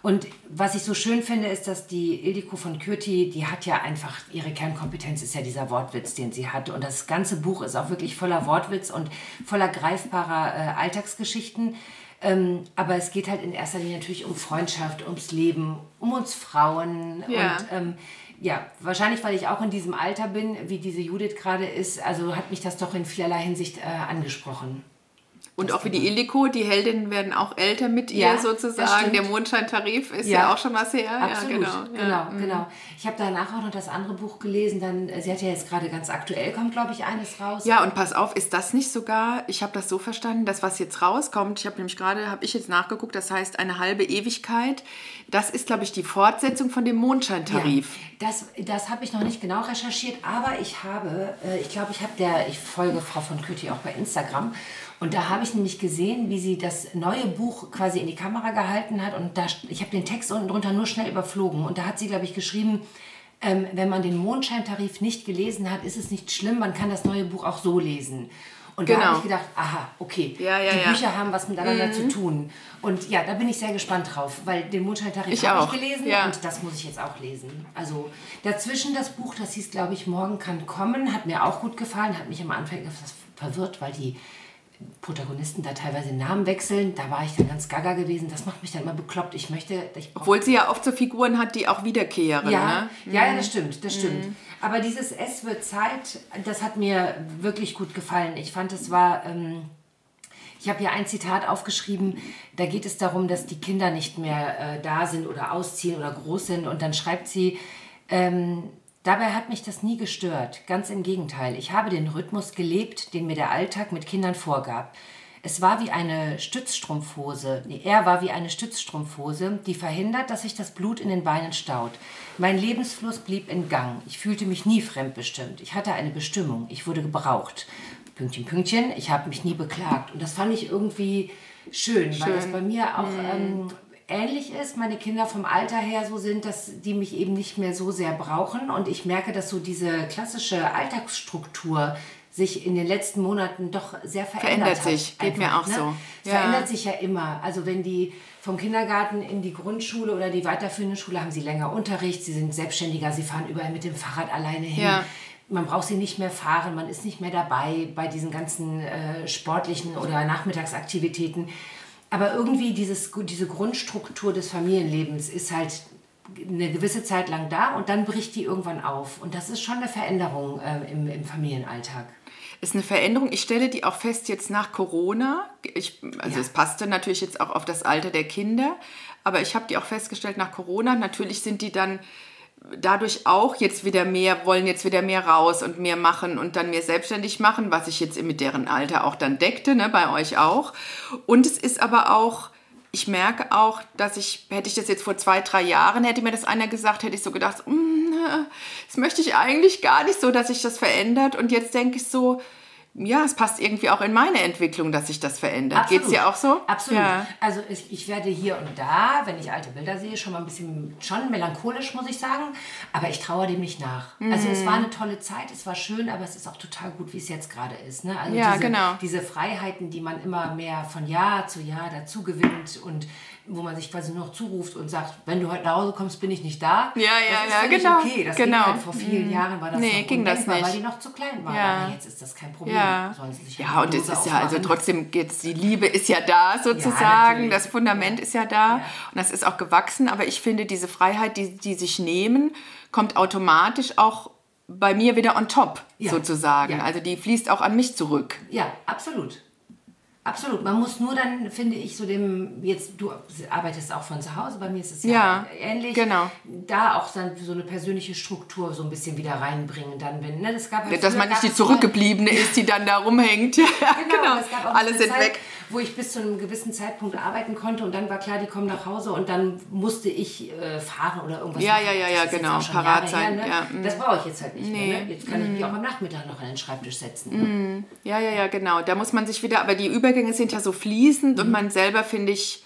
Und 0.05 0.27
was 0.51 0.75
ich 0.75 0.83
so 0.83 0.93
schön 0.93 1.23
finde, 1.23 1.49
ist, 1.49 1.67
dass 1.67 1.87
die 1.87 2.27
Ildiko 2.27 2.57
von 2.57 2.79
Kürti, 2.79 3.31
die 3.31 3.47
hat 3.47 3.65
ja 3.65 3.81
einfach, 3.81 4.21
ihre 4.31 4.51
Kernkompetenz 4.51 5.23
ist 5.23 5.35
ja 5.35 5.41
dieser 5.41 5.71
Wortwitz, 5.71 6.15
den 6.15 6.31
sie 6.31 6.47
hat. 6.47 6.69
Und 6.69 6.85
das 6.85 7.07
ganze 7.07 7.37
Buch 7.37 7.63
ist 7.63 7.75
auch 7.75 7.89
wirklich 7.89 8.15
voller 8.15 8.45
Wortwitz 8.45 8.91
und 8.91 9.09
voller 9.47 9.67
greifbarer 9.67 10.55
äh, 10.55 10.79
Alltagsgeschichten. 10.79 11.77
Ähm, 12.21 12.65
aber 12.77 12.97
es 12.97 13.13
geht 13.13 13.29
halt 13.29 13.43
in 13.43 13.55
erster 13.55 13.79
Linie 13.79 13.97
natürlich 13.97 14.27
um 14.27 14.35
Freundschaft, 14.35 15.07
ums 15.07 15.33
Leben, 15.33 15.79
um 16.01 16.13
uns 16.13 16.35
Frauen. 16.35 17.25
Ja. 17.27 17.57
Und 17.57 17.67
ähm, 17.73 17.95
ja, 18.43 18.67
wahrscheinlich, 18.81 19.25
weil 19.25 19.35
ich 19.35 19.49
auch 19.49 19.63
in 19.63 19.71
diesem 19.71 19.95
Alter 19.95 20.29
bin, 20.29 20.69
wie 20.69 20.81
diese 20.81 21.01
Judith 21.01 21.35
gerade 21.35 21.65
ist, 21.65 22.05
also 22.05 22.37
hat 22.37 22.51
mich 22.51 22.61
das 22.61 22.77
doch 22.77 22.95
in 22.95 23.07
vielerlei 23.07 23.41
Hinsicht 23.41 23.79
äh, 23.79 23.87
angesprochen. 24.11 24.85
Und 25.57 25.71
auch 25.71 25.85
wie 25.85 25.91
die 25.91 26.05
Illiko, 26.09 26.49
die 26.49 26.65
Heldinnen 26.65 27.11
werden 27.11 27.33
auch 27.33 27.57
älter 27.57 27.89
mit 27.89 28.11
ihr 28.11 28.27
Ja, 28.27 28.33
das 28.33 28.43
sozusagen. 28.43 29.13
Der 29.13 29.23
Mondscheintarif 29.23 30.13
ist 30.13 30.27
ja, 30.29 30.41
Ja. 30.41 30.53
auch 30.53 30.59
schon 30.59 30.75
was 30.75 30.93
her. 30.93 31.09
Absolut, 31.23 31.63
ja, 31.63 31.85
genau. 31.85 31.93
genau, 31.93 32.09
Ja. 32.09 32.31
genau. 32.37 32.67
Ich 32.99 33.07
habe 33.07 33.15
danach 33.17 33.57
auch 33.57 33.63
noch 33.63 33.71
das 33.71 33.89
andere 33.89 34.15
Buch 34.15 34.41
gelesen. 34.41 34.81
Dann, 34.81 35.09
äh, 35.09 35.23
sie 35.23 35.31
hat 35.31 35.41
ja 35.43 35.51
jetzt 35.51 35.69
gerade 35.69 35.89
ganz 35.91 36.11
aktuell, 36.11 36.53
kommt 36.53 36.73
glaube 36.73 36.93
ich 36.93 37.05
eines 37.05 37.41
raus. 37.41 37.65
Ja, 37.67 37.85
und 37.85 37.95
pass 37.95 38.13
auf, 38.13 38.35
ist 38.35 38.53
das 38.53 38.75
nicht 38.75 38.91
sogar, 38.91 39.45
ich 39.47 39.63
habe 39.63 39.73
das 39.73 39.89
so 39.89 40.01
verstanden, 40.01 40.45
das, 40.45 40.63
was 40.65 40.81
jetzt 40.81 41.01
rauskommt, 41.03 41.61
ich 41.61 41.67
habe 41.67 41.77
nämlich 41.77 41.97
gerade, 41.97 42.29
habe 42.29 42.45
ich 42.45 42.53
jetzt 42.55 42.69
nachgeguckt, 42.69 43.15
das 43.15 43.31
heißt 43.31 43.61
eine 43.61 43.79
halbe 43.79 44.03
Ewigkeit, 44.03 44.83
das 45.29 45.51
ist, 45.51 45.69
glaube 45.69 45.85
ich, 45.85 45.93
die 45.93 46.03
Fortsetzung 46.03 46.69
von 46.69 46.85
dem 46.85 46.97
Mondscheintarif. 46.97 47.97
Das 48.19 48.47
das 48.59 48.89
habe 48.89 49.05
ich 49.05 49.13
noch 49.13 49.23
nicht 49.23 49.41
genau 49.41 49.61
recherchiert, 49.63 50.17
aber 50.23 50.59
ich 50.61 50.83
habe, 50.83 51.35
äh, 51.47 51.61
ich 51.61 51.69
glaube, 51.71 51.93
ich 51.93 52.01
habe 52.01 52.13
der, 52.19 52.49
ich 52.49 52.59
folge 52.59 53.01
Frau 53.01 53.21
von 53.21 53.41
Kütti 53.41 53.71
auch 53.71 53.77
bei 53.79 53.93
Instagram 53.93 54.55
und 55.05 55.13
da 55.13 55.29
habe 55.29 55.45
ich 55.45 55.55
nämlich 55.55 55.79
gesehen, 55.79 56.31
wie 56.31 56.39
sie 56.39 56.57
das 56.57 56.95
neue 56.95 57.27
Buch 57.27 57.71
quasi 57.71 57.99
in 57.99 58.07
die 58.07 58.15
Kamera 58.15 58.53
gehalten 58.53 59.05
hat 59.05 59.15
und 59.15 59.37
da, 59.37 59.45
ich 59.69 59.81
habe 59.83 59.91
den 59.91 60.07
Text 60.07 60.33
unten 60.33 60.49
drunter 60.49 60.73
nur 60.73 60.87
schnell 60.87 61.11
überflogen 61.11 61.67
und 61.67 61.77
da 61.77 61.85
hat 61.85 61.99
sie, 61.99 62.09
glaube 62.09 62.25
ich, 62.25 62.35
geschrieben, 62.35 62.81
ähm, 63.43 63.67
wenn 63.73 63.91
man 63.91 64.01
den 64.01 64.17
Mondscheintarif 64.17 65.03
nicht 65.03 65.27
gelesen 65.27 65.71
hat, 65.71 65.85
ist 65.85 65.99
es 65.99 66.11
nicht 66.11 66.33
schlimm, 66.33 66.59
man 66.59 66.73
kann 66.73 66.89
das 66.89 67.05
neue 67.05 67.25
Buch 67.27 67.45
auch 67.45 67.59
so 67.59 67.79
lesen. 67.79 68.31
Und 68.77 68.89
da 68.89 68.95
Genau. 68.95 69.07
habe 69.07 69.17
ich 69.19 69.23
gedacht, 69.25 69.45
aha, 69.55 69.89
okay, 69.99 70.35
Ja, 70.39 70.59
ja, 70.59 70.73
die 70.73 70.79
ja. 70.79 70.87
Mhm. 70.87 70.91
Bücher 70.95 71.17
haben 71.19 71.33
was 71.33 71.49
miteinander 71.49 71.93
zu 71.93 72.09
tun. 72.09 72.51
Und 72.83 73.09
ja, 73.11 73.23
da 73.25 73.35
bin 73.35 73.49
ich 73.49 73.59
sehr 73.59 73.73
gespannt 73.75 74.09
drauf, 74.15 74.41
weil 74.47 74.63
den 74.65 74.85
Mondscheintarif 74.85 75.43
habe 75.45 75.65
ich 75.67 75.81
gelesen 75.81 76.07
und 76.07 76.39
das 76.43 76.63
muss 76.63 76.75
ich 76.77 76.85
jetzt 76.87 76.99
auch 76.99 77.21
lesen. 77.21 77.67
Also 77.75 78.11
dazwischen 78.43 78.95
das 78.95 79.11
Buch, 79.11 79.35
das 79.35 79.53
hieß, 79.53 79.71
glaube 79.71 79.93
ich, 79.93 80.07
Morgen 80.07 80.39
kann 80.39 80.65
kommen, 80.67 81.13
hat 81.13 81.27
mir 81.27 81.45
auch 81.45 81.61
gut 81.61 81.77
gefallen, 81.77 82.19
hat 82.19 82.29
mich 82.31 82.41
am 82.41 82.51
Anfang 82.51 82.79
etwas 82.79 83.15
verwirrt, 83.37 83.81
weil 83.81 83.93
die 83.93 84.17
Protagonisten 85.01 85.63
da 85.63 85.73
teilweise 85.73 86.15
Namen 86.15 86.47
wechseln. 86.47 86.95
Da 86.95 87.11
war 87.11 87.25
ich 87.25 87.37
dann 87.37 87.49
ganz 87.49 87.69
gaga 87.69 87.93
gewesen. 87.93 88.29
Das 88.31 88.47
macht 88.47 88.63
mich 88.63 88.73
dann 88.73 88.83
immer 88.83 88.95
bekloppt. 88.95 89.35
Ich 89.35 89.51
möchte... 89.51 89.83
Ich 89.95 90.11
Obwohl 90.15 90.43
sie 90.43 90.55
ja 90.55 90.71
oft 90.71 90.85
so 90.85 90.93
Figuren 90.93 91.39
hat, 91.39 91.55
die 91.55 91.69
auch 91.69 91.85
wiederkehren. 91.85 92.51
ja, 92.51 92.83
Ne? 92.83 93.13
ja, 93.13 93.27
ja, 93.27 93.37
das 93.37 93.47
stimmt, 93.47 93.85
das 93.85 93.95
stimmt. 93.95 94.35
Aber 94.61 94.81
dieses 94.81 95.13
Es 95.13 95.45
wird 95.45 95.63
Zeit, 95.63 96.21
das 96.45 96.63
hat 96.63 96.77
mir 96.77 97.15
wirklich 97.41 97.75
gut 97.75 97.95
gefallen. 97.95 98.37
Ich 98.37 98.53
fand, 98.53 98.73
es 98.73 98.91
war... 98.91 99.25
Ähm, 99.27 99.63
ich 100.61 100.71
habe 100.71 100.79
hier 100.79 100.93
ein 100.93 101.07
Zitat 101.07 101.47
aufgeschrieben, 101.47 102.17
da 102.57 102.65
geht 102.65 102.87
es 102.87 102.97
darum, 102.97 103.29
dass 103.29 103.45
die 103.45 103.61
Kinder 103.61 103.91
nicht 103.91 104.17
mehr 104.17 104.59
äh, 104.59 104.81
da 104.81 105.07
sind 105.07 105.27
oder 105.27 105.53
ausziehen 105.53 105.99
oder 105.99 106.11
groß 106.11 106.47
sind. 106.47 106.67
Und 106.67 106.81
dann 106.81 106.95
schreibt 106.95 107.29
sie, 107.29 107.59
ähm, 108.09 108.71
dabei 109.05 109.33
hat 109.33 109.49
mich 109.49 109.63
das 109.63 109.85
nie 109.85 109.97
gestört. 109.97 110.67
Ganz 110.67 110.91
im 110.91 111.05
Gegenteil. 111.05 111.57
Ich 111.57 111.71
habe 111.71 111.91
den 111.91 112.09
Rhythmus 112.09 112.53
gelebt, 112.53 113.15
den 113.15 113.27
mir 113.27 113.37
der 113.37 113.53
Alltag 113.53 113.93
mit 113.93 114.07
Kindern 114.07 114.35
vorgab. 114.35 114.93
Es 115.47 115.61
war 115.61 115.85
wie 115.85 115.91
eine 115.91 116.39
Stützstrumpfhose. 116.39 117.65
Nee, 117.69 117.83
er 117.85 118.07
war 118.07 118.23
wie 118.23 118.31
eine 118.31 118.49
Stützstrumpfhose, 118.49 119.61
die 119.67 119.75
verhindert, 119.75 120.31
dass 120.31 120.41
sich 120.41 120.55
das 120.55 120.71
Blut 120.71 121.01
in 121.01 121.11
den 121.11 121.23
Beinen 121.23 121.53
staut. 121.53 121.93
Mein 122.39 122.59
Lebensfluss 122.59 123.19
blieb 123.19 123.51
in 123.51 123.69
Gang. 123.69 124.01
Ich 124.07 124.19
fühlte 124.19 124.47
mich 124.47 124.65
nie 124.65 124.81
fremdbestimmt. 124.81 125.61
Ich 125.61 125.75
hatte 125.75 125.93
eine 125.93 126.09
Bestimmung. 126.09 126.67
Ich 126.71 126.87
wurde 126.87 127.03
gebraucht. 127.03 127.67
Pünktchen, 128.15 128.47
Pünktchen. 128.47 128.91
Ich 128.97 129.11
habe 129.11 129.29
mich 129.29 129.45
nie 129.45 129.53
beklagt. 129.53 130.15
Und 130.15 130.23
das 130.23 130.33
fand 130.33 130.55
ich 130.55 130.71
irgendwie 130.71 131.31
schön, 131.71 132.19
weil 132.21 132.33
das 132.33 132.47
bei 132.47 132.63
mir 132.63 132.99
auch 132.99 133.09
ähm, 133.35 133.69
ähnlich 134.09 134.53
ist. 134.55 134.77
Meine 134.77 134.97
Kinder 134.97 135.27
vom 135.27 135.45
Alter 135.45 135.79
her 135.79 136.07
so 136.09 136.19
sind, 136.19 136.45
dass 136.45 136.81
die 136.83 136.95
mich 136.95 137.17
eben 137.17 137.33
nicht 137.35 137.59
mehr 137.59 137.75
so 137.75 137.91
sehr 137.91 138.13
brauchen. 138.13 138.71
Und 138.71 138.89
ich 138.89 139.05
merke, 139.05 139.33
dass 139.33 139.51
so 139.51 139.59
diese 139.59 140.07
klassische 140.09 140.73
Alltagsstruktur 140.73 141.97
sich 142.31 142.67
in 142.67 142.75
den 142.75 142.87
letzten 142.87 143.23
Monaten 143.23 143.71
doch 143.71 143.95
sehr 144.03 144.27
verändert, 144.27 144.77
Verändert 144.77 144.79
hat. 144.79 144.91
sich. 144.91 145.19
Geht 145.19 145.39
mir 145.39 145.57
auch 145.57 145.67
so. 145.67 145.95
Es 146.25 146.33
Ja. 146.33 146.39
verändert 146.39 146.69
sich 146.69 146.85
ja 146.85 146.93
immer. 146.93 147.41
Also 147.45 147.65
wenn 147.65 147.83
die 147.85 148.13
vom 148.41 148.57
Kindergarten 148.57 149.23
in 149.23 149.41
die 149.41 149.55
Grundschule 149.55 150.13
oder 150.15 150.31
die 150.31 150.45
weiterführende 150.45 150.97
Schule 150.97 151.21
haben 151.21 151.31
sie 151.31 151.41
länger 151.41 151.73
Unterricht, 151.73 152.25
sie 152.25 152.33
sind 152.33 152.53
selbstständiger, 152.53 153.13
sie 153.13 153.23
fahren 153.23 153.47
überall 153.49 153.71
mit 153.71 153.85
dem 153.85 153.95
Fahrrad 153.95 154.33
alleine 154.35 154.67
hin. 154.67 154.85
Ja. 154.85 155.05
Man 155.49 155.67
braucht 155.67 155.87
sie 155.87 155.95
nicht 155.95 156.19
mehr 156.19 156.31
fahren, 156.31 156.75
man 156.75 156.89
ist 156.89 157.05
nicht 157.05 157.21
mehr 157.21 157.31
dabei 157.31 157.89
bei 157.95 158.09
diesen 158.09 158.31
ganzen 158.33 158.81
äh, 158.81 159.29
sportlichen 159.29 159.97
oder 159.97 160.25
Nachmittagsaktivitäten. 160.25 161.49
Aber 162.15 162.33
irgendwie 162.33 162.73
dieses, 162.73 163.11
diese 163.25 163.49
Grundstruktur 163.49 164.33
des 164.33 164.49
Familienlebens 164.49 165.29
ist 165.31 165.51
halt 165.51 165.83
eine 166.49 166.71
gewisse 166.71 167.03
Zeit 167.03 167.29
lang 167.29 167.49
da 167.49 167.75
und 167.75 167.89
dann 167.89 168.05
bricht 168.05 168.37
die 168.37 168.45
irgendwann 168.45 168.85
auf. 168.85 169.21
Und 169.21 169.35
das 169.35 169.51
ist 169.51 169.61
schon 169.61 169.79
eine 169.79 169.89
Veränderung 169.89 170.61
äh, 170.61 170.93
im, 170.93 171.09
im 171.09 171.25
Familienalltag. 171.25 172.07
Ist 172.61 172.75
eine 172.75 172.85
Veränderung. 172.85 173.33
Ich 173.33 173.41
stelle 173.41 173.69
die 173.69 173.83
auch 173.83 173.97
fest 173.97 174.29
jetzt 174.29 174.49
nach 174.49 174.71
Corona. 174.71 175.51
Ich, 175.65 176.01
also 176.19 176.37
Ja. 176.37 176.41
es 176.41 176.51
passte 176.51 176.87
natürlich 176.87 177.21
jetzt 177.21 177.41
auch 177.41 177.51
auf 177.51 177.65
das 177.65 177.83
Alter 177.83 178.11
der 178.11 178.25
Kinder, 178.29 178.77
aber 179.25 179.41
ich 179.41 179.57
habe 179.57 179.65
die 179.69 179.77
auch 179.77 179.85
festgestellt 179.85 180.37
nach 180.37 180.53
Corona. 180.53 180.95
Natürlich 180.95 181.43
sind 181.43 181.63
die 181.63 181.73
dann 181.73 181.99
dadurch 182.79 183.27
auch 183.27 183.57
jetzt 183.57 183.85
wieder 183.85 184.05
mehr, 184.05 184.47
wollen 184.47 184.67
jetzt 184.67 184.85
wieder 184.85 185.03
mehr 185.03 185.27
raus 185.27 185.63
und 185.63 185.79
mehr 185.79 185.97
machen 185.97 186.39
und 186.39 186.57
dann 186.57 186.71
mehr 186.71 186.83
selbstständig 186.83 187.41
machen, 187.41 187.71
was 187.71 187.89
ich 187.89 188.01
jetzt 188.01 188.21
mit 188.23 188.41
deren 188.41 188.69
Alter 188.69 189.05
auch 189.05 189.17
dann 189.17 189.39
deckte, 189.39 189.75
ne, 189.75 189.89
bei 189.89 190.11
euch 190.11 190.39
auch. 190.39 190.73
Und 191.27 191.47
es 191.47 191.59
ist 191.59 191.83
aber 191.83 192.17
auch, 192.17 192.51
ich 192.91 193.09
merke 193.09 193.53
auch, 193.53 193.83
dass 193.97 194.17
ich, 194.17 194.47
hätte 194.51 194.69
ich 194.69 194.75
das 194.75 194.89
jetzt 194.89 195.03
vor 195.03 195.17
zwei, 195.17 195.41
drei 195.41 195.63
Jahren, 195.63 196.05
hätte 196.05 196.23
mir 196.23 196.31
das 196.31 196.45
einer 196.45 196.69
gesagt, 196.69 197.03
hätte 197.03 197.17
ich 197.17 197.23
so 197.23 197.33
gedacht, 197.33 197.67
"Mm, 197.67 198.13
das 198.87 198.97
möchte 198.97 199.21
ich 199.21 199.35
eigentlich 199.35 199.83
gar 199.83 200.05
nicht 200.05 200.21
so, 200.21 200.31
dass 200.31 200.47
sich 200.49 200.63
das 200.63 200.79
verändert. 200.79 201.37
Und 201.37 201.53
jetzt 201.53 201.75
denke 201.75 201.97
ich 201.97 202.07
so, 202.07 202.41
ja, 202.97 203.25
es 203.25 203.35
passt 203.35 203.61
irgendwie 203.61 203.91
auch 203.91 204.01
in 204.01 204.13
meine 204.13 204.41
Entwicklung, 204.41 204.93
dass 204.93 205.09
sich 205.09 205.19
das 205.19 205.41
verändert. 205.41 205.89
Geht's 205.89 206.09
dir 206.09 206.29
auch 206.29 206.37
so? 206.37 206.61
Absolut. 206.69 207.01
Ja. 207.01 207.27
Also 207.41 207.61
ich, 207.69 207.93
ich 207.93 208.07
werde 208.07 208.29
hier 208.31 208.57
und 208.57 208.79
da, 208.79 209.23
wenn 209.25 209.39
ich 209.39 209.51
alte 209.51 209.71
Bilder 209.71 209.99
sehe, 209.99 210.17
schon 210.17 210.33
mal 210.33 210.39
ein 210.39 210.45
bisschen 210.45 210.97
schon 211.01 211.29
melancholisch, 211.31 211.93
muss 211.95 212.09
ich 212.09 212.19
sagen. 212.19 212.55
Aber 212.93 213.09
ich 213.09 213.19
traue 213.19 213.49
dem 213.49 213.61
nicht 213.61 213.81
nach. 213.81 214.09
Also 214.31 214.49
es 214.49 214.65
war 214.65 214.75
eine 214.75 214.91
tolle 214.91 215.19
Zeit, 215.19 215.51
es 215.53 215.67
war 215.67 215.75
schön, 215.75 216.09
aber 216.09 216.23
es 216.23 216.37
ist 216.37 216.47
auch 216.47 216.57
total 216.57 216.93
gut, 216.93 217.13
wie 217.13 217.19
es 217.19 217.29
jetzt 217.29 217.51
gerade 217.51 217.75
ist. 217.89 218.05
Ne? 218.05 218.17
Also 218.19 218.37
Ja, 218.37 218.53
diese, 218.53 218.65
genau. 218.65 218.95
diese 219.01 219.21
Freiheiten, 219.21 219.91
die 219.91 220.01
man 220.01 220.23
immer 220.23 220.55
mehr 220.55 220.85
von 220.85 221.07
Jahr 221.09 221.49
zu 221.49 221.61
Jahr 221.61 221.91
dazu 221.93 222.23
gewinnt 222.23 222.81
und 222.85 223.09
wo 223.47 223.61
man 223.61 223.77
sich 223.77 223.91
quasi 223.91 224.13
nur 224.13 224.25
noch 224.27 224.33
zuruft 224.33 224.75
und 224.77 224.89
sagt, 224.89 225.13
wenn 225.27 225.39
du 225.41 225.51
heute 225.53 225.65
nach 225.65 225.77
Hause 225.77 225.93
kommst, 225.93 226.19
bin 226.21 226.31
ich 226.31 226.43
nicht 226.43 226.63
da. 226.63 226.93
Ja, 226.95 227.03
ja, 227.03 227.11
das 227.47 227.77
ist 227.77 227.83
ja, 227.85 227.91
genau. 227.93 227.99
okay. 228.01 228.25
Das 228.25 228.37
Genau. 228.37 228.67
halt 228.67 228.81
vor 228.83 228.93
vielen 228.95 229.31
Jahren 229.31 229.61
war 229.61 229.71
das 229.71 229.81
Nee, 229.81 230.01
noch 230.01 230.07
ging 230.09 230.25
das 230.25 230.47
nicht. 230.47 230.63
weil 230.65 230.73
die 230.73 230.81
noch 230.81 230.99
zu 230.99 231.13
klein 231.13 231.45
war. 231.45 231.55
Ja. 231.55 231.77
Aber 231.85 231.93
jetzt 231.93 232.07
ist 232.07 232.23
das 232.23 232.35
kein 232.35 232.53
Problem. 232.55 232.75
Ja, 232.77 233.15
ja 233.59 233.67
eine 233.75 233.83
und 233.83 233.95
es 233.95 234.09
ist 234.09 234.27
ja 234.27 234.39
also 234.39 234.59
trotzdem 234.61 235.11
jetzt 235.13 235.43
die 235.43 235.53
Liebe 235.53 235.87
ist 235.87 236.09
ja 236.09 236.23
da 236.23 236.55
sozusagen, 236.63 237.01
natürlich. 237.49 237.51
das 237.51 237.67
Fundament 237.67 238.19
ist 238.19 238.33
ja 238.33 238.47
da 238.47 238.77
und 238.77 238.83
das 239.17 239.31
ist 239.31 239.47
auch 239.47 239.59
gewachsen, 239.59 240.09
aber 240.09 240.27
ich 240.27 240.41
finde 240.41 240.65
diese 240.65 240.89
Freiheit, 240.89 241.37
die 241.37 241.57
die 241.59 241.75
sich 241.75 241.99
nehmen, 241.99 242.51
kommt 242.93 243.17
automatisch 243.17 243.99
auch 243.99 244.31
bei 244.69 244.95
mir 244.95 245.17
wieder 245.17 245.37
on 245.37 245.49
top 245.49 245.83
Ja. 245.99 246.11
sozusagen. 246.11 246.79
Ja. 246.79 246.85
Also 246.85 247.01
die 247.01 247.19
fließt 247.19 247.51
auch 247.51 247.61
an 247.61 247.77
mich 247.77 247.95
zurück. 247.95 248.37
Ja, 248.51 248.67
absolut. 248.87 249.43
Absolut. 250.27 250.65
Man 250.65 250.81
muss 250.81 251.01
nur 251.01 251.15
dann, 251.15 251.51
finde 251.51 251.77
ich, 251.77 251.99
so 251.99 252.07
dem, 252.07 252.65
jetzt, 252.65 252.93
du 252.97 253.13
arbeitest 253.51 253.93
auch 253.93 254.03
von 254.03 254.23
zu 254.23 254.35
Hause, 254.35 254.57
bei 254.59 254.71
mir 254.71 254.81
ist 254.81 254.93
es 254.93 255.03
ja, 255.05 255.13
Ja, 255.13 255.47
ähnlich. 255.61 255.95
genau. 255.95 256.31
Da 256.45 256.95
auch 256.95 257.13
dann 257.13 257.33
so 257.37 257.53
eine 257.53 257.63
persönliche 257.63 258.15
Struktur 258.15 258.73
so 258.73 258.85
ein 258.85 258.91
bisschen 258.91 259.19
wieder 259.19 259.33
reinbringen, 259.33 259.99
dann, 259.99 260.23
wenn, 260.23 260.41
ne, 260.41 260.55
das 260.55 260.71
gab 260.71 260.87
halt 260.87 261.03
Dass 261.03 261.11
früher 261.11 261.19
man 261.19 261.29
nicht 261.29 261.43
die 261.43 261.53
zurückgebliebene 261.53 262.31
ist, 262.31 262.57
die 262.57 262.65
dann 262.65 262.87
da 262.87 262.97
rumhängt. 262.99 263.57
Ja, 263.85 263.97
Genau, 264.09 264.37
es 264.41 264.51
gab 264.51 264.75
wo 265.71 265.79
ich 265.79 265.97
bis 265.97 266.13
zu 266.13 266.21
einem 266.21 266.39
gewissen 266.39 266.73
Zeitpunkt 266.73 267.17
arbeiten 267.17 267.55
konnte 267.55 267.85
und 267.85 267.95
dann 267.95 268.09
war 268.11 268.19
klar, 268.19 268.39
die 268.39 268.47
kommen 268.47 268.67
nach 268.67 268.87
Hause 268.87 269.13
und 269.13 269.29
dann 269.29 269.61
musste 269.71 270.09
ich 270.09 270.51
äh, 270.53 270.79
fahren 270.81 271.21
oder 271.25 271.41
irgendwas 271.41 271.63
Ja, 271.63 271.75
machen. 271.75 271.85
ja, 271.87 271.93
ja, 271.93 272.09
ja, 272.09 272.25
genau, 272.27 272.59
parat 272.61 273.09
sein, 273.09 273.39
Her, 273.39 273.45
ne? 273.45 273.49
ja, 273.49 273.67
mm. 273.81 273.83
Das 273.83 273.99
brauche 273.99 274.19
ich 274.21 274.27
jetzt 274.27 274.43
halt 274.43 274.55
nicht 274.57 274.71
Nee, 274.71 274.87
Mm. 274.87 274.89
mehr. 274.91 275.05
Ne? 275.05 275.13
Jetzt 275.13 275.29
kann 275.29 275.43
ich 275.43 275.49
mich 275.51 275.65
auch 275.65 275.73
am 275.73 275.83
Nachmittag 275.83 276.27
noch 276.27 276.41
an 276.41 276.49
den 276.49 276.57
Schreibtisch 276.57 276.99
setzen. 276.99 277.85
Ja, 278.05 278.19
ja, 278.19 278.31
ja, 278.31 278.47
genau. 278.49 278.83
Da 278.83 278.95
muss 278.95 279.13
man 279.13 279.27
sich 279.27 279.43
wieder, 279.43 279.61
aber 279.61 279.75
die 279.75 279.87
Übergänge 279.87 280.33
sind 280.33 280.53
ja 280.53 280.61
so 280.61 280.73
fließend 280.73 281.41
und 281.41 281.51
man 281.51 281.71
selber, 281.71 282.05
finde 282.05 282.33
ich, 282.33 282.63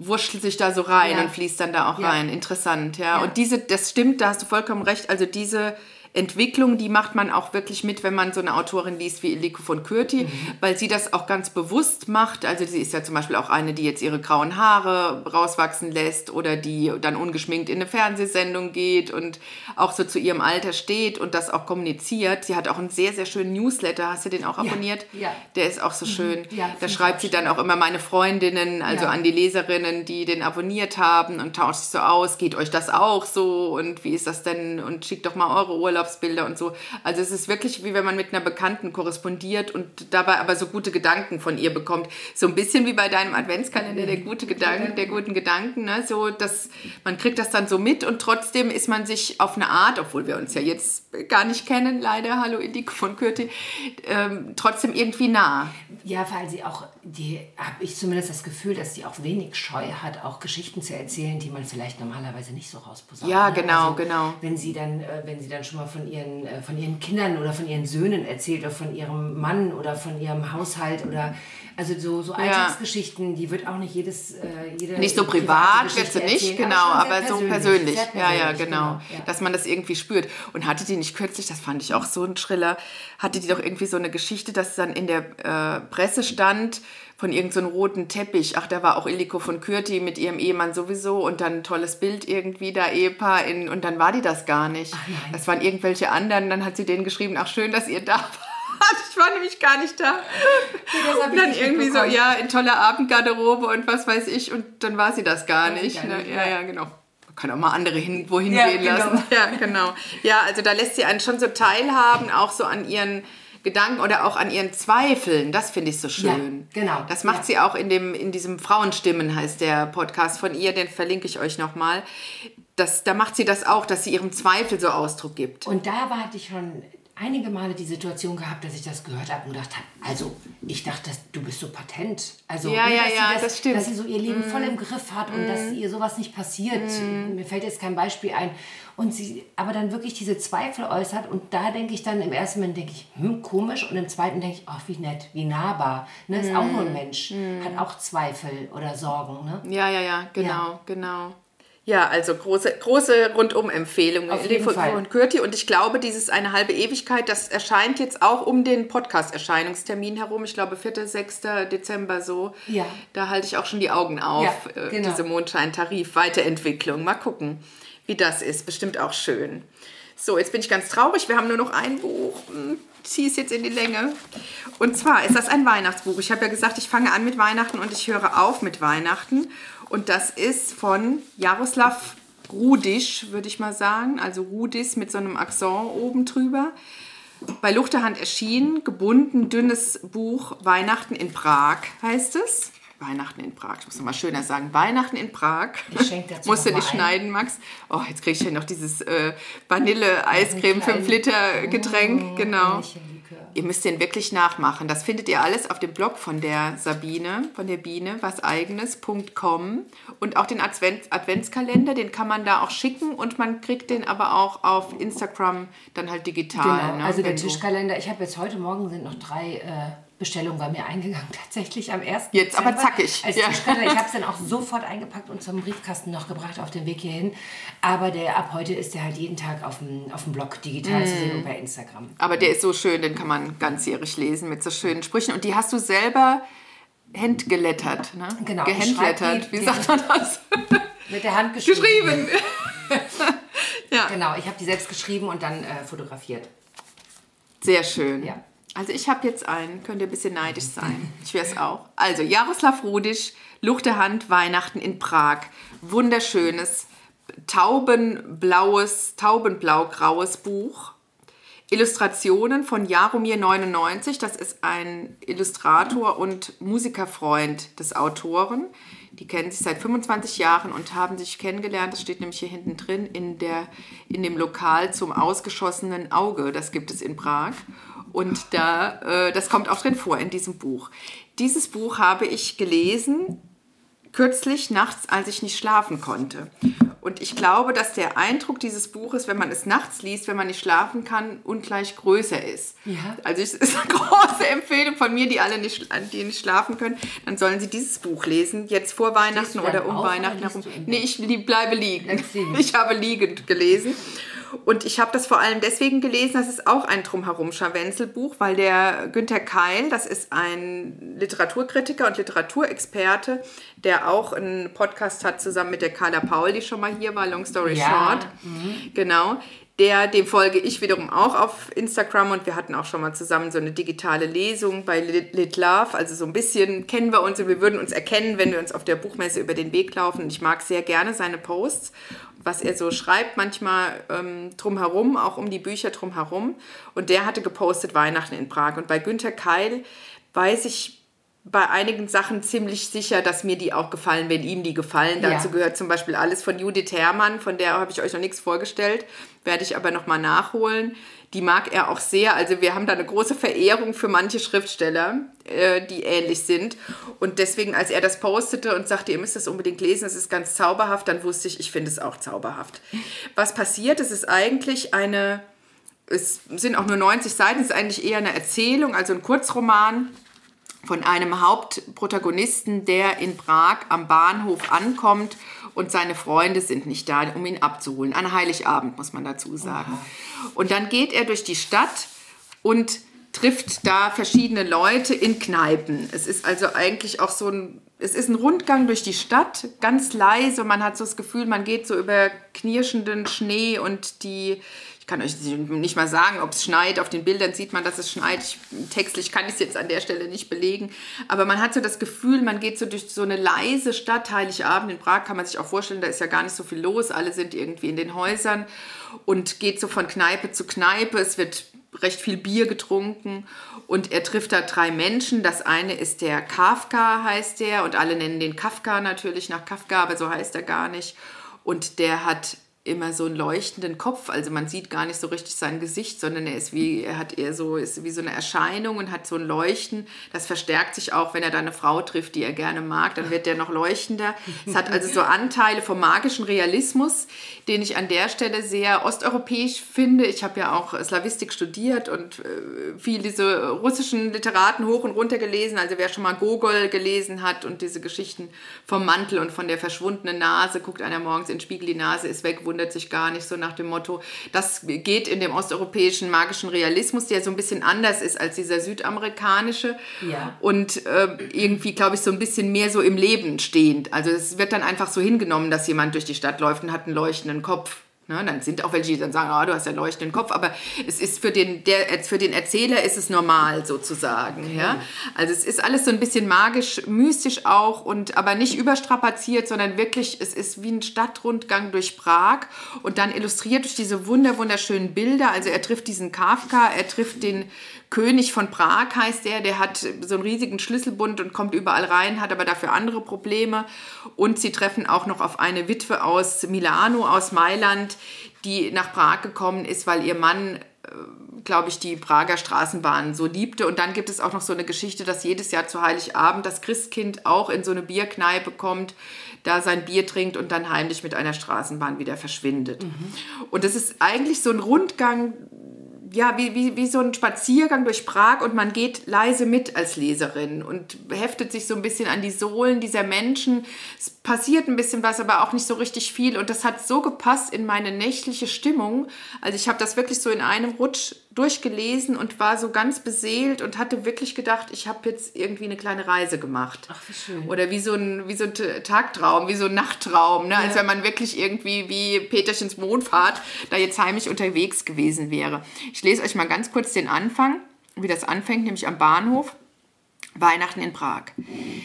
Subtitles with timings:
[0.00, 1.22] wurschtelt sich da so rein Ja.
[1.22, 2.10] und fließt dann da auch Ja.
[2.10, 2.28] rein.
[2.28, 3.16] Interessant, ja.
[3.16, 3.18] Ja.
[3.22, 5.10] Und diese, das stimmt, da hast du vollkommen recht.
[5.10, 5.76] Also diese
[6.14, 9.62] Entwicklung, die macht man auch wirklich mit, wenn man so eine Autorin liest wie Eliko
[9.62, 10.30] von Kürti, mhm.
[10.60, 12.44] weil sie das auch ganz bewusst macht.
[12.44, 16.30] Also sie ist ja zum Beispiel auch eine, die jetzt ihre grauen Haare rauswachsen lässt
[16.30, 19.38] oder die dann ungeschminkt in eine Fernsehsendung geht und
[19.76, 22.44] auch so zu ihrem Alter steht und das auch kommuniziert.
[22.44, 24.10] Sie hat auch einen sehr, sehr schönen Newsletter.
[24.10, 25.06] Hast du den auch abonniert?
[25.12, 25.20] Ja.
[25.20, 25.32] ja.
[25.56, 26.10] Der ist auch so mhm.
[26.10, 26.46] schön.
[26.50, 29.10] Ja, da schreibt sie dann auch immer meine Freundinnen, also ja.
[29.10, 32.38] an die Leserinnen, die den abonniert haben und tauscht sich so aus.
[32.38, 34.80] Geht euch das auch so und wie ist das denn?
[34.80, 36.72] Und schickt doch mal eure Urlaub Urlaubsbilder und so.
[37.02, 40.66] Also es ist wirklich wie wenn man mit einer Bekannten korrespondiert und dabei aber so
[40.66, 42.08] gute Gedanken von ihr bekommt.
[42.34, 46.04] So ein bisschen wie bei deinem Adventskalender, der gute Gedanken, der guten Gedanken, ne?
[46.06, 46.68] So, dass
[47.04, 50.26] man kriegt das dann so mit und trotzdem ist man sich auf eine Art, obwohl
[50.26, 53.50] wir uns ja jetzt gar nicht kennen, leider, hallo Indik von Kürti,
[54.06, 55.70] ähm, trotzdem irgendwie nah.
[56.04, 59.86] Ja, weil sie auch, die habe ich zumindest das Gefühl, dass sie auch wenig Scheu
[59.86, 63.30] hat, auch Geschichten zu erzählen, die man vielleicht normalerweise nicht so rausposaunt.
[63.30, 63.54] Ja, ne?
[63.54, 64.34] genau, also, genau.
[64.40, 67.38] Wenn sie dann, äh, wenn sie dann schon mal von ihren, äh, von ihren Kindern
[67.38, 71.34] oder von ihren Söhnen erzählt oder von ihrem Mann oder von ihrem Haushalt oder
[71.78, 74.46] also so, so Alltagsgeschichten, die wird auch nicht jedes äh,
[74.80, 77.94] jede, Nicht so privat wird sie nicht, genau, aber, so persönlich.
[77.94, 77.98] persönlich.
[78.14, 78.64] Ja, ja, genau.
[78.64, 79.20] genau ja.
[79.26, 80.28] Dass man das irgendwie spürt.
[80.52, 82.76] Und hatte die nicht kürzlich, das fand ich auch so ein Schriller,
[83.20, 86.80] hatte die doch irgendwie so eine Geschichte, dass dann in der äh, Presse stand,
[87.16, 88.56] von irgendeinem so roten Teppich.
[88.56, 91.98] Ach, da war auch Illiko von Kürti mit ihrem Ehemann sowieso und dann ein tolles
[91.98, 93.44] Bild irgendwie, da Ehepaar.
[93.44, 94.94] In, und dann war die das gar nicht.
[95.32, 96.48] Das waren irgendwelche anderen.
[96.48, 98.47] Dann hat sie denen geschrieben, ach schön, dass ihr da wart.
[99.10, 100.20] Ich war nämlich gar nicht da.
[100.92, 104.52] Nee, und dann irgendwie so, ja, in toller Abendgarderobe und was weiß ich.
[104.52, 105.96] Und dann war sie das gar nicht.
[105.96, 106.28] Gar nicht.
[106.28, 106.34] Ne?
[106.34, 106.86] Ja, ja, genau
[107.38, 108.96] kann auch mal andere hin, wohin ja, gehen genau.
[108.96, 109.22] lassen.
[109.30, 109.94] Ja, genau.
[110.22, 113.22] Ja, also da lässt sie einen schon so teilhaben, auch so an ihren
[113.62, 115.52] Gedanken oder auch an ihren Zweifeln.
[115.52, 116.66] Das finde ich so schön.
[116.74, 117.04] Ja, genau.
[117.08, 117.42] Das macht ja.
[117.44, 121.38] sie auch in, dem, in diesem Frauenstimmen, heißt der Podcast von ihr, den verlinke ich
[121.38, 122.02] euch nochmal.
[122.76, 125.66] Das, da macht sie das auch, dass sie ihrem Zweifel so Ausdruck gibt.
[125.66, 126.82] Und da war ich schon
[127.20, 130.34] einige Male die Situation gehabt, dass ich das gehört habe und gedacht habe, also
[130.66, 132.34] ich dachte, du bist so patent.
[132.46, 133.76] Also, ja, ja, ja, das, das, stimmt.
[133.76, 134.50] Dass sie so ihr Leben mm.
[134.50, 135.48] voll im Griff hat und mm.
[135.48, 136.88] dass ihr sowas nicht passiert.
[137.00, 137.34] Mm.
[137.34, 138.50] Mir fällt jetzt kein Beispiel ein.
[138.96, 142.60] Und sie aber dann wirklich diese Zweifel äußert und da denke ich dann im ersten
[142.60, 146.08] Moment, denke ich, hm, komisch und im zweiten denke ich, ach, wie nett, wie nahbar.
[146.26, 146.92] Ne, ist auch nur ein mm.
[146.92, 147.32] Mensch,
[147.64, 149.44] hat auch Zweifel oder Sorgen.
[149.44, 149.62] Ne?
[149.68, 150.80] Ja, ja, ja, genau, ja.
[150.84, 151.32] genau.
[151.88, 155.40] Ja, also große, große Rundum-Empfehlung von Kürti.
[155.40, 160.44] Und ich glaube, dieses eine halbe Ewigkeit, das erscheint jetzt auch um den Podcast-Erscheinungstermin herum.
[160.44, 161.40] Ich glaube, 4., 6.
[161.72, 162.54] Dezember so.
[162.66, 162.84] Ja.
[163.14, 164.44] Da halte ich auch schon die Augen auf.
[164.44, 165.08] Ja, äh, genau.
[165.08, 167.04] Diese Mondschein-Tarif, Weiterentwicklung.
[167.04, 167.58] Mal gucken,
[168.04, 168.66] wie das ist.
[168.66, 169.62] Bestimmt auch schön.
[170.14, 171.30] So, jetzt bin ich ganz traurig.
[171.30, 172.34] Wir haben nur noch ein Buch.
[172.48, 174.12] Hm, ziehe es jetzt in die Länge.
[174.78, 176.18] Und zwar ist das ein Weihnachtsbuch.
[176.18, 179.48] Ich habe ja gesagt, ich fange an mit Weihnachten und ich höre auf mit Weihnachten.
[179.88, 182.16] Und das ist von Jaroslav
[182.52, 184.20] Rudisch, würde ich mal sagen.
[184.20, 186.72] Also Rudis mit so einem Akzent oben drüber.
[187.60, 192.72] Bei Luchterhand erschienen, gebunden, dünnes Buch Weihnachten in Prag heißt es.
[193.00, 193.76] Weihnachten in Prag.
[193.80, 194.70] Ich muss mal schöner sagen.
[194.72, 195.70] Weihnachten in Prag.
[196.46, 197.58] Musst du nicht schneiden, Max?
[197.88, 199.34] Oh, jetzt kriege ich ja noch dieses äh,
[199.68, 202.32] Vanille-Eiscreme 5 Liter Getränk.
[202.32, 202.82] Oh, genau.
[203.54, 204.88] Ihr müsst den wirklich nachmachen.
[204.88, 209.84] Das findet ihr alles auf dem Blog von der Sabine, von der Biene, waseigenes.com.
[210.20, 214.06] Und auch den Advents Adventskalender, den kann man da auch schicken und man kriegt den
[214.06, 216.80] aber auch auf Instagram dann halt digital.
[216.80, 217.04] Genau, ne?
[217.04, 217.98] also der Tischkalender.
[217.98, 222.00] Ich habe jetzt heute Morgen sind noch drei äh, Bestellungen bei mir eingegangen, tatsächlich am
[222.00, 222.30] 1.
[222.32, 223.22] Jetzt Dezember, aber zackig.
[223.24, 223.48] Als ja.
[223.50, 227.00] Ich habe es dann auch sofort eingepackt und zum Briefkasten noch gebracht auf dem Weg
[227.00, 227.34] hierhin.
[227.80, 231.02] Aber der ab heute ist der halt jeden Tag auf dem, auf dem Blog digital
[231.02, 231.06] mm.
[231.06, 232.10] zu sehen und bei Instagram.
[232.18, 235.34] Aber der ist so schön, den kann man ganzjährig lesen mit so schönen Sprüchen.
[235.34, 236.42] Und die hast du selber
[237.16, 238.28] handgelettert, ne?
[238.44, 238.64] Genau.
[238.64, 240.40] Gehandlettert, wie sagt man das?
[241.08, 241.80] Mit der Hand geschrieben.
[241.80, 242.28] Geschrieben.
[243.90, 244.08] ja.
[244.08, 246.46] Genau, ich habe die selbst geschrieben und dann äh, fotografiert.
[247.62, 248.26] Sehr schön.
[248.26, 248.44] Ja.
[248.78, 251.12] Also ich habe jetzt einen, könnt ihr ein bisschen neidisch sein.
[251.24, 251.86] Ich wäre es auch.
[251.96, 255.40] Also Jaroslav Rudisch, Luchterhand, Weihnachten in Prag.
[255.80, 256.86] Wunderschönes,
[257.48, 260.92] taubenblaues, taubenblau-graues Buch.
[261.70, 268.68] Illustrationen von Jaromir 99, das ist ein Illustrator und Musikerfreund des Autoren.
[269.10, 271.94] Die kennen sich seit 25 Jahren und haben sich kennengelernt.
[271.94, 273.66] Das steht nämlich hier hinten drin in, der,
[274.08, 276.52] in dem Lokal zum ausgeschossenen Auge.
[276.52, 277.54] Das gibt es in Prag.
[278.12, 280.90] Und da, äh, das kommt auch drin vor in diesem Buch.
[281.38, 283.40] Dieses Buch habe ich gelesen
[284.12, 286.50] kürzlich nachts, als ich nicht schlafen konnte.
[287.00, 290.48] Und ich glaube, dass der Eindruck dieses Buches, wenn man es nachts liest, wenn man
[290.48, 292.74] nicht schlafen kann, ungleich größer ist.
[292.84, 293.16] Ja.
[293.22, 296.98] Also es ist eine große Empfehlung von mir, die alle nicht, die nicht schlafen können.
[297.24, 300.62] Dann sollen sie dieses Buch lesen, jetzt vor Weihnachten oder um Weihnachten herum.
[300.86, 302.08] Nee, ich bleibe liegen.
[302.58, 303.94] Ich habe liegend gelesen.
[304.64, 309.08] Und ich habe das vor allem deswegen gelesen, das ist auch ein Drumherum-Scharwenzel-Buch, weil der
[309.12, 313.42] Günther Keil, das ist ein Literaturkritiker und Literaturexperte,
[313.76, 317.26] der auch einen Podcast hat zusammen mit der Carla Paul, die schon mal hier war,
[317.26, 317.88] Long Story ja.
[317.88, 318.26] Short.
[318.42, 318.92] Mhm.
[318.94, 319.38] Genau
[319.78, 323.52] der, dem folge ich wiederum auch auf Instagram und wir hatten auch schon mal zusammen
[323.52, 325.94] so eine digitale Lesung bei Lit Love.
[325.94, 328.72] Also so ein bisschen kennen wir uns und wir würden uns erkennen, wenn wir uns
[328.72, 330.26] auf der Buchmesse über den Weg laufen.
[330.28, 331.92] Ich mag sehr gerne seine Posts,
[332.42, 336.56] was er so schreibt, manchmal ähm, drumherum, auch um die Bücher drumherum.
[336.96, 338.78] Und der hatte gepostet Weihnachten in Prag.
[338.78, 339.84] Und bei Günter Keil
[340.34, 340.98] weiß ich
[341.50, 345.22] bei einigen Sachen ziemlich sicher, dass mir die auch gefallen, wenn ihm die gefallen.
[345.22, 345.30] Ja.
[345.30, 348.40] Dazu gehört zum Beispiel alles von Judith Herrmann, von der habe ich euch noch nichts
[348.40, 349.04] vorgestellt,
[349.44, 350.96] werde ich aber nochmal nachholen.
[351.34, 352.34] Die mag er auch sehr.
[352.34, 356.76] Also wir haben da eine große Verehrung für manche Schriftsteller, äh, die ähnlich sind.
[357.20, 360.30] Und deswegen, als er das postete und sagte, ihr müsst das unbedingt lesen, es ist
[360.30, 362.80] ganz zauberhaft, dann wusste ich, ich finde es auch zauberhaft.
[363.34, 365.42] Was passiert, es ist eigentlich eine,
[366.06, 370.08] es sind auch nur 90 Seiten, es ist eigentlich eher eine Erzählung, also ein Kurzroman
[370.88, 375.36] von einem Hauptprotagonisten, der in Prag am Bahnhof ankommt
[375.74, 378.14] und seine Freunde sind nicht da, um ihn abzuholen.
[378.14, 379.92] An Heiligabend, muss man dazu sagen.
[379.92, 380.52] Oha.
[380.54, 382.08] Und dann geht er durch die Stadt
[382.62, 383.00] und
[383.32, 386.08] trifft da verschiedene Leute in Kneipen.
[386.10, 390.14] Es ist also eigentlich auch so ein, es ist ein Rundgang durch die Stadt, ganz
[390.14, 390.64] leise.
[390.64, 394.62] Man hat so das Gefühl, man geht so über knirschenden Schnee und die
[395.08, 397.00] kann euch nicht mal sagen, ob es schneit.
[397.00, 398.40] Auf den Bildern sieht man, dass es schneit.
[398.42, 398.58] Ich,
[398.90, 400.92] textlich kann ich es jetzt an der Stelle nicht belegen.
[401.28, 404.30] Aber man hat so das Gefühl, man geht so durch so eine leise Stadt.
[404.30, 406.80] Heiligabend in Prag kann man sich auch vorstellen, da ist ja gar nicht so viel
[406.80, 407.10] los.
[407.10, 408.66] Alle sind irgendwie in den Häusern
[409.24, 411.18] und geht so von Kneipe zu Kneipe.
[411.18, 411.64] Es wird
[412.02, 413.46] recht viel Bier getrunken
[413.86, 415.42] und er trifft da drei Menschen.
[415.42, 420.02] Das eine ist der Kafka, heißt der, und alle nennen den Kafka natürlich nach Kafka,
[420.02, 421.16] aber so heißt er gar nicht.
[421.64, 422.58] Und der hat
[422.88, 424.30] immer so einen leuchtenden Kopf.
[424.30, 427.38] Also man sieht gar nicht so richtig sein Gesicht, sondern er ist wie, er hat
[427.38, 430.06] eher so, ist wie so eine Erscheinung und hat so ein Leuchten.
[430.32, 433.30] Das verstärkt sich auch, wenn er da eine Frau trifft, die er gerne mag, dann
[433.30, 434.34] wird der noch leuchtender.
[434.66, 437.26] Es hat also so Anteile vom magischen Realismus,
[437.68, 440.24] den ich an der Stelle sehr osteuropäisch finde.
[440.24, 445.38] Ich habe ja auch Slavistik studiert und äh, viel diese russischen Literaten hoch und runter
[445.38, 445.78] gelesen.
[445.78, 448.48] Also wer schon mal Gogol gelesen hat und diese Geschichten
[448.86, 452.28] vom Mantel und von der verschwundenen Nase, guckt einer morgens in den Spiegel, die Nase
[452.28, 454.22] ist weg, wundert sich gar nicht, so nach dem Motto.
[454.52, 458.78] Das geht in dem osteuropäischen magischen Realismus, der so ein bisschen anders ist als dieser
[458.78, 459.96] südamerikanische.
[460.22, 460.56] Ja.
[460.60, 464.12] Und äh, irgendwie, glaube ich, so ein bisschen mehr so im Leben stehend.
[464.12, 467.06] Also es wird dann einfach so hingenommen, dass jemand durch die Stadt läuft und hat
[467.06, 467.96] einen leuchtenden Kopf.
[468.30, 470.74] Ne, dann sind auch welche, die dann sagen, oh, du hast ja leuchtenden Kopf, aber
[471.06, 474.64] es ist für den, der, für den Erzähler ist es normal sozusagen.
[474.64, 474.76] Okay.
[474.76, 475.00] Ja?
[475.34, 479.96] Also es ist alles so ein bisschen magisch, mystisch auch, und aber nicht überstrapaziert, sondern
[479.96, 482.66] wirklich, es ist wie ein Stadtrundgang durch Prag
[483.02, 485.50] und dann illustriert durch diese wunder, wunderschönen Bilder.
[485.50, 487.64] Also er trifft diesen Kafka, er trifft den
[488.10, 492.40] König von Prag heißt der, der hat so einen riesigen Schlüsselbund und kommt überall rein,
[492.40, 493.84] hat aber dafür andere Probleme.
[494.36, 498.16] Und sie treffen auch noch auf eine Witwe aus Milano, aus Mailand,
[498.64, 501.10] die nach Prag gekommen ist, weil ihr Mann äh,
[501.64, 503.86] glaube ich, die Prager Straßenbahn so liebte.
[503.86, 506.80] Und dann gibt es auch noch so eine Geschichte, dass jedes Jahr zu Heiligabend das
[506.80, 509.14] Christkind auch in so eine Bierkneipe kommt,
[509.64, 513.02] da sein Bier trinkt und dann heimlich mit einer Straßenbahn wieder verschwindet.
[513.02, 513.34] Mhm.
[513.70, 515.52] Und das ist eigentlich so ein Rundgang
[516.32, 520.16] ja, wie, wie, wie so ein Spaziergang durch Prag und man geht leise mit als
[520.16, 523.84] Leserin und heftet sich so ein bisschen an die Sohlen dieser Menschen.
[524.18, 527.22] Es passiert ein bisschen was, aber auch nicht so richtig viel und das hat so
[527.22, 529.28] gepasst in meine nächtliche Stimmung.
[529.60, 533.82] Also ich habe das wirklich so in einem Rutsch durchgelesen und war so ganz beseelt
[533.82, 537.08] und hatte wirklich gedacht, ich habe jetzt irgendwie eine kleine Reise gemacht.
[537.10, 537.68] Ach, wie schön.
[537.68, 540.74] Oder wie so ein, wie so ein Tagtraum, wie so ein Nachttraum, ne?
[540.74, 540.80] Ja.
[540.80, 543.60] als wenn man wirklich irgendwie wie Peterchens Mondfahrt
[543.90, 545.82] da jetzt heimisch unterwegs gewesen wäre.
[546.12, 547.80] Ich lese euch mal ganz kurz den Anfang,
[548.14, 549.74] wie das anfängt, nämlich am Bahnhof.
[550.54, 551.44] Weihnachten in Prag.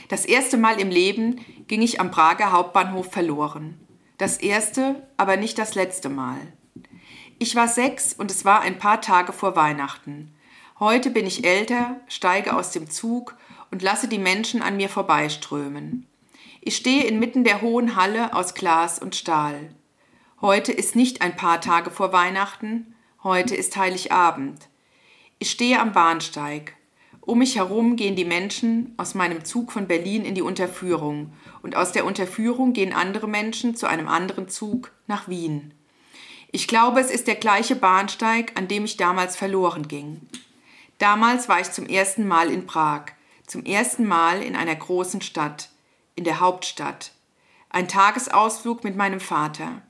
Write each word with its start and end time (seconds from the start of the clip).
Das 0.09 0.25
erste 0.25 0.57
Mal 0.57 0.79
im 0.79 0.89
Leben 0.89 1.43
ging 1.67 1.81
ich 1.81 1.99
am 1.99 2.11
Prager 2.11 2.51
Hauptbahnhof 2.51 3.11
verloren. 3.11 3.79
Das 4.17 4.37
erste, 4.37 5.07
aber 5.17 5.37
nicht 5.37 5.57
das 5.57 5.75
letzte 5.75 6.09
Mal. 6.09 6.37
Ich 7.43 7.57
war 7.57 7.67
sechs 7.67 8.13
und 8.13 8.31
es 8.31 8.45
war 8.45 8.61
ein 8.61 8.79
paar 8.79 9.01
Tage 9.01 9.33
vor 9.33 9.57
Weihnachten. 9.57 10.33
Heute 10.79 11.09
bin 11.09 11.27
ich 11.27 11.43
älter, 11.43 11.99
steige 12.07 12.55
aus 12.55 12.71
dem 12.71 12.89
Zug 12.89 13.35
und 13.69 13.81
lasse 13.81 14.07
die 14.07 14.17
Menschen 14.17 14.61
an 14.61 14.77
mir 14.77 14.87
vorbeiströmen. 14.87 16.07
Ich 16.61 16.77
stehe 16.77 17.03
inmitten 17.03 17.43
der 17.43 17.61
hohen 17.61 17.97
Halle 17.97 18.33
aus 18.33 18.53
Glas 18.53 18.97
und 18.97 19.17
Stahl. 19.17 19.75
Heute 20.39 20.71
ist 20.71 20.95
nicht 20.95 21.21
ein 21.21 21.35
paar 21.35 21.59
Tage 21.59 21.91
vor 21.91 22.13
Weihnachten, 22.13 22.95
heute 23.23 23.55
ist 23.57 23.75
Heiligabend. 23.75 24.69
Ich 25.37 25.51
stehe 25.51 25.81
am 25.81 25.91
Bahnsteig. 25.91 26.77
Um 27.19 27.39
mich 27.39 27.57
herum 27.57 27.97
gehen 27.97 28.15
die 28.15 28.23
Menschen 28.23 28.93
aus 28.95 29.15
meinem 29.15 29.43
Zug 29.43 29.73
von 29.73 29.85
Berlin 29.89 30.23
in 30.23 30.33
die 30.33 30.41
Unterführung 30.41 31.33
und 31.61 31.75
aus 31.75 31.91
der 31.91 32.05
Unterführung 32.05 32.71
gehen 32.71 32.93
andere 32.93 33.27
Menschen 33.27 33.75
zu 33.75 33.85
einem 33.85 34.07
anderen 34.07 34.47
Zug 34.47 34.93
nach 35.07 35.27
Wien. 35.27 35.73
Ich 36.55 36.67
glaube, 36.67 36.99
es 36.99 37.09
ist 37.09 37.25
der 37.25 37.33
gleiche 37.33 37.75
Bahnsteig, 37.75 38.51
an 38.53 38.67
dem 38.67 38.85
ich 38.85 38.95
damals 38.95 39.35
verloren 39.35 39.87
ging. 39.87 40.21
Damals 40.99 41.49
war 41.49 41.59
ich 41.59 41.71
zum 41.71 41.87
ersten 41.87 42.27
Mal 42.27 42.51
in 42.51 42.67
Prag, 42.67 43.05
zum 43.47 43.65
ersten 43.65 44.05
Mal 44.05 44.43
in 44.43 44.55
einer 44.55 44.75
großen 44.75 45.21
Stadt, 45.21 45.69
in 46.13 46.25
der 46.25 46.39
Hauptstadt. 46.39 47.11
Ein 47.71 47.87
Tagesausflug 47.87 48.83
mit 48.83 48.95
meinem 48.95 49.19
Vater. 49.19 49.81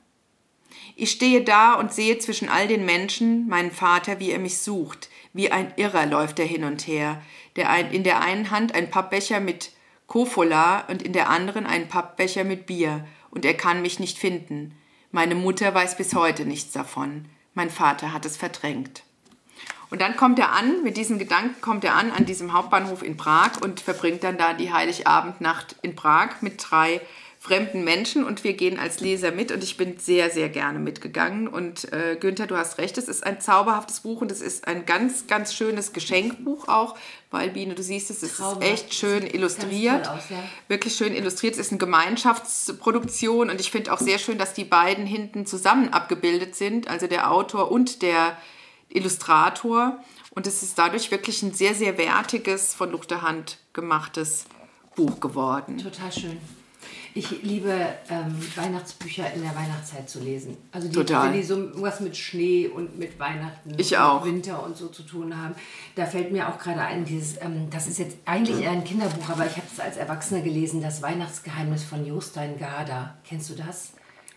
Ich 0.96 1.10
stehe 1.10 1.44
da 1.44 1.74
und 1.74 1.92
sehe 1.92 2.16
zwischen 2.16 2.48
all 2.48 2.66
den 2.66 2.86
Menschen 2.86 3.46
meinen 3.46 3.70
Vater, 3.70 4.18
wie 4.18 4.30
er 4.30 4.38
mich 4.38 4.56
sucht. 4.56 5.10
Wie 5.34 5.52
ein 5.52 5.70
Irrer 5.76 6.06
läuft 6.06 6.38
er 6.38 6.46
hin 6.46 6.64
und 6.64 6.86
her. 6.86 7.20
Der 7.56 7.68
ein, 7.68 7.92
in 7.92 8.04
der 8.04 8.22
einen 8.22 8.50
Hand 8.50 8.74
ein 8.74 8.88
Pappbecher 8.88 9.38
mit 9.38 9.72
Kofola 10.06 10.86
und 10.88 11.02
in 11.02 11.12
der 11.12 11.28
anderen 11.28 11.66
ein 11.66 11.88
Pappbecher 11.88 12.44
mit 12.44 12.64
Bier. 12.64 13.06
Und 13.30 13.44
er 13.44 13.54
kann 13.54 13.82
mich 13.82 14.00
nicht 14.00 14.16
finden. 14.16 14.74
Meine 15.14 15.36
Mutter 15.36 15.72
weiß 15.72 15.96
bis 15.96 16.12
heute 16.16 16.44
nichts 16.44 16.72
davon. 16.72 17.26
Mein 17.54 17.70
Vater 17.70 18.12
hat 18.12 18.26
es 18.26 18.36
verdrängt. 18.36 19.04
Und 19.88 20.00
dann 20.00 20.16
kommt 20.16 20.40
er 20.40 20.50
an, 20.50 20.82
mit 20.82 20.96
diesen 20.96 21.20
Gedanken 21.20 21.60
kommt 21.60 21.84
er 21.84 21.94
an 21.94 22.10
an 22.10 22.26
diesem 22.26 22.52
Hauptbahnhof 22.52 23.00
in 23.00 23.16
Prag 23.16 23.60
und 23.62 23.78
verbringt 23.78 24.24
dann 24.24 24.38
da 24.38 24.54
die 24.54 24.72
Heiligabendnacht 24.72 25.76
in 25.82 25.94
Prag 25.94 26.40
mit 26.40 26.54
drei 26.58 27.00
fremden 27.44 27.84
Menschen 27.84 28.24
und 28.24 28.42
wir 28.42 28.54
gehen 28.54 28.78
als 28.78 29.00
Leser 29.00 29.30
mit 29.30 29.52
und 29.52 29.62
ich 29.62 29.76
bin 29.76 29.98
sehr, 29.98 30.30
sehr 30.30 30.48
gerne 30.48 30.78
mitgegangen. 30.78 31.46
Und 31.46 31.92
äh, 31.92 32.16
Günther, 32.18 32.46
du 32.46 32.56
hast 32.56 32.78
recht, 32.78 32.96
es 32.96 33.06
ist 33.06 33.22
ein 33.22 33.38
zauberhaftes 33.38 34.00
Buch 34.00 34.22
und 34.22 34.32
es 34.32 34.40
ist 34.40 34.66
ein 34.66 34.86
ganz, 34.86 35.26
ganz 35.26 35.52
schönes 35.52 35.92
Geschenkbuch 35.92 36.68
auch, 36.68 36.96
weil 37.30 37.50
Biene, 37.50 37.74
du 37.74 37.82
siehst, 37.82 38.10
es 38.10 38.22
ist 38.22 38.38
Traumhaft. 38.38 38.62
echt 38.62 38.94
schön 38.94 39.26
illustriert. 39.26 40.08
Aus, 40.08 40.30
ja. 40.30 40.42
Wirklich 40.68 40.94
schön 40.94 41.14
illustriert. 41.14 41.52
Es 41.52 41.60
ist 41.60 41.72
eine 41.72 41.78
Gemeinschaftsproduktion 41.80 43.50
und 43.50 43.60
ich 43.60 43.70
finde 43.70 43.92
auch 43.92 44.00
sehr 44.00 44.18
schön, 44.18 44.38
dass 44.38 44.54
die 44.54 44.64
beiden 44.64 45.04
hinten 45.04 45.44
zusammen 45.44 45.90
abgebildet 45.90 46.54
sind, 46.54 46.88
also 46.88 47.08
der 47.08 47.30
Autor 47.30 47.70
und 47.70 48.00
der 48.00 48.38
Illustrator. 48.88 50.02
Und 50.30 50.46
es 50.46 50.62
ist 50.62 50.78
dadurch 50.78 51.10
wirklich 51.10 51.42
ein 51.42 51.52
sehr, 51.52 51.74
sehr 51.74 51.98
wertiges, 51.98 52.72
von 52.72 52.90
Luchterhand 52.90 53.58
gemachtes 53.74 54.46
Buch 54.96 55.20
geworden. 55.20 55.76
Total 55.76 56.10
schön. 56.10 56.40
Ich 57.16 57.42
liebe 57.42 57.70
ähm, 58.10 58.36
Weihnachtsbücher 58.56 59.32
in 59.34 59.42
der 59.42 59.54
Weihnachtszeit 59.54 60.10
zu 60.10 60.18
lesen. 60.18 60.56
Also 60.72 60.88
die, 60.88 60.94
Total. 60.94 61.26
wenn 61.26 61.34
die 61.34 61.44
so 61.44 61.70
was 61.80 62.00
mit 62.00 62.16
Schnee 62.16 62.66
und 62.66 62.98
mit 62.98 63.20
Weihnachten 63.20 63.74
ich 63.76 63.92
und 63.92 63.98
auch. 63.98 64.24
Winter 64.24 64.64
und 64.64 64.76
so 64.76 64.88
zu 64.88 65.04
tun 65.04 65.40
haben. 65.40 65.54
Da 65.94 66.06
fällt 66.06 66.32
mir 66.32 66.48
auch 66.48 66.58
gerade 66.58 66.80
ein, 66.80 67.04
dieses, 67.04 67.40
ähm, 67.40 67.68
das 67.70 67.86
ist 67.86 68.00
jetzt 68.00 68.16
eigentlich 68.24 68.60
eher 68.60 68.72
ein 68.72 68.82
Kinderbuch, 68.82 69.28
aber 69.28 69.46
ich 69.46 69.52
habe 69.52 69.66
es 69.72 69.78
als 69.78 69.96
Erwachsener 69.96 70.40
gelesen, 70.40 70.82
das 70.82 71.02
Weihnachtsgeheimnis 71.02 71.84
von 71.84 72.04
Jostein 72.04 72.58
Garda. 72.58 73.16
Kennst 73.24 73.48
du 73.48 73.54
das? 73.54 73.92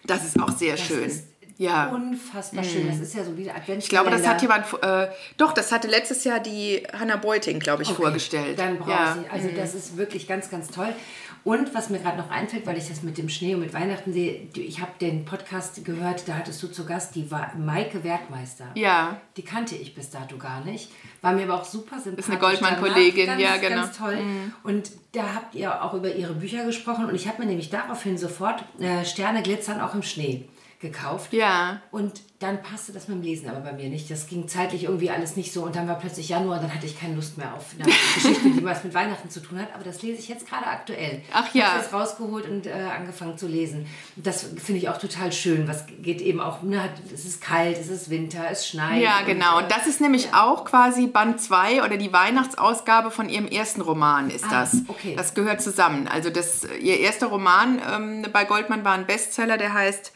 Das 0.05 0.23
ist 0.23 0.39
auch 0.39 0.51
sehr 0.51 0.73
das 0.73 0.81
schön. 0.81 1.03
Ist 1.05 1.23
ja. 1.57 1.87
unfassbar 1.87 2.63
schön. 2.63 2.87
Das 2.87 2.99
ist 2.99 3.15
ja 3.15 3.23
so 3.23 3.35
wie 3.37 3.49
Adventskalender. 3.49 3.79
Ich 3.79 3.89
glaube, 3.89 4.11
das 4.11 4.27
hat 4.27 4.41
jemand, 4.41 4.65
äh, 4.83 5.11
doch, 5.37 5.53
das 5.53 5.71
hatte 5.71 5.87
letztes 5.87 6.23
Jahr 6.23 6.39
die 6.39 6.83
Hannah 6.93 7.17
Beuting, 7.17 7.59
glaube 7.59 7.83
ich, 7.83 7.89
Okay, 7.89 8.01
vorgestellt. 8.03 8.59
Dann 8.59 8.77
brauche 8.77 8.91
ja. 8.91 9.17
ich. 9.23 9.31
Also 9.31 9.49
das 9.55 9.73
ist 9.73 9.97
wirklich 9.97 10.27
ganz, 10.27 10.49
ganz 10.49 10.67
toll. 10.69 10.93
Und 11.43 11.73
was 11.73 11.89
mir 11.89 11.99
gerade 11.99 12.17
noch 12.17 12.29
einfällt, 12.29 12.65
weil 12.65 12.77
ich 12.77 12.87
das 12.87 13.03
mit 13.03 13.17
dem 13.17 13.29
Schnee 13.29 13.55
und 13.55 13.61
mit 13.61 13.73
Weihnachten 13.73 14.13
sehe, 14.13 14.47
ich 14.55 14.81
habe 14.81 14.91
den 14.99 15.25
Podcast 15.25 15.83
gehört, 15.85 16.27
da 16.27 16.33
hattest 16.33 16.61
du 16.61 16.67
zu 16.67 16.85
Gast 16.85 17.15
die 17.15 17.31
war 17.31 17.53
Maike 17.57 18.03
Werkmeister. 18.03 18.65
Ja. 18.75 19.21
Die 19.37 19.43
kannte 19.43 19.75
ich 19.75 19.95
bis 19.95 20.09
dato 20.09 20.37
gar 20.37 20.63
nicht. 20.63 20.91
War 21.21 21.33
mir 21.33 21.43
aber 21.43 21.61
auch 21.61 21.65
super 21.65 21.99
sympathisch. 21.99 22.29
eine 22.29 22.39
Goldmann-Kollegin, 22.39 23.39
ja, 23.39 23.57
genau. 23.57 23.83
Ganz 23.83 23.97
toll. 23.97 24.17
Und 24.63 24.91
da 25.13 25.33
habt 25.33 25.55
ihr 25.55 25.83
auch 25.83 25.93
über 25.93 26.13
ihre 26.13 26.33
Bücher 26.33 26.65
gesprochen 26.65 27.05
und 27.05 27.15
ich 27.15 27.27
habe 27.27 27.41
mir 27.41 27.47
nämlich 27.47 27.69
daraufhin 27.69 28.17
sofort 28.17 28.63
äh, 28.79 29.05
Sterne 29.05 29.41
glitzern 29.41 29.81
auch 29.81 29.93
im 29.93 30.03
Schnee 30.03 30.47
gekauft. 30.79 31.33
Ja. 31.33 31.81
Und 31.91 32.21
dann 32.39 32.61
passte 32.61 32.91
das 32.93 33.07
mit 33.07 33.17
dem 33.17 33.23
Lesen 33.23 33.49
aber 33.49 33.61
bei 33.61 33.73
mir 33.73 33.89
nicht. 33.89 34.11
Das 34.11 34.27
ging 34.27 34.47
zeitlich 34.47 34.83
irgendwie 34.83 35.09
alles 35.09 35.35
nicht 35.35 35.51
so. 35.51 35.63
Und 35.63 35.75
dann 35.75 35.87
war 35.87 35.95
plötzlich 35.97 36.29
Januar 36.29 36.57
und 36.57 36.63
dann 36.65 36.73
hatte 36.75 36.85
ich 36.85 36.99
keine 36.99 37.15
Lust 37.15 37.35
mehr 37.39 37.51
auf 37.55 37.65
eine 37.73 37.85
Geschichte, 38.13 38.49
die 38.51 38.63
was 38.63 38.83
mit 38.83 38.93
Weihnachten 38.93 39.27
zu 39.31 39.39
tun 39.39 39.59
hat. 39.59 39.73
Aber 39.73 39.83
das 39.83 40.03
lese 40.03 40.19
ich 40.19 40.27
jetzt 40.27 40.47
gerade 40.47 40.67
aktuell. 40.67 41.23
Ach 41.33 41.47
Ich 41.47 41.55
ja. 41.55 41.71
habe 41.71 41.79
das 41.79 41.91
rausgeholt 41.91 42.47
und 42.47 42.67
äh, 42.67 42.71
angefangen 42.95 43.39
zu 43.39 43.47
lesen. 43.47 43.87
Das 44.17 44.43
finde 44.43 44.73
ich 44.79 44.87
auch 44.89 44.99
total 44.99 45.31
schön. 45.33 45.67
Was 45.67 45.85
geht 46.03 46.21
eben 46.21 46.39
auch, 46.39 46.61
ne, 46.61 46.83
hat- 46.83 46.91
es 47.11 47.25
ist 47.25 47.41
kalt, 47.41 47.75
es 47.79 47.87
ist 47.89 48.11
Winter, 48.11 48.45
es 48.51 48.67
schneit. 48.67 49.01
Ja, 49.01 49.21
und, 49.21 49.25
genau. 49.25 49.57
äh, 49.59 49.63
Und 49.63 49.71
das 49.71 49.87
ist 49.87 49.99
nämlich 49.99 50.35
auch 50.35 50.63
quasi 50.65 51.07
Band 51.07 51.41
2 51.41 51.83
oder 51.83 51.97
die 51.97 52.13
Weihnachtsausgabe 52.13 53.09
von 53.09 53.29
ihrem 53.29 53.47
ersten 53.47 53.81
Roman 53.81 54.29
ist 54.29 54.45
Ah, 54.45 54.61
das. 54.61 54.77
okay. 54.87 55.15
Das 55.17 55.33
gehört 55.33 55.59
zusammen. 55.63 56.07
Also 56.07 56.29
das, 56.29 56.65
ihr 56.79 56.99
erster 56.99 57.27
Roman 57.27 57.81
ähm, 57.91 58.25
bei 58.31 58.43
Goldman 58.45 58.85
war 58.85 58.93
ein 58.93 59.07
Bestseller, 59.07 59.57
der 59.57 59.73
heißt 59.73 60.13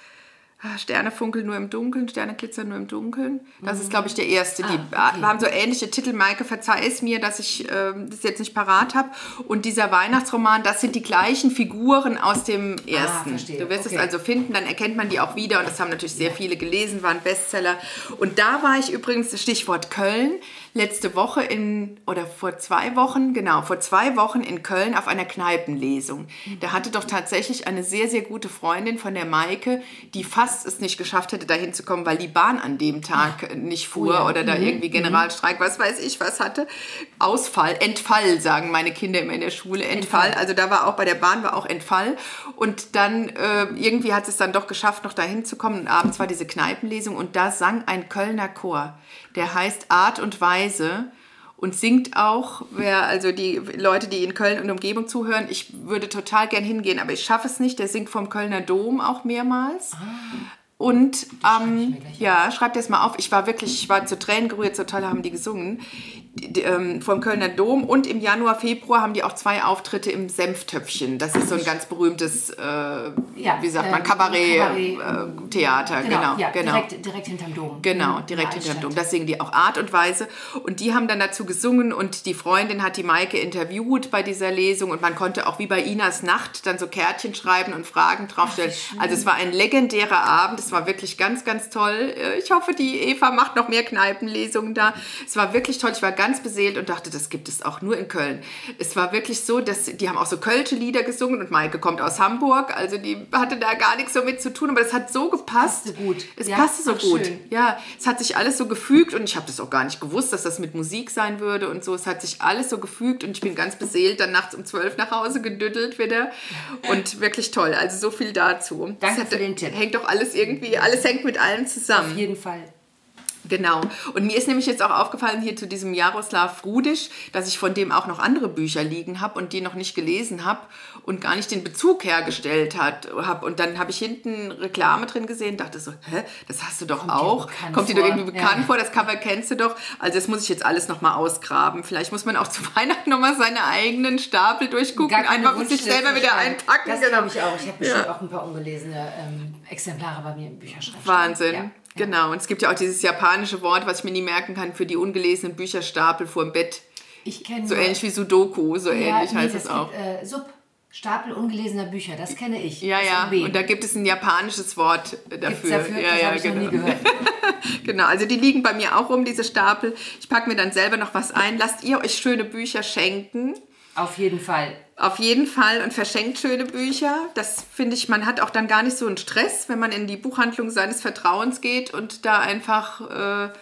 Sterne 0.78 1.10
funkeln 1.12 1.48
nur 1.48 1.56
im 1.56 1.70
Dunkeln, 1.72 2.08
Sterne 2.08 2.36
glitzern 2.36 2.70
nur 2.70 2.78
im 2.78 2.88
Dunkeln. 2.88 3.40
Das 3.62 3.80
ist, 3.80 3.90
glaube 3.90 4.08
ich, 4.08 4.14
der 4.14 4.28
erste. 4.28 4.62
Die 4.62 4.80
Ah, 4.92 5.10
okay. 5.10 5.20
äh, 5.20 5.24
haben 5.24 5.40
so 5.40 5.48
ähnliche 5.48 5.90
Titel. 5.90 6.14
Maike, 6.14 6.46
verzeih 6.46 6.86
es 6.86 7.02
mir, 7.02 7.20
dass 7.20 7.40
ich 7.40 7.68
ähm, 7.72 8.10
das 8.10 8.22
jetzt 8.24 8.40
nicht 8.40 8.54
parat 8.54 8.94
habe. 8.94 9.10
Und 9.48 9.66
dieser 9.66 9.92
Weihnachtsroman, 9.92 10.62
das 10.62 10.80
sind 10.82 10.94
die 10.96 11.02
gleichen 11.02 11.50
Figuren 11.50 12.18
aus 12.20 12.44
dem 12.44 12.76
ersten. 12.86 13.32
verstehe. 13.32 13.58
du 13.60 13.70
wirst 13.70 13.88
Okay. 13.88 13.96
es 13.96 14.02
also 14.02 14.20
finden, 14.20 14.54
dann 14.54 14.66
erkennt 14.66 14.96
man 14.96 15.10
die 15.10 15.20
auch 15.20 15.36
wieder. 15.36 15.60
Und 15.60 15.68
das 15.68 15.80
haben 15.80 15.90
natürlich 15.90 16.14
sehr 16.14 16.32
viele 16.32 16.56
gelesen, 16.58 17.02
war 17.02 17.10
ein 17.12 17.22
Bestseller. 17.24 17.78
Und 18.20 18.38
da 18.38 18.62
war 18.62 18.78
ich 18.78 18.92
übrigens, 18.92 19.40
Stichwort 19.42 19.90
Köln, 19.90 20.34
letzte 20.74 21.16
Woche 21.16 21.42
in, 21.42 22.00
oder 22.08 22.26
vor 22.26 22.58
zwei 22.58 22.96
Wochen, 22.96 23.34
genau, 23.34 23.62
vor 23.62 23.80
zwei 23.80 24.16
Wochen 24.16 24.42
in 24.42 24.64
Köln 24.64 24.96
auf 24.96 25.08
einer 25.08 25.26
Kneipenlesung. 25.26 26.28
Da 26.60 26.72
hatte 26.72 26.92
doch 26.92 27.04
tatsächlich 27.04 27.68
eine 27.68 27.84
sehr, 27.84 28.08
sehr 28.08 28.22
gute 28.22 28.50
Freundin 28.50 28.98
von 28.98 29.14
der 29.14 29.26
Maike, 29.26 29.82
die 30.14 30.24
fast 30.24 30.66
es 30.66 30.80
nicht 30.80 30.98
geschafft 30.98 31.32
hätte, 31.34 31.46
dahin 31.46 31.74
zu 31.74 31.84
kommen, 31.84 32.06
weil 32.06 32.18
die 32.18 32.28
Bahn 32.28 32.58
an 32.58 32.78
dem 32.78 33.02
Tag 33.02 33.56
nicht 33.56 33.88
fuhr 33.88 34.02
Oh 34.02 34.14
ja. 34.14 34.28
oder 34.28 34.44
da 34.44 34.56
irgendwie 34.56 34.90
Generalstreik, 34.90 35.60
was 35.60 35.78
weiß 35.78 36.00
ich, 36.00 36.20
was 36.20 36.40
hatte. 36.40 36.68
Ausfall, 37.20 37.76
Entfall, 37.80 38.40
sagen 38.42 38.72
meine 38.72 38.92
Kinder 38.94 39.22
immer 39.22 39.34
in 39.34 39.42
der 39.42 39.52
Schule. 39.52 39.84
Entfall. 39.84 40.28
Entfall. 40.28 40.42
Also 40.42 40.54
da 40.54 40.70
war 40.70 40.88
auch 40.88 40.96
bei 40.96 41.06
der 41.06 41.16
Bahn 41.16 41.44
war 41.44 41.56
auch 41.56 41.66
Entfall. 41.66 42.18
Und 42.56 42.96
dann 42.96 43.30
äh, 43.30 43.64
irgendwie 43.76 44.14
hat 44.14 44.28
es 44.28 44.38
dann 44.38 44.54
doch 44.54 44.68
geschafft, 44.68 45.04
noch 45.04 45.14
dahin 45.14 45.46
zu 45.46 45.56
kommen. 45.56 45.82
Und 45.82 45.88
abends 45.88 46.20
war 46.20 46.28
diese 46.28 46.46
Kneipenlesung 46.46 47.16
und 47.16 47.36
da 47.36 47.52
sang 47.52 47.84
ein 47.88 48.10
Kölner 48.10 48.48
Chor. 48.48 48.98
Der 49.36 49.54
heißt 49.54 49.86
Art 49.90 50.20
und 50.20 50.42
Weise 50.42 51.12
und 51.58 51.76
singt 51.76 52.18
auch, 52.18 52.66
wer, 52.72 53.04
also 53.04 53.32
die 53.32 53.58
Leute, 53.58 54.08
die 54.08 54.24
in 54.24 54.34
Köln 54.34 54.60
und 54.62 54.72
Umgebung 54.72 55.08
zuhören, 55.08 55.46
ich 55.50 55.74
würde 55.86 56.10
total 56.10 56.48
gern 56.48 56.64
hingehen, 56.64 57.00
aber 57.00 57.14
ich 57.14 57.24
schaffe 57.24 57.48
es 57.48 57.60
nicht. 57.60 57.78
Der 57.80 57.88
singt 57.88 58.10
vom 58.10 58.30
Kölner 58.30 58.62
Dom 58.62 59.00
auch 59.00 59.24
mehrmals. 59.24 59.92
Und 60.82 61.28
ähm, 61.46 61.98
ja, 62.18 62.50
schreibt 62.52 62.76
das 62.76 62.90
mal 62.90 63.06
auf. 63.06 63.14
Ich 63.20 63.32
war 63.32 63.46
wirklich, 63.46 63.84
ich 63.84 63.88
war 63.88 64.08
zu 64.08 64.18
Tränen 64.18 64.50
gerührt, 64.50 64.76
so 64.76 64.84
toll 64.84 65.04
haben 65.04 65.22
die 65.22 65.30
gesungen. 65.30 65.80
Die, 66.34 66.54
die, 66.54 66.62
ähm, 66.62 67.02
vom 67.02 67.20
Kölner 67.20 67.50
Dom 67.50 67.84
und 67.84 68.08
im 68.08 68.22
Januar, 68.22 68.56
Februar 68.56 69.02
haben 69.02 69.14
die 69.14 69.22
auch 69.22 69.34
zwei 69.34 69.64
Auftritte 69.64 70.10
im 70.12 70.30
Senftöpfchen. 70.30 71.18
Das 71.18 71.36
ist 71.36 71.50
so 71.50 71.56
ein 71.56 71.64
ganz 71.66 71.88
berühmtes, 71.88 72.52
äh, 72.52 73.12
wie 73.36 73.70
sagt 73.70 73.92
man, 73.92 74.00
ähm, 74.00 74.06
Kabarett-Theater. 74.06 76.04
Genau, 76.04 76.18
genau, 76.18 76.38
ja, 76.38 76.50
genau. 76.52 76.72
Direkt, 76.72 77.06
direkt 77.06 77.28
hinterm 77.28 77.54
Dom. 77.54 77.82
Genau, 77.82 78.20
In 78.20 78.26
direkt 78.28 78.54
hinterm 78.54 78.80
Dom. 78.80 78.96
Das 78.96 79.12
singen 79.12 79.28
die 79.28 79.42
auch 79.42 79.52
Art 79.52 79.78
und 79.78 79.92
Weise. 79.92 80.30
Und 80.64 80.80
die 80.80 80.94
haben 80.94 81.10
dann 81.10 81.20
dazu 81.20 81.46
gesungen 81.46 81.92
und 81.92 82.26
die 82.26 82.34
Freundin 82.34 82.82
hat 82.82 82.96
die 82.96 83.04
Maike 83.04 83.38
interviewt 83.38 84.10
bei 84.10 84.24
dieser 84.24 84.52
Lesung 84.52 84.92
und 84.92 85.02
man 85.02 85.16
konnte 85.16 85.48
auch 85.48 85.60
wie 85.60 85.68
bei 85.68 85.82
Inas 85.82 86.24
Nacht 86.24 86.66
dann 86.66 86.80
so 86.80 86.88
Kärtchen 86.88 87.36
schreiben 87.36 87.74
und 87.74 87.86
Fragen 87.86 88.30
draufstellen. 88.30 88.72
Also 89.00 89.16
es 89.16 89.26
war 89.26 89.34
ein 89.34 89.52
legendärer 89.52 90.24
Abend. 90.24 90.60
Es 90.62 90.71
war 90.72 90.88
wirklich 90.88 91.18
ganz, 91.18 91.44
ganz 91.44 91.70
toll. 91.70 92.14
Äh, 92.18 92.40
Ich 92.40 92.52
hoffe, 92.52 92.74
die 92.74 93.00
Eva 93.02 93.32
macht 93.32 93.56
noch 93.56 93.68
mehr 93.68 93.84
Kneipenlesungen 93.84 94.74
da. 94.74 94.94
Es 95.26 95.36
war 95.36 95.54
wirklich 95.54 95.78
toll. 95.78 95.92
Ich 95.96 96.02
war 96.02 96.12
ganz 96.12 96.42
beseelt 96.42 96.78
und 96.78 96.90
dachte, 96.90 97.10
das 97.10 97.30
gibt 97.30 97.48
es 97.48 97.62
auch 97.64 97.82
nur 97.82 97.98
in 97.98 98.08
Köln. 98.08 98.42
Es 98.80 98.96
war 98.96 99.12
wirklich 99.12 99.42
so, 99.42 99.60
dass 99.62 99.86
die 99.86 100.10
haben 100.10 100.18
auch 100.18 100.26
so 100.26 100.38
kölsche 100.38 100.76
Lieder 100.76 101.04
gesungen 101.04 101.40
und 101.40 101.52
Maike 101.52 101.80
kommt 101.80 102.02
aus 102.02 102.20
Hamburg. 102.20 102.76
Also 102.76 102.98
die 102.98 103.18
hatte 103.32 103.58
da 103.58 103.74
gar 103.76 103.96
nichts 103.96 104.14
so 104.14 104.24
mit 104.24 104.42
zu 104.42 104.54
tun, 104.54 104.70
aber 104.70 104.82
es 104.82 104.94
hat 104.94 105.12
so 105.12 105.30
gepasst. 105.30 105.86
passte 105.86 105.94
gut. 105.94 106.18
Es 106.36 106.48
Ja, 106.48 106.58
passte 106.58 106.84
so 106.84 106.94
gut. 106.94 107.26
schön. 107.26 107.40
Ja, 107.50 107.78
es 108.00 108.08
hat 108.08 108.20
sich 108.20 108.38
alles 108.38 108.58
so 108.58 108.68
gefügt 108.68 109.14
und 109.14 109.24
ich 109.24 109.36
habe 109.36 109.46
das 109.48 109.60
auch 109.60 109.70
gar 109.70 109.84
nicht 109.84 110.00
gewusst, 110.02 110.34
dass 110.34 110.44
das 110.44 110.60
mit 110.60 110.76
Musik 110.76 111.10
sein 111.10 111.40
würde 111.40 111.70
und 111.70 111.84
so. 111.84 111.94
Es 111.96 112.08
hat 112.08 112.22
sich 112.22 112.42
alles 112.42 112.70
so 112.70 112.78
gefügt 112.78 113.24
und 113.24 113.32
ich 113.32 113.42
bin 113.42 113.56
ganz 113.56 113.76
beseelt 113.76 114.20
dann 114.20 114.32
nachts 114.32 114.56
um 114.56 114.66
zwölf 114.66 114.98
nach 114.98 115.12
Hause 115.12 115.42
gedüttelt 115.42 116.00
wieder 116.00 116.32
und 116.90 117.20
wirklich 117.20 117.52
toll. 117.52 117.74
Also 117.74 117.98
so 117.98 118.12
viel 118.16 118.34
dazu. 118.34 118.96
Danke 119.00 119.22
Das 119.22 119.30
für 119.30 119.38
den 119.38 119.56
Tipp. 119.56 119.72
Hängt 119.74 119.96
doch 119.96 120.08
alles 120.08 120.34
irgendwie, 120.36 120.61
alles 120.78 121.04
hängt 121.04 121.24
mit 121.24 121.40
allem 121.40 121.66
zusammen. 121.68 122.12
Auf 122.12 122.18
jeden 122.18 122.36
Fall. 122.36 122.64
Genau. 123.52 123.82
Und 124.14 124.26
mir 124.26 124.38
ist 124.38 124.48
nämlich 124.48 124.66
jetzt 124.66 124.82
auch 124.82 124.90
aufgefallen 124.98 125.42
hier 125.42 125.58
zu 125.58 125.68
diesem 125.68 125.94
Jaroslav 125.94 126.64
Rudisch, 126.64 127.10
dass 127.34 127.50
ich 127.50 127.60
von 127.60 127.74
dem 127.74 127.92
auch 127.92 128.08
noch 128.08 128.18
andere 128.20 128.48
Bücher 128.48 128.82
liegen 128.82 129.20
habe 129.20 129.38
und 129.38 129.52
die 129.52 129.60
noch 129.60 129.74
nicht 129.74 129.94
gelesen 129.94 130.46
habe 130.46 130.62
und 131.04 131.20
gar 131.20 131.36
nicht 131.36 131.52
den 131.52 131.62
Bezug 131.66 132.06
hergestellt 132.06 132.78
hat, 132.78 133.10
hab. 133.14 133.44
Und 133.44 133.60
dann 133.60 133.78
habe 133.78 133.92
ich 133.92 133.98
hinten 133.98 134.52
Reklame 134.52 135.06
drin 135.06 135.26
gesehen, 135.26 135.58
dachte 135.58 135.80
so, 135.82 135.92
hä, 135.92 136.24
das 136.48 136.64
hast 136.64 136.80
du 136.80 136.86
doch 136.86 137.04
dir 137.04 137.14
auch. 137.14 137.48
bekannt 137.48 137.74
Kommt 137.76 137.90
dir 137.90 137.96
doch 137.96 138.06
irgendwie 138.06 138.32
bekannt 138.32 138.60
Ja. 138.60 138.64
vor, 138.66 138.78
das 138.78 138.94
Cover 138.94 139.18
kennst 139.18 139.52
du 139.52 139.56
doch. 139.56 139.76
Also 140.00 140.16
das 140.18 140.30
muss 140.30 140.44
ich 140.44 140.50
jetzt 140.50 140.66
alles 140.66 140.88
nochmal 140.88 141.16
ausgraben. 141.16 141.84
Vielleicht 141.84 142.14
muss 142.14 142.24
man 142.24 142.38
auch 142.38 142.48
zu 142.48 142.62
Weihnachten 142.76 143.10
nochmal 143.10 143.36
seine 143.36 143.66
eigenen 143.66 144.18
Stapel 144.18 144.70
durchgucken, 144.70 145.14
einfach 145.14 145.58
für 145.58 145.66
sich 145.66 145.84
selber 145.84 146.16
wieder 146.16 146.36
einpacken. 146.38 146.90
Das 146.90 147.00
Genau. 147.02 147.12
glaube 147.24 147.28
ich 147.28 147.42
auch. 147.42 147.56
Ich 147.60 147.68
habe 147.68 147.78
bestimmt 147.80 148.08
auch 148.08 148.22
ein 148.22 148.30
paar 148.30 148.46
ungelesene 148.46 149.12
ähm, 149.20 149.56
Exemplare 149.70 150.22
bei 150.24 150.36
mir 150.36 150.48
im 150.48 150.58
Bücherschrank. 150.58 151.06
Wahnsinn. 151.06 151.54
Ja. 151.54 151.72
Genau. 151.96 152.32
Und 152.32 152.38
es 152.38 152.48
gibt 152.48 152.62
ja 152.62 152.72
auch 152.72 152.76
dieses 152.76 153.02
japanische 153.02 153.62
Wort, 153.62 153.86
was 153.86 154.00
ich 154.00 154.04
mir 154.04 154.12
nie 154.12 154.22
merken 154.22 154.56
kann, 154.56 154.74
für 154.74 154.86
die 154.86 154.96
ungelesenen 154.96 155.56
Bücherstapel 155.56 156.28
vor 156.28 156.44
dem 156.44 156.54
Bett. 156.54 156.82
Ich 157.24 157.44
kenne 157.44 157.68
So 157.68 157.76
ähnlich 157.76 158.02
wie 158.04 158.10
Sudoku, 158.10 158.78
so 158.78 158.92
ja, 158.92 159.18
ähnlich 159.18 159.32
nee, 159.32 159.40
heißt 159.40 159.56
es 159.56 159.68
auch. 159.68 159.92
Gibt, 159.92 160.24
äh, 160.24 160.26
Sub. 160.26 160.46
Stapel 160.94 161.32
ungelesener 161.32 161.86
Bücher, 161.86 162.18
das 162.18 162.36
kenne 162.36 162.62
ich. 162.62 162.82
Ja, 162.82 163.00
ja. 163.00 163.32
Und 163.32 163.56
da 163.56 163.62
gibt 163.62 163.86
es 163.86 163.96
ein 163.96 164.06
japanisches 164.06 164.76
Wort 164.76 165.18
dafür. 165.30 165.50
Gibt's 165.50 165.70
dafür? 165.70 166.00
Ja, 166.02 166.12
das 166.12 166.22
ja, 166.22 166.36
ich 166.36 166.44
noch 166.44 166.56
nie 166.56 166.68
genau. 166.68 166.84
gehört. 166.84 167.00
genau, 167.86 168.06
also 168.08 168.26
die 168.26 168.36
liegen 168.36 168.62
bei 168.62 168.74
mir 168.74 168.98
auch 168.98 169.10
rum, 169.10 169.24
diese 169.24 169.46
Stapel. 169.46 169.96
Ich 170.20 170.28
packe 170.28 170.50
mir 170.50 170.58
dann 170.58 170.74
selber 170.74 170.98
noch 170.98 171.14
was 171.14 171.32
ein. 171.32 171.58
Lasst 171.58 171.86
ihr 171.86 172.02
euch 172.02 172.16
schöne 172.16 172.44
Bücher 172.44 172.84
schenken. 172.84 173.56
Auf 173.96 174.18
jeden 174.18 174.40
Fall. 174.40 174.76
Auf 174.96 175.20
jeden 175.20 175.48
Fall 175.48 175.82
und 175.82 175.94
verschenkt 175.94 176.38
schöne 176.38 176.66
Bücher. 176.66 177.30
Das 177.34 177.66
finde 177.74 177.96
ich, 177.96 178.08
man 178.08 178.26
hat 178.26 178.40
auch 178.40 178.50
dann 178.50 178.68
gar 178.68 178.84
nicht 178.84 178.98
so 178.98 179.08
einen 179.08 179.18
Stress, 179.18 179.68
wenn 179.68 179.80
man 179.80 179.92
in 179.92 180.08
die 180.08 180.18
Buchhandlung 180.18 180.70
seines 180.70 181.02
Vertrauens 181.02 181.60
geht 181.60 181.94
und 181.94 182.26
da 182.26 182.40
einfach 182.40 183.02
äh, 183.10 183.54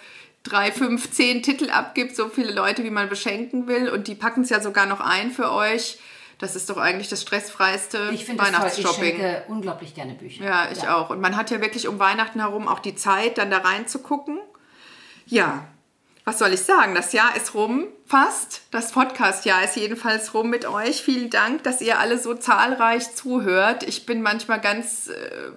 drei, 0.43 0.71
fünf, 0.71 1.11
zehn 1.11 1.41
Titel 1.41 1.69
abgibt, 1.69 2.15
so 2.15 2.27
viele 2.29 2.51
Leute, 2.51 2.83
wie 2.83 2.89
man 2.89 3.09
beschenken 3.09 3.67
will. 3.67 3.89
Und 3.89 4.07
die 4.07 4.15
packen 4.15 4.41
es 4.41 4.49
ja 4.49 4.59
sogar 4.59 4.85
noch 4.85 4.99
ein 4.99 5.31
für 5.31 5.51
euch. 5.51 5.97
Das 6.39 6.55
ist 6.55 6.69
doch 6.69 6.77
eigentlich 6.77 7.09
das 7.09 7.21
stressfreiste 7.21 8.09
Ich 8.13 8.25
toll. 8.25 8.35
Ich 8.35 8.41
Weihnachtsshopping. 8.41 9.03
schenke 9.03 9.43
unglaublich 9.47 9.93
gerne 9.93 10.13
Bücher. 10.13 10.43
Ja, 10.43 10.69
ich 10.71 10.87
auch. 10.87 11.09
Und 11.09 11.19
man 11.19 11.35
hat 11.35 11.51
ja 11.51 11.59
wirklich 11.59 11.87
um 11.87 11.99
Weihnachten 11.99 12.39
herum 12.39 12.67
auch 12.67 12.79
die 12.79 12.95
Zeit, 12.95 13.37
dann 13.37 13.51
da 13.51 13.57
reinzugucken. 13.57 14.39
Ja, 15.25 15.67
was 16.29 16.37
soll 16.37 16.53
ich 16.53 16.61
sagen? 16.61 16.93
Das 16.93 17.11
Jahr 17.11 17.35
ist 17.35 17.55
rum, 17.55 17.87
fast. 18.05 18.61
Das 18.69 18.91
Podcast-Jahr 18.91 19.63
ist 19.63 19.75
jedenfalls 19.75 20.35
rum 20.35 20.51
mit 20.51 20.67
euch. 20.67 21.01
Vielen 21.01 21.31
Dank, 21.31 21.63
dass 21.63 21.81
ihr 21.81 21.97
alle 21.97 22.19
so 22.19 22.35
zahlreich 22.35 23.15
zuhört. 23.15 23.81
Ich 23.81 24.05
bin 24.05 24.21
manchmal 24.21 24.61
ganz 24.61 25.07
äh, 25.07 25.51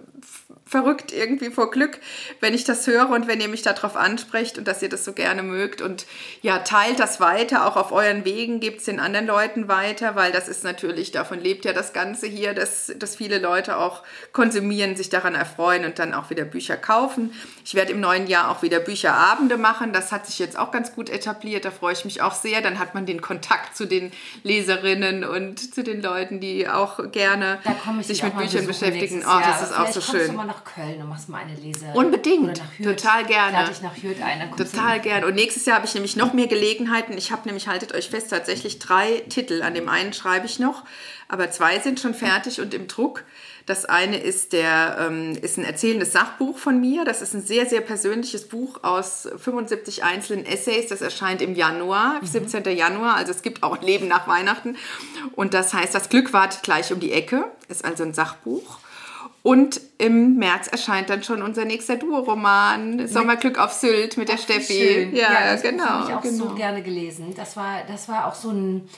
verrückt 0.72 1.12
irgendwie 1.12 1.50
vor 1.50 1.70
Glück, 1.70 2.00
wenn 2.40 2.54
ich 2.54 2.64
das 2.64 2.86
höre 2.86 3.10
und 3.10 3.28
wenn 3.28 3.42
ihr 3.42 3.48
mich 3.48 3.60
darauf 3.60 3.94
ansprecht 3.94 4.56
und 4.56 4.66
dass 4.66 4.82
ihr 4.82 4.88
das 4.88 5.04
so 5.04 5.12
gerne 5.12 5.42
mögt. 5.42 5.82
Und 5.82 6.06
ja, 6.40 6.60
teilt 6.60 6.98
das 6.98 7.20
weiter, 7.20 7.66
auch 7.66 7.76
auf 7.76 7.92
euren 7.92 8.24
Wegen, 8.24 8.58
gebt 8.58 8.78
es 8.78 8.86
den 8.86 8.98
anderen 8.98 9.26
Leuten 9.26 9.68
weiter, 9.68 10.16
weil 10.16 10.32
das 10.32 10.48
ist 10.48 10.64
natürlich, 10.64 11.12
davon 11.12 11.40
lebt 11.40 11.66
ja 11.66 11.74
das 11.74 11.92
Ganze 11.92 12.26
hier, 12.26 12.54
dass, 12.54 12.90
dass 12.96 13.16
viele 13.16 13.38
Leute 13.38 13.76
auch 13.76 14.02
konsumieren, 14.32 14.96
sich 14.96 15.10
daran 15.10 15.34
erfreuen 15.34 15.84
und 15.84 15.98
dann 15.98 16.14
auch 16.14 16.30
wieder 16.30 16.44
Bücher 16.44 16.78
kaufen. 16.78 17.34
Ich 17.66 17.74
werde 17.74 17.92
im 17.92 18.00
neuen 18.00 18.26
Jahr 18.26 18.50
auch 18.50 18.62
wieder 18.62 18.80
Bücherabende 18.80 19.58
machen. 19.58 19.92
Das 19.92 20.10
hat 20.10 20.24
sich 20.24 20.38
jetzt 20.38 20.58
auch 20.58 20.70
ganz 20.70 20.94
gut 20.94 21.10
etabliert. 21.10 21.66
Da 21.66 21.70
freue 21.70 21.92
ich 21.92 22.06
mich 22.06 22.22
auch 22.22 22.32
sehr. 22.32 22.62
Dann 22.62 22.78
hat 22.78 22.94
man 22.94 23.04
den 23.04 23.20
Kontakt 23.20 23.76
zu 23.76 23.84
den 23.84 24.10
Leserinnen 24.42 25.22
und 25.22 25.74
zu 25.74 25.82
den 25.82 26.00
Leuten, 26.00 26.40
die 26.40 26.66
auch 26.66 27.12
gerne 27.12 27.58
sich 28.00 28.22
mit 28.22 28.38
Büchern 28.38 28.66
beschäftigen. 28.66 29.22
Oh, 29.22 29.40
das 29.44 29.62
ist 29.62 29.78
auch 29.78 29.88
so 29.88 30.00
schön. 30.00 30.34
Nach 30.62 30.74
Köln 30.74 31.00
und 31.00 31.08
machst 31.08 31.28
mal 31.28 31.38
eine 31.38 31.54
Lese. 31.54 31.86
Unbedingt. 31.94 32.44
Oder 32.44 32.52
nach 32.52 32.78
Hürth. 32.78 32.98
Total 32.98 33.24
gerne. 33.24 33.52
Lade 33.52 33.72
ich 33.72 33.82
nach 33.82 33.96
Hürth 33.96 34.22
ein. 34.22 34.50
Total 34.56 35.00
gern. 35.00 35.24
Und 35.24 35.34
nächstes 35.34 35.66
Jahr 35.66 35.76
habe 35.76 35.86
ich 35.86 35.94
nämlich 35.94 36.16
noch 36.16 36.32
mehr 36.32 36.46
Gelegenheiten. 36.46 37.16
Ich 37.16 37.32
habe 37.32 37.42
nämlich, 37.46 37.68
haltet 37.68 37.94
euch 37.94 38.10
fest, 38.10 38.30
tatsächlich 38.30 38.78
drei 38.78 39.22
Titel. 39.28 39.62
An 39.62 39.74
dem 39.74 39.88
einen 39.88 40.12
schreibe 40.12 40.46
ich 40.46 40.58
noch, 40.58 40.84
aber 41.28 41.50
zwei 41.50 41.78
sind 41.78 42.00
schon 42.00 42.14
fertig 42.14 42.60
und 42.60 42.74
im 42.74 42.88
Druck. 42.88 43.24
Das 43.64 43.84
eine 43.84 44.16
ist, 44.16 44.52
der, 44.52 44.96
ähm, 44.98 45.38
ist 45.40 45.56
ein 45.56 45.64
erzählendes 45.64 46.10
Sachbuch 46.10 46.58
von 46.58 46.80
mir. 46.80 47.04
Das 47.04 47.22
ist 47.22 47.32
ein 47.32 47.42
sehr, 47.42 47.66
sehr 47.66 47.80
persönliches 47.80 48.48
Buch 48.48 48.82
aus 48.82 49.28
75 49.36 50.02
einzelnen 50.02 50.44
Essays. 50.44 50.88
Das 50.88 51.00
erscheint 51.00 51.40
im 51.42 51.54
Januar, 51.54 52.18
17. 52.22 52.64
Januar. 52.76 53.14
Also 53.14 53.30
es 53.30 53.42
gibt 53.42 53.62
auch 53.62 53.80
Leben 53.80 54.08
nach 54.08 54.26
Weihnachten. 54.26 54.76
Und 55.36 55.54
das 55.54 55.74
heißt, 55.74 55.94
das 55.94 56.08
Glück 56.08 56.32
wartet 56.32 56.64
gleich 56.64 56.92
um 56.92 56.98
die 56.98 57.12
Ecke. 57.12 57.44
Ist 57.68 57.84
also 57.84 58.02
ein 58.02 58.14
Sachbuch. 58.14 58.81
Und 59.42 59.80
im 59.98 60.36
März 60.36 60.68
erscheint 60.68 61.10
dann 61.10 61.22
schon 61.24 61.42
unser 61.42 61.64
nächster 61.64 61.96
Duo-Roman, 61.96 63.08
Sommerglück 63.08 63.58
auf 63.58 63.72
Sylt 63.72 64.16
mit 64.16 64.28
der 64.28 64.36
Steffi. 64.38 64.72
Schön. 64.72 65.16
Ja, 65.16 65.52
das 65.52 65.62
Buch 65.62 65.70
genau. 65.70 65.84
habe 65.84 66.10
ich 66.10 66.16
auch 66.16 66.22
genau. 66.22 66.48
so 66.50 66.54
gerne 66.54 66.82
gelesen. 66.82 67.34
Das 67.36 67.56
war, 67.56 67.78
das 67.88 68.08
war 68.08 68.26
auch 68.28 68.34
so 68.36 68.50
ein 68.50 68.88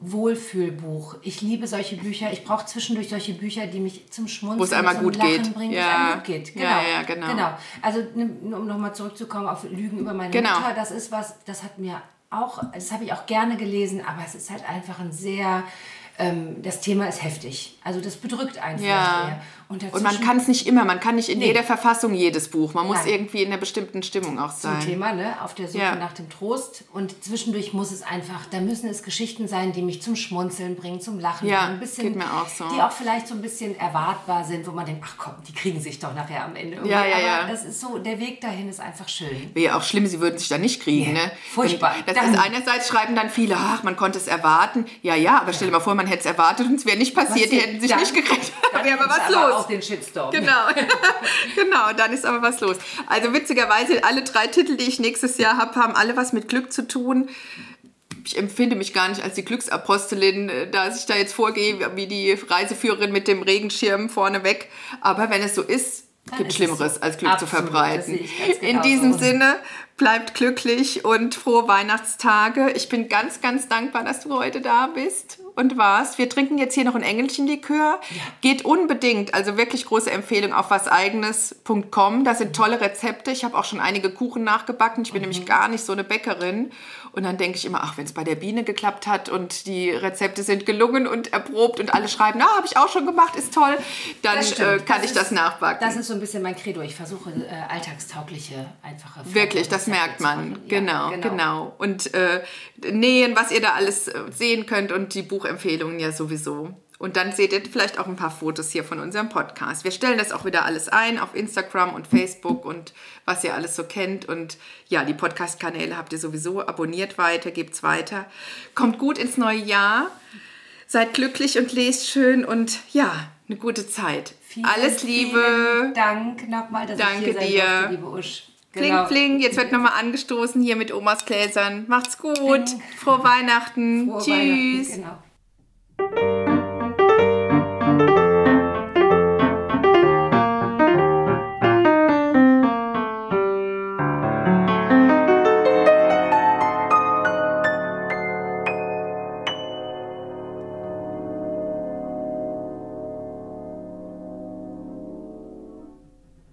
Wohlfühlbuch. 0.00 1.16
Ich 1.22 1.40
liebe 1.40 1.66
solche 1.66 1.96
Bücher. 1.96 2.32
Ich 2.32 2.44
brauche 2.44 2.66
zwischendurch 2.66 3.08
solche 3.08 3.32
Bücher, 3.34 3.66
die 3.66 3.80
mich 3.80 4.10
zum 4.10 4.28
Schmunzeln, 4.28 4.60
Wo 4.60 4.64
es 4.64 4.72
einmal 4.72 4.94
zum 4.96 5.04
gut 5.04 5.16
Lachen 5.16 5.30
geht. 5.42 5.54
bringen, 5.54 5.72
Ja. 5.72 6.14
gut 6.14 6.24
geht. 6.24 6.54
Ja, 6.56 6.80
Genau. 6.80 6.90
ja, 6.92 7.02
genau. 7.02 7.26
genau. 7.28 7.58
Also 7.82 8.00
ne, 8.14 8.56
um 8.56 8.66
nochmal 8.66 8.94
zurückzukommen 8.94 9.46
auf 9.46 9.64
Lügen 9.64 9.98
über 9.98 10.12
meine 10.14 10.30
Genau. 10.30 10.58
Mutter, 10.60 10.74
das 10.74 10.90
ist 10.90 11.10
was, 11.12 11.34
das 11.46 11.62
hat 11.62 11.78
mir 11.78 12.00
auch, 12.30 12.62
das 12.72 12.90
habe 12.92 13.04
ich 13.04 13.12
auch 13.12 13.26
gerne 13.26 13.56
gelesen, 13.56 14.02
aber 14.04 14.22
es 14.26 14.34
ist 14.34 14.50
halt 14.50 14.68
einfach 14.68 14.98
ein 14.98 15.12
sehr, 15.12 15.62
ähm, 16.18 16.62
das 16.62 16.80
Thema 16.80 17.08
ist 17.08 17.22
heftig. 17.22 17.78
Also 17.84 18.00
das 18.00 18.16
bedrückt 18.16 18.58
einen 18.58 18.82
Ja. 18.82 19.28
eher. 19.28 19.42
Und, 19.82 19.92
Und 19.92 20.02
man 20.02 20.20
kann 20.20 20.36
es 20.38 20.46
nicht 20.48 20.66
immer, 20.66 20.84
man 20.84 21.00
kann 21.00 21.16
nicht 21.16 21.28
in 21.28 21.38
Nee. 21.38 21.46
jeder 21.46 21.62
Verfassung 21.64 22.14
jedes 22.14 22.48
Buch. 22.48 22.74
Man 22.74 22.86
muss 22.86 22.98
Nein. 22.98 23.08
irgendwie 23.08 23.42
in 23.42 23.48
einer 23.48 23.58
bestimmten 23.58 24.02
Stimmung 24.02 24.38
auch 24.38 24.54
zum 24.56 24.70
sein. 24.72 24.80
Thema, 24.80 25.12
ne? 25.12 25.34
auf 25.42 25.54
der 25.54 25.66
Suche 25.68 25.78
Ja. 25.82 25.94
nach 25.96 26.12
dem 26.12 26.30
Trost. 26.30 26.84
Und 26.92 27.24
zwischendurch 27.24 27.72
muss 27.72 27.90
es 27.90 28.02
einfach, 28.02 28.46
da 28.50 28.60
müssen 28.60 28.88
es 28.88 29.02
Geschichten 29.02 29.48
sein, 29.48 29.72
die 29.72 29.82
mich 29.82 30.00
zum 30.02 30.16
Schmunzeln 30.16 30.76
bringen, 30.76 31.00
zum 31.00 31.18
Lachen 31.18 31.48
Ja. 31.48 31.66
Ein 31.66 31.80
bisschen, 31.80 32.04
geht 32.04 32.16
mir 32.16 32.24
auch 32.24 32.48
so. 32.48 32.64
Die 32.74 32.80
auch 32.80 32.92
vielleicht 32.92 33.26
so 33.28 33.34
ein 33.34 33.42
bisschen 33.42 33.78
erwartbar 33.78 34.44
sind, 34.44 34.66
wo 34.66 34.70
man 34.72 34.86
denkt, 34.86 35.02
ach 35.06 35.14
komm, 35.18 35.34
die 35.48 35.52
kriegen 35.52 35.80
sich 35.80 35.98
doch 35.98 36.14
nachher 36.14 36.44
am 36.44 36.54
Ende. 36.56 36.76
irgendwie. 36.76 36.92
Ja, 36.92 37.04
ja, 37.04 37.14
Aber 37.16 37.24
ja. 37.26 37.48
das 37.48 37.64
ist 37.64 37.80
so, 37.80 37.98
der 37.98 38.20
Weg 38.20 38.40
dahin 38.40 38.68
ist 38.68 38.80
einfach 38.80 39.08
schön. 39.08 39.50
Wäre 39.54 39.66
ja 39.66 39.76
auch 39.78 39.82
schlimm, 39.82 40.06
sie 40.06 40.20
würden 40.20 40.38
sich 40.38 40.48
da 40.48 40.58
nicht 40.58 40.82
kriegen. 40.82 41.12
Nee, 41.12 41.24
Ne? 41.24 41.32
furchtbar. 41.52 41.94
Das 42.06 42.14
Dann- 42.16 42.34
ist 42.34 42.40
einerseits 42.40 42.88
schreiben 42.88 43.14
dann 43.16 43.30
viele, 43.30 43.56
ach, 43.56 43.82
man 43.82 43.96
konnte 43.96 44.18
es 44.18 44.26
erwarten. 44.26 44.86
Ja, 45.02 45.14
ja, 45.14 45.40
aber 45.40 45.52
stell 45.52 45.68
dir 45.68 45.72
mal 45.72 45.80
vor, 45.80 45.94
man 45.94 46.06
hätte 46.06 46.20
es 46.20 46.26
erwartet 46.26 46.66
und 46.66 46.74
es 46.76 46.86
wäre 46.86 46.96
nicht 46.98 47.14
passiert, 47.14 47.50
die 47.52 47.60
hätten 47.60 47.80
sich 47.80 47.90
Dann- 47.90 48.00
nicht 48.00 48.14
gekriegt. 48.14 48.52
Da 48.72 48.78
dann 48.78 48.84
wäre 48.86 49.00
aber 49.00 49.08
was 49.10 49.28
los. 49.30 49.63
Auch 49.64 49.68
den 49.68 49.82
Shitstorm. 49.82 50.30
Genau, 50.30 50.68
genau, 51.54 51.92
dann 51.96 52.12
ist 52.12 52.24
aber 52.24 52.42
was 52.42 52.60
los. 52.60 52.76
Also 53.06 53.32
witzigerweise, 53.32 54.04
alle 54.04 54.22
drei 54.22 54.46
Titel, 54.46 54.76
die 54.76 54.84
ich 54.84 54.98
nächstes 55.00 55.38
Jahr 55.38 55.56
habe, 55.56 55.74
haben 55.76 55.94
alle 55.94 56.16
was 56.16 56.32
mit 56.32 56.48
Glück 56.48 56.72
zu 56.72 56.86
tun. 56.86 57.28
Ich 58.26 58.38
empfinde 58.38 58.74
mich 58.76 58.94
gar 58.94 59.08
nicht 59.08 59.22
als 59.22 59.34
die 59.34 59.44
Glücksapostelin, 59.44 60.48
äh, 60.48 60.70
dass 60.70 60.98
ich 60.98 61.06
da 61.06 61.14
jetzt 61.16 61.34
vorgehe, 61.34 61.94
wie 61.96 62.06
die 62.06 62.32
Reiseführerin 62.32 63.12
mit 63.12 63.28
dem 63.28 63.42
Regenschirm 63.42 64.08
vorneweg. 64.08 64.70
Aber 65.00 65.28
wenn 65.30 65.42
es 65.42 65.54
so 65.54 65.62
ist, 65.62 66.04
Dann 66.30 66.38
gibt 66.38 66.54
Schlimmeres 66.54 66.94
so. 66.94 67.00
als 67.02 67.18
Glück 67.18 67.38
zu 67.38 67.44
Absolut, 67.44 67.66
verbreiten. 67.66 68.14
ich 68.14 68.38
ganz 68.38 68.58
In 68.58 68.80
diesem 68.80 69.18
Sinne, 69.18 69.56
bleibt 69.98 70.34
glücklich 70.34 71.04
und 71.04 71.34
frohe 71.34 71.68
Weihnachtstage. 71.68 72.70
Ich 72.74 72.88
bin 72.88 73.08
ganz, 73.08 73.40
ganz 73.42 73.68
dankbar, 73.68 74.04
dass 74.04 74.20
du 74.20 74.34
heute 74.38 74.60
da 74.62 74.86
bist 74.86 75.38
und 75.56 75.76
warst. 75.76 76.18
Wir 76.18 76.28
trinken 76.28 76.58
jetzt 76.58 76.74
hier 76.74 76.84
noch 76.84 76.94
ein 76.94 77.02
Engelchenlikör. 77.02 78.00
Geht 78.40 78.64
unbedingt, 78.64 79.34
also 79.34 79.56
wirklich 79.56 79.86
große 79.86 80.10
Empfehlung 80.10 80.52
auf 80.52 80.70
waseigenes.com. 80.70 82.24
Da 82.24 82.34
sind 82.34 82.54
tolle 82.56 82.80
Rezepte. 82.80 83.30
Ich 83.30 83.44
habe 83.44 83.56
auch 83.56 83.64
schon 83.64 83.80
einige 83.80 84.10
Kuchen 84.10 84.44
nachgebacken. 84.44 85.04
Ich 85.04 85.12
bin 85.12 85.22
Mhm. 85.22 85.28
nämlich 85.30 85.46
gar 85.46 85.68
nicht 85.68 85.84
so 85.84 85.92
eine 85.92 86.04
Bäckerin. 86.04 86.70
Und 87.14 87.22
dann 87.22 87.36
denke 87.36 87.56
ich 87.56 87.64
immer, 87.64 87.80
ach, 87.84 87.96
wenn 87.96 88.04
es 88.06 88.12
bei 88.12 88.24
der 88.24 88.34
Biene 88.34 88.64
geklappt 88.64 89.06
hat 89.06 89.28
und 89.28 89.66
die 89.66 89.90
Rezepte 89.90 90.42
sind 90.42 90.66
gelungen 90.66 91.06
und 91.06 91.32
erprobt 91.32 91.78
und 91.78 91.94
alle 91.94 92.08
schreiben, 92.08 92.40
na, 92.40 92.46
habe 92.56 92.66
ich 92.66 92.76
auch 92.76 92.88
schon 92.88 93.06
gemacht, 93.06 93.36
ist 93.36 93.54
toll, 93.54 93.76
dann 94.22 94.36
Das 94.36 94.52
äh, 94.58 94.78
kann 94.78 95.00
Das 95.00 95.04
ich 95.04 95.12
das 95.12 95.22
ist- 95.26 95.30
nachbacken. 95.32 95.78
Das 95.80 95.94
ist 95.96 96.08
so 96.08 96.14
ein 96.14 96.20
bisschen 96.20 96.42
mein 96.42 96.56
Credo. 96.56 96.80
Ich 96.80 96.96
versuche 96.96 97.30
äh, 97.30 97.72
alltagstaugliche, 97.72 98.66
einfache 98.82 99.20
Wirklich, 99.32 99.68
das 99.68 99.86
Rezepte 99.86 99.90
merkt 99.90 100.20
man. 100.20 100.50
machen. 100.50 100.62
Ja, 100.66 100.78
Genau, 100.80 101.10
genau, 101.20 101.74
Und 101.78 102.12
äh, 102.14 102.42
nähen, 102.90 103.36
was 103.36 103.52
ihr 103.52 103.60
da 103.60 103.70
alles 103.74 104.08
äh, 104.08 104.18
sehen 104.30 104.66
könnt 104.66 104.90
und 104.90 105.14
die 105.14 105.22
Buchempfehlungen 105.22 106.00
ja 106.00 106.10
sowieso. 106.12 106.70
Und 106.98 107.16
dann 107.16 107.32
seht 107.32 107.52
ihr 107.52 107.60
vielleicht 107.70 107.98
auch 107.98 108.06
ein 108.06 108.16
paar 108.16 108.30
Fotos 108.30 108.70
hier 108.70 108.84
von 108.84 109.00
unserem 109.00 109.28
Podcast. 109.28 109.82
Wir 109.84 109.90
stellen 109.90 110.16
das 110.16 110.32
auch 110.32 110.44
wieder 110.44 110.64
alles 110.64 110.88
ein 110.88 111.18
auf 111.18 111.34
Instagram 111.34 111.92
und 111.92 112.06
Facebook 112.06 112.64
und 112.64 112.94
was 113.24 113.42
ihr 113.44 113.52
alles 113.54 113.74
so 113.76 113.84
kennt. 113.84 114.26
Und 114.26 114.56
ja, 114.88 115.04
die 115.04 115.12
Podcast-Kanäle 115.14 115.96
habt 115.96 116.12
ihr 116.12 116.18
sowieso. 116.18 116.66
Abonniert 116.66 117.18
weiter, 117.18 117.50
gebt's 117.50 117.82
weiter. 117.82 118.26
Kommt 118.74 118.98
gut 118.98 119.18
ins 119.18 119.36
neue 119.36 119.58
Jahr. 119.58 120.10
Seid 120.86 121.14
glücklich 121.14 121.58
und 121.58 121.72
lest 121.72 122.08
schön 122.08 122.44
und 122.44 122.78
ja, 122.92 123.28
eine 123.48 123.58
gute 123.58 123.88
Zeit. 123.88 124.34
Vielen, 124.46 124.66
alles 124.66 125.02
Liebe. 125.02 125.92
Dank 125.94 126.48
nochmal, 126.48 126.86
dass 126.86 126.96
Danke 126.98 127.30
ich 127.30 127.38
hier 127.38 127.62
sein 127.62 127.90
dir. 127.90 127.90
liebe 127.90 128.06
Usch. 128.08 128.44
Genau. 128.72 129.04
pling. 129.06 129.40
Jetzt 129.40 129.56
wird 129.56 129.72
nochmal 129.72 129.92
angestoßen 129.98 130.62
hier 130.62 130.76
mit 130.76 130.92
Omas 130.92 131.24
Gläsern. 131.26 131.84
Macht's 131.88 132.18
gut. 132.18 132.38
Frohe 132.98 133.22
Weihnachten. 133.24 134.08
Frohe 134.08 134.22
Tschüss. 134.22 134.90
Weihnachten, 134.98 135.18
Genau. 135.96 136.63